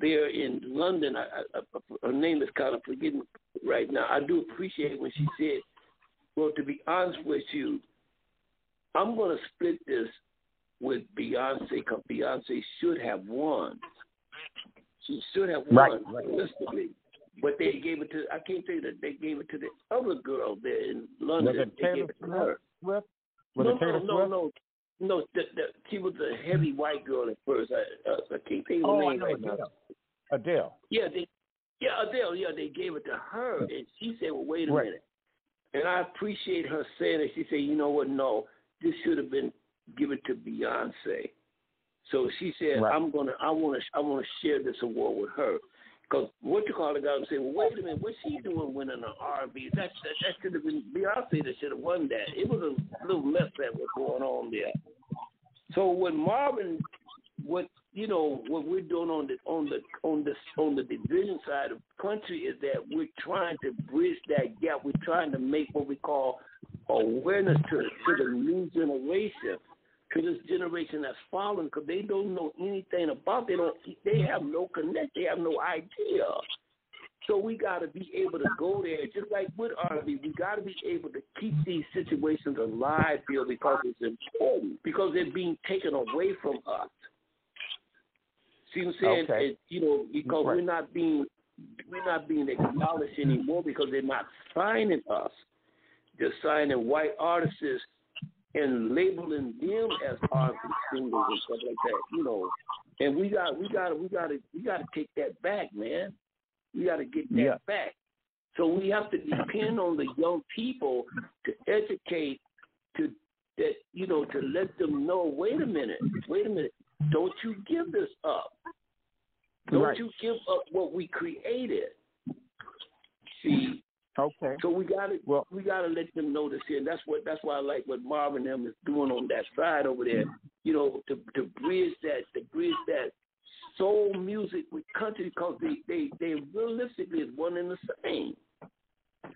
there 0.00 0.28
in 0.30 0.60
London. 0.64 1.16
I, 1.16 1.22
I, 1.22 1.58
I, 1.58 2.06
her 2.06 2.12
name 2.12 2.42
is 2.42 2.48
kind 2.56 2.74
of 2.74 2.82
forgetting 2.84 3.22
right 3.66 3.90
now. 3.90 4.06
I 4.10 4.20
do 4.20 4.44
appreciate 4.50 5.00
when 5.00 5.12
she 5.16 5.26
said, 5.38 5.60
"Well, 6.36 6.50
to 6.56 6.62
be 6.62 6.80
honest 6.86 7.24
with 7.24 7.42
you, 7.52 7.80
I'm 8.94 9.16
going 9.16 9.36
to 9.36 9.42
split 9.54 9.78
this 9.86 10.08
with 10.80 11.02
Beyonce 11.18 11.68
because 11.70 12.02
Beyonce 12.10 12.60
should 12.80 13.00
have 13.00 13.20
won. 13.26 13.78
She 15.06 15.20
should 15.34 15.48
have 15.48 15.62
won 15.70 15.76
Right, 15.76 16.00
right. 16.12 16.26
realistically." 16.26 16.90
But 17.40 17.56
they 17.58 17.72
gave 17.82 18.02
it 18.02 18.10
to 18.10 18.24
I 18.30 18.38
can't 18.40 18.64
say 18.66 18.78
that 18.80 19.00
they 19.00 19.14
gave 19.14 19.40
it 19.40 19.48
to 19.48 19.58
the 19.58 19.68
other 19.90 20.14
girl 20.16 20.56
there 20.62 20.90
in 20.90 21.08
London. 21.18 21.56
Was 21.56 21.66
it 21.66 21.72
they 21.78 21.82
gave 21.82 21.94
Taylor 21.94 22.10
it 22.10 22.16
to 22.20 22.30
her. 22.30 22.58
Swift? 22.82 23.06
Was 23.56 23.64
no, 23.66 23.70
it 23.76 23.78
Taylor 23.80 24.00
no, 24.00 24.26
no, 24.26 24.40
Swift? 24.42 24.58
no, 25.00 25.06
no. 25.18 25.24
The, 25.34 25.40
the, 25.56 25.62
she 25.90 25.96
was 25.98 26.12
a 26.20 26.46
heavy 26.46 26.72
white 26.74 27.06
girl 27.06 27.30
at 27.30 27.38
first. 27.46 27.72
I, 27.72 28.10
uh, 28.10 28.16
I 28.32 28.48
can't 28.48 28.66
think 28.68 28.84
of 28.84 28.90
Oh, 28.90 28.98
her 28.98 29.04
I 29.04 29.10
name 29.12 29.18
know 29.20 29.26
right 29.26 29.40
now. 29.40 29.56
Adele. 30.32 30.76
Yeah, 30.90 31.08
they, 31.12 31.28
yeah, 31.80 32.02
Adele. 32.08 32.34
Yeah, 32.34 32.48
they 32.54 32.68
gave 32.68 32.96
it 32.96 33.04
to 33.04 33.16
her, 33.30 33.58
and 33.60 33.86
she 34.00 34.16
said, 34.18 34.32
"Well, 34.32 34.44
wait 34.44 34.68
a 34.68 34.72
Right. 34.72 34.86
minute." 34.86 35.04
And 35.74 35.86
I 35.86 36.00
appreciate 36.00 36.66
her 36.66 36.84
saying 36.98 37.20
it. 37.20 37.32
She 37.34 37.44
said, 37.48 37.60
"You 37.60 37.76
know 37.76 37.90
what? 37.90 38.08
No, 38.08 38.46
this 38.82 38.94
should 39.04 39.18
have 39.18 39.30
been 39.30 39.52
given 39.96 40.18
to 40.26 40.34
Beyonce." 40.34 41.30
So 42.10 42.28
she 42.38 42.52
said, 42.58 42.82
Right. 42.82 42.94
"I'm 42.94 43.10
gonna, 43.10 43.32
I 43.40 43.50
want 43.50 43.80
to, 43.80 43.86
I 43.94 44.00
want 44.00 44.24
to 44.24 44.46
share 44.46 44.62
this 44.62 44.76
award 44.82 45.16
with 45.20 45.30
her." 45.36 45.58
Because 46.02 46.28
what 46.42 46.66
you 46.68 46.74
call 46.74 46.94
it 46.94 47.04
got 47.04 47.16
and 47.16 47.26
say, 47.30 47.38
well, 47.38 47.54
wait 47.54 47.72
a 47.78 47.82
minute, 47.82 48.02
what's 48.02 48.16
she 48.22 48.36
doing 48.40 48.74
winning 48.74 48.98
an 48.98 49.14
R&B? 49.18 49.70
That, 49.72 49.88
that 50.02 50.12
that 50.20 50.34
should 50.42 50.52
have 50.52 50.62
been 50.62 50.82
Beyonce 50.94 51.42
that 51.42 51.54
should 51.58 51.70
have 51.70 51.80
won 51.80 52.06
that. 52.08 52.28
It 52.36 52.46
was 52.46 52.60
a 52.60 53.06
little 53.06 53.22
mess 53.22 53.50
that 53.56 53.74
was 53.74 53.88
going 53.96 54.22
on 54.22 54.50
there. 54.50 54.72
So 55.74 55.90
when 55.90 56.14
Marvin, 56.14 56.80
what 57.42 57.66
you 57.92 58.06
know, 58.06 58.42
what 58.48 58.66
we're 58.66 58.80
doing 58.80 59.10
on 59.10 59.26
the 59.26 59.36
on 59.44 59.68
the 59.68 59.80
on 60.02 60.24
the 60.24 60.32
on 60.60 60.74
the 60.74 60.82
division 60.82 61.38
side 61.46 61.72
of 61.72 61.78
the 61.78 62.02
country 62.02 62.40
is 62.40 62.56
that 62.62 62.82
we're 62.90 63.08
trying 63.18 63.56
to 63.62 63.72
bridge 63.90 64.16
that 64.28 64.60
gap. 64.60 64.84
We're 64.84 64.92
trying 65.04 65.32
to 65.32 65.38
make 65.38 65.68
what 65.72 65.86
we 65.86 65.96
call 65.96 66.40
awareness 66.88 67.58
to 67.70 67.76
to 67.78 68.24
the 68.24 68.30
new 68.30 68.70
generation, 68.72 69.58
to 70.14 70.22
this 70.22 70.38
generation 70.48 71.02
that's 71.02 71.16
following, 71.30 71.66
because 71.66 71.86
they 71.86 72.02
don't 72.02 72.34
know 72.34 72.52
anything 72.58 73.10
about. 73.10 73.46
They 73.46 73.56
don't. 73.56 73.76
They 74.04 74.20
have 74.22 74.42
no 74.42 74.68
connect. 74.74 75.14
They 75.14 75.24
have 75.24 75.38
no 75.38 75.60
idea. 75.60 76.24
So 77.28 77.36
we 77.36 77.56
got 77.56 77.80
to 77.80 77.86
be 77.86 78.10
able 78.14 78.38
to 78.40 78.48
go 78.58 78.82
there, 78.82 79.06
just 79.06 79.30
like 79.30 79.46
with 79.56 79.70
R&B. 79.90 80.18
We 80.24 80.32
got 80.32 80.56
to 80.56 80.62
be 80.62 80.74
able 80.88 81.08
to 81.10 81.22
keep 81.38 81.54
these 81.64 81.84
situations 81.94 82.58
alive, 82.58 83.20
Bill, 83.28 83.46
because 83.46 83.78
it's 83.84 84.00
important. 84.02 84.82
Because 84.82 85.12
they're 85.14 85.30
being 85.30 85.56
taken 85.68 85.94
away 85.94 86.32
from 86.42 86.56
us. 86.66 86.88
See 88.74 88.84
what 88.84 88.94
I'm 88.94 89.00
saying? 89.00 89.24
Okay. 89.24 89.46
It- 89.48 89.58
you 89.68 89.80
know, 89.80 90.06
because 90.12 90.46
Right. 90.46 90.56
we're 90.56 90.62
not 90.62 90.92
being 90.92 91.26
we're 91.90 92.04
not 92.04 92.26
being 92.26 92.48
acknowledged 92.48 93.18
anymore 93.18 93.62
because 93.62 93.90
they're 93.90 94.02
not 94.02 94.26
signing 94.54 95.02
us. 95.08 95.30
They're 96.18 96.32
signing 96.42 96.86
white 96.88 97.12
artists 97.18 97.62
and 98.54 98.94
labeling 98.94 99.54
them 99.60 99.90
as 100.06 100.16
R&B 100.32 100.58
singers 100.92 101.24
and 101.28 101.38
stuff 101.40 101.58
like 101.66 101.76
that. 101.84 102.00
You 102.12 102.24
know, 102.24 102.50
and 103.00 103.16
we 103.16 103.28
got 103.28 103.56
we 103.58 103.68
got 103.68 103.98
we 103.98 104.08
got 104.08 104.28
to 104.28 104.40
we 104.54 104.62
got 104.62 104.78
to 104.78 104.86
take 104.94 105.10
that 105.16 105.40
back, 105.42 105.72
man. 105.74 106.12
We 106.74 106.84
got 106.84 106.96
to 106.96 107.04
get 107.04 107.28
that 107.30 107.38
Yeah. 107.38 107.58
back. 107.66 107.94
So 108.56 108.66
we 108.66 108.88
have 108.90 109.10
to 109.10 109.18
depend 109.18 109.78
on 109.78 109.96
the 109.96 110.06
young 110.16 110.42
people 110.54 111.06
to 111.44 111.54
educate, 111.68 112.40
to 112.96 113.10
that 113.58 113.74
you 113.92 114.06
know, 114.06 114.24
to 114.24 114.40
let 114.40 114.76
them 114.78 115.06
know. 115.06 115.24
Wait 115.24 115.60
a 115.60 115.66
minute, 115.66 116.00
wait 116.28 116.46
a 116.46 116.48
minute. 116.48 116.74
Don't 117.10 117.32
you 117.42 117.56
give 117.66 117.92
this 117.92 118.08
up. 118.24 118.52
Don't 119.70 119.82
Right. 119.82 119.98
you 119.98 120.10
give 120.20 120.36
up 120.50 120.62
what 120.70 120.92
we 120.92 121.06
created. 121.08 121.90
See, 123.42 123.82
Okay. 124.18 124.56
so 124.60 124.70
we 124.70 124.84
gotta 124.84 125.20
Well- 125.24 125.46
we 125.50 125.62
gotta 125.62 125.88
let 125.88 126.12
them 126.14 126.32
know 126.32 126.48
this 126.48 126.62
here. 126.66 126.78
And 126.78 126.86
that's 126.86 127.04
what 127.06 127.24
that's 127.24 127.42
why 127.42 127.56
I 127.56 127.60
like 127.60 127.84
what 127.86 128.02
Marvin 128.02 128.44
them 128.44 128.66
is 128.66 128.74
doing 128.84 129.10
on 129.10 129.26
that 129.28 129.44
side 129.56 129.86
over 129.86 130.04
there. 130.04 130.24
You 130.64 130.72
know, 130.74 131.02
to 131.08 131.16
to 131.34 131.44
bridge 131.60 131.94
that 132.02 132.24
to 132.34 132.42
bridge 132.52 132.74
that 132.88 133.12
soul 133.76 134.12
music 134.14 134.66
with 134.70 134.84
country 134.92 135.24
because 135.26 135.58
they 135.60 135.76
they 135.88 136.10
they 136.20 136.34
realistically 136.34 137.20
is 137.22 137.30
one 137.36 137.56
and 137.56 137.70
the 137.70 137.78
same. 138.04 138.36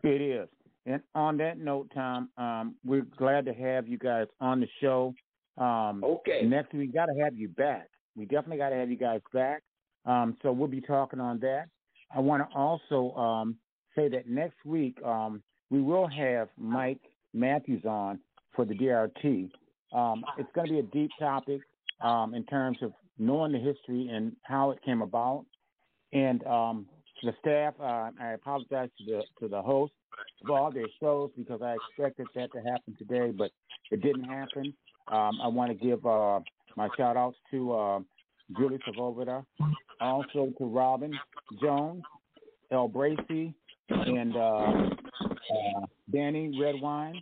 It 0.02 0.20
is. 0.20 0.48
And 0.84 1.02
on 1.16 1.36
that 1.38 1.58
note, 1.58 1.90
Tom, 1.92 2.30
um, 2.36 2.76
we're 2.84 3.02
glad 3.16 3.44
to 3.46 3.54
have 3.54 3.88
you 3.88 3.98
guys 3.98 4.28
on 4.40 4.60
the 4.60 4.68
show. 4.80 5.14
Um, 5.58 6.02
Okay. 6.04 6.42
Next 6.44 6.72
we 6.74 6.86
got 6.86 7.06
to 7.06 7.14
have 7.22 7.34
you 7.34 7.48
back. 7.48 7.88
We 8.16 8.24
definitely 8.24 8.58
got 8.58 8.70
to 8.70 8.76
have 8.76 8.90
you 8.90 8.96
guys 8.96 9.20
back. 9.32 9.62
Um, 10.04 10.36
so 10.42 10.52
we'll 10.52 10.68
be 10.68 10.80
talking 10.80 11.20
on 11.20 11.38
that. 11.40 11.66
I 12.14 12.20
want 12.20 12.48
to 12.48 12.56
also 12.56 13.14
um, 13.16 13.56
say 13.96 14.08
that 14.08 14.28
next 14.28 14.64
week 14.64 14.96
um, 15.04 15.42
we 15.70 15.80
will 15.80 16.06
have 16.06 16.48
Mike 16.56 17.00
Matthews 17.34 17.84
on 17.84 18.20
for 18.54 18.64
the 18.64 18.74
DRT. 18.74 19.50
Um, 19.92 20.24
it's 20.38 20.48
going 20.54 20.68
to 20.68 20.72
be 20.74 20.78
a 20.78 20.82
deep 20.82 21.10
topic 21.18 21.60
um, 22.00 22.34
in 22.34 22.44
terms 22.44 22.78
of 22.82 22.92
knowing 23.18 23.52
the 23.52 23.58
history 23.58 24.08
and 24.12 24.34
how 24.42 24.70
it 24.70 24.78
came 24.84 25.02
about. 25.02 25.44
And 26.12 26.44
um, 26.46 26.86
the 27.22 27.32
staff, 27.40 27.74
uh, 27.80 28.10
I 28.20 28.32
apologize 28.34 28.90
to 28.98 29.04
the 29.04 29.22
to 29.40 29.48
the 29.48 29.60
host 29.60 29.92
of 30.44 30.50
all 30.50 30.70
their 30.70 30.86
shows 31.00 31.30
because 31.36 31.60
I 31.62 31.74
expected 31.74 32.26
that 32.34 32.52
to 32.52 32.58
happen 32.58 32.94
today, 32.98 33.32
but 33.36 33.50
it 33.90 34.02
didn't 34.02 34.24
happen. 34.24 34.72
Um, 35.08 35.38
I 35.42 35.48
want 35.48 35.70
to 35.70 35.86
give 35.86 36.04
uh, 36.04 36.40
my 36.76 36.88
shout 36.96 37.16
outs 37.16 37.36
to 37.50 37.72
uh, 37.72 37.98
Julie 38.58 38.78
Savovita, 38.86 39.44
also 40.00 40.52
to 40.58 40.64
Robin 40.64 41.12
Jones, 41.60 42.02
El 42.70 42.88
Bracy, 42.88 43.54
and 43.88 44.36
uh, 44.36 44.38
uh, 44.38 45.86
Danny 46.12 46.58
Redwine. 46.60 47.20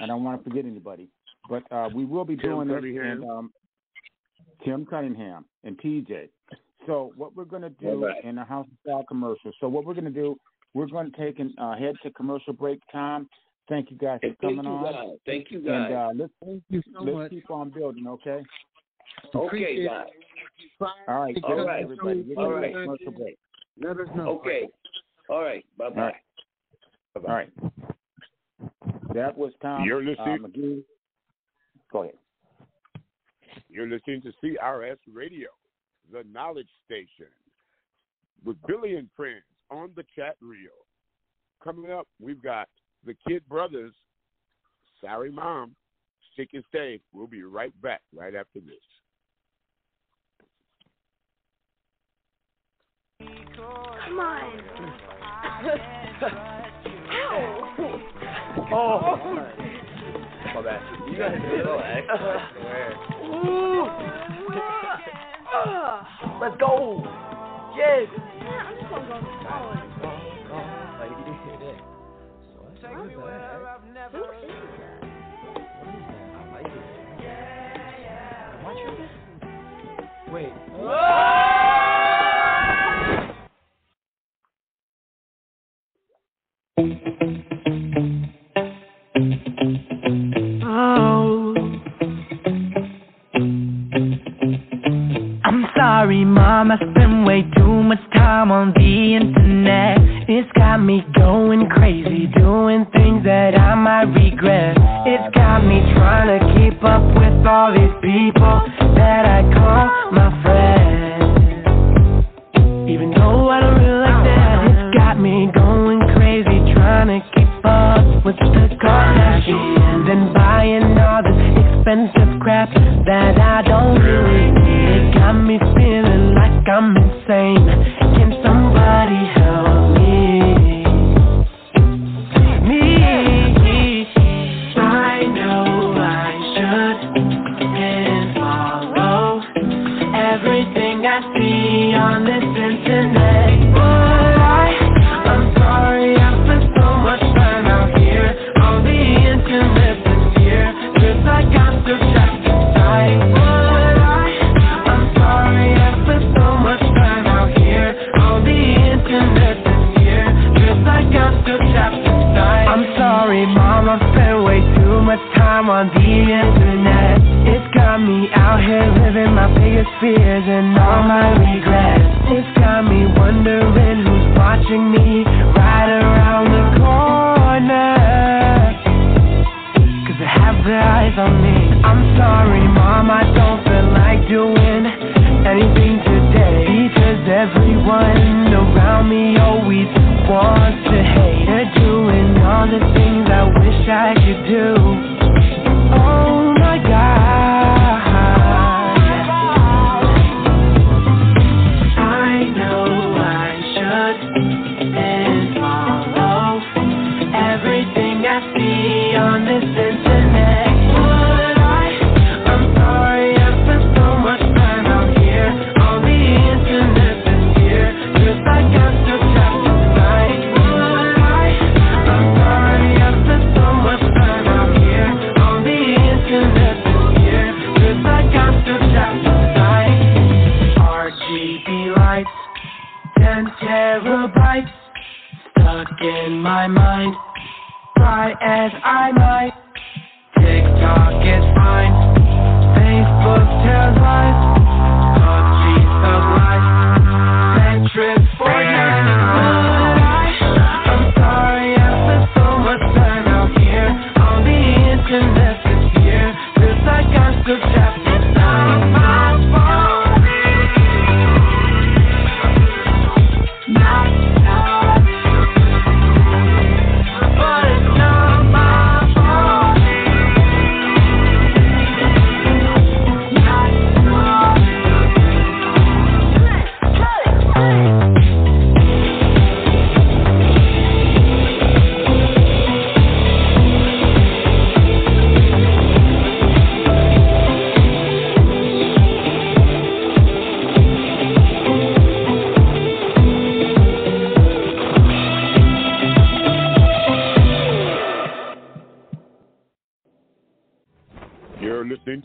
I 0.00 0.06
don't 0.06 0.22
want 0.22 0.42
to 0.42 0.48
forget 0.48 0.64
anybody, 0.64 1.08
but 1.48 1.62
uh, 1.72 1.88
we 1.94 2.04
will 2.04 2.24
be 2.24 2.36
Tim 2.36 2.50
doing 2.50 2.68
this. 2.68 3.02
And, 3.02 3.24
um, 3.24 3.52
Tim 4.64 4.86
Cunningham 4.86 5.44
and 5.64 5.78
TJ. 5.78 6.28
So 6.86 7.12
what 7.16 7.36
we're 7.36 7.44
going 7.44 7.62
to 7.62 7.70
do 7.70 8.06
right. 8.06 8.24
in 8.24 8.36
the 8.36 8.44
House 8.44 8.66
of 8.66 8.78
Style 8.82 9.04
commercial. 9.06 9.52
So 9.60 9.68
what 9.68 9.84
we're 9.84 9.94
going 9.94 10.04
to 10.04 10.10
do, 10.10 10.36
we're 10.74 10.86
going 10.86 11.10
to 11.10 11.16
take 11.16 11.38
an 11.38 11.54
uh, 11.58 11.76
head 11.76 11.94
to 12.02 12.10
commercial 12.10 12.52
break 12.52 12.80
time. 12.90 13.28
Thank 13.68 13.90
you 13.90 13.98
guys 13.98 14.20
for 14.22 14.34
coming 14.40 14.66
on. 14.66 14.84
guys. 14.92 15.18
Thank 15.26 15.50
you 15.50 15.58
And 15.58 15.66
guys. 15.66 15.92
uh, 15.92 16.10
let's 16.16 16.32
Thank 16.44 16.62
you 16.70 16.82
so 16.94 17.02
let's 17.02 17.14
much. 17.16 17.30
keep 17.30 17.50
on 17.50 17.70
building, 17.70 18.06
okay? 18.06 18.42
okay, 19.34 19.46
appreciate 19.46 19.86
guys. 19.86 20.06
All 21.08 21.20
right, 21.20 21.36
All 21.44 21.56
good 21.56 21.66
right. 21.66 21.82
everybody. 21.82 22.22
We're 22.22 22.42
All 22.42 22.50
going 22.50 22.62
right. 22.62 22.72
to 22.72 22.80
commercial 22.82 23.12
break. 23.12 23.38
Let 23.82 24.00
us 24.00 24.08
know. 24.16 24.28
Okay. 24.40 24.68
All 25.28 25.42
right. 25.42 25.64
Bye 25.76 25.84
All 25.86 25.90
bye. 25.90 26.00
right. 26.02 26.14
All 27.16 27.22
right. 27.22 27.50
That 29.14 29.36
was 29.36 29.52
Tom 29.60 29.84
You're 29.84 29.98
uh, 30.02 30.10
listening. 30.10 30.38
McGee. 30.42 30.82
Go 31.92 32.02
ahead. 32.04 32.14
You're 33.68 33.88
listening 33.88 34.22
to 34.22 34.32
CRS 34.42 34.96
Radio, 35.12 35.48
the 36.12 36.22
knowledge 36.32 36.68
station, 36.84 37.26
with 38.44 38.56
Billie 38.66 38.94
and 38.96 39.08
friends 39.16 39.42
on 39.70 39.90
the 39.96 40.04
chat 40.14 40.36
reel. 40.40 40.70
Coming 41.62 41.90
up, 41.90 42.06
we've 42.20 42.42
got 42.42 42.68
the 43.04 43.14
Kid 43.26 43.42
Brothers, 43.48 43.94
Sorry 45.00 45.30
Mom, 45.30 45.74
Stick 46.32 46.50
and 46.54 46.64
Stay. 46.68 47.00
We'll 47.12 47.26
be 47.26 47.42
right 47.42 47.72
back 47.82 48.02
right 48.14 48.34
after 48.34 48.60
this. 48.60 48.76
Come 53.20 54.20
on. 54.20 54.60
Ow. 57.10 57.68
Oh. 58.70 59.16
My 60.54 60.62
bad. 60.62 60.80
You 61.10 61.18
guys 61.18 61.34
are 61.34 61.62
so 61.64 61.78
extra. 61.78 62.48
Let's 66.40 66.56
go. 66.60 67.02
Yes. 67.76 68.08
I'm 68.48 68.76
just 68.76 68.90
gonna 68.90 69.08
go 69.08 69.77
Who 72.80 72.86
is 72.86 73.10
that? 73.16 73.58
I 74.04 74.14
like 76.52 76.66
it. 76.66 76.84
Am 78.54 78.66
I 78.66 78.72
tripping? 78.84 79.10
Wait. 80.32 80.52
Oh. 90.62 91.54
I'm 95.44 95.60
sorry, 95.76 96.24
mom. 96.24 96.70
I 96.70 96.76
spend 96.76 97.26
way 97.26 97.42
too 97.56 97.82
much 97.82 97.98
time 98.12 98.52
on 98.52 98.72
the 98.76 99.16
internet. 99.16 99.37
It's 100.38 100.52
got 100.52 100.78
me 100.78 101.02
going 101.16 101.68
crazy, 101.68 102.30
doing 102.38 102.86
things 102.94 103.24
that 103.24 103.58
I 103.58 103.74
might 103.74 104.14
regret. 104.14 104.78
It's 105.04 105.34
got 105.34 105.66
me 105.66 105.82
trying 105.98 106.30
to 106.30 106.38
keep 106.54 106.78
up 106.84 107.02
with 107.02 107.44
all 107.44 107.74
these 107.74 107.90
people 107.98 108.62
that 108.94 109.26
I 109.26 109.42
call 109.50 109.90
my 110.14 110.30
friends. 110.46 112.22
Even 112.86 113.10
though 113.18 113.50
I 113.50 113.58
don't 113.58 113.82
really 113.82 113.98
like 113.98 114.22
that, 114.30 114.62
it's 114.70 114.94
got 114.94 115.18
me 115.18 115.50
going 115.52 116.06
crazy, 116.14 116.70
trying 116.70 117.18
to 117.18 117.18
keep 117.34 117.64
up 117.66 118.24
with 118.24 118.38
the 118.38 118.78
Kardashians 118.78 119.82
and 119.90 120.06
then 120.06 120.32
buying 120.34 120.97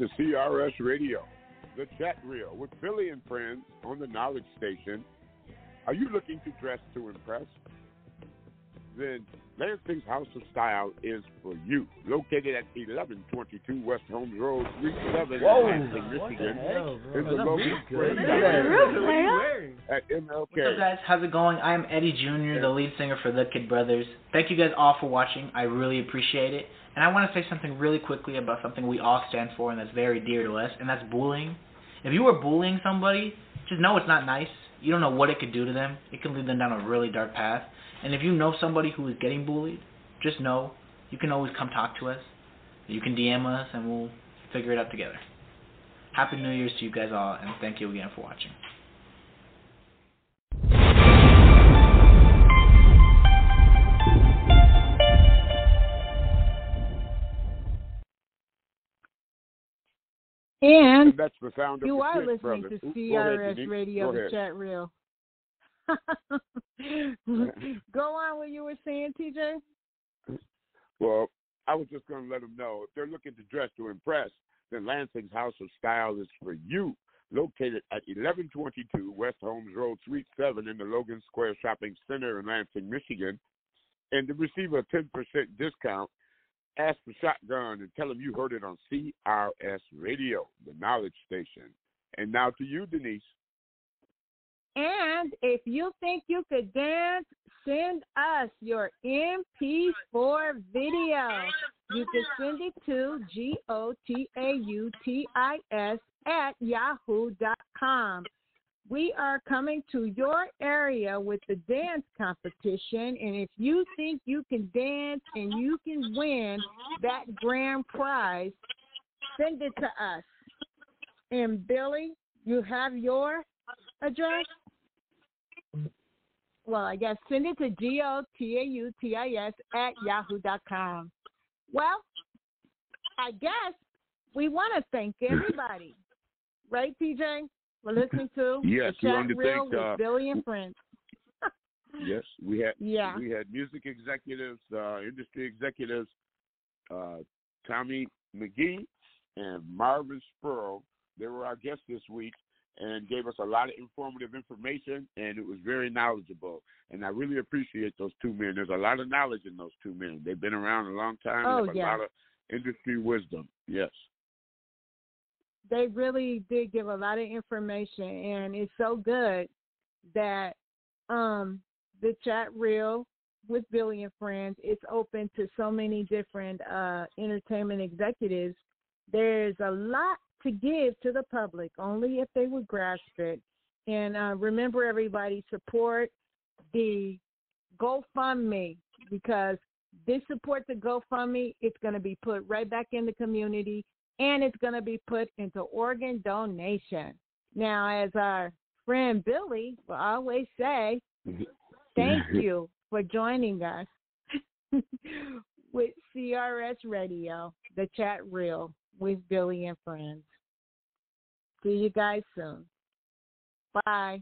to 0.03 0.21
CRS 0.21 0.73
Radio, 0.79 1.23
the 1.77 1.85
chat 1.97 2.17
reel 2.25 2.55
with 2.55 2.69
Billie 2.81 3.09
and 3.09 3.21
friends 3.27 3.61
on 3.85 3.99
the 3.99 4.07
Knowledge 4.07 4.43
Station. 4.57 5.03
Are 5.87 5.93
you 5.93 6.09
looking 6.09 6.41
to 6.45 6.51
dress 6.61 6.79
to 6.93 7.09
impress? 7.09 7.43
Then 8.97 9.25
Lansing's 9.57 10.03
House 10.07 10.27
of 10.35 10.41
Style 10.51 10.91
is 11.03 11.23
for 11.41 11.53
you. 11.65 11.87
Located 12.05 12.53
at 12.55 12.63
1122 12.75 13.81
West 13.85 14.03
Holmes 14.11 14.37
Road, 14.39 14.67
Suite 14.81 14.93
7 15.15 15.39
Whoa. 15.41 15.67
in 15.71 15.79
Lansing, 15.93 16.03
What 16.03 16.11
the 16.11 16.29
Michigan. 16.29 16.57
heck? 16.57 16.75
Is 16.75 17.01
the 17.13 17.21
That's 17.23 17.47
Logan 17.47 17.57
good. 17.57 17.81
Shopping 17.83 17.97
Really? 17.97 18.15
Center 18.17 18.69
What 18.69 19.09
are 19.09 19.21
you 19.21 19.27
wearing? 19.37 19.75
At 19.89 20.09
MLK. 20.09 20.27
What's 20.29 20.51
up, 20.51 20.77
guys? 20.77 20.97
How's 21.07 21.23
it 21.23 21.31
going? 21.31 21.57
I'm 21.57 21.85
Eddie 21.89 22.11
Jr., 22.13 22.59
the 22.61 22.69
lead 22.69 22.91
singer 22.97 23.17
for 23.23 23.31
The 23.31 23.45
Kid 23.53 23.67
Brothers. 23.69 24.05
Thank 24.31 24.51
you 24.51 24.57
guys 24.57 24.71
all 24.77 24.97
for 24.99 25.09
watching. 25.09 25.49
I 25.55 25.63
really 25.63 26.01
appreciate 26.01 26.53
it. 26.53 26.65
And 26.95 27.03
I 27.03 27.11
want 27.11 27.31
to 27.31 27.39
say 27.39 27.45
something 27.49 27.77
really 27.79 27.99
quickly 27.99 28.37
about 28.37 28.59
something 28.61 28.87
we 28.87 28.99
all 28.99 29.23
stand 29.29 29.51
for 29.57 29.71
and 29.71 29.79
that's 29.79 29.93
very 29.95 30.19
dear 30.19 30.43
to 30.43 30.57
us, 30.57 30.71
and 30.79 30.87
that's 30.87 31.03
bullying. 31.09 31.55
If 32.03 32.13
you 32.13 32.27
are 32.27 32.33
bullying 32.33 32.79
somebody, 32.83 33.33
just 33.69 33.81
know 33.81 33.97
it's 33.97 34.07
not 34.07 34.25
nice. 34.25 34.47
You 34.81 34.91
don't 34.91 35.01
know 35.01 35.09
what 35.09 35.29
it 35.29 35.39
could 35.39 35.53
do 35.53 35.65
to 35.65 35.73
them. 35.73 35.97
It 36.11 36.21
can 36.21 36.35
lead 36.35 36.47
them 36.47 36.59
down 36.59 36.73
a 36.73 36.87
really 36.87 37.09
dark 37.09 37.33
path. 37.33 37.63
And 38.03 38.13
if 38.13 38.21
you 38.21 38.33
know 38.33 38.53
somebody 38.59 38.91
who 38.91 39.07
is 39.07 39.15
getting 39.21 39.45
bullied, 39.45 39.79
just 40.21 40.41
know 40.41 40.71
you 41.09 41.17
can 41.17 41.31
always 41.31 41.53
come 41.57 41.69
talk 41.69 41.97
to 41.99 42.09
us. 42.09 42.19
You 42.87 42.99
can 42.99 43.15
DM 43.15 43.45
us, 43.45 43.67
and 43.73 43.89
we'll 43.89 44.09
figure 44.51 44.73
it 44.73 44.77
out 44.77 44.91
together. 44.91 45.17
Happy 46.11 46.35
New 46.35 46.51
Year's 46.51 46.73
to 46.79 46.85
you 46.85 46.91
guys 46.91 47.11
all, 47.13 47.37
and 47.41 47.49
thank 47.61 47.79
you 47.79 47.89
again 47.89 48.11
for 48.13 48.21
watching. 48.21 48.51
And 60.63 61.13
that's 61.17 61.35
the 61.41 61.51
sound 61.57 61.83
of 61.83 61.87
you 61.87 61.97
the 61.97 62.03
are 62.03 62.25
listening 62.25 62.63
to 62.63 62.69
go 62.69 62.77
ahead, 62.87 63.57
CRS 63.57 63.69
Radio, 63.69 64.13
the 64.13 64.29
chat 64.31 64.55
reel. 64.55 64.89
Go 67.91 67.99
on 67.99 68.37
what 68.37 68.49
you 68.49 68.63
were 68.63 68.77
saying, 68.85 69.13
TJ. 69.19 69.55
Well, 71.01 71.27
I 71.67 71.75
was 71.75 71.87
just 71.91 72.07
going 72.07 72.23
to 72.25 72.31
let 72.31 72.39
them 72.39 72.55
know 72.57 72.83
if 72.83 72.89
they're 72.95 73.07
looking 73.07 73.35
to 73.35 73.41
dress 73.51 73.69
to 73.75 73.89
impress, 73.89 74.29
then 74.71 74.85
Lansing's 74.85 75.33
House 75.33 75.53
of 75.61 75.67
Style 75.77 76.17
is 76.21 76.29
for 76.41 76.53
you. 76.53 76.95
Located 77.31 77.81
at 77.91 78.07
1122 78.07 79.11
West 79.11 79.35
Holmes 79.41 79.75
Road, 79.75 79.97
Suite 80.05 80.27
7 80.39 80.69
in 80.69 80.77
the 80.77 80.85
Logan 80.85 81.21
Square 81.27 81.55
Shopping 81.61 81.93
Center 82.07 82.39
in 82.39 82.45
Lansing, 82.45 82.89
Michigan. 82.89 83.37
And 84.13 84.29
to 84.29 84.33
receive 84.35 84.71
a 84.73 84.83
10% 84.95 85.09
discount, 85.57 86.09
ask 86.77 86.97
for 87.05 87.13
Shotgun 87.21 87.81
and 87.81 87.89
tell 87.95 88.07
them 88.07 88.19
you 88.19 88.33
heard 88.33 88.53
it 88.53 88.63
on 88.63 88.77
CRS 88.91 89.79
Radio, 89.95 90.47
the 90.65 90.73
knowledge 90.79 91.13
station. 91.25 91.69
And 92.17 92.31
now 92.31 92.51
to 92.51 92.63
you, 92.63 92.85
Denise. 92.85 93.21
And 94.75 95.33
if 95.41 95.61
you 95.65 95.91
think 95.99 96.23
you 96.27 96.43
could 96.51 96.73
dance, 96.73 97.25
send 97.65 98.03
us 98.17 98.49
your 98.59 98.89
MP4 99.05 100.63
video. 100.73 101.29
You 101.91 102.05
can 102.11 102.23
send 102.39 102.61
it 102.61 102.73
to 102.87 103.19
G 103.31 103.57
O 103.69 103.93
T 104.07 104.27
A 104.35 104.53
U 104.65 104.91
T 105.05 105.27
I 105.35 105.57
S 105.71 105.99
at 106.25 106.55
yahoo.com. 106.59 108.23
We 108.89 109.13
are 109.17 109.41
coming 109.47 109.81
to 109.91 110.05
your 110.05 110.47
area 110.61 111.19
with 111.19 111.39
the 111.47 111.55
dance 111.55 112.03
competition, 112.17 113.17
and 113.19 113.35
if 113.35 113.49
you 113.57 113.85
think 113.95 114.21
you 114.25 114.43
can 114.49 114.69
dance 114.73 115.21
and 115.35 115.53
you 115.53 115.79
can 115.83 116.13
win 116.15 116.59
that 117.01 117.23
grand 117.35 117.87
prize, 117.87 118.51
send 119.39 119.61
it 119.61 119.73
to 119.79 119.85
us. 119.85 120.23
And 121.31 121.65
Billie, 121.65 122.11
you 122.45 122.61
have 122.61 122.95
your 122.97 123.43
address? 124.01 124.45
Well, 126.65 126.83
I 126.83 126.95
guess 126.95 127.17
send 127.29 127.45
it 127.45 127.57
to 127.57 127.69
G 127.71 128.01
O 128.03 128.23
T 128.37 128.57
A 128.57 128.63
U 128.63 128.91
T 129.01 129.15
I 129.15 129.47
S 129.47 129.53
at 129.73 129.93
yahoo.com. 130.05 131.11
Well, 131.71 132.03
I 133.17 133.31
guess 133.31 133.73
we 134.35 134.47
want 134.47 134.73
to 134.77 134.83
thank 134.91 135.15
everybody. 135.21 135.95
right, 136.69 136.95
TJ? 137.01 137.47
We're 137.83 137.93
listening 137.93 138.29
to 138.35 138.61
Yes, 138.63 138.93
the 139.01 139.09
we 139.09 139.35
chat 139.35 139.55
thank, 139.55 139.71
with 139.71 139.79
uh, 139.79 139.95
Billie 139.97 140.29
and 140.29 140.43
friends. 140.43 140.75
Yes, 142.03 142.23
we 142.43 142.57
had 142.57 142.73
Yeah. 142.79 143.15
we 143.15 143.29
had 143.29 143.51
music 143.53 143.83
executives, 143.85 144.59
uh, 144.75 145.01
industry 145.01 145.45
executives, 145.45 146.09
uh, 146.89 147.17
Tommy 147.67 148.07
McGee 148.35 148.87
and 149.37 149.63
Marvin 149.69 150.19
Spurl. 150.31 150.81
They 151.19 151.27
were 151.27 151.45
our 151.45 151.55
guests 151.55 151.83
this 151.87 152.01
week 152.09 152.33
and 152.79 153.07
gave 153.07 153.27
us 153.27 153.35
a 153.39 153.45
lot 153.45 153.69
of 153.69 153.75
informative 153.77 154.33
information, 154.33 155.07
and 155.17 155.37
it 155.37 155.45
was 155.45 155.59
very 155.63 155.91
knowledgeable. 155.91 156.63
And 156.89 157.05
I 157.05 157.09
really 157.09 157.37
appreciate 157.37 157.93
those 157.99 158.11
two 158.21 158.33
men. 158.33 158.53
There's 158.55 158.69
a 158.69 158.75
lot 158.75 158.99
of 158.99 159.07
knowledge 159.07 159.43
in 159.45 159.55
those 159.55 159.71
two 159.83 159.93
men. 159.93 160.21
They've 160.25 160.39
been 160.39 160.55
around 160.55 160.87
a 160.87 160.97
long 160.97 161.17
time. 161.17 161.45
Oh, 161.45 161.57
and 161.59 161.67
have 161.67 161.75
a 161.75 161.77
yeah. 161.77 161.85
lot 161.85 161.99
of 162.01 162.09
industry 162.51 162.97
wisdom. 162.97 163.47
Yes. 163.67 163.91
They 165.73 165.87
really 165.87 166.43
did 166.51 166.71
give 166.71 166.87
a 166.87 166.95
lot 166.95 167.17
of 167.17 167.27
information 167.27 168.03
and 168.03 168.55
it's 168.55 168.71
so 168.77 168.95
good 168.95 169.49
that 170.13 170.53
um 171.09 171.61
the 171.99 172.15
chat 172.23 172.55
reel 172.55 173.07
with 173.47 173.63
Billie 173.71 174.03
and 174.03 174.11
Friends 174.19 174.55
is 174.63 174.77
open 174.91 175.31
to 175.35 175.47
so 175.57 175.71
many 175.71 176.03
different 176.03 176.61
uh 176.71 177.05
entertainment 177.17 177.81
executives. 177.81 178.55
There's 179.11 179.55
a 179.61 179.71
lot 179.71 180.17
to 180.43 180.51
give 180.51 180.99
to 180.99 181.11
the 181.11 181.23
public, 181.31 181.71
only 181.79 182.19
if 182.19 182.27
they 182.35 182.45
would 182.45 182.67
grasp 182.67 183.01
it. 183.17 183.41
And 183.87 184.15
uh 184.15 184.35
remember 184.37 184.85
everybody 184.85 185.43
support 185.49 186.11
the 186.71 187.17
GoFundMe 187.79 188.77
because 189.09 189.57
this 190.05 190.21
support 190.27 190.65
the 190.67 190.75
GoFundMe, 190.75 191.55
it's 191.61 191.77
going 191.81 191.95
to 191.95 191.99
be 191.99 192.15
put 192.21 192.45
right 192.47 192.69
back 192.69 192.89
in 192.91 193.07
the 193.07 193.13
community 193.13 193.83
and 194.19 194.43
it's 194.43 194.57
going 194.57 194.73
to 194.73 194.81
be 194.81 194.99
put 195.07 195.29
into 195.37 195.61
organ 195.61 196.21
donation. 196.23 197.13
Now, 197.55 198.03
as 198.03 198.11
our 198.15 198.51
friend 198.85 199.23
Billie 199.23 199.75
will 199.87 199.95
always 199.95 200.47
say, 200.57 200.99
mm-hmm. 201.27 201.43
thank 201.95 202.23
you 202.33 202.69
for 202.89 203.03
joining 203.03 203.63
us 203.63 203.87
with 205.71 205.91
CRS 206.15 206.77
Radio, 206.85 207.53
the 207.75 207.89
chat 207.95 208.19
reel 208.31 208.71
with 208.99 209.17
Billie 209.29 209.65
and 209.65 209.77
friends. 209.83 210.23
See 211.63 211.69
you 211.71 211.89
guys 211.89 212.23
soon. 212.35 212.65
Bye. 213.85 214.21